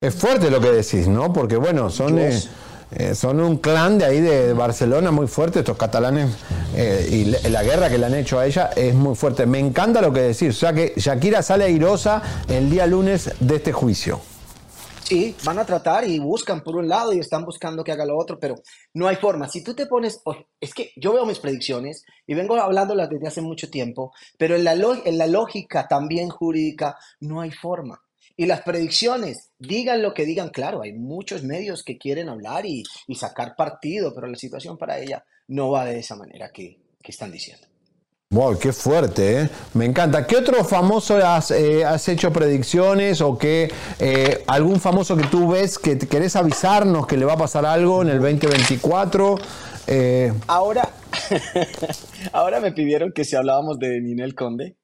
Es 0.00 0.12
fuerte 0.12 0.50
lo 0.50 0.60
que 0.60 0.72
decís, 0.72 1.06
¿no? 1.06 1.32
Porque 1.32 1.54
bueno, 1.54 1.88
son, 1.88 2.18
eh, 2.18 2.36
eh, 2.96 3.14
son 3.14 3.38
un 3.38 3.58
clan 3.58 3.96
de 3.96 4.06
ahí 4.06 4.20
de 4.20 4.54
Barcelona 4.54 5.12
muy 5.12 5.28
fuerte, 5.28 5.60
estos 5.60 5.76
catalanes, 5.76 6.34
eh, 6.74 7.06
y 7.12 7.24
la 7.48 7.62
guerra 7.62 7.88
que 7.88 7.96
le 7.96 8.06
han 8.06 8.14
hecho 8.16 8.40
a 8.40 8.46
ella 8.46 8.70
es 8.74 8.92
muy 8.92 9.14
fuerte. 9.14 9.46
Me 9.46 9.60
encanta 9.60 10.00
lo 10.00 10.12
que 10.12 10.22
decís, 10.22 10.48
o 10.48 10.58
sea 10.58 10.72
que 10.72 10.94
Shakira 10.96 11.42
sale 11.42 11.66
airosa 11.66 12.44
el 12.48 12.68
día 12.68 12.88
lunes 12.88 13.30
de 13.38 13.54
este 13.54 13.70
juicio. 13.70 14.31
Sí, 15.04 15.34
van 15.44 15.58
a 15.58 15.66
tratar 15.66 16.08
y 16.08 16.18
buscan 16.18 16.62
por 16.62 16.76
un 16.76 16.88
lado 16.88 17.12
y 17.12 17.18
están 17.18 17.44
buscando 17.44 17.84
que 17.84 17.92
haga 17.92 18.06
lo 18.06 18.16
otro, 18.16 18.38
pero 18.38 18.54
no 18.94 19.08
hay 19.08 19.16
forma. 19.16 19.48
Si 19.48 19.62
tú 19.62 19.74
te 19.74 19.86
pones, 19.86 20.22
es 20.60 20.72
que 20.72 20.92
yo 20.96 21.12
veo 21.12 21.26
mis 21.26 21.38
predicciones 21.38 22.04
y 22.26 22.34
vengo 22.34 22.56
hablándolas 22.56 23.10
desde 23.10 23.26
hace 23.26 23.42
mucho 23.42 23.68
tiempo, 23.68 24.12
pero 24.38 24.56
en 24.56 24.64
la, 24.64 24.72
en 24.72 25.18
la 25.18 25.26
lógica 25.26 25.86
también 25.88 26.30
jurídica 26.30 26.96
no 27.20 27.40
hay 27.40 27.50
forma. 27.50 28.02
Y 28.36 28.46
las 28.46 28.62
predicciones, 28.62 29.50
digan 29.58 30.02
lo 30.02 30.14
que 30.14 30.24
digan, 30.24 30.48
claro, 30.48 30.82
hay 30.82 30.92
muchos 30.94 31.42
medios 31.42 31.82
que 31.82 31.98
quieren 31.98 32.28
hablar 32.28 32.64
y, 32.64 32.84
sacar 33.14 33.54
partido, 33.56 34.14
pero 34.14 34.26
la 34.26 34.38
situación 34.38 34.78
para 34.78 34.98
ella 34.98 35.24
no 35.48 35.70
va 35.70 35.84
de 35.84 35.98
esa 35.98 36.16
manera 36.16 36.50
que 36.50 36.78
están 37.04 37.30
diciendo. 37.30 37.71
Wow, 38.32 38.58
qué 38.58 38.72
fuerte, 38.72 39.42
¿eh? 39.42 39.50
Me 39.74 39.84
encanta. 39.84 40.26
¿Qué 40.26 40.36
otro 40.38 40.64
famoso 40.64 41.16
has, 41.18 41.50
eh, 41.50 41.84
hecho 42.06 42.32
predicciones 42.32 43.20
o 43.20 43.36
que 43.36 43.70
eh, 43.98 44.42
algún 44.46 44.80
famoso 44.80 45.18
que 45.18 45.24
tú 45.24 45.50
ves 45.50 45.78
que 45.78 45.96
te 45.96 46.08
querés 46.08 46.34
avisarnos 46.34 47.06
que 47.06 47.18
le 47.18 47.26
va 47.26 47.34
a 47.34 47.36
pasar 47.36 47.66
algo 47.66 48.00
en 48.00 48.08
el 48.08 48.20
2024? 48.20 49.36
Eh, 49.86 50.32
Ahora, 50.46 50.88
ahora 52.32 52.60
me 52.60 52.72
pidieron 52.72 53.12
que 53.12 53.26
si 53.26 53.36
hablábamos 53.36 53.78
de 53.78 54.00
Ninel 54.00 54.34
Conde, 54.34 54.76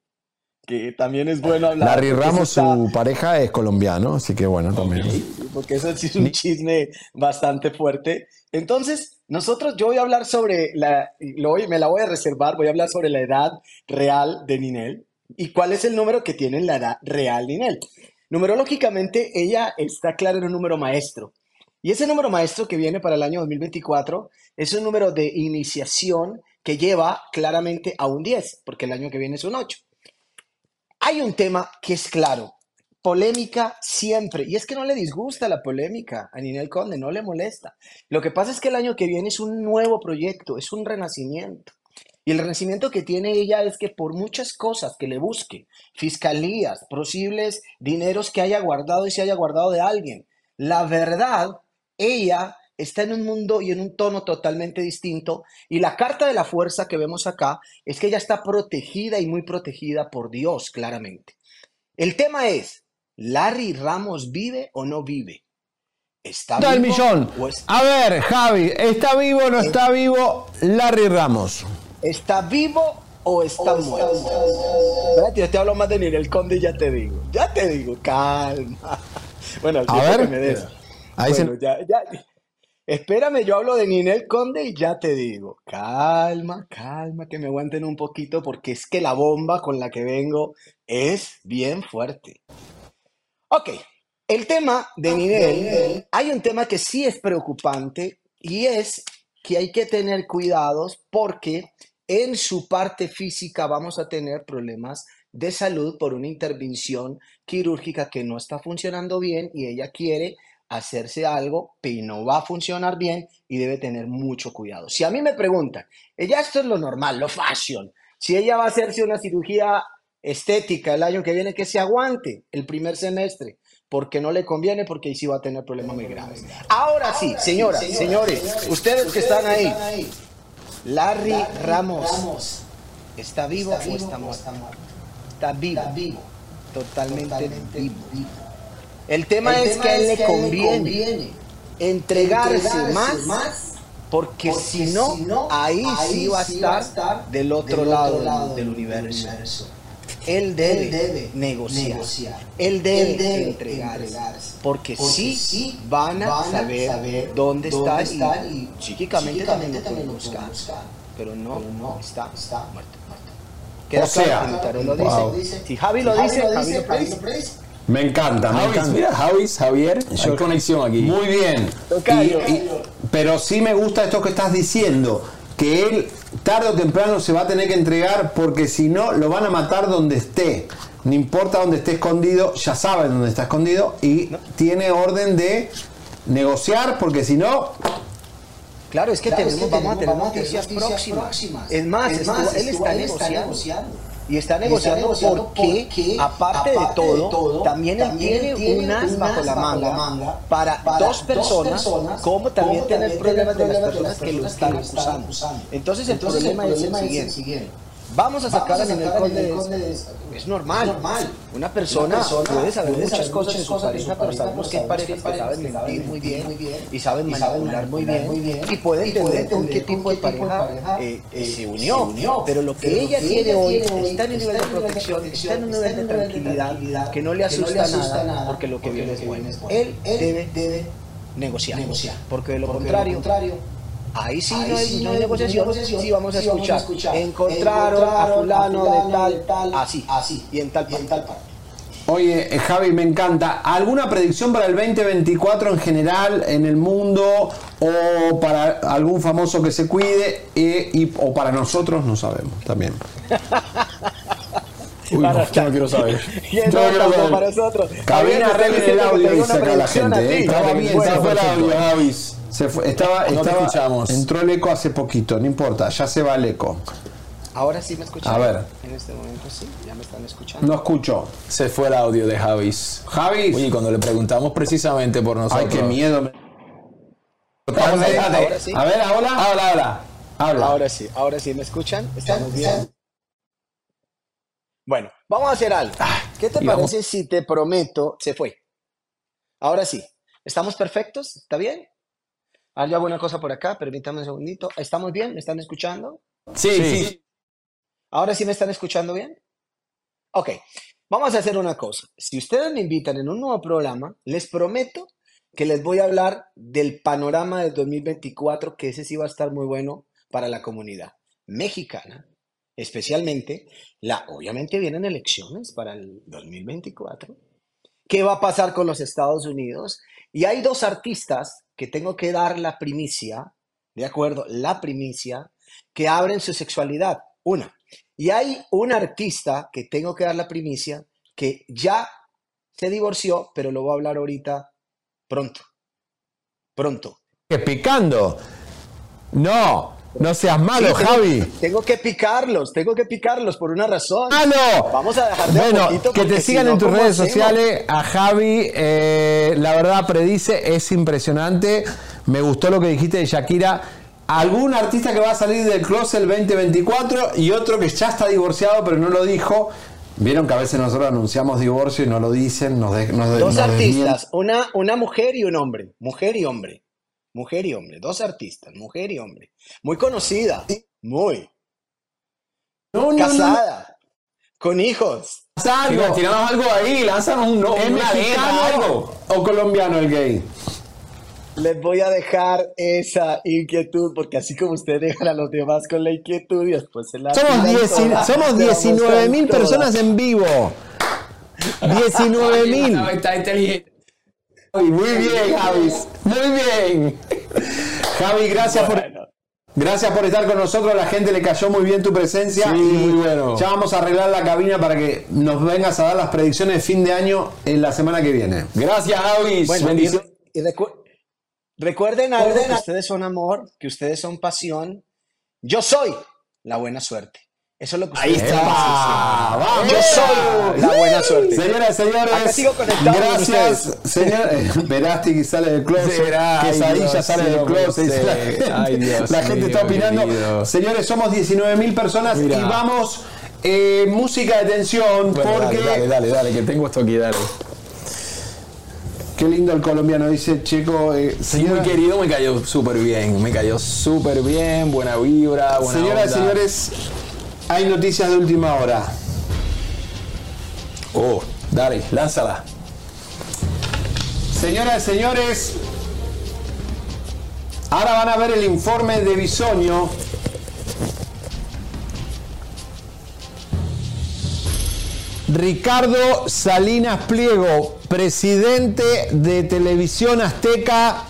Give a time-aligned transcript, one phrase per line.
[0.68, 1.88] que también es bueno hablar.
[1.96, 5.02] Larry Ramos, está- su pareja, es colombiano, así que bueno, también.
[5.54, 8.28] porque eso sí es un chisme bastante fuerte.
[8.52, 12.56] Entonces, nosotros, yo voy a hablar sobre la, lo voy- me la voy a reservar,
[12.56, 13.50] voy a hablar sobre la edad
[13.86, 17.78] real de Ninel y cuál es el número que tiene la edad real Ninel.
[18.30, 21.32] Numerológicamente, ella está clara en un número maestro.
[21.80, 26.40] Y ese número maestro que viene para el año 2024 es un número de iniciación
[26.62, 29.78] que lleva claramente a un 10, porque el año que viene es un 8.
[31.00, 32.54] Hay un tema que es claro,
[33.02, 37.22] polémica siempre, y es que no le disgusta la polémica a Ninel Conde, no le
[37.22, 37.76] molesta.
[38.08, 40.84] Lo que pasa es que el año que viene es un nuevo proyecto, es un
[40.84, 41.72] renacimiento.
[42.24, 46.84] Y el renacimiento que tiene ella es que por muchas cosas que le busque, fiscalías,
[46.90, 50.26] posibles dineros que haya guardado y se haya guardado de alguien,
[50.58, 51.52] la verdad,
[51.96, 55.42] ella está en un mundo y en un tono totalmente distinto.
[55.68, 59.26] Y la carta de la fuerza que vemos acá es que ella está protegida y
[59.26, 61.34] muy protegida por Dios, claramente.
[61.96, 62.84] El tema es,
[63.16, 65.44] ¿Larry Ramos vive o no vive?
[66.22, 67.30] ¿Está Está el vivo millón.
[67.38, 71.64] o es- A ver, Javi, ¿está vivo o no está vivo Larry Ramos?
[72.02, 72.94] ¿Está vivo
[73.24, 74.12] o está muerto?
[75.10, 77.22] Espérate, yo te hablo más de Ninel Conde y ya te digo.
[77.32, 78.78] Ya te digo, calma.
[79.62, 80.20] Bueno, al A ver.
[80.20, 80.64] que me des.
[81.16, 81.78] Ahí se- ya.
[82.88, 85.58] Espérame, yo hablo de Ninel Conde y ya te digo.
[85.66, 90.02] Calma, calma, que me aguanten un poquito porque es que la bomba con la que
[90.02, 90.54] vengo
[90.86, 92.40] es bien fuerte.
[93.48, 93.68] Ok,
[94.26, 99.04] el tema de Ninel, hay un tema que sí es preocupante y es
[99.42, 101.64] que hay que tener cuidados porque
[102.06, 108.24] en su parte física vamos a tener problemas de salud por una intervención quirúrgica que
[108.24, 110.36] no está funcionando bien y ella quiere
[110.68, 114.88] hacerse algo, pero no va a funcionar bien y debe tener mucho cuidado.
[114.88, 115.86] Si a mí me preguntan,
[116.16, 119.82] ella esto es lo normal, lo fashion, si ella va a hacerse una cirugía
[120.20, 123.58] estética el año que viene, que se aguante el primer semestre,
[123.88, 126.44] porque no le conviene, porque ahí sí va a tener problemas muy graves.
[126.68, 130.10] Ahora sí, señoras, señores, ustedes que están ahí,
[130.84, 132.62] Larry Ramos,
[133.16, 134.78] ¿está vivo o está muerto?
[135.32, 136.20] Está vivo,
[136.74, 138.47] totalmente vivo.
[139.08, 141.30] El tema es que a él le conviene
[141.78, 143.14] entregarse más,
[144.10, 149.28] porque si no, ahí sí va a estar del otro lado del- del universo.
[150.26, 152.00] Él debe negociar,
[152.58, 154.14] él debe entregarse,
[154.62, 160.50] porque sí van a saber dónde está y psíquicamente también lo pueden buscar,
[161.16, 161.62] pero no
[162.00, 162.30] está
[162.74, 162.90] muerto.
[163.88, 164.96] Queda O sea, claro, lo
[165.34, 165.62] dice.
[165.66, 166.82] Si Javi lo dice, Javi lo
[167.16, 167.52] predice.
[167.88, 168.92] Me encanta, me Javis, encanta.
[168.94, 171.00] mira, Javis, Javier, hay conexión aquí.
[171.02, 171.68] Muy bien.
[171.88, 172.40] Tocayo.
[172.46, 172.68] Y- y-
[173.10, 175.24] pero sí me gusta esto que estás diciendo,
[175.56, 176.08] que él
[176.42, 179.50] tarde o temprano se va a tener que entregar porque si no lo van a
[179.50, 180.68] matar donde esté.
[181.04, 185.70] No importa dónde esté escondido, ya saben dónde está escondido y tiene orden de
[186.26, 187.72] negociar porque si no...
[188.90, 191.24] Claro, es que Claro, es tenemos, que vamos tenemos- a tener noticias noticias próximas.
[191.24, 191.70] próximas.
[191.72, 193.40] Es más, Es estuvo- más, él estuvo- está él está negociando.
[193.40, 193.90] negociando.
[194.28, 198.40] Y está Y está negociando negociando porque, porque, aparte, de, todo, de todo, también también
[198.40, 201.82] tiene, tiene un as bajo la manga, para, para dos dos personas,
[202.20, 205.24] como también tener problemas de las personas que lo están que lo están acusando.
[205.24, 205.64] acusando.
[205.72, 207.34] Entonces, el Entonces, problema, el es problema el es el siguiente.
[207.34, 207.87] siguiente.
[208.14, 210.10] Vamos a sacar Vamos a sacar a Ninel de Conde de esto.
[210.10, 210.12] esto.
[210.34, 210.88] Es normal.
[210.88, 211.30] Es normal.
[211.54, 214.16] Una persona, Una persona puede saber puede muchas saber cosas de su cosas de pareja,
[214.18, 217.30] pero sabemos que hay parejas que saben mentir muy bien muy bien y saben y
[217.30, 220.68] manipular muy bien y pueden entender con qué tipo de pareja
[221.00, 222.42] eh, eh, eh, se se unió.
[222.46, 225.64] Pero lo que Pero ella tiene hoy está en un nivel de protección, está en
[225.64, 229.44] un nivel de tranquilidad que no le asusta nada porque lo que viene es bueno.
[229.44, 229.78] viene es bueno.
[229.78, 230.86] Él debe
[231.36, 231.80] negociar,
[232.28, 233.20] porque de lo contrario,
[234.20, 236.70] ahí sí ahí no hay, sí no hay negociación, negociación, sí vamos a sí vamos
[236.70, 237.14] a escuchar.
[237.14, 237.16] escuchar.
[237.16, 241.06] Encontraron a fulano a de tal, de tal, así, así, y en tal y en
[241.06, 241.48] tal parte.
[242.10, 243.60] Oye, eh, Javi, me encanta.
[243.62, 247.50] ¿Alguna predicción para el 2024 en general en el mundo
[247.80, 252.06] o para algún famoso que se cuide eh, y, o para nosotros?
[252.06, 252.94] No sabemos también.
[255.10, 256.18] Uy, no, yo no quiero saber.
[256.50, 257.30] Y Yo no quiero saber.
[257.30, 257.90] para nosotros.
[258.06, 260.16] Cabina, arreglen el audio, dice una acá la gente.
[260.18, 260.40] a eh.
[260.40, 261.34] Estaba bien, Bueno, se fue
[262.50, 264.10] Se fue, estaba, No estaba- escuchamos.
[264.10, 266.76] Entró el eco hace poquito, no importa, ya se va el eco.
[267.54, 268.34] Ahora sí me escuchan.
[268.34, 268.64] A ver.
[268.84, 270.66] En este momento sí, ya me están escuchando.
[270.66, 271.28] No escucho.
[271.48, 273.02] Se fue el audio de Javis.
[273.08, 273.56] Javis.
[273.56, 275.68] Oye, cuando le preguntamos precisamente por nosotros.
[275.70, 276.22] Ay, qué miedo.
[276.22, 276.32] me-
[277.66, 278.72] Ahora ahora sí.
[278.74, 279.28] A ver, ahora.
[279.50, 280.00] Habla, habla.
[280.38, 280.66] Habla.
[280.66, 282.08] Ahora sí, ahora sí me escuchan.
[282.16, 282.94] ¿Estamos bien?
[284.86, 285.94] Bueno, vamos a hacer algo.
[286.38, 288.16] ¿Qué te parece si te prometo?
[288.20, 288.56] Se fue.
[289.60, 290.02] Ahora sí.
[290.44, 291.36] ¿Estamos perfectos?
[291.36, 291.86] ¿Está bien?
[292.78, 294.68] Ahora yo hago una cosa por acá, permítame un segundito.
[294.76, 295.32] ¿Estamos bien?
[295.34, 296.22] ¿Me están escuchando?
[296.54, 297.24] Sí, sí.
[298.12, 299.36] ¿Ahora sí me están escuchando bien?
[300.30, 300.50] Ok,
[301.10, 302.06] vamos a hacer una cosa.
[302.16, 305.08] Si ustedes me invitan en un nuevo programa, les prometo
[305.56, 309.50] que les voy a hablar del panorama del 2024, que ese sí va a estar
[309.50, 311.14] muy bueno para la comunidad
[311.48, 312.28] mexicana,
[312.76, 313.66] especialmente
[314.00, 317.36] la, obviamente vienen elecciones para el 2024.
[318.06, 320.00] ¿Qué va a pasar con los Estados Unidos?
[320.30, 323.54] Y hay dos artistas que tengo que dar la primicia,
[323.94, 324.44] ¿de acuerdo?
[324.48, 325.52] La primicia,
[325.94, 327.20] que abren su sexualidad.
[327.44, 327.72] Una.
[328.16, 331.06] Y hay un artista que tengo que dar la primicia
[331.36, 332.08] que ya
[332.72, 334.72] se divorció, pero lo voy a hablar ahorita
[335.28, 335.60] pronto.
[336.74, 337.20] Pronto.
[337.48, 338.36] Que picando.
[339.32, 341.40] No, no seas malo, Sí, tengo- Javi.
[341.60, 344.28] Tengo que picarlos, tengo que picarlos por una razón.
[344.32, 344.90] ¡Ah, no!
[344.92, 347.32] Vamos a dejar de Bueno, que te si sigan no, en tus ¿cómo redes hacemos?
[347.32, 347.84] sociales.
[347.88, 351.84] A Javi, eh, la verdad, predice, es impresionante.
[352.26, 353.82] Me gustó lo que dijiste de Shakira.
[354.26, 358.28] Algún artista que va a salir del closet el 2024 y otro que ya está
[358.28, 359.70] divorciado, pero no lo dijo.
[360.16, 363.38] Vieron que a veces nosotros anunciamos divorcio y no lo dicen, nos, de- nos de-
[363.38, 364.08] Dos nos desmienten.
[364.08, 365.92] artistas, una, una mujer y un hombre.
[366.00, 366.82] Mujer y hombre.
[367.34, 367.98] Mujer y hombre.
[368.00, 369.52] Dos artistas, mujer y hombre.
[369.82, 370.66] Muy conocida.
[371.02, 371.48] Muy.
[372.92, 373.96] no, Casada.
[374.58, 375.44] Con hijos.
[375.64, 376.14] algo.
[376.14, 379.14] Tiranos algo ahí, lánzanos un, ¿Es una letra, mexicano algo.
[379.28, 380.42] o colombiano el gay?
[381.56, 386.04] Les voy a dejar esa inquietud, porque así como ustedes dejan a los demás con
[386.04, 389.30] la inquietud y después se la Somos, tiran 10 toda, somos se la 19 muestran
[389.30, 390.46] mil personas en vivo.
[391.80, 392.98] 19 mil.
[393.12, 393.97] Está inteligente.
[394.74, 395.92] Muy bien, Javi.
[396.24, 397.18] Muy bien.
[398.18, 399.02] Javi, gracias por.
[399.76, 402.80] Gracias por estar con nosotros, la gente le cayó muy bien tu presencia Sí, y
[402.80, 403.56] muy bueno.
[403.56, 406.80] ya vamos a arreglar la cabina para que nos vengas a dar las predicciones de
[406.80, 408.64] fin de año en la semana que viene.
[408.74, 409.66] Gracias, Javi.
[409.66, 410.32] Bueno, y, Bendiciones.
[410.52, 410.92] y recu-
[411.76, 415.04] recuerden algo, que ustedes son amor, que ustedes son pasión.
[415.62, 416.12] Yo soy
[416.64, 417.38] la buena suerte.
[417.80, 418.56] Eso es lo que Ahí está.
[418.60, 419.88] ¡Vamos!
[419.88, 421.54] Yo soy la buena suerte.
[421.54, 422.72] Señoras y señores, Acá sigo
[423.04, 423.98] gracias.
[424.02, 428.24] Señor, eh, Verasti que sale del closet, Verá, ay, Quesadilla Dios, sale del closet.
[428.24, 430.26] La gente, Ay, Dios la gente mío, está opinando.
[430.26, 430.64] querido.
[430.66, 432.58] Señores, somos 19 mil personas Mira.
[432.58, 433.20] y vamos,
[433.62, 435.76] eh, música de tensión, Bueno, porque...
[435.78, 437.36] dale, dale, dale, dale, que tengo esto aquí, dale.
[439.36, 441.14] Qué lindo el colombiano, dice Checo.
[441.14, 443.40] eh, Sí, muy querido, me cayó súper bien.
[443.40, 446.34] Me cayó súper bien, buena vibra, buena Señoras y onda.
[446.40, 446.90] señores,
[447.68, 449.06] hay noticias de última hora.
[451.14, 452.64] Oh, dale, lánzala.
[454.58, 455.74] Señoras y señores,
[457.90, 460.08] ahora van a ver el informe de Bisoño.
[465.48, 471.24] Ricardo Salinas Pliego, presidente de Televisión Azteca,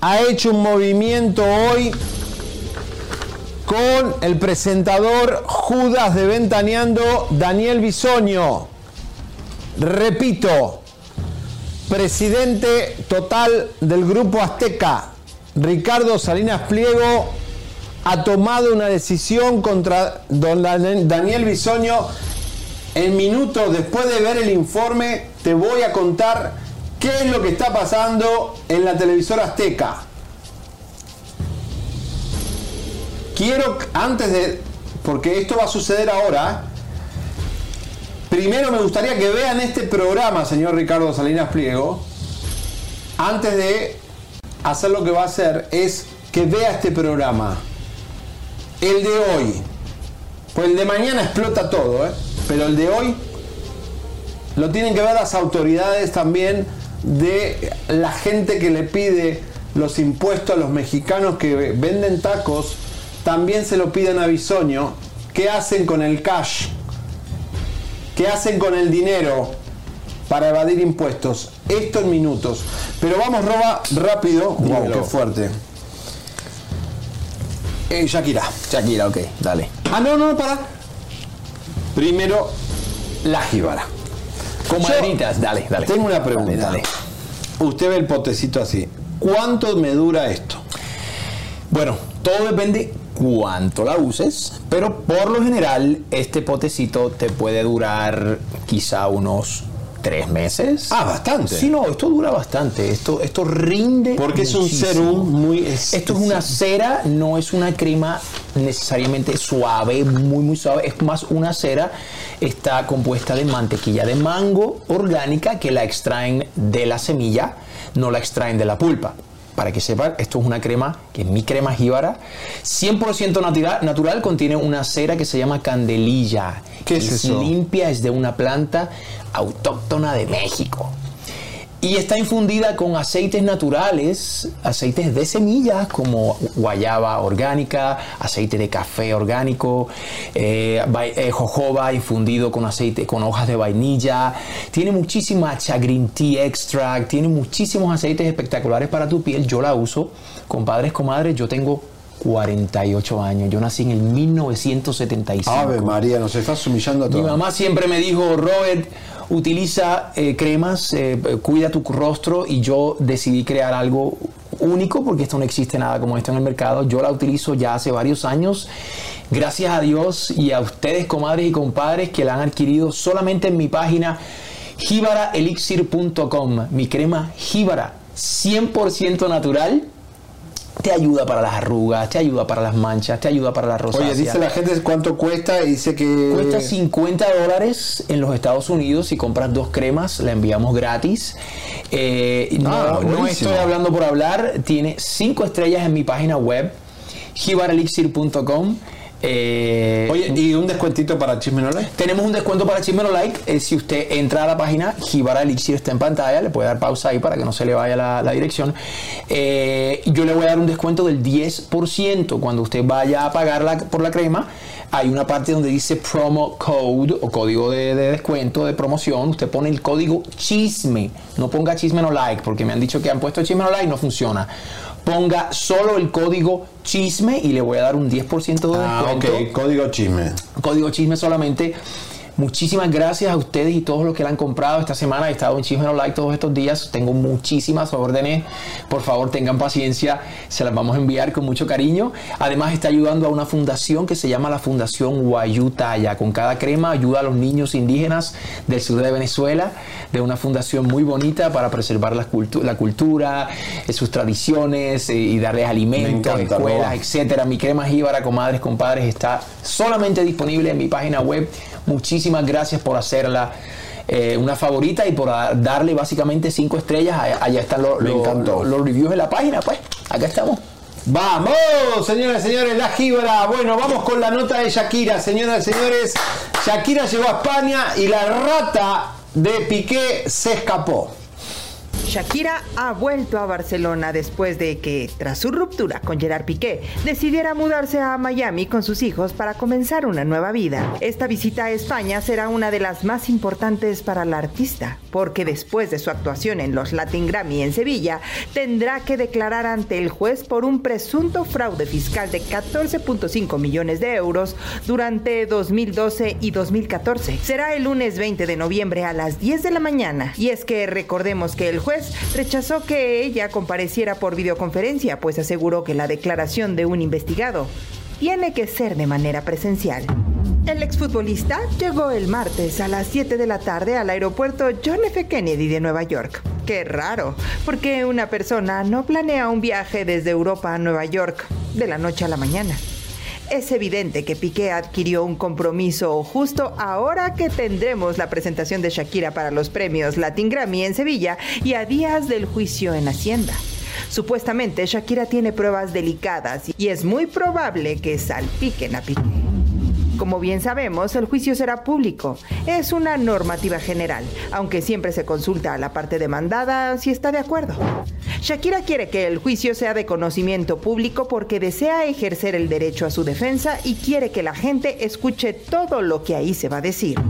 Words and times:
ha 0.00 0.20
hecho 0.20 0.50
un 0.50 0.62
movimiento 0.62 1.44
hoy 1.44 1.92
con 3.72 4.16
el 4.20 4.38
presentador 4.38 5.44
Judas 5.46 6.14
de 6.14 6.26
Ventaneando, 6.26 7.28
Daniel 7.30 7.80
Bisoño. 7.80 8.66
Repito, 9.78 10.82
presidente 11.88 12.94
total 13.08 13.70
del 13.80 14.04
Grupo 14.04 14.42
Azteca, 14.42 15.12
Ricardo 15.54 16.18
Salinas 16.18 16.62
Pliego, 16.68 17.30
ha 18.04 18.24
tomado 18.24 18.74
una 18.74 18.88
decisión 18.88 19.62
contra 19.62 20.20
Daniel 20.28 21.46
Bisoño. 21.46 22.08
En 22.94 23.16
minutos 23.16 23.72
después 23.72 24.06
de 24.06 24.20
ver 24.20 24.36
el 24.36 24.50
informe, 24.50 25.28
te 25.42 25.54
voy 25.54 25.80
a 25.80 25.92
contar 25.92 26.52
qué 27.00 27.08
es 27.08 27.26
lo 27.30 27.40
que 27.40 27.48
está 27.48 27.72
pasando 27.72 28.54
en 28.68 28.84
la 28.84 28.98
televisora 28.98 29.44
Azteca. 29.44 30.11
Quiero, 33.42 33.76
antes 33.92 34.30
de, 34.30 34.60
porque 35.02 35.40
esto 35.40 35.56
va 35.56 35.64
a 35.64 35.66
suceder 35.66 36.08
ahora, 36.08 36.62
primero 38.30 38.70
me 38.70 38.78
gustaría 38.78 39.18
que 39.18 39.30
vean 39.30 39.58
este 39.58 39.82
programa, 39.82 40.44
señor 40.44 40.76
Ricardo 40.76 41.12
Salinas 41.12 41.48
Pliego, 41.48 42.04
antes 43.18 43.56
de 43.56 43.96
hacer 44.62 44.92
lo 44.92 45.02
que 45.02 45.10
va 45.10 45.22
a 45.22 45.24
hacer, 45.24 45.66
es 45.72 46.06
que 46.30 46.46
vea 46.46 46.70
este 46.70 46.92
programa. 46.92 47.58
El 48.80 49.02
de 49.02 49.18
hoy. 49.18 49.62
Pues 50.54 50.68
el 50.68 50.76
de 50.76 50.84
mañana 50.84 51.24
explota 51.24 51.68
todo, 51.68 52.06
¿eh? 52.06 52.12
Pero 52.46 52.66
el 52.66 52.76
de 52.76 52.90
hoy 52.90 53.16
lo 54.54 54.70
tienen 54.70 54.94
que 54.94 55.02
ver 55.02 55.14
las 55.16 55.34
autoridades 55.34 56.12
también 56.12 56.64
de 57.02 57.72
la 57.88 58.12
gente 58.12 58.60
que 58.60 58.70
le 58.70 58.84
pide 58.84 59.42
los 59.74 59.98
impuestos 59.98 60.54
a 60.54 60.60
los 60.60 60.70
mexicanos 60.70 61.38
que 61.38 61.72
venden 61.72 62.20
tacos, 62.20 62.76
también 63.24 63.64
se 63.64 63.76
lo 63.76 63.92
piden 63.92 64.18
a 64.18 64.26
Bisoño. 64.26 64.94
¿Qué 65.32 65.48
hacen 65.48 65.86
con 65.86 66.02
el 66.02 66.22
cash? 66.22 66.66
¿Qué 68.16 68.28
hacen 68.28 68.58
con 68.58 68.74
el 68.74 68.90
dinero 68.90 69.50
para 70.28 70.50
evadir 70.50 70.78
impuestos? 70.80 71.50
Esto 71.68 72.00
en 72.00 72.10
minutos. 72.10 72.60
Pero 73.00 73.16
vamos, 73.18 73.44
Roba, 73.44 73.82
rápido. 73.96 74.50
Wow, 74.50 74.64
Dímelo. 74.66 74.98
qué 74.98 75.02
fuerte. 75.08 75.50
Eh, 77.90 78.06
Shakira. 78.06 78.42
Shakira, 78.70 79.08
ok, 79.08 79.18
dale. 79.40 79.68
Ah, 79.90 80.00
no, 80.00 80.16
no, 80.16 80.36
para. 80.36 80.58
Primero, 81.94 82.50
la 83.24 83.40
jíbara. 83.42 83.84
Con 84.68 84.82
maderitas, 84.82 85.40
dale, 85.40 85.66
dale. 85.68 85.86
Tengo 85.86 86.06
una 86.06 86.22
pregunta. 86.22 86.52
Dale, 86.52 86.82
dale. 86.82 86.82
Usted 87.60 87.88
ve 87.90 87.96
el 87.96 88.06
potecito 88.06 88.60
así. 88.60 88.88
¿Cuánto 89.18 89.76
me 89.76 89.90
dura 89.90 90.30
esto? 90.30 90.56
Bueno, 91.70 91.96
todo 92.22 92.46
depende 92.46 92.92
cuánto 93.14 93.84
la 93.84 93.96
uses, 93.96 94.60
pero 94.68 95.00
por 95.02 95.30
lo 95.30 95.42
general 95.42 95.98
este 96.10 96.42
potecito 96.42 97.10
te 97.10 97.30
puede 97.30 97.62
durar 97.62 98.38
quizá 98.66 99.08
unos 99.08 99.64
tres 100.02 100.28
meses. 100.28 100.88
Ah, 100.90 101.04
bastante. 101.04 101.54
Sí, 101.54 101.70
no, 101.70 101.86
esto 101.86 102.10
dura 102.10 102.30
bastante. 102.30 102.90
Esto, 102.90 103.20
esto 103.22 103.44
rinde. 103.44 104.14
Porque 104.14 104.42
es 104.42 104.54
un 104.54 104.68
serum 104.68 105.30
muy. 105.30 105.64
Esto 105.64 106.12
es 106.12 106.18
una 106.18 106.42
cera, 106.42 107.02
no 107.04 107.38
es 107.38 107.52
una 107.52 107.72
crema 107.74 108.20
necesariamente 108.54 109.36
suave, 109.36 110.04
muy, 110.04 110.44
muy 110.44 110.56
suave. 110.56 110.86
Es 110.86 111.00
más 111.00 111.22
una 111.24 111.54
cera. 111.54 111.92
Está 112.40 112.86
compuesta 112.86 113.34
de 113.34 113.44
mantequilla 113.44 114.04
de 114.04 114.16
mango 114.16 114.80
orgánica 114.88 115.58
que 115.60 115.70
la 115.70 115.84
extraen 115.84 116.46
de 116.56 116.86
la 116.86 116.98
semilla, 116.98 117.54
no 117.94 118.10
la 118.10 118.18
extraen 118.18 118.58
de 118.58 118.64
la 118.64 118.76
pulpa. 118.76 119.14
Para 119.54 119.70
que 119.72 119.80
sepan, 119.80 120.14
esto 120.18 120.40
es 120.40 120.46
una 120.46 120.60
crema 120.60 120.98
que 121.12 121.22
es 121.22 121.28
mi 121.28 121.42
crema 121.42 121.74
jíbara, 121.74 122.16
100% 122.64 123.40
natural, 123.40 123.78
natural, 123.82 124.22
contiene 124.22 124.56
una 124.56 124.82
cera 124.84 125.16
que 125.16 125.24
se 125.24 125.38
llama 125.38 125.60
candelilla. 125.60 126.62
¿Qué 126.84 126.96
es 126.96 127.12
eso? 127.12 127.40
limpia, 127.40 127.90
es 127.90 128.02
de 128.02 128.10
una 128.10 128.36
planta 128.36 128.90
autóctona 129.32 130.14
de 130.14 130.26
México. 130.26 130.90
Y 131.84 131.96
está 131.96 132.16
infundida 132.16 132.76
con 132.76 132.94
aceites 132.94 133.42
naturales, 133.42 134.48
aceites 134.62 135.12
de 135.16 135.26
semillas 135.26 135.88
como 135.88 136.38
guayaba 136.54 137.18
orgánica, 137.18 137.98
aceite 138.20 138.56
de 138.56 138.68
café 138.68 139.14
orgánico, 139.14 139.88
eh, 140.32 140.80
eh, 141.16 141.30
jojoba 141.32 141.92
infundido 141.92 142.52
con 142.52 142.64
aceite, 142.66 143.04
con 143.04 143.24
hojas 143.24 143.48
de 143.48 143.56
vainilla. 143.56 144.32
Tiene 144.70 144.92
muchísima 144.92 145.58
green 145.80 146.06
tea 146.10 146.44
extract, 146.44 147.08
tiene 147.08 147.26
muchísimos 147.26 147.92
aceites 147.92 148.28
espectaculares 148.28 148.88
para 148.88 149.08
tu 149.08 149.20
piel. 149.20 149.44
Yo 149.48 149.60
la 149.60 149.74
uso, 149.74 150.12
compadres, 150.46 150.92
comadres, 150.92 151.34
yo 151.34 151.48
tengo 151.48 151.82
48 152.22 153.20
años. 153.20 153.50
Yo 153.50 153.60
nací 153.60 153.82
en 153.82 153.90
el 153.90 154.02
1975. 154.02 155.50
Ave 155.50 155.80
María, 155.80 156.20
nos 156.20 156.34
estás 156.36 156.64
humillando 156.68 157.06
a 157.06 157.08
Mi 157.08 157.14
todos. 157.14 157.26
mamá 157.26 157.50
siempre 157.50 157.88
me 157.88 157.98
dijo, 157.98 158.36
Robert, 158.36 158.88
utiliza 159.30 160.12
eh, 160.14 160.36
cremas, 160.36 160.92
eh, 160.92 161.18
cuida 161.42 161.70
tu 161.70 161.82
rostro 161.82 162.46
y 162.46 162.60
yo 162.60 162.96
decidí 162.98 163.44
crear 163.44 163.74
algo 163.74 164.18
único 164.60 165.04
porque 165.04 165.24
esto 165.24 165.38
no 165.38 165.44
existe 165.44 165.78
nada 165.78 165.98
como 166.00 166.16
esto 166.16 166.30
en 166.30 166.38
el 166.38 166.44
mercado. 166.44 166.86
Yo 166.88 167.02
la 167.02 167.10
utilizo 167.10 167.54
ya 167.54 167.74
hace 167.74 167.90
varios 167.90 168.24
años. 168.24 168.68
Gracias 169.30 169.72
a 169.72 169.80
Dios 169.80 170.30
y 170.30 170.52
a 170.52 170.60
ustedes, 170.60 171.06
comadres 171.06 171.48
y 171.48 171.52
compadres, 171.52 172.10
que 172.10 172.24
la 172.24 172.34
han 172.34 172.40
adquirido 172.48 172.92
solamente 172.92 173.48
en 173.48 173.56
mi 173.56 173.68
página 173.68 174.18
jibaraelixir.com. 174.78 176.66
Mi 176.70 176.88
crema 176.88 177.32
Jíbara, 177.36 177.94
100% 178.16 179.28
natural. 179.28 179.84
Te 180.82 180.90
ayuda 180.90 181.24
para 181.24 181.40
las 181.42 181.54
arrugas, 181.54 182.10
te 182.10 182.18
ayuda 182.18 182.46
para 182.46 182.60
las 182.60 182.74
manchas, 182.74 183.20
te 183.20 183.28
ayuda 183.28 183.52
para 183.52 183.68
la 183.68 183.78
rosácea. 183.78 184.08
Oye, 184.08 184.16
dice 184.16 184.38
la 184.38 184.50
gente 184.50 184.82
cuánto 184.82 185.16
cuesta 185.16 185.62
y 185.62 185.70
dice 185.70 185.94
que. 185.94 186.32
Cuesta 186.34 186.60
50 186.60 187.24
dólares 187.40 188.04
en 188.08 188.20
los 188.20 188.34
Estados 188.34 188.68
Unidos. 188.68 189.06
Si 189.06 189.16
compras 189.16 189.52
dos 189.52 189.68
cremas, 189.68 190.18
la 190.20 190.32
enviamos 190.32 190.74
gratis. 190.74 191.36
Eh, 191.92 192.56
no, 192.60 192.72
Ah, 192.72 193.00
no 193.02 193.26
estoy 193.26 193.54
hablando 193.54 193.90
por 193.90 194.02
hablar. 194.02 194.54
Tiene 194.64 194.96
cinco 194.98 195.44
estrellas 195.44 195.86
en 195.86 195.92
mi 195.92 196.02
página 196.04 196.36
web, 196.36 196.72
jibarelixir.com. 197.34 198.76
Eh, 199.24 200.08
Oye, 200.10 200.32
¿y 200.34 200.54
un 200.54 200.66
descuentito 200.66 201.16
para 201.18 201.38
Chisme 201.38 201.62
No 201.62 201.70
Like? 201.70 201.90
tenemos 201.96 202.26
un 202.26 202.32
descuento 202.32 202.66
para 202.66 202.80
Chisme 202.80 203.02
No 203.04 203.10
Like. 203.12 203.40
eh, 203.46 203.60
si 203.60 203.76
usted 203.76 204.10
entra 204.12 204.42
a 204.42 204.46
la 204.48 204.56
página, 204.56 204.94
Jibara 205.06 205.42
Elixir 205.42 205.76
está 205.76 205.92
en 205.92 205.98
pantalla, 206.00 206.42
le 206.42 206.50
puede 206.50 206.66
dar 206.68 206.78
pausa 206.80 207.10
ahí 207.10 207.20
para 207.20 207.36
que 207.36 207.44
no 207.44 207.52
se 207.52 207.64
le 207.64 207.74
vaya 207.74 207.94
la, 207.96 208.22
la 208.22 208.32
dirección. 208.32 208.74
Eh, 209.28 210.02
yo 210.06 210.24
le 210.24 210.34
voy 210.34 210.44
a 210.44 210.48
dar 210.48 210.58
un 210.58 210.66
descuento 210.66 211.04
del 211.04 211.22
10% 211.22 212.40
cuando 212.40 212.62
usted 212.62 212.82
vaya 212.84 213.24
a 213.26 213.32
pagar 213.32 213.62
la- 213.62 213.78
por 213.78 214.02
la 214.02 214.10
crema. 214.10 214.48
Hay 214.94 215.08
una 215.08 215.26
parte 215.26 215.52
donde 215.52 215.70
dice 215.70 215.96
promo 215.96 216.58
code 216.58 217.14
o 217.18 217.30
código 217.30 217.70
de, 217.70 217.94
de 217.94 218.10
descuento, 218.10 218.66
de 218.66 218.74
promoción. 218.74 219.30
Usted 219.30 219.48
pone 219.48 219.70
el 219.70 219.80
código 219.80 220.22
chisme. 220.36 221.10
No 221.38 221.48
ponga 221.48 221.74
chisme 221.76 222.02
no 222.02 222.10
like, 222.10 222.42
porque 222.42 222.66
me 222.66 222.74
han 222.74 222.80
dicho 222.80 223.00
que 223.00 223.10
han 223.10 223.18
puesto 223.18 223.42
chisme 223.42 223.64
no 223.64 223.70
like, 223.70 223.86
no 223.86 223.96
funciona. 223.96 224.46
Ponga 225.04 225.52
solo 225.52 225.96
el 225.98 226.10
código 226.10 226.66
chisme 226.84 227.38
y 227.38 227.48
le 227.52 227.60
voy 227.60 227.78
a 227.78 227.82
dar 227.82 227.96
un 227.96 228.08
10% 228.10 228.70
de 228.72 228.78
Ah, 228.78 229.02
descuento 229.16 229.36
ok, 229.36 229.52
código 229.52 229.88
chisme. 229.90 230.32
código 230.60 230.90
chisme 230.90 231.16
solamente. 231.16 231.74
Muchísimas 232.38 232.90
gracias 232.90 233.30
a 233.30 233.36
ustedes 233.36 233.74
y 233.74 233.82
todos 233.82 234.04
los 234.06 234.16
que 234.16 234.22
la 234.22 234.30
han 234.30 234.36
comprado 234.36 234.80
esta 234.80 234.94
semana. 234.94 235.28
He 235.28 235.32
estado 235.32 235.58
en 235.58 235.64
Chisme 235.64 235.84
No 235.84 235.92
Like 235.92 236.14
todos 236.14 236.32
estos 236.32 236.52
días. 236.54 236.88
Tengo 236.90 237.12
muchísimas 237.12 237.92
órdenes. 237.92 238.42
Por 238.88 239.02
favor, 239.02 239.30
tengan 239.30 239.58
paciencia. 239.58 240.20
Se 240.48 240.64
las 240.64 240.74
vamos 240.74 240.96
a 240.96 240.98
enviar 240.98 241.32
con 241.32 241.44
mucho 241.44 241.66
cariño. 241.66 242.12
Además, 242.38 242.72
está 242.72 242.88
ayudando 242.88 243.26
a 243.26 243.28
una 243.28 243.44
fundación 243.44 244.06
que 244.06 244.16
se 244.16 244.30
llama 244.30 244.48
la 244.48 244.58
Fundación 244.58 245.24
Guayutaya. 245.24 246.16
Con 246.16 246.32
cada 246.32 246.58
crema 246.58 246.90
ayuda 246.92 247.20
a 247.20 247.22
los 247.22 247.34
niños 247.36 247.74
indígenas 247.74 248.34
del 248.66 248.80
sur 248.80 249.02
de 249.02 249.12
Venezuela. 249.12 249.72
De 250.10 250.22
una 250.22 250.38
fundación 250.38 250.86
muy 250.86 251.02
bonita 251.02 251.52
para 251.52 251.70
preservar 251.70 252.16
la, 252.16 252.30
cultu- 252.30 252.62
la 252.62 252.76
cultura, 252.76 253.50
eh, 253.86 253.92
sus 253.92 254.10
tradiciones 254.10 255.10
eh, 255.10 255.14
y 255.16 255.38
darles 255.38 255.66
alimentos, 255.68 256.32
encanta, 256.34 256.56
escuelas, 256.56 256.94
etcétera. 256.94 257.44
Mi 257.44 257.58
crema 257.58 257.84
jíbara, 257.84 258.22
comadres, 258.22 258.60
compadres, 258.60 259.04
está 259.04 259.42
solamente 259.62 260.24
disponible 260.24 260.70
en 260.70 260.78
mi 260.78 260.88
página 260.88 261.20
web. 261.20 261.46
Muchísimas 261.86 262.46
gracias 262.46 262.80
por 262.80 262.96
hacerla 262.96 263.52
eh, 264.08 264.36
una 264.36 264.56
favorita 264.56 265.06
y 265.06 265.12
por 265.12 265.28
darle 265.28 265.94
básicamente 265.94 266.50
cinco 266.50 266.76
estrellas. 266.76 267.20
Allá, 267.40 267.60
están 267.60 267.82
los 267.82 268.84
reviews 268.84 269.12
en 269.12 269.18
la 269.18 269.30
página, 269.30 269.60
pues. 269.60 269.78
Acá 270.10 270.26
estamos. 270.26 270.58
Vamos, 271.06 271.56
señoras 272.06 272.44
y 272.44 272.48
señores, 272.48 272.76
la 272.78 272.88
jíbara. 272.90 273.46
Bueno, 273.46 273.76
vamos 273.76 274.04
con 274.04 274.20
la 274.20 274.30
nota 274.30 274.60
de 274.60 274.70
Shakira. 274.70 275.20
Señoras 275.20 275.66
y 275.66 275.72
señores, 275.72 276.14
Shakira 276.64 277.06
llegó 277.06 277.24
a 277.24 277.42
España 277.42 277.86
y 277.96 278.06
la 278.06 278.24
rata 278.24 279.12
de 279.34 279.50
Piqué 279.68 280.24
se 280.28 280.52
escapó. 280.52 281.10
Shakira 282.12 282.62
ha 282.76 282.92
vuelto 282.92 283.38
a 283.38 283.46
Barcelona 283.46 284.12
después 284.12 284.58
de 284.58 284.80
que, 284.80 285.10
tras 285.16 285.38
su 285.38 285.50
ruptura 285.50 286.00
con 286.00 286.20
Gerard 286.20 286.44
Piqué, 286.44 286.82
decidiera 287.06 287.54
mudarse 287.54 288.00
a 288.00 288.18
Miami 288.18 288.66
con 288.66 288.82
sus 288.82 289.02
hijos 289.02 289.32
para 289.32 289.54
comenzar 289.54 290.04
una 290.04 290.22
nueva 290.22 290.52
vida. 290.52 290.92
Esta 291.00 291.26
visita 291.26 291.64
a 291.64 291.70
España 291.70 292.20
será 292.20 292.50
una 292.50 292.70
de 292.70 292.80
las 292.80 293.02
más 293.04 293.30
importantes 293.30 294.02
para 294.02 294.26
la 294.26 294.36
artista, 294.36 294.98
porque 295.10 295.46
después 295.46 295.90
de 295.90 295.98
su 295.98 296.10
actuación 296.10 296.60
en 296.60 296.74
los 296.74 296.92
Latin 296.92 297.26
Grammy 297.26 297.62
en 297.62 297.72
Sevilla, 297.72 298.20
tendrá 298.52 299.00
que 299.00 299.16
declarar 299.16 299.64
ante 299.64 299.96
el 299.96 300.10
juez 300.10 300.44
por 300.44 300.66
un 300.66 300.82
presunto 300.82 301.46
fraude 301.46 301.86
fiscal 301.86 302.30
de 302.30 302.42
14.5 302.42 303.58
millones 303.58 304.00
de 304.00 304.16
euros 304.16 304.54
durante 304.86 305.46
2012 305.46 306.36
y 306.42 306.50
2014. 306.50 307.38
Será 307.38 307.74
el 307.74 307.84
lunes 307.84 308.18
20 308.18 308.46
de 308.46 308.56
noviembre 308.58 309.02
a 309.02 309.14
las 309.14 309.40
10 309.40 309.62
de 309.62 309.70
la 309.70 309.80
mañana. 309.80 310.34
Y 310.36 310.50
es 310.50 310.66
que 310.66 310.86
recordemos 310.86 311.56
que 311.56 311.70
el 311.70 311.78
juez 311.78 312.01
rechazó 312.34 312.82
que 312.84 313.24
ella 313.24 313.48
compareciera 313.48 314.16
por 314.16 314.36
videoconferencia, 314.36 315.20
pues 315.20 315.38
aseguró 315.38 315.84
que 315.84 315.94
la 315.94 316.08
declaración 316.08 316.76
de 316.76 316.86
un 316.86 317.02
investigado 317.02 317.66
tiene 318.18 318.52
que 318.52 318.66
ser 318.66 318.96
de 318.96 319.06
manera 319.06 319.42
presencial. 319.42 320.04
El 320.66 320.82
exfutbolista 320.82 321.58
llegó 321.78 322.12
el 322.12 322.28
martes 322.28 322.80
a 322.80 322.86
las 322.86 323.08
7 323.08 323.36
de 323.36 323.46
la 323.48 323.58
tarde 323.58 323.96
al 323.96 324.10
aeropuerto 324.10 324.68
John 324.84 325.00
F. 325.04 325.26
Kennedy 325.26 325.66
de 325.66 325.80
Nueva 325.80 326.04
York. 326.04 326.40
Qué 326.66 326.84
raro, 326.84 327.34
porque 327.64 328.04
una 328.04 328.28
persona 328.28 328.84
no 328.84 329.04
planea 329.04 329.48
un 329.48 329.60
viaje 329.60 330.04
desde 330.04 330.30
Europa 330.30 330.72
a 330.72 330.78
Nueva 330.78 331.04
York 331.04 331.44
de 331.74 331.88
la 331.88 331.98
noche 331.98 332.24
a 332.24 332.28
la 332.28 332.36
mañana. 332.36 332.76
Es 333.52 333.70
evidente 333.70 334.24
que 334.24 334.34
Piqué 334.34 334.72
adquirió 334.72 335.24
un 335.24 335.36
compromiso 335.36 336.24
justo 336.24 336.72
ahora 336.78 337.34
que 337.34 337.50
tendremos 337.50 338.16
la 338.16 338.30
presentación 338.30 338.80
de 338.80 338.88
Shakira 338.88 339.32
para 339.32 339.50
los 339.50 339.68
premios 339.68 340.16
Latin 340.16 340.48
Grammy 340.48 340.84
en 340.84 340.94
Sevilla 340.94 341.36
y 341.62 341.74
a 341.74 341.84
días 341.84 342.28
del 342.28 342.46
juicio 342.46 342.94
en 342.94 343.08
Hacienda. 343.08 343.52
Supuestamente 344.08 344.86
Shakira 344.86 345.26
tiene 345.26 345.52
pruebas 345.52 345.92
delicadas 345.92 346.70
y 346.78 346.88
es 346.88 347.04
muy 347.04 347.26
probable 347.26 348.00
que 348.00 348.18
salpiquen 348.18 348.96
a 348.96 349.02
Piqué. 349.02 349.20
Como 350.16 350.40
bien 350.40 350.62
sabemos, 350.62 351.14
el 351.14 351.26
juicio 351.26 351.54
será 351.54 351.84
público. 351.84 352.38
Es 352.66 352.90
una 352.90 353.18
normativa 353.18 353.78
general, 353.78 354.24
aunque 354.50 354.80
siempre 354.80 355.12
se 355.12 355.26
consulta 355.26 355.74
a 355.74 355.78
la 355.78 355.92
parte 355.92 356.18
demandada 356.18 356.96
si 356.96 357.10
está 357.10 357.32
de 357.32 357.38
acuerdo. 357.38 357.74
Shakira 358.42 358.80
quiere 358.80 359.08
que 359.08 359.28
el 359.28 359.38
juicio 359.38 359.72
sea 359.72 359.94
de 359.94 360.04
conocimiento 360.04 360.78
público 360.78 361.28
porque 361.28 361.60
desea 361.60 362.06
ejercer 362.06 362.56
el 362.56 362.68
derecho 362.68 363.06
a 363.06 363.10
su 363.10 363.22
defensa 363.22 363.78
y 363.84 363.94
quiere 363.94 364.32
que 364.32 364.42
la 364.42 364.52
gente 364.52 365.04
escuche 365.04 365.52
todo 365.52 366.02
lo 366.02 366.24
que 366.24 366.34
ahí 366.34 366.52
se 366.52 366.68
va 366.68 366.78
a 366.78 366.80
decir. 366.80 367.20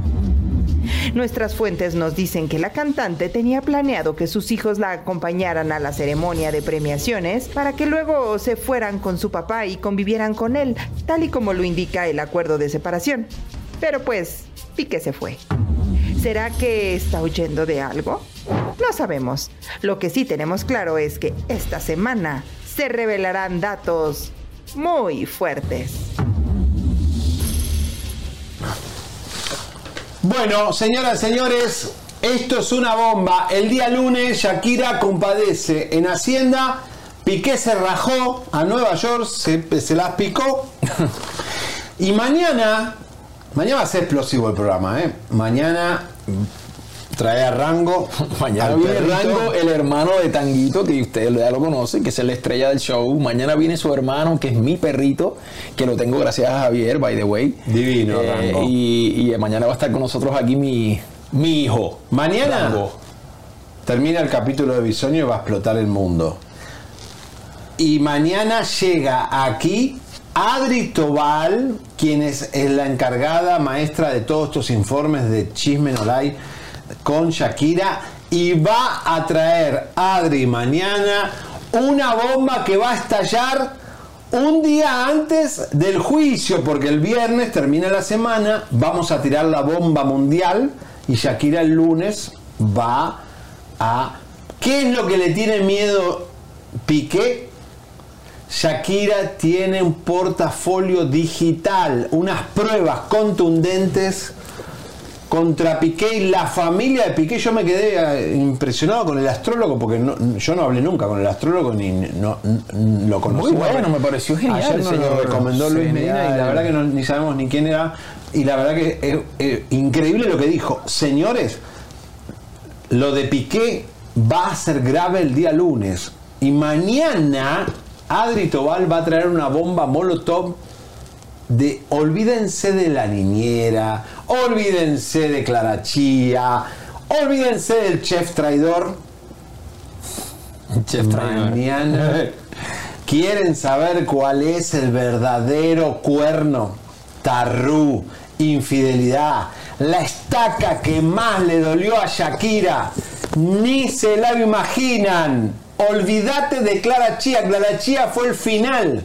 Nuestras 1.12 1.54
fuentes 1.54 1.94
nos 1.94 2.16
dicen 2.16 2.48
que 2.48 2.58
la 2.58 2.72
cantante 2.72 3.28
tenía 3.28 3.60
planeado 3.60 4.16
que 4.16 4.26
sus 4.26 4.50
hijos 4.52 4.78
la 4.78 4.92
acompañaran 4.92 5.70
a 5.70 5.78
la 5.78 5.92
ceremonia 5.92 6.50
de 6.50 6.62
premiaciones 6.62 7.48
para 7.48 7.74
que 7.74 7.84
luego 7.84 8.38
se 8.38 8.56
fueran 8.56 8.98
con 8.98 9.18
su 9.18 9.30
papá 9.30 9.66
y 9.66 9.76
convivieran 9.76 10.32
con 10.32 10.56
él, 10.56 10.76
tal 11.04 11.24
y 11.24 11.28
como 11.28 11.52
lo 11.52 11.62
indica 11.62 12.08
el 12.08 12.20
acuerdo 12.20 12.56
de 12.56 12.70
separación. 12.70 13.26
Pero 13.80 14.00
pues, 14.00 14.44
Piqué 14.76 14.98
se 14.98 15.12
fue. 15.12 15.36
¿Será 16.22 16.50
que 16.50 16.94
está 16.94 17.20
huyendo 17.20 17.66
de 17.66 17.80
algo? 17.80 18.22
No 18.48 18.92
sabemos. 18.96 19.50
Lo 19.80 19.98
que 19.98 20.08
sí 20.08 20.24
tenemos 20.24 20.64
claro 20.64 20.96
es 20.96 21.18
que 21.18 21.34
esta 21.48 21.80
semana 21.80 22.44
se 22.64 22.88
revelarán 22.88 23.60
datos 23.60 24.30
muy 24.76 25.26
fuertes. 25.26 25.90
Bueno, 30.22 30.72
señoras 30.72 31.20
y 31.24 31.26
señores, 31.26 31.92
Esto 32.22 32.60
es 32.60 32.70
una 32.70 32.94
bomba. 32.94 33.48
El 33.50 33.68
día 33.68 33.88
lunes 33.88 34.38
Shakira 34.38 35.00
compadece 35.00 35.88
en 35.90 36.06
Hacienda. 36.06 36.82
Piqué 37.24 37.58
se 37.58 37.74
rajó 37.74 38.44
a 38.52 38.62
Nueva 38.62 38.94
York, 38.94 39.24
se, 39.26 39.80
se 39.80 39.96
las 39.96 40.10
picó. 40.10 40.68
y 41.98 42.12
mañana, 42.12 42.94
mañana 43.54 43.78
va 43.78 43.82
a 43.82 43.86
ser 43.86 44.04
explosivo 44.04 44.50
el 44.50 44.54
programa, 44.54 45.00
¿eh? 45.00 45.12
Mañana 45.30 46.11
trae 47.16 47.42
a 47.44 47.50
Rango. 47.50 48.08
Mañana 48.40 48.74
viene. 48.74 49.00
Rango, 49.00 49.52
el 49.52 49.68
hermano 49.68 50.12
de 50.22 50.28
Tanguito, 50.30 50.84
que 50.84 51.02
ustedes 51.02 51.34
ya 51.34 51.50
lo 51.50 51.58
conocen, 51.60 52.02
que 52.02 52.08
es 52.10 52.18
la 52.24 52.32
estrella 52.32 52.68
del 52.70 52.78
show. 52.80 53.14
Mañana 53.20 53.54
viene 53.54 53.76
su 53.76 53.92
hermano, 53.92 54.38
que 54.40 54.48
es 54.48 54.54
mi 54.56 54.76
perrito, 54.76 55.36
que 55.76 55.86
lo 55.86 55.96
tengo 55.96 56.18
gracias 56.18 56.50
a 56.50 56.60
Javier, 56.62 56.98
by 56.98 57.16
the 57.16 57.24
way. 57.24 57.54
Divino, 57.66 58.20
Eh, 58.20 58.32
Rango. 58.52 58.62
y, 58.68 59.32
y 59.32 59.38
mañana 59.38 59.66
va 59.66 59.72
a 59.72 59.74
estar 59.74 59.90
con 59.92 60.00
nosotros 60.00 60.34
aquí 60.36 60.56
mi, 60.56 61.00
mi 61.32 61.64
hijo. 61.64 62.00
Mañana 62.10 62.68
Rango. 62.68 62.92
termina 63.84 64.20
el 64.20 64.28
capítulo 64.28 64.74
de 64.74 64.80
Bisoño 64.82 65.18
y 65.18 65.22
va 65.22 65.34
a 65.36 65.38
explotar 65.38 65.76
el 65.76 65.86
mundo. 65.86 66.38
Y 67.78 67.98
mañana 67.98 68.62
llega 68.62 69.28
aquí 69.44 69.98
Adri 70.34 70.88
Tobal, 70.88 71.78
quien 71.96 72.22
es, 72.22 72.50
es 72.52 72.70
la 72.70 72.86
encargada 72.86 73.58
maestra 73.58 74.10
de 74.12 74.22
todos 74.22 74.48
estos 74.48 74.70
informes 74.70 75.28
de 75.28 75.52
Chisme 75.52 75.92
Nolay 75.92 76.36
con 77.02 77.30
Shakira. 77.30 78.00
Y 78.30 78.54
va 78.54 79.02
a 79.04 79.26
traer 79.26 79.90
Adri 79.94 80.46
mañana 80.46 81.30
una 81.72 82.14
bomba 82.14 82.64
que 82.64 82.78
va 82.78 82.92
a 82.92 82.94
estallar 82.94 83.74
un 84.30 84.62
día 84.62 85.06
antes 85.06 85.68
del 85.72 85.98
juicio, 85.98 86.64
porque 86.64 86.88
el 86.88 87.00
viernes 87.00 87.52
termina 87.52 87.90
la 87.90 88.00
semana, 88.00 88.64
vamos 88.70 89.10
a 89.10 89.20
tirar 89.20 89.44
la 89.44 89.60
bomba 89.60 90.04
mundial 90.04 90.70
y 91.08 91.14
Shakira 91.14 91.60
el 91.60 91.72
lunes 91.72 92.32
va 92.58 93.20
a... 93.78 94.16
¿Qué 94.58 94.88
es 94.88 94.96
lo 94.96 95.06
que 95.06 95.18
le 95.18 95.30
tiene 95.30 95.60
miedo 95.60 96.28
Piqué? 96.86 97.51
Shakira 98.52 99.38
tiene 99.38 99.82
un 99.82 99.94
portafolio 99.94 101.06
digital, 101.06 102.08
unas 102.10 102.42
pruebas 102.54 103.00
contundentes 103.08 104.34
contra 105.30 105.80
Piqué 105.80 106.18
y 106.18 106.28
la 106.28 106.46
familia 106.46 107.04
de 107.06 107.10
Piqué. 107.12 107.38
Yo 107.38 107.50
me 107.52 107.64
quedé 107.64 107.94
eh, 107.96 108.36
impresionado 108.36 109.06
con 109.06 109.18
el 109.18 109.26
astrólogo 109.26 109.78
porque 109.78 109.98
no- 109.98 110.36
yo 110.36 110.54
no 110.54 110.64
hablé 110.64 110.82
nunca 110.82 111.06
con 111.06 111.18
el 111.18 111.26
astrólogo 111.26 111.72
ni 111.72 111.90
no, 111.92 112.36
lo 113.06 113.20
conocí. 113.22 113.52
Muy 113.54 113.56
bueno, 113.56 113.88
me 113.88 113.98
pareció 114.00 114.36
genial, 114.36 114.62
Ayer 114.62 114.80
nos 114.80 114.98
lo 114.98 115.20
recomendó 115.22 115.70
Luis. 115.70 115.90
Medina 115.90 116.26
y 116.34 116.36
la 116.36 116.46
verdad 116.48 116.62
que 116.64 116.72
no- 116.72 116.84
ni 116.84 117.02
sabemos 117.04 117.34
ni 117.34 117.48
quién 117.48 117.66
era. 117.66 117.94
Y 118.34 118.44
la 118.44 118.56
verdad 118.56 118.74
que 118.74 118.98
es, 119.00 119.18
es 119.38 119.60
increíble 119.70 120.28
lo 120.28 120.36
que 120.36 120.46
dijo. 120.46 120.82
Señores, 120.84 121.58
lo 122.90 123.12
de 123.12 123.24
Piqué 123.24 123.86
va 124.30 124.48
a 124.48 124.54
ser 124.54 124.82
grave 124.82 125.22
el 125.22 125.34
día 125.34 125.52
lunes. 125.52 126.12
Y 126.42 126.50
mañana 126.50 127.66
Adri 128.12 128.48
Tobal 128.48 128.90
va 128.92 128.98
a 128.98 129.04
traer 129.04 129.26
una 129.26 129.48
bomba 129.48 129.86
Molotov 129.86 130.54
de 131.48 131.80
olvídense 131.88 132.72
de 132.72 132.88
la 132.88 133.06
niñera, 133.06 134.04
olvídense 134.26 135.28
de 135.30 135.42
Clara 135.42 135.82
Chía, 135.82 136.62
olvídense 137.08 137.74
del 137.74 138.02
chef 138.02 138.34
traidor. 138.34 138.96
Chef 140.84 141.08
traidor. 141.08 141.50
Mañana 141.50 142.30
quieren 143.06 143.56
saber 143.56 144.04
cuál 144.04 144.42
es 144.42 144.74
el 144.74 144.92
verdadero 144.92 146.02
cuerno, 146.02 146.72
tarrú, 147.22 148.04
infidelidad, 148.38 149.48
la 149.78 150.02
estaca 150.02 150.82
que 150.82 151.00
más 151.00 151.42
le 151.44 151.60
dolió 151.60 151.98
a 151.98 152.06
Shakira. 152.06 152.90
Ni 153.36 153.88
se 153.88 154.18
la 154.18 154.38
imaginan. 154.38 155.61
Olvídate 155.88 156.60
de 156.60 156.80
Clara 156.80 157.18
Chía. 157.18 157.42
Clara 157.44 157.78
Chía 157.78 158.08
fue 158.08 158.28
el 158.28 158.34
final. 158.34 159.04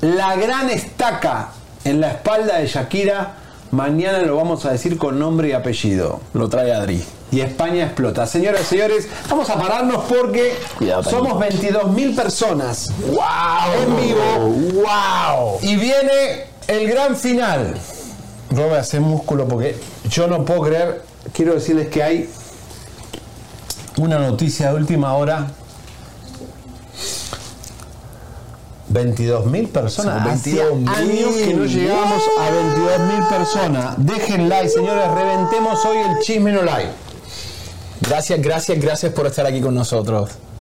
La 0.00 0.36
gran 0.36 0.70
estaca 0.70 1.50
en 1.84 2.00
la 2.00 2.08
espalda 2.12 2.58
de 2.58 2.66
Shakira. 2.66 3.34
Mañana 3.70 4.18
lo 4.18 4.36
vamos 4.36 4.64
a 4.64 4.72
decir 4.72 4.96
con 4.96 5.18
nombre 5.18 5.48
y 5.48 5.52
apellido. 5.52 6.20
Lo 6.34 6.48
trae 6.48 6.72
Adri. 6.72 7.04
Y 7.32 7.40
España 7.40 7.84
explota. 7.84 8.26
Señoras 8.26 8.62
y 8.62 8.64
señores, 8.64 9.08
vamos 9.28 9.50
a 9.50 9.56
pararnos 9.56 10.04
porque 10.04 10.56
Cuidado, 10.78 11.02
somos 11.02 11.32
22.000 11.34 12.14
personas. 12.14 12.92
¡Wow! 13.00 13.82
En 13.82 13.96
vivo. 13.96 14.82
¡Wow! 14.82 15.58
Y 15.62 15.76
viene 15.76 16.44
el 16.68 16.88
gran 16.88 17.16
final. 17.16 17.74
Robert, 18.50 18.80
hace 18.80 19.00
músculo 19.00 19.48
porque 19.48 19.76
yo 20.08 20.28
no 20.28 20.44
puedo 20.44 20.62
creer. 20.62 21.02
Quiero 21.32 21.54
decirles 21.54 21.88
que 21.88 22.02
hay 22.02 22.30
una 23.98 24.18
noticia 24.18 24.68
de 24.68 24.76
última 24.76 25.14
hora. 25.14 25.48
22.000 28.96 29.68
personas. 29.68 30.22
Somos 30.22 30.40
Hacía 30.40 30.68
22.000. 30.70 30.88
años 30.88 31.34
que 31.36 31.54
no 31.54 31.64
llegábamos 31.66 32.22
a 32.40 32.50
22.000 32.50 33.28
personas. 33.28 33.94
Dejen 33.98 34.48
like, 34.48 34.68
señores. 34.68 35.10
Reventemos 35.12 35.84
hoy 35.84 35.98
el 35.98 36.18
chisme 36.22 36.52
no 36.52 36.62
like. 36.62 36.90
Gracias, 38.00 38.40
gracias, 38.40 38.80
gracias 38.80 39.12
por 39.12 39.26
estar 39.26 39.46
aquí 39.46 39.60
con 39.60 39.74
nosotros. 39.74 40.30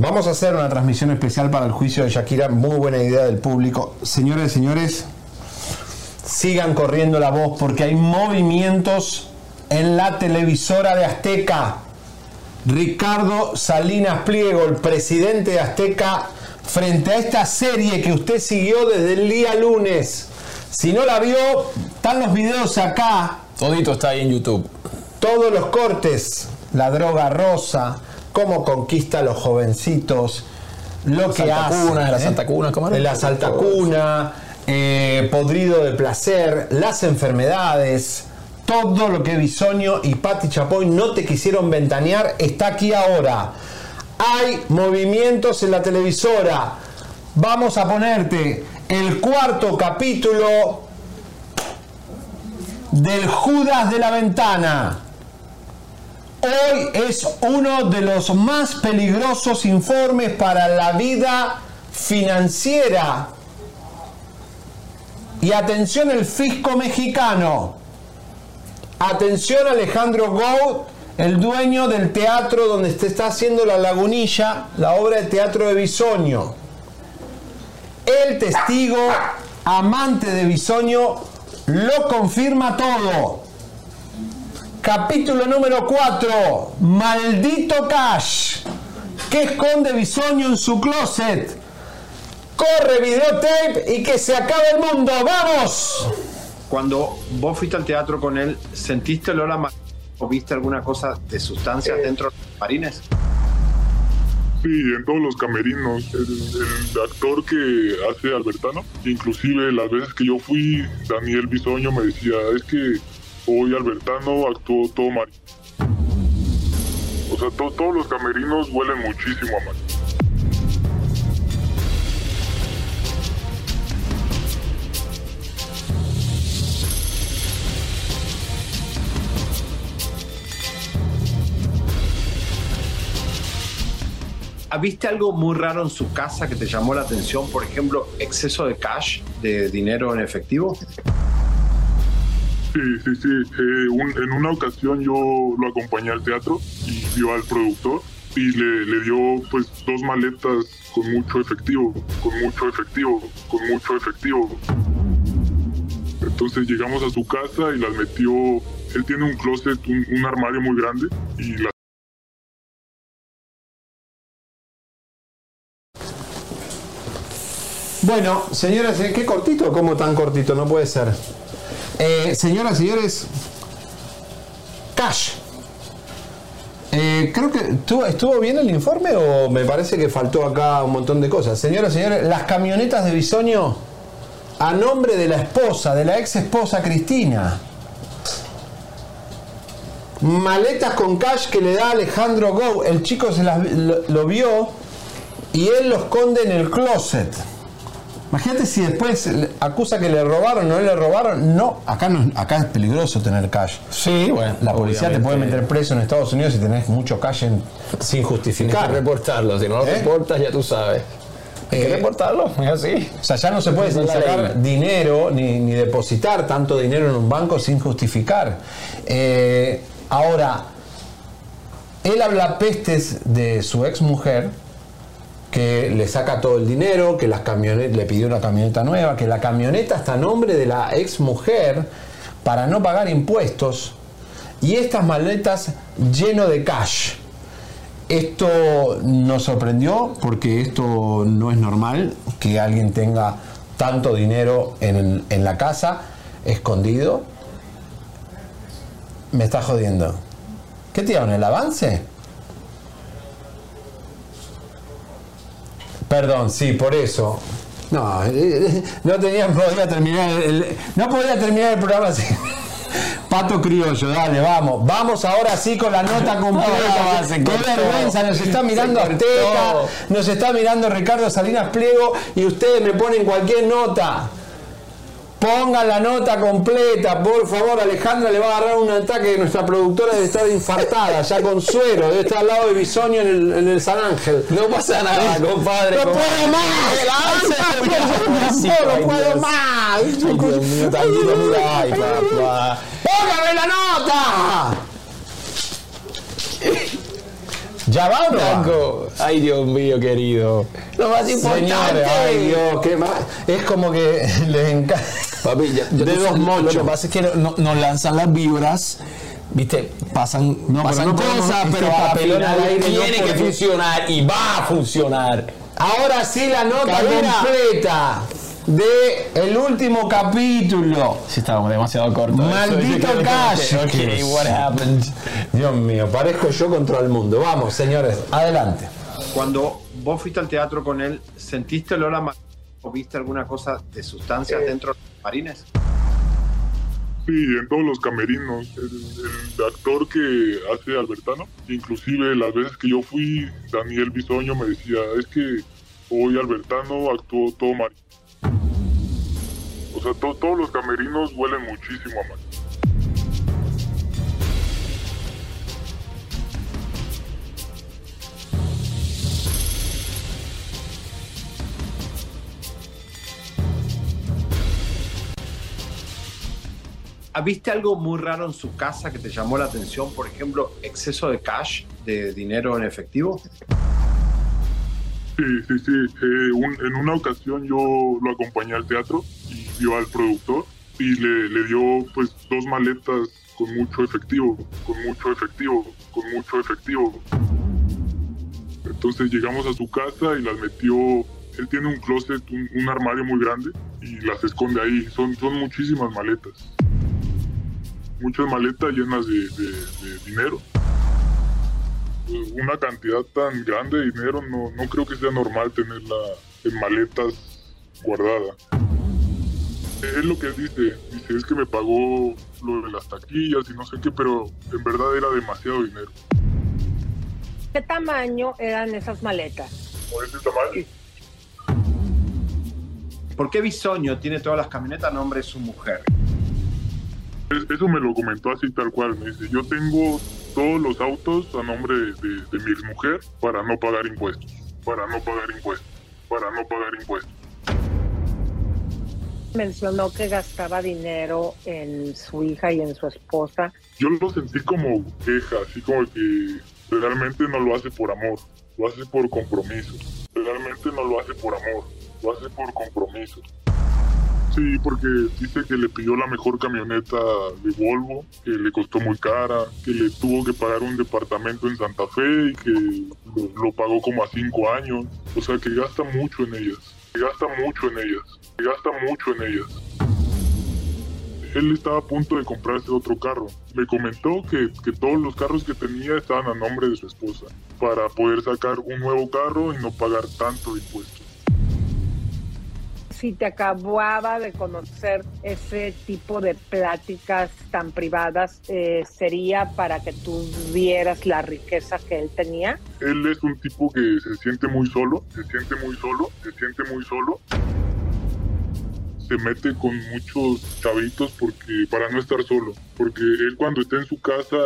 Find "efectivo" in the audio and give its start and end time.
140.20-140.78, 151.40-151.92, 152.68-153.20, 153.96-154.50, 372.84-373.40, 384.04-384.58, 385.32-385.86, 386.60-387.22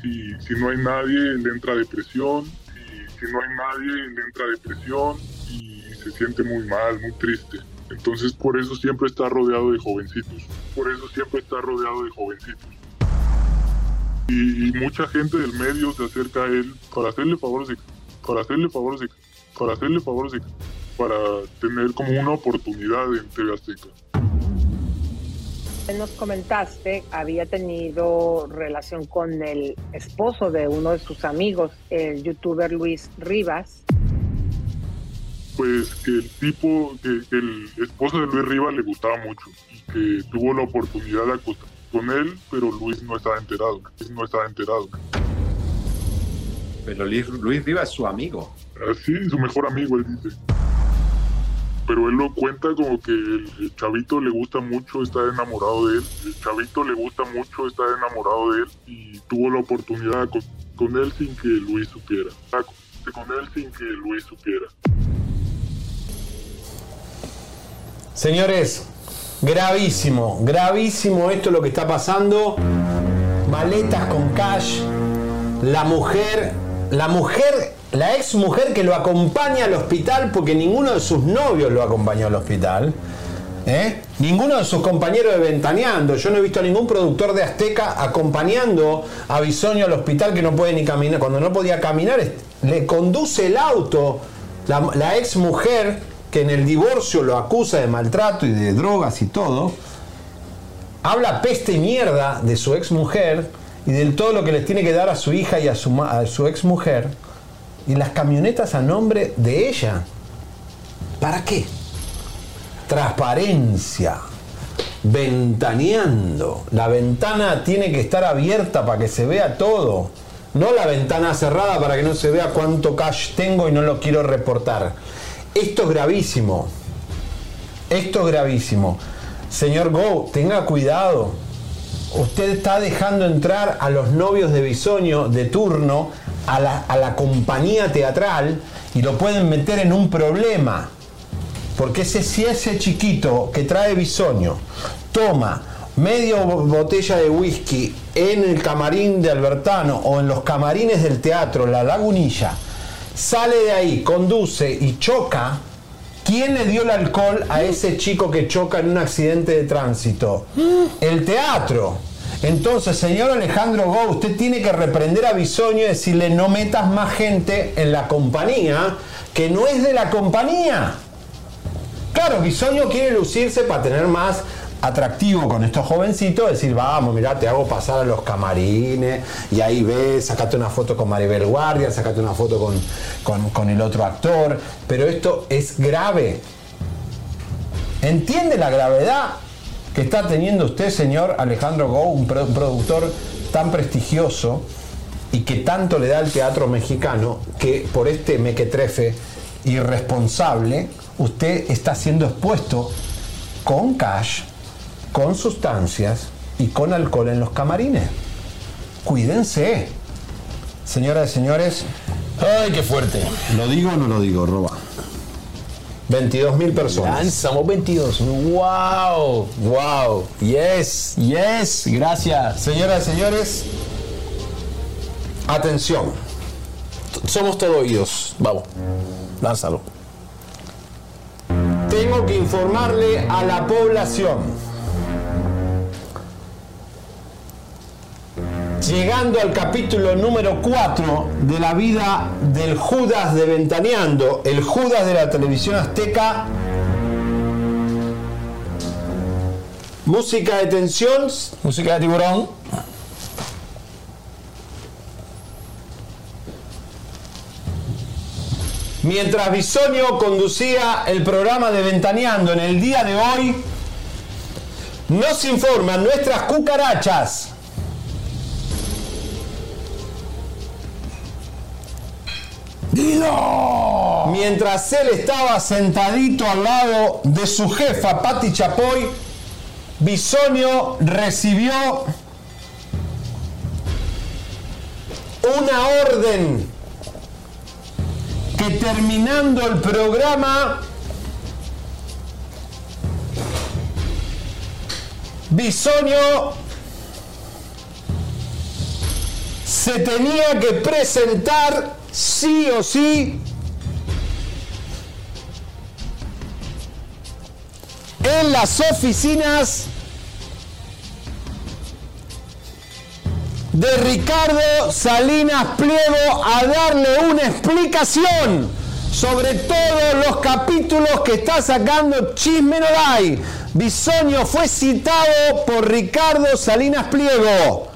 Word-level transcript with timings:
si, 0.00 0.30
si 0.38 0.54
no 0.54 0.68
hay 0.68 0.78
nadie, 0.78 1.18
le 1.38 1.50
entra 1.50 1.74
depresión, 1.74 2.44
si, 2.44 3.26
si 3.26 3.32
no 3.32 3.40
hay 3.40 3.48
nadie, 3.56 4.08
le 4.10 4.22
entra 4.22 4.46
depresión 4.46 5.16
y 5.50 5.82
se 5.92 6.12
siente 6.12 6.44
muy 6.44 6.64
mal, 6.66 7.00
muy 7.00 7.10
triste. 7.14 7.58
Entonces 7.90 8.32
por 8.32 8.58
eso 8.58 8.74
siempre 8.74 9.08
está 9.08 9.28
rodeado 9.28 9.72
de 9.72 9.78
jovencitos, 9.78 10.44
por 10.74 10.90
eso 10.90 11.08
siempre 11.08 11.40
está 11.40 11.60
rodeado 11.60 12.04
de 12.04 12.10
jovencitos. 12.10 12.68
Y, 14.28 14.72
mucha 14.72 15.06
gente 15.06 15.38
del 15.38 15.52
medio 15.52 15.92
se 15.92 16.04
acerca 16.04 16.44
a 16.44 16.46
él 16.46 16.74
para 16.92 17.10
hacerle 17.10 17.36
favores, 17.36 17.78
para 18.26 18.40
hacerle 18.40 18.68
favores, 18.68 19.08
para 19.56 19.72
hacerle 19.74 20.00
favores, 20.00 20.42
para 20.96 21.16
tener 21.60 21.92
como 21.92 22.10
una 22.10 22.32
oportunidad 22.32 23.14
en 23.14 23.28
TV 23.28 23.54
Azteca. 23.54 23.88
Nos 25.96 26.10
comentaste, 26.10 27.04
había 27.12 27.46
tenido 27.46 28.48
relación 28.48 29.06
con 29.06 29.40
el 29.44 29.76
esposo 29.92 30.50
de 30.50 30.66
uno 30.66 30.90
de 30.90 30.98
sus 30.98 31.24
amigos, 31.24 31.70
el 31.90 32.24
youtuber 32.24 32.72
Luis 32.72 33.08
Rivas. 33.18 33.84
Pues 35.56 35.94
que 35.96 36.10
el 36.10 36.28
tipo, 36.28 36.96
que, 37.02 37.22
que 37.30 37.36
el 37.36 37.70
esposo 37.82 38.20
de 38.20 38.26
Luis 38.26 38.44
Rivas 38.46 38.74
le 38.74 38.82
gustaba 38.82 39.16
mucho 39.18 39.46
y 39.72 39.92
que 39.92 40.28
tuvo 40.30 40.52
la 40.52 40.62
oportunidad 40.62 41.24
de 41.26 41.32
acostar 41.32 41.68
con 41.90 42.10
él, 42.10 42.38
pero 42.50 42.70
Luis 42.70 43.02
no 43.02 43.16
estaba 43.16 43.38
enterado, 43.38 43.80
Luis 43.98 44.10
no 44.10 44.24
estaba 44.24 44.46
enterado. 44.46 44.88
Pero 46.84 47.04
Luis, 47.04 47.28
Luis 47.28 47.64
Rivas 47.64 47.88
es 47.88 47.94
su 47.94 48.06
amigo. 48.06 48.54
Así, 48.90 49.28
su 49.28 49.38
mejor 49.38 49.66
amigo, 49.66 49.96
él 49.96 50.04
dice. 50.22 50.36
Pero 51.86 52.08
él 52.08 52.16
lo 52.16 52.32
cuenta 52.34 52.74
como 52.74 53.00
que 53.00 53.12
el, 53.12 53.72
chavito 53.76 54.20
le 54.20 54.30
gusta 54.30 54.60
mucho 54.60 55.02
estar 55.02 55.28
enamorado 55.32 55.88
de 55.88 55.98
él. 55.98 56.04
El 56.26 56.34
chavito 56.40 56.84
le 56.84 56.94
gusta 56.94 57.24
mucho 57.24 57.66
estar 57.66 57.86
enamorado 57.96 58.52
de 58.52 58.62
él 58.62 58.68
y 58.86 59.18
tuvo 59.28 59.50
la 59.50 59.60
oportunidad 59.60 60.12
de 60.12 60.22
acostar 60.22 60.54
con 60.76 60.96
él 60.96 61.12
sin 61.12 61.34
que 61.36 61.48
Luis 61.48 61.88
supiera. 61.88 62.30
Acostarse 62.52 63.12
Con 63.12 63.38
él 63.38 63.48
sin 63.54 63.70
que 63.72 63.84
Luis 63.84 64.24
supiera. 64.24 64.66
Señores, 68.16 68.84
gravísimo, 69.42 70.38
gravísimo 70.40 71.30
esto 71.30 71.50
lo 71.50 71.60
que 71.60 71.68
está 71.68 71.86
pasando. 71.86 72.56
Maletas 73.50 74.06
con 74.06 74.30
cash. 74.30 74.80
La 75.62 75.84
mujer, 75.84 76.52
la 76.90 77.08
mujer, 77.08 77.74
la 77.92 78.16
ex 78.16 78.34
mujer 78.34 78.72
que 78.72 78.84
lo 78.84 78.94
acompaña 78.94 79.66
al 79.66 79.74
hospital 79.74 80.30
porque 80.32 80.54
ninguno 80.54 80.94
de 80.94 81.00
sus 81.00 81.24
novios 81.24 81.70
lo 81.70 81.82
acompañó 81.82 82.28
al 82.28 82.36
hospital. 82.36 82.94
¿eh? 83.66 84.00
Ninguno 84.18 84.56
de 84.56 84.64
sus 84.64 84.80
compañeros 84.80 85.34
de 85.34 85.38
Ventaneando. 85.38 86.16
Yo 86.16 86.30
no 86.30 86.38
he 86.38 86.40
visto 86.40 86.60
a 86.60 86.62
ningún 86.62 86.86
productor 86.86 87.34
de 87.34 87.42
Azteca 87.42 88.02
acompañando 88.02 89.04
a 89.28 89.40
Bisoño 89.42 89.84
al 89.84 89.92
hospital 89.92 90.32
que 90.32 90.40
no 90.40 90.56
puede 90.56 90.72
ni 90.72 90.86
caminar. 90.86 91.20
Cuando 91.20 91.38
no 91.38 91.52
podía 91.52 91.80
caminar, 91.80 92.18
le 92.62 92.86
conduce 92.86 93.48
el 93.48 93.58
auto 93.58 94.20
la 94.68 95.18
ex 95.18 95.36
mujer 95.36 96.15
que 96.36 96.42
en 96.42 96.50
el 96.50 96.66
divorcio 96.66 97.22
lo 97.22 97.38
acusa 97.38 97.80
de 97.80 97.86
maltrato 97.86 98.44
y 98.44 98.50
de 98.50 98.74
drogas 98.74 99.22
y 99.22 99.26
todo. 99.26 99.72
Habla 101.02 101.40
peste 101.40 101.72
y 101.72 101.78
mierda 101.78 102.42
de 102.42 102.56
su 102.56 102.74
ex 102.74 102.92
mujer 102.92 103.50
y 103.86 103.92
de 103.92 104.04
todo 104.12 104.34
lo 104.34 104.44
que 104.44 104.52
les 104.52 104.66
tiene 104.66 104.82
que 104.82 104.92
dar 104.92 105.08
a 105.08 105.16
su 105.16 105.32
hija 105.32 105.60
y 105.60 105.68
a 105.68 105.74
su, 105.74 106.02
a 106.02 106.26
su 106.26 106.46
ex 106.46 106.62
mujer. 106.62 107.08
Y 107.86 107.94
las 107.94 108.10
camionetas 108.10 108.74
a 108.74 108.82
nombre 108.82 109.32
de 109.38 109.70
ella. 109.70 110.02
¿Para 111.20 111.42
qué? 111.42 111.64
Transparencia. 112.86 114.18
Ventaneando. 115.04 116.64
La 116.70 116.86
ventana 116.88 117.64
tiene 117.64 117.90
que 117.90 118.00
estar 118.00 118.24
abierta 118.24 118.84
para 118.84 118.98
que 118.98 119.08
se 119.08 119.24
vea 119.24 119.56
todo. 119.56 120.10
No 120.52 120.70
la 120.74 120.86
ventana 120.86 121.32
cerrada 121.32 121.80
para 121.80 121.96
que 121.96 122.02
no 122.02 122.14
se 122.14 122.30
vea 122.30 122.50
cuánto 122.50 122.94
cash 122.94 123.34
tengo 123.36 123.70
y 123.70 123.72
no 123.72 123.80
lo 123.80 124.00
quiero 124.00 124.22
reportar. 124.22 124.92
Esto 125.56 125.84
es 125.84 125.88
gravísimo. 125.88 126.68
Esto 127.88 128.20
es 128.20 128.26
gravísimo. 128.32 128.98
Señor 129.48 129.90
Go, 129.90 130.28
tenga 130.32 130.66
cuidado. 130.66 131.30
Usted 132.14 132.50
está 132.50 132.78
dejando 132.78 133.24
entrar 133.26 133.78
a 133.80 133.90
los 133.90 134.10
novios 134.10 134.52
de 134.52 134.60
Bisoño 134.60 135.28
de 135.28 135.46
turno 135.46 136.10
a 136.46 136.60
la, 136.60 136.84
a 136.88 136.96
la 136.96 137.16
compañía 137.16 137.90
teatral 137.92 138.60
y 138.94 139.02
lo 139.02 139.16
pueden 139.18 139.48
meter 139.48 139.78
en 139.78 139.92
un 139.92 140.10
problema. 140.10 140.90
Porque 141.76 142.02
ese, 142.02 142.22
si 142.22 142.44
ese 142.44 142.78
chiquito 142.78 143.50
que 143.52 143.62
trae 143.64 143.94
Bisoño 143.94 144.56
toma 145.12 145.62
medio 145.96 146.44
bo- 146.44 146.64
botella 146.66 147.16
de 147.16 147.30
whisky 147.30 147.94
en 148.14 148.44
el 148.44 148.62
camarín 148.62 149.22
de 149.22 149.30
Albertano 149.30 149.96
o 150.04 150.20
en 150.20 150.28
los 150.28 150.42
camarines 150.42 151.02
del 151.02 151.20
teatro 151.20 151.66
La 151.66 151.82
Lagunilla, 151.82 152.52
sale 153.16 153.56
de 153.56 153.72
ahí, 153.72 154.02
conduce 154.02 154.70
y 154.70 154.98
choca, 154.98 155.58
¿quién 156.24 156.54
le 156.54 156.66
dio 156.66 156.82
el 156.82 156.90
alcohol 156.90 157.44
a 157.48 157.62
ese 157.62 157.96
chico 157.96 158.30
que 158.30 158.46
choca 158.46 158.78
en 158.78 158.90
un 158.90 158.98
accidente 158.98 159.52
de 159.56 159.64
tránsito? 159.64 160.46
El 161.00 161.24
teatro. 161.24 161.98
Entonces, 162.42 162.98
señor 162.98 163.30
Alejandro 163.30 163.86
Go, 163.86 164.10
usted 164.10 164.36
tiene 164.36 164.60
que 164.60 164.70
reprender 164.70 165.24
a 165.24 165.32
Bisoño 165.32 165.78
y 165.78 165.88
decirle 165.88 166.28
no 166.30 166.48
metas 166.48 166.86
más 166.88 167.14
gente 167.14 167.72
en 167.76 167.92
la 167.92 168.06
compañía 168.06 168.98
que 169.32 169.48
no 169.50 169.66
es 169.66 169.82
de 169.82 169.94
la 169.94 170.10
compañía. 170.10 170.94
Claro, 172.12 172.40
Bisoño 172.40 172.88
quiere 172.88 173.12
lucirse 173.12 173.62
para 173.62 173.82
tener 173.82 174.06
más 174.06 174.42
atractivo 174.82 175.48
con 175.48 175.64
estos 175.64 175.86
jovencitos, 175.86 176.50
decir, 176.50 176.74
vamos, 176.74 177.14
mira, 177.14 177.38
te 177.38 177.48
hago 177.48 177.66
pasar 177.66 178.00
a 178.00 178.04
los 178.04 178.22
camarines 178.22 179.22
y 179.50 179.60
ahí 179.60 179.82
ves, 179.82 180.26
sacate 180.26 180.56
una 180.56 180.68
foto 180.68 180.96
con 180.96 181.08
Maribel 181.08 181.46
Guardia, 181.46 181.90
sacate 181.90 182.20
una 182.20 182.34
foto 182.34 182.58
con, 183.22 183.48
con, 183.50 183.68
el 183.70 183.80
otro 183.80 184.04
actor, 184.04 184.60
pero 184.86 185.06
esto 185.06 185.46
es 185.48 185.78
grave. 185.78 186.40
¿Entiende 188.02 188.58
la 188.58 188.70
gravedad 188.70 189.30
que 189.94 190.02
está 190.02 190.28
teniendo 190.28 190.66
usted, 190.66 190.90
señor 190.90 191.36
Alejandro 191.38 191.88
Go, 191.88 192.02
un 192.08 192.26
pro- 192.26 192.46
productor 192.46 193.10
tan 193.52 193.70
prestigioso 193.70 194.62
y 195.32 195.40
que 195.40 195.56
tanto 195.56 195.98
le 195.98 196.08
da 196.08 196.18
al 196.18 196.30
teatro 196.30 196.66
mexicano 196.68 197.38
que 197.58 197.88
por 197.92 198.06
este 198.06 198.38
mequetrefe 198.38 199.14
irresponsable 199.64 200.88
usted 201.18 201.70
está 201.70 201.94
siendo 201.94 202.26
expuesto 202.26 202.90
con 203.64 203.94
cash, 203.94 204.42
con 205.16 205.34
sustancias 205.34 206.28
y 206.58 206.66
con 206.66 206.92
alcohol 206.92 207.30
en 207.30 207.40
los 207.40 207.48
camarines? 207.48 208.02
Cuídense. 209.02 209.88
Señoras 210.84 211.30
y 211.30 211.32
señores. 211.32 211.84
Ay, 212.38 212.70
qué 212.70 212.82
fuerte. 212.82 213.22
¿Lo 213.56 213.66
digo 213.66 213.92
o 213.92 213.96
no 213.96 214.08
lo 214.08 214.20
digo, 214.20 214.44
Roba? 214.44 214.76
22 216.10 216.58
mil 216.58 216.74
personas. 216.74 217.14
Lanzamos 217.14 217.66
22. 217.66 218.20
Wow, 218.20 219.48
wow. 219.62 220.28
Yes, 220.38 221.14
yes. 221.16 221.84
Gracias. 221.86 222.60
Señoras 222.60 223.08
y 223.08 223.10
señores, 223.12 223.64
atención. 225.48 226.12
Somos 227.26 227.56
todo 227.56 227.78
oídos. 227.78 228.36
Vamos, 228.38 228.64
lánzalo. 229.40 229.80
Tengo 231.88 232.26
que 232.26 232.36
informarle 232.36 233.26
a 233.30 233.42
la 233.44 233.66
población. 233.66 234.75
Llegando 238.86 239.40
al 239.40 239.52
capítulo 239.52 240.14
número 240.14 240.62
4 240.62 241.30
de 241.42 241.58
la 241.58 241.74
vida 241.74 242.30
del 242.52 242.78
Judas 242.78 243.34
de 243.34 243.44
Ventaneando, 243.44 244.42
el 244.44 244.62
Judas 244.62 245.04
de 245.04 245.12
la 245.12 245.28
televisión 245.28 245.74
azteca. 245.74 246.46
Música 250.04 250.58
de 250.58 250.66
tensión. 250.66 251.26
Música 251.64 251.94
de 251.94 252.00
tiburón. 252.00 252.48
Mientras 259.02 259.50
Bisonio 259.50 260.16
conducía 260.16 261.02
el 261.08 261.24
programa 261.24 261.72
de 261.72 261.82
Ventaneando 261.82 262.52
en 262.52 262.60
el 262.60 262.80
día 262.80 263.02
de 263.02 263.16
hoy, 263.16 263.56
nos 265.08 265.44
informan 265.44 266.04
nuestras 266.04 266.42
cucarachas. 266.42 267.55
Mientras 274.32 274.92
él 274.92 275.08
estaba 275.12 275.60
sentadito 275.60 276.46
al 276.48 276.64
lado 276.64 277.20
de 277.24 277.46
su 277.46 277.68
jefa, 277.68 278.22
Patti 278.22 278.52
Chapoy, 278.52 279.08
Bisonio 279.98 280.96
recibió 281.00 281.72
una 285.58 285.88
orden 286.08 286.70
que 288.56 288.70
terminando 288.70 289.66
el 289.66 289.80
programa, 289.80 290.80
Bisonio 295.50 296.54
se 299.64 299.98
tenía 300.00 300.58
que 300.58 300.72
presentar 300.72 301.95
sí 302.16 302.70
o 302.70 302.82
sí 302.82 303.38
en 308.24 308.52
las 308.52 308.80
oficinas 308.80 309.84
de 313.74 313.96
Ricardo 313.98 314.90
Salinas 314.90 315.66
Pliego 315.76 316.42
a 316.42 316.66
darle 316.66 317.18
una 317.30 317.42
explicación 317.42 318.70
sobre 319.12 319.52
todos 319.52 320.26
los 320.26 320.38
capítulos 320.38 321.20
que 321.22 321.34
está 321.34 321.60
sacando 321.60 322.34
Chisme 322.34 322.80
No 322.80 322.86
Hay. 323.06 323.42
Bisoño 323.74 324.46
fue 324.46 324.68
citado 324.68 325.66
por 325.66 325.86
Ricardo 325.86 326.56
Salinas 326.56 327.08
Pliego 327.08 327.88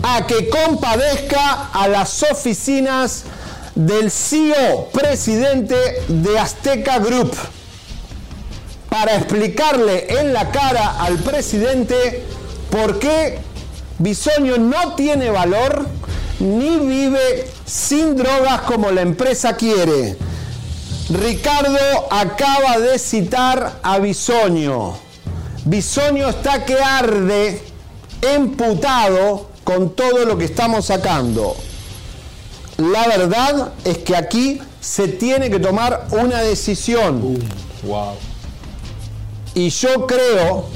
a 0.00 0.24
que 0.28 0.48
compadezca 0.48 1.70
a 1.72 1.88
las 1.88 2.22
oficinas 2.22 3.24
del 3.74 4.10
CEO 4.10 4.88
presidente 4.92 5.74
de 6.08 6.38
Azteca 6.38 6.98
Group 6.98 7.34
para 8.88 9.16
explicarle 9.16 10.20
en 10.20 10.32
la 10.32 10.50
cara 10.52 11.00
al 11.00 11.18
presidente 11.18 12.24
por 12.70 12.98
qué 12.98 13.38
Bisoño 13.98 14.58
no 14.58 14.94
tiene 14.94 15.30
valor 15.30 15.86
ni 16.38 16.78
vive 16.78 17.48
sin 17.64 18.16
drogas 18.16 18.62
como 18.62 18.90
la 18.90 19.02
empresa 19.02 19.56
quiere. 19.56 20.16
Ricardo 21.10 21.78
acaba 22.10 22.78
de 22.78 22.98
citar 22.98 23.80
a 23.82 23.98
Bisoño. 23.98 24.94
Bisoño 25.64 26.28
está 26.28 26.64
que 26.64 26.76
arde, 26.80 27.62
emputado 28.22 29.50
con 29.64 29.94
todo 29.94 30.24
lo 30.24 30.38
que 30.38 30.44
estamos 30.44 30.86
sacando. 30.86 31.56
La 32.76 33.06
verdad 33.06 33.72
es 33.84 33.98
que 33.98 34.16
aquí 34.16 34.60
se 34.80 35.08
tiene 35.08 35.50
que 35.50 35.60
tomar 35.60 36.06
una 36.10 36.40
decisión. 36.40 37.38
Wow. 37.84 38.14
Y 39.54 39.70
yo 39.70 40.06
creo 40.06 40.66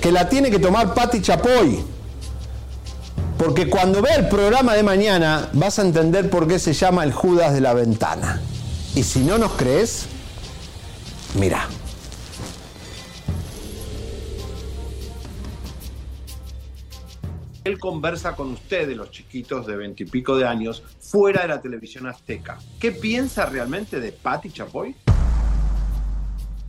que 0.00 0.12
la 0.12 0.28
tiene 0.28 0.50
que 0.50 0.58
tomar 0.58 0.92
Patti 0.92 1.22
Chapoy. 1.22 1.82
Porque 3.38 3.68
cuando 3.68 4.02
vea 4.02 4.16
el 4.16 4.28
programa 4.28 4.74
de 4.74 4.82
mañana 4.82 5.48
vas 5.54 5.78
a 5.78 5.82
entender 5.82 6.30
por 6.30 6.46
qué 6.46 6.58
se 6.58 6.72
llama 6.72 7.04
el 7.04 7.12
Judas 7.12 7.52
de 7.52 7.60
la 7.60 7.74
ventana. 7.74 8.40
Y 8.94 9.02
si 9.02 9.20
no 9.20 9.38
nos 9.38 9.52
crees, 9.52 10.04
mira. 11.38 11.68
Él 17.64 17.78
conversa 17.78 18.36
con 18.36 18.52
ustedes, 18.52 18.94
los 18.94 19.10
chiquitos 19.10 19.66
de 19.66 19.74
veintipico 19.76 20.36
de 20.36 20.46
años, 20.46 20.82
fuera 21.00 21.42
de 21.42 21.48
la 21.48 21.62
televisión 21.62 22.06
azteca. 22.06 22.58
¿Qué 22.78 22.92
piensa 22.92 23.46
realmente 23.46 24.00
de 24.00 24.12
Patti 24.12 24.50
Chapoy? 24.50 24.94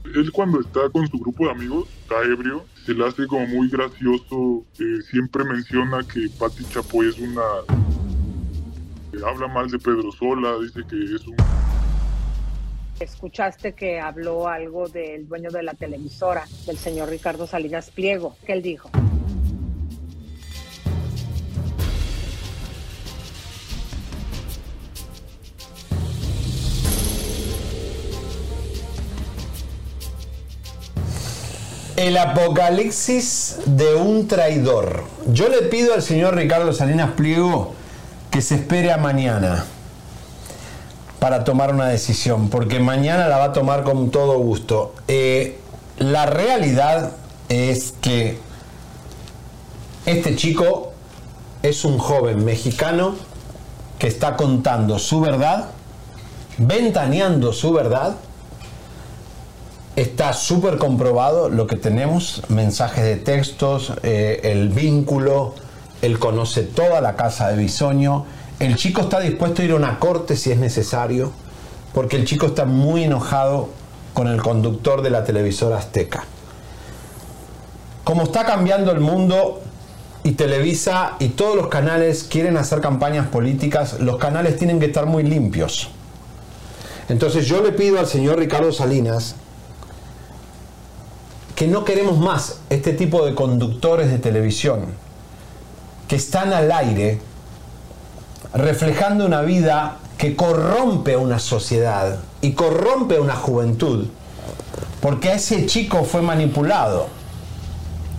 Él 0.05 0.31
cuando 0.31 0.61
está 0.61 0.89
con 0.89 1.05
su 1.09 1.17
grupo 1.17 1.47
de 1.47 1.51
amigos, 1.51 1.89
está 2.01 2.21
ebrio, 2.21 2.63
se 2.85 2.93
le 2.93 3.05
hace 3.05 3.27
como 3.27 3.45
muy 3.45 3.69
gracioso. 3.69 4.63
eh, 4.79 5.01
siempre 5.11 5.43
menciona 5.43 5.99
que 6.07 6.29
Patti 6.39 6.63
Chapoy 6.63 7.09
es 7.09 7.19
una... 7.19 7.41
eh, 9.11 9.17
habla 9.27 9.49
mal 9.49 9.69
de 9.69 9.77
Pedro 9.77 10.09
Sola, 10.13 10.55
dice 10.61 10.79
que 10.89 11.15
es 11.15 11.27
un... 11.27 11.35
Escuchaste 13.01 13.73
que 13.73 13.99
habló 13.99 14.47
algo 14.47 14.87
del 14.87 15.27
dueño 15.27 15.49
de 15.51 15.63
la 15.63 15.73
televisora, 15.73 16.45
del 16.65 16.77
señor 16.77 17.09
Ricardo 17.09 17.45
Salinas 17.47 17.91
Pliego, 17.91 18.37
que 18.45 18.53
él 18.53 18.61
dijo. 18.61 18.89
El 31.95 32.17
apocalipsis 32.17 33.59
de 33.65 33.95
un 33.95 34.27
traidor. 34.27 35.05
Yo 35.27 35.47
le 35.47 35.61
pido 35.61 35.93
al 35.93 36.01
señor 36.01 36.35
Ricardo 36.35 36.73
Salinas 36.73 37.11
Pliego 37.11 37.73
que 38.29 38.41
se 38.41 38.55
espere 38.55 38.91
a 38.91 38.97
mañana 38.97 39.65
para 41.19 41.45
tomar 41.45 41.73
una 41.73 41.87
decisión, 41.87 42.49
porque 42.49 42.81
mañana 42.81 43.29
la 43.29 43.37
va 43.37 43.43
a 43.45 43.53
tomar 43.53 43.83
con 43.83 44.11
todo 44.11 44.37
gusto. 44.39 44.93
Eh, 45.07 45.57
la 45.97 46.25
realidad 46.25 47.13
es 47.47 47.93
que 48.01 48.39
este 50.05 50.35
chico 50.35 50.91
es 51.63 51.85
un 51.85 51.97
joven 51.97 52.43
mexicano 52.43 53.15
que 53.99 54.07
está 54.07 54.35
contando 54.35 54.99
su 54.99 55.21
verdad, 55.21 55.69
ventaneando 56.57 57.53
su 57.53 57.71
verdad, 57.71 58.17
Está 59.95 60.33
súper 60.33 60.77
comprobado 60.77 61.47
lo 61.47 61.67
que 61.67 61.77
tenemos, 61.77 62.43
mensajes 62.49 63.05
de 63.05 63.15
textos, 63.15 63.93
eh, 64.03 64.41
el 64.43 64.67
vínculo, 64.67 65.55
él 66.01 66.19
conoce 66.19 66.63
toda 66.63 66.99
la 66.99 67.15
casa 67.15 67.47
de 67.47 67.55
Bisoño, 67.55 68.25
el 68.59 68.75
chico 68.75 69.01
está 69.01 69.21
dispuesto 69.21 69.61
a 69.61 69.65
ir 69.65 69.71
a 69.71 69.75
una 69.75 69.99
corte 69.99 70.35
si 70.35 70.51
es 70.51 70.57
necesario, 70.57 71.31
porque 71.93 72.17
el 72.17 72.25
chico 72.25 72.47
está 72.47 72.65
muy 72.65 73.05
enojado 73.05 73.69
con 74.13 74.27
el 74.27 74.41
conductor 74.41 75.01
de 75.01 75.11
la 75.11 75.23
televisora 75.23 75.77
azteca. 75.77 76.25
Como 78.03 78.23
está 78.23 78.45
cambiando 78.45 78.91
el 78.91 78.99
mundo 78.99 79.61
y 80.23 80.33
Televisa 80.33 81.13
y 81.19 81.29
todos 81.29 81.55
los 81.55 81.67
canales 81.67 82.23
quieren 82.29 82.57
hacer 82.57 82.81
campañas 82.81 83.27
políticas, 83.27 83.99
los 84.01 84.17
canales 84.17 84.57
tienen 84.57 84.79
que 84.81 84.87
estar 84.87 85.05
muy 85.05 85.23
limpios. 85.23 85.89
Entonces 87.07 87.47
yo 87.47 87.61
le 87.61 87.71
pido 87.71 87.97
al 87.99 88.07
señor 88.07 88.39
Ricardo 88.39 88.73
Salinas 88.73 89.35
que 91.55 91.67
no 91.67 91.85
queremos 91.85 92.19
más 92.19 92.59
este 92.69 92.93
tipo 92.93 93.25
de 93.25 93.33
conductores 93.33 94.11
de 94.11 94.19
televisión 94.19 94.85
que 96.07 96.17
están 96.17 96.53
al 96.53 96.71
aire 96.71 97.19
reflejando 98.53 99.25
una 99.25 99.41
vida 99.41 99.97
que 100.17 100.35
corrompe 100.35 101.13
a 101.13 101.17
una 101.17 101.39
sociedad 101.39 102.19
y 102.41 102.51
corrompe 102.51 103.17
a 103.17 103.21
una 103.21 103.35
juventud, 103.35 104.07
porque 105.01 105.33
ese 105.33 105.65
chico 105.65 106.03
fue 106.03 106.21
manipulado. 106.21 107.07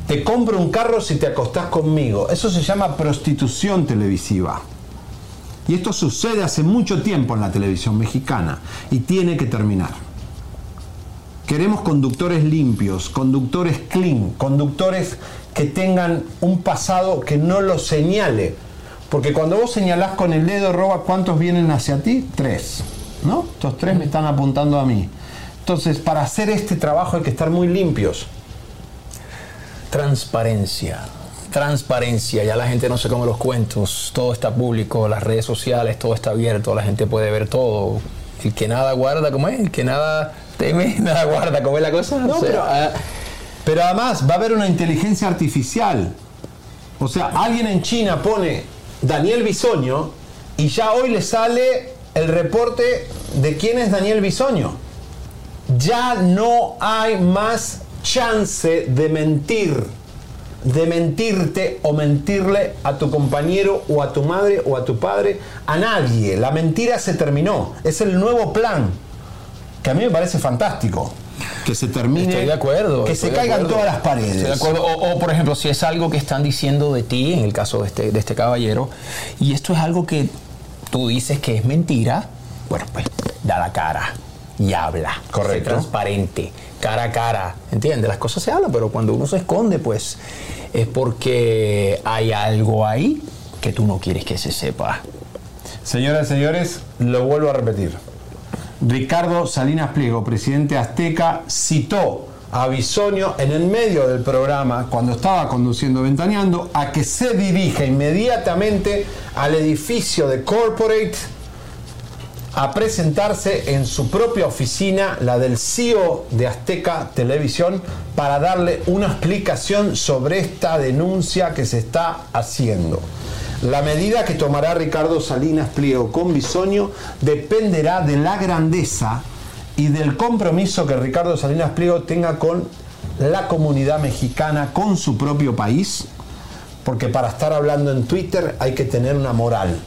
Te 0.06 0.22
compro 0.22 0.58
un 0.58 0.70
carro 0.70 1.00
si 1.00 1.16
te 1.16 1.26
acostás 1.26 1.66
conmigo. 1.66 2.28
Eso 2.30 2.48
se 2.48 2.62
llama 2.62 2.96
prostitución 2.96 3.86
televisiva. 3.86 4.62
Y 5.68 5.74
esto 5.74 5.92
sucede 5.92 6.44
hace 6.44 6.62
mucho 6.62 7.02
tiempo 7.02 7.34
en 7.34 7.40
la 7.40 7.50
televisión 7.50 7.98
mexicana 7.98 8.60
y 8.90 9.00
tiene 9.00 9.36
que 9.36 9.46
terminar. 9.46 10.05
Queremos 11.46 11.82
conductores 11.82 12.42
limpios, 12.42 13.08
conductores 13.08 13.78
clean, 13.88 14.30
conductores 14.30 15.16
que 15.54 15.64
tengan 15.64 16.24
un 16.40 16.62
pasado 16.62 17.20
que 17.20 17.36
no 17.36 17.60
lo 17.60 17.78
señale. 17.78 18.56
Porque 19.08 19.32
cuando 19.32 19.56
vos 19.56 19.72
señalás 19.72 20.16
con 20.16 20.32
el 20.32 20.44
dedo, 20.44 20.72
roba, 20.72 21.02
¿cuántos 21.02 21.38
vienen 21.38 21.70
hacia 21.70 22.02
ti? 22.02 22.28
Tres. 22.34 22.82
¿No? 23.24 23.46
Estos 23.54 23.78
tres 23.78 23.96
me 23.96 24.06
están 24.06 24.26
apuntando 24.26 24.80
a 24.80 24.84
mí. 24.84 25.08
Entonces, 25.60 25.98
para 25.98 26.22
hacer 26.22 26.50
este 26.50 26.74
trabajo 26.74 27.16
hay 27.16 27.22
que 27.22 27.30
estar 27.30 27.50
muy 27.50 27.68
limpios. 27.68 28.26
Transparencia. 29.90 31.04
Transparencia, 31.52 32.42
ya 32.42 32.56
la 32.56 32.66
gente 32.66 32.88
no 32.88 32.98
se 32.98 33.08
come 33.08 33.24
los 33.24 33.36
cuentos, 33.36 34.10
todo 34.12 34.32
está 34.32 34.54
público, 34.54 35.08
las 35.08 35.22
redes 35.22 35.44
sociales, 35.44 35.98
todo 35.98 36.12
está 36.12 36.30
abierto, 36.30 36.74
la 36.74 36.82
gente 36.82 37.06
puede 37.06 37.30
ver 37.30 37.48
todo. 37.48 38.00
El 38.44 38.54
que 38.54 38.68
nada 38.68 38.92
guarda, 38.92 39.30
¿cómo 39.30 39.48
es? 39.48 39.60
El 39.60 39.70
que 39.70 39.84
nada 39.84 40.34
teme, 40.56 40.96
nada 41.00 41.24
guarda, 41.24 41.62
¿cómo 41.62 41.76
es 41.78 41.82
la 41.82 41.90
cosa? 41.90 42.18
No, 42.18 42.36
O 42.36 42.40
sea, 42.40 42.48
pero, 42.48 42.62
ah, 42.62 42.90
pero 43.64 43.82
además 43.82 44.28
va 44.28 44.34
a 44.34 44.36
haber 44.36 44.52
una 44.52 44.66
inteligencia 44.66 45.28
artificial. 45.28 46.12
O 46.98 47.08
sea, 47.08 47.26
alguien 47.26 47.66
en 47.66 47.82
China 47.82 48.22
pone 48.22 48.64
Daniel 49.02 49.42
Bisoño 49.42 50.10
y 50.56 50.68
ya 50.68 50.92
hoy 50.92 51.10
le 51.10 51.20
sale 51.20 51.92
el 52.14 52.28
reporte 52.28 53.06
de 53.34 53.56
quién 53.56 53.78
es 53.78 53.90
Daniel 53.90 54.20
Bisoño. 54.20 54.72
Ya 55.76 56.14
no 56.14 56.76
hay 56.80 57.18
más 57.18 57.80
chance 58.02 58.86
de 58.88 59.08
mentir, 59.08 59.84
de 60.66 60.86
mentirte 60.86 61.78
o 61.82 61.92
mentirle 61.92 62.74
a 62.82 62.98
tu 62.98 63.10
compañero 63.10 63.84
o 63.88 64.02
a 64.02 64.12
tu 64.12 64.22
madre 64.22 64.62
o 64.64 64.76
a 64.76 64.84
tu 64.84 64.98
padre, 64.98 65.40
a 65.66 65.76
nadie. 65.76 66.36
La 66.36 66.50
mentira 66.50 66.98
se 66.98 67.14
terminó. 67.14 67.74
Es 67.84 68.00
el 68.00 68.18
nuevo 68.18 68.52
plan, 68.52 68.90
que 69.82 69.90
a 69.90 69.94
mí 69.94 70.04
me 70.04 70.10
parece 70.10 70.38
fantástico. 70.38 71.12
Que 71.64 71.74
se 71.74 71.88
termine. 71.88 72.28
Estoy 72.28 72.46
de 72.46 72.52
acuerdo. 72.52 73.04
Que 73.04 73.14
se 73.14 73.30
caigan 73.30 73.60
acuerdo. 73.60 73.74
todas 73.74 73.86
las 73.86 74.02
paredes. 74.02 74.36
Estoy 74.36 74.46
de 74.48 74.54
acuerdo. 74.54 74.84
O, 74.84 75.14
o, 75.14 75.18
por 75.18 75.30
ejemplo, 75.30 75.54
si 75.54 75.68
es 75.68 75.82
algo 75.82 76.10
que 76.10 76.16
están 76.16 76.42
diciendo 76.42 76.92
de 76.92 77.02
ti, 77.02 77.32
en 77.34 77.40
el 77.40 77.52
caso 77.52 77.82
de 77.82 77.88
este, 77.88 78.10
de 78.10 78.18
este 78.18 78.34
caballero, 78.34 78.90
y 79.38 79.52
esto 79.52 79.72
es 79.72 79.78
algo 79.78 80.06
que 80.06 80.28
tú 80.90 81.08
dices 81.08 81.38
que 81.38 81.56
es 81.56 81.64
mentira, 81.64 82.28
bueno, 82.68 82.86
pues 82.92 83.06
da 83.44 83.58
la 83.58 83.72
cara 83.72 84.14
y 84.58 84.72
habla. 84.72 85.22
Correcto. 85.30 85.54
Sé 85.54 85.60
transparente, 85.70 86.52
cara 86.80 87.04
a 87.04 87.12
cara. 87.12 87.54
¿Entiendes? 87.70 88.08
Las 88.08 88.18
cosas 88.18 88.42
se 88.42 88.50
hablan, 88.50 88.72
pero 88.72 88.90
cuando 88.90 89.14
uno 89.14 89.26
se 89.26 89.36
esconde, 89.36 89.78
pues 89.78 90.18
es 90.76 90.86
porque 90.86 92.00
hay 92.04 92.32
algo 92.32 92.86
ahí 92.86 93.22
que 93.62 93.72
tú 93.72 93.86
no 93.86 93.98
quieres 93.98 94.24
que 94.24 94.36
se 94.36 94.52
sepa. 94.52 95.00
Señoras 95.82 96.26
y 96.26 96.34
señores, 96.34 96.80
lo 96.98 97.24
vuelvo 97.24 97.48
a 97.48 97.54
repetir. 97.54 97.92
Ricardo 98.86 99.46
Salinas 99.46 99.92
Pliego, 99.92 100.22
presidente 100.22 100.76
azteca, 100.76 101.42
citó 101.48 102.28
a 102.52 102.68
Bisonio 102.68 103.34
en 103.38 103.52
el 103.52 103.64
medio 103.66 104.06
del 104.06 104.22
programa, 104.22 104.88
cuando 104.90 105.12
estaba 105.12 105.48
conduciendo 105.48 106.02
Ventaneando, 106.02 106.70
a 106.74 106.92
que 106.92 107.04
se 107.04 107.34
dirija 107.34 107.86
inmediatamente 107.86 109.06
al 109.34 109.54
edificio 109.54 110.28
de 110.28 110.44
Corporate 110.44 111.16
a 112.56 112.72
presentarse 112.72 113.74
en 113.74 113.84
su 113.84 114.08
propia 114.08 114.46
oficina, 114.46 115.18
la 115.20 115.38
del 115.38 115.58
CEO 115.58 116.24
de 116.30 116.46
Azteca 116.46 117.10
Televisión, 117.12 117.82
para 118.14 118.38
darle 118.38 118.80
una 118.86 119.08
explicación 119.08 119.94
sobre 119.94 120.38
esta 120.38 120.78
denuncia 120.78 121.52
que 121.52 121.66
se 121.66 121.76
está 121.76 122.22
haciendo. 122.32 123.02
La 123.60 123.82
medida 123.82 124.24
que 124.24 124.32
tomará 124.32 124.72
Ricardo 124.72 125.20
Salinas 125.20 125.68
Pliego 125.68 126.10
con 126.10 126.32
Bisoño 126.32 126.92
dependerá 127.20 128.00
de 128.00 128.16
la 128.16 128.38
grandeza 128.38 129.20
y 129.76 129.88
del 129.88 130.16
compromiso 130.16 130.86
que 130.86 130.96
Ricardo 130.96 131.36
Salinas 131.36 131.72
Pliego 131.72 132.04
tenga 132.04 132.38
con 132.38 132.66
la 133.18 133.48
comunidad 133.48 133.98
mexicana, 133.98 134.70
con 134.72 134.96
su 134.96 135.18
propio 135.18 135.54
país, 135.54 136.06
porque 136.84 137.08
para 137.08 137.28
estar 137.28 137.52
hablando 137.52 137.92
en 137.92 138.06
Twitter 138.06 138.56
hay 138.60 138.74
que 138.74 138.84
tener 138.84 139.14
una 139.14 139.34
moral. 139.34 139.78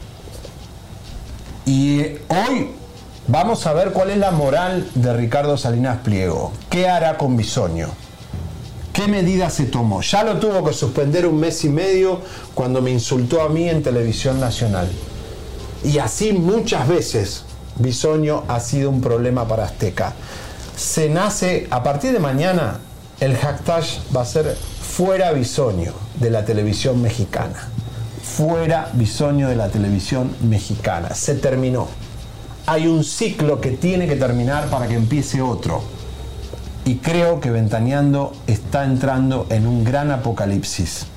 Y 1.66 2.02
hoy 2.30 2.72
vamos 3.28 3.66
a 3.68 3.74
ver 3.74 3.92
cuál 3.92 4.10
es 4.10 4.18
la 4.18 4.32
moral 4.32 4.90
de 4.96 5.14
Ricardo 5.14 5.58
Salinas 5.58 6.00
Pliego. 6.00 6.52
¿Qué 6.70 6.88
hará 6.88 7.18
con 7.18 7.38
Bisoño? 7.38 7.90
¿Qué 8.94 9.08
medida 9.08 9.50
se 9.50 9.66
tomó? 9.66 10.02
Ya 10.02 10.24
lo 10.24 10.40
tuvo 10.40 10.64
que 10.64 10.74
suspender 10.74 11.26
un 11.26 11.40
mes 11.40 11.64
y 11.64 11.70
medio 11.70 12.22
cuando 12.54 12.82
me 12.82 12.92
insultó 12.92 13.42
a 13.42 13.50
mí 13.50 13.70
en 13.70 13.84
televisión 13.84 14.40
nacional. 14.40 14.90
Y 15.84 16.00
así 16.00 16.34
muchas 16.34 16.88
veces 16.88 17.44
Bisoño 17.78 18.44
ha 18.48 18.60
sido 18.60 18.90
un 18.90 19.00
problema 19.00 19.48
para 19.48 19.66
Azteca. 19.66 20.14
Se 20.76 21.10
nace, 21.10 21.68
a 21.70 21.84
partir 21.84 22.12
de 22.12 22.20
mañana, 22.20 22.80
el 23.20 23.38
hashtag 23.38 23.84
va 24.16 24.22
a 24.22 24.26
ser 24.26 24.58
fuera 24.82 25.32
Bisoño 25.32 25.94
de 26.16 26.30
la 26.30 26.44
televisión 26.44 27.02
mexicana. 27.02 27.70
Fuera 28.40 28.90
Bisoño 28.94 29.50
de 29.50 29.58
la 29.58 29.68
televisión 29.68 30.34
mexicana. 30.48 31.14
Se 31.14 31.36
terminó. 31.36 31.90
Hay 32.68 32.88
un 32.88 33.04
ciclo 33.04 33.60
que 33.60 33.72
tiene 33.72 34.08
que 34.08 34.16
terminar 34.16 34.70
para 34.70 34.88
que 34.88 34.94
empiece 34.94 35.42
otro. 35.42 35.82
Y 36.86 37.00
creo 37.00 37.42
que 37.42 37.52
Ventaneando 37.52 38.32
está 38.48 38.86
entrando 38.86 39.46
en 39.50 39.68
un 39.68 39.84
gran 39.84 40.10
apocalipsis. 40.10 41.08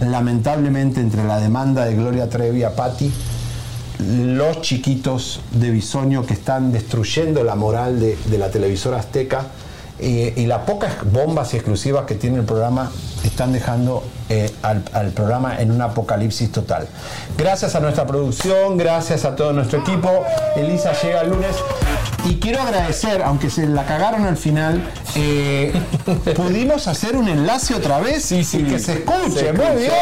Lamentablemente 0.00 1.00
entre 1.00 1.22
la 1.22 1.38
demanda 1.38 1.84
de 1.84 1.94
Gloria 1.94 2.28
Trevi 2.28 2.64
a 2.64 2.74
Patti, 2.74 3.12
los 4.00 4.60
chiquitos 4.62 5.38
de 5.52 5.70
Bisoño 5.70 6.26
que 6.26 6.34
están 6.34 6.72
destruyendo 6.72 7.44
la 7.44 7.54
moral 7.54 8.00
de, 8.00 8.18
de 8.28 8.38
la 8.38 8.50
televisora 8.50 8.98
azteca 8.98 9.46
y 9.98 10.46
las 10.46 10.60
pocas 10.60 10.92
bombas 11.04 11.54
y 11.54 11.56
exclusivas 11.58 12.06
que 12.06 12.14
tiene 12.14 12.38
el 12.38 12.44
programa 12.44 12.90
están 13.24 13.52
dejando 13.52 14.02
eh, 14.28 14.50
al, 14.62 14.82
al 14.92 15.10
programa 15.10 15.60
en 15.60 15.70
un 15.70 15.80
apocalipsis 15.80 16.50
total. 16.50 16.88
Gracias 17.36 17.74
a 17.76 17.80
nuestra 17.80 18.06
producción, 18.06 18.76
gracias 18.76 19.24
a 19.24 19.36
todo 19.36 19.52
nuestro 19.52 19.80
equipo. 19.80 20.24
Elisa 20.56 20.92
llega 21.00 21.20
el 21.20 21.30
lunes. 21.30 21.54
Y 22.24 22.36
quiero 22.36 22.62
agradecer, 22.62 23.20
aunque 23.22 23.50
se 23.50 23.66
la 23.66 23.84
cagaron 23.84 24.24
al 24.24 24.36
final, 24.36 24.88
eh, 25.16 25.72
pudimos 26.36 26.86
hacer 26.86 27.16
un 27.16 27.28
enlace 27.28 27.74
otra 27.74 27.98
vez 27.98 28.30
y 28.30 28.44
que 28.64 28.78
se 28.78 28.92
escuche. 28.92 29.40
Se 29.40 29.52
Muy 29.52 29.64
escuchó. 29.64 29.76
bien. 29.80 29.92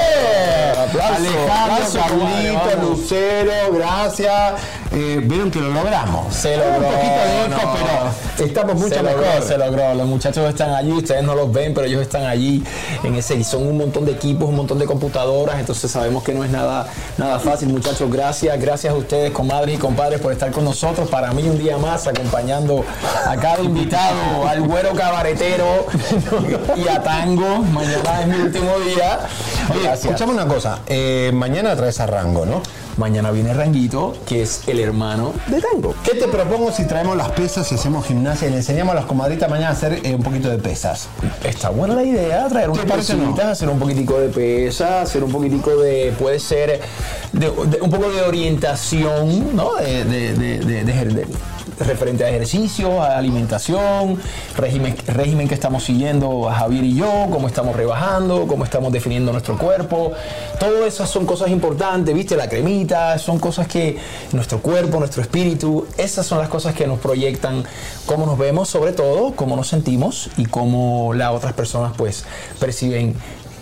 Aplauso, 0.87 2.03
Alejandro, 2.03 2.61
Carlito. 2.69 2.89
Lucero, 2.91 3.53
gracias. 3.73 4.53
Eh, 4.93 5.21
Vieron 5.23 5.51
que 5.53 5.61
lo 5.61 5.69
logramos. 5.71 6.35
Se 6.35 6.57
logró. 6.57 6.79
Un 6.79 6.83
poquito 6.85 7.01
de 7.15 7.41
eco, 7.47 7.49
no. 7.51 8.11
pero 8.37 8.49
estamos 8.49 8.75
mucho 8.75 8.95
se 8.97 9.03
mejor. 9.03 9.21
Logró, 9.25 9.43
se 9.47 9.59
logró. 9.59 9.95
Los 9.95 10.07
muchachos 10.09 10.49
están 10.49 10.71
allí, 10.75 10.93
ustedes 10.93 11.23
no 11.23 11.35
los 11.37 11.53
ven, 11.53 11.73
pero 11.75 11.87
ellos 11.87 12.03
están 12.03 12.25
allí 12.25 12.65
en 13.05 13.15
ese 13.15 13.37
y 13.37 13.45
son 13.45 13.67
un 13.69 13.79
montón 13.79 14.05
de 14.05 14.13
equipos, 14.13 14.49
un 14.49 14.57
montón 14.57 14.79
de 14.81 14.87
computadoras, 14.87 15.61
entonces 15.61 15.91
sabemos 15.91 16.25
que 16.25 16.35
no 16.35 16.43
es 16.45 16.51
nada, 16.51 16.87
nada 17.19 17.39
fácil, 17.39 17.69
muchachos. 17.69 18.11
Gracias, 18.11 18.61
gracias 18.61 18.93
a 18.93 18.97
ustedes, 18.97 19.31
comadres 19.31 19.77
y 19.77 19.79
compadres, 19.79 20.21
por 20.21 20.33
estar 20.33 20.51
con 20.51 20.65
nosotros. 20.65 21.09
Para 21.09 21.31
mí 21.33 21.45
un 21.49 21.59
día 21.59 21.79
más 21.79 22.09
acompañando 22.09 22.85
a 23.27 23.37
cada 23.37 23.61
invitado, 23.63 24.49
al 24.49 24.61
güero 24.63 24.93
cabaretero 24.95 25.87
y 26.77 26.89
a 26.89 27.01
Tango. 27.03 27.59
Mañana 27.59 28.23
es 28.23 28.27
mi 28.27 28.37
último 28.43 28.73
día. 28.81 29.21
Oye, 29.71 29.83
Gracias. 29.85 30.05
escuchame 30.07 30.33
una 30.33 30.47
cosa. 30.47 30.81
eh, 30.89 31.31
mañana 31.33 31.77
traes 31.77 32.01
a 32.01 32.07
Rango, 32.07 32.45
¿no? 32.45 32.61
Mañana 33.01 33.31
viene 33.31 33.55
Ranguito, 33.55 34.13
que 34.27 34.43
es 34.43 34.69
el 34.69 34.79
hermano 34.79 35.33
de 35.47 35.59
Tango. 35.63 35.95
¿Qué 36.05 36.15
te 36.17 36.29
propongo 36.29 36.71
si 36.71 36.87
traemos 36.87 37.17
las 37.17 37.31
pesas 37.31 37.73
y 37.73 37.75
hacemos 37.77 38.05
gimnasia 38.07 38.47
y 38.49 38.51
le 38.51 38.59
enseñamos 38.59 38.93
a 38.93 38.97
las 38.97 39.07
comadritas 39.07 39.49
mañana 39.49 39.71
a 39.71 39.73
hacer 39.73 40.01
eh, 40.05 40.15
un 40.15 40.23
poquito 40.23 40.51
de 40.51 40.59
pesas? 40.59 41.09
Está 41.43 41.71
buena 41.71 41.95
la 41.95 42.05
idea, 42.05 42.47
traer 42.49 42.69
unas 42.69 42.85
parece 42.85 43.15
no? 43.15 43.23
pesitas, 43.25 43.47
hacer 43.47 43.71
un 43.71 43.79
poquitico 43.79 44.21
de 44.21 44.29
pesa, 44.29 45.01
hacer 45.01 45.25
un 45.25 45.33
poquitico 45.33 45.75
de, 45.79 46.13
puede 46.19 46.39
ser, 46.39 46.79
de, 47.33 47.47
de- 47.51 47.81
un 47.81 47.89
poco 47.91 48.11
de 48.11 48.21
orientación, 48.21 49.57
¿no? 49.57 49.77
De, 49.77 50.05
de- 50.05 50.35
referente 51.87 52.25
a 52.25 52.29
ejercicio, 52.29 53.03
a 53.03 53.17
alimentación, 53.17 54.21
régimen, 54.57 54.97
régimen 55.07 55.49
que 55.49 55.55
estamos 55.55 55.85
siguiendo 55.85 56.45
Javier 56.45 56.85
y 56.85 56.95
yo, 56.95 57.29
cómo 57.31 57.47
estamos 57.47 57.77
rebajando, 57.77 58.47
cómo 58.47 58.65
estamos 58.65 58.93
definiendo 58.93 59.33
nuestro 59.33 59.57
cuerpo. 59.59 60.13
Todo 60.59 60.87
esas 60.87 61.09
son 61.09 61.27
cosas 61.27 61.51
importantes, 61.51 62.15
¿viste? 62.15 62.37
La 62.37 62.49
cremita, 62.49 63.19
son 63.19 63.39
cosas 63.39 63.67
que 63.67 63.99
nuestro 64.33 64.61
cuerpo, 64.61 64.99
nuestro 64.99 65.23
espíritu, 65.23 65.87
esas 65.97 66.27
son 66.27 66.39
las 66.39 66.49
cosas 66.49 66.75
que 66.75 66.87
nos 66.87 66.99
proyectan 66.99 67.65
cómo 68.07 68.27
nos 68.27 68.39
vemos, 68.39 68.69
sobre 68.69 68.93
todo, 68.93 69.33
cómo 69.33 69.57
nos 69.57 69.69
sentimos 69.69 70.31
y 70.37 70.47
cómo 70.47 71.13
las 71.15 71.33
otras 71.33 71.53
personas 71.53 71.93
pues 71.97 72.25
perciben 72.59 73.15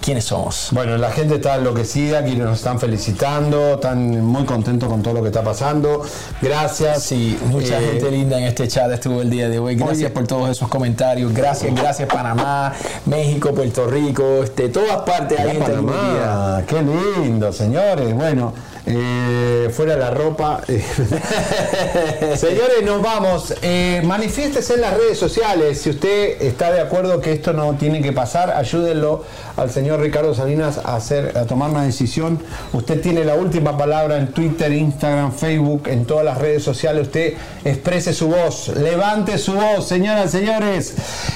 quiénes 0.08 0.24
somos. 0.24 0.68
Bueno, 0.70 0.96
la 0.96 1.10
gente 1.10 1.34
está 1.34 1.56
enloquecida, 1.56 2.24
que 2.24 2.34
nos 2.34 2.56
están 2.56 2.80
felicitando, 2.80 3.74
están 3.74 4.24
muy 4.24 4.46
contentos 4.46 4.88
con 4.88 5.02
todo 5.02 5.12
lo 5.12 5.20
que 5.20 5.28
está 5.28 5.42
pasando. 5.42 6.02
Gracias. 6.40 7.02
Sí, 7.02 7.38
mucha 7.44 7.78
Eh, 7.78 7.90
gente 7.92 8.10
linda 8.10 8.38
en 8.38 8.44
este 8.44 8.66
chat 8.68 8.90
estuvo 8.90 9.20
el 9.20 9.28
día 9.28 9.50
de 9.50 9.58
hoy. 9.58 9.74
Gracias 9.74 9.98
Oye. 9.98 10.10
por 10.10 10.26
todos 10.26 10.48
esos 10.48 10.66
comentarios. 10.68 11.34
Gracias, 11.34 11.74
gracias 11.74 12.08
Panamá, 12.08 12.72
México, 13.04 13.52
Puerto 13.52 13.86
Rico, 13.86 14.44
este, 14.44 14.70
todas 14.70 15.02
partes 15.02 15.38
hay 15.40 15.50
gente 15.50 15.72
Panamá, 15.72 16.62
qué 16.66 16.80
lindo, 16.80 17.52
señores. 17.52 18.14
Bueno, 18.14 18.54
eh, 18.86 19.68
fuera 19.70 19.94
la 19.98 20.10
ropa. 20.10 20.62
señores, 22.36 22.82
nos 22.82 23.02
vamos. 23.02 23.52
Eh, 23.60 24.00
manifiéstese 24.06 24.74
en 24.74 24.80
las 24.80 24.94
redes 24.96 25.18
sociales. 25.18 25.82
Si 25.82 25.90
usted 25.90 26.40
está 26.40 26.72
de 26.72 26.80
acuerdo 26.80 27.20
que 27.20 27.32
esto 27.32 27.52
no 27.52 27.74
tiene 27.74 28.00
que 28.00 28.12
pasar, 28.12 28.52
ayúdenlo 28.52 29.24
al 29.58 29.70
señor 29.70 30.00
Ricardo 30.00 30.34
Salinas 30.34 30.78
a, 30.78 30.96
hacer, 30.96 31.36
a 31.36 31.44
tomar 31.44 31.70
una 31.70 31.82
decisión. 31.82 32.38
Usted 32.72 33.00
tiene 33.00 33.24
la 33.24 33.34
última 33.34 33.76
palabra 33.76 34.16
en 34.16 34.28
Twitter, 34.28 34.72
Instagram, 34.72 35.32
Facebook, 35.32 35.88
en 35.88 36.04
todas 36.04 36.24
las 36.24 36.38
redes 36.38 36.62
sociales. 36.62 37.08
Usted 37.08 37.34
exprese 37.64 38.14
su 38.14 38.28
voz, 38.28 38.68
levante 38.68 39.36
su 39.38 39.54
voz, 39.54 39.86
señoras, 39.86 40.30
señores, 40.30 40.94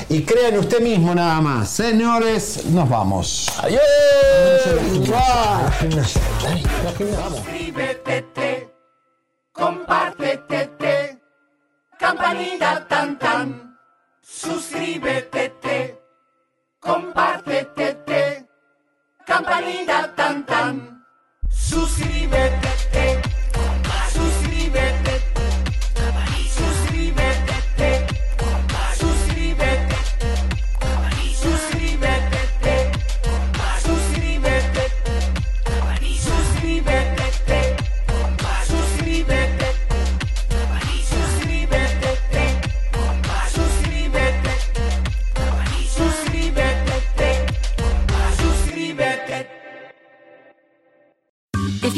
y 0.09 0.23
crea 0.23 0.49
en 0.49 0.59
usted 0.59 0.81
mismo 0.81 1.15
nada 1.15 1.40
más. 1.40 1.69
Señores, 1.69 2.66
nos 2.66 2.89
vamos. 2.89 3.49
Adiós. 3.62 3.82
Suscríbete, 7.28 8.69
compártete, 9.53 11.19
campanita 11.99 12.86
tan 12.89 13.19
tan. 13.19 13.77
Suscríbete, 14.20 16.01
compártete, 16.82 18.46
campanita 19.24 20.12
tan 20.14 20.44
tan. 20.44 21.04
Suscríbete, 21.48 23.22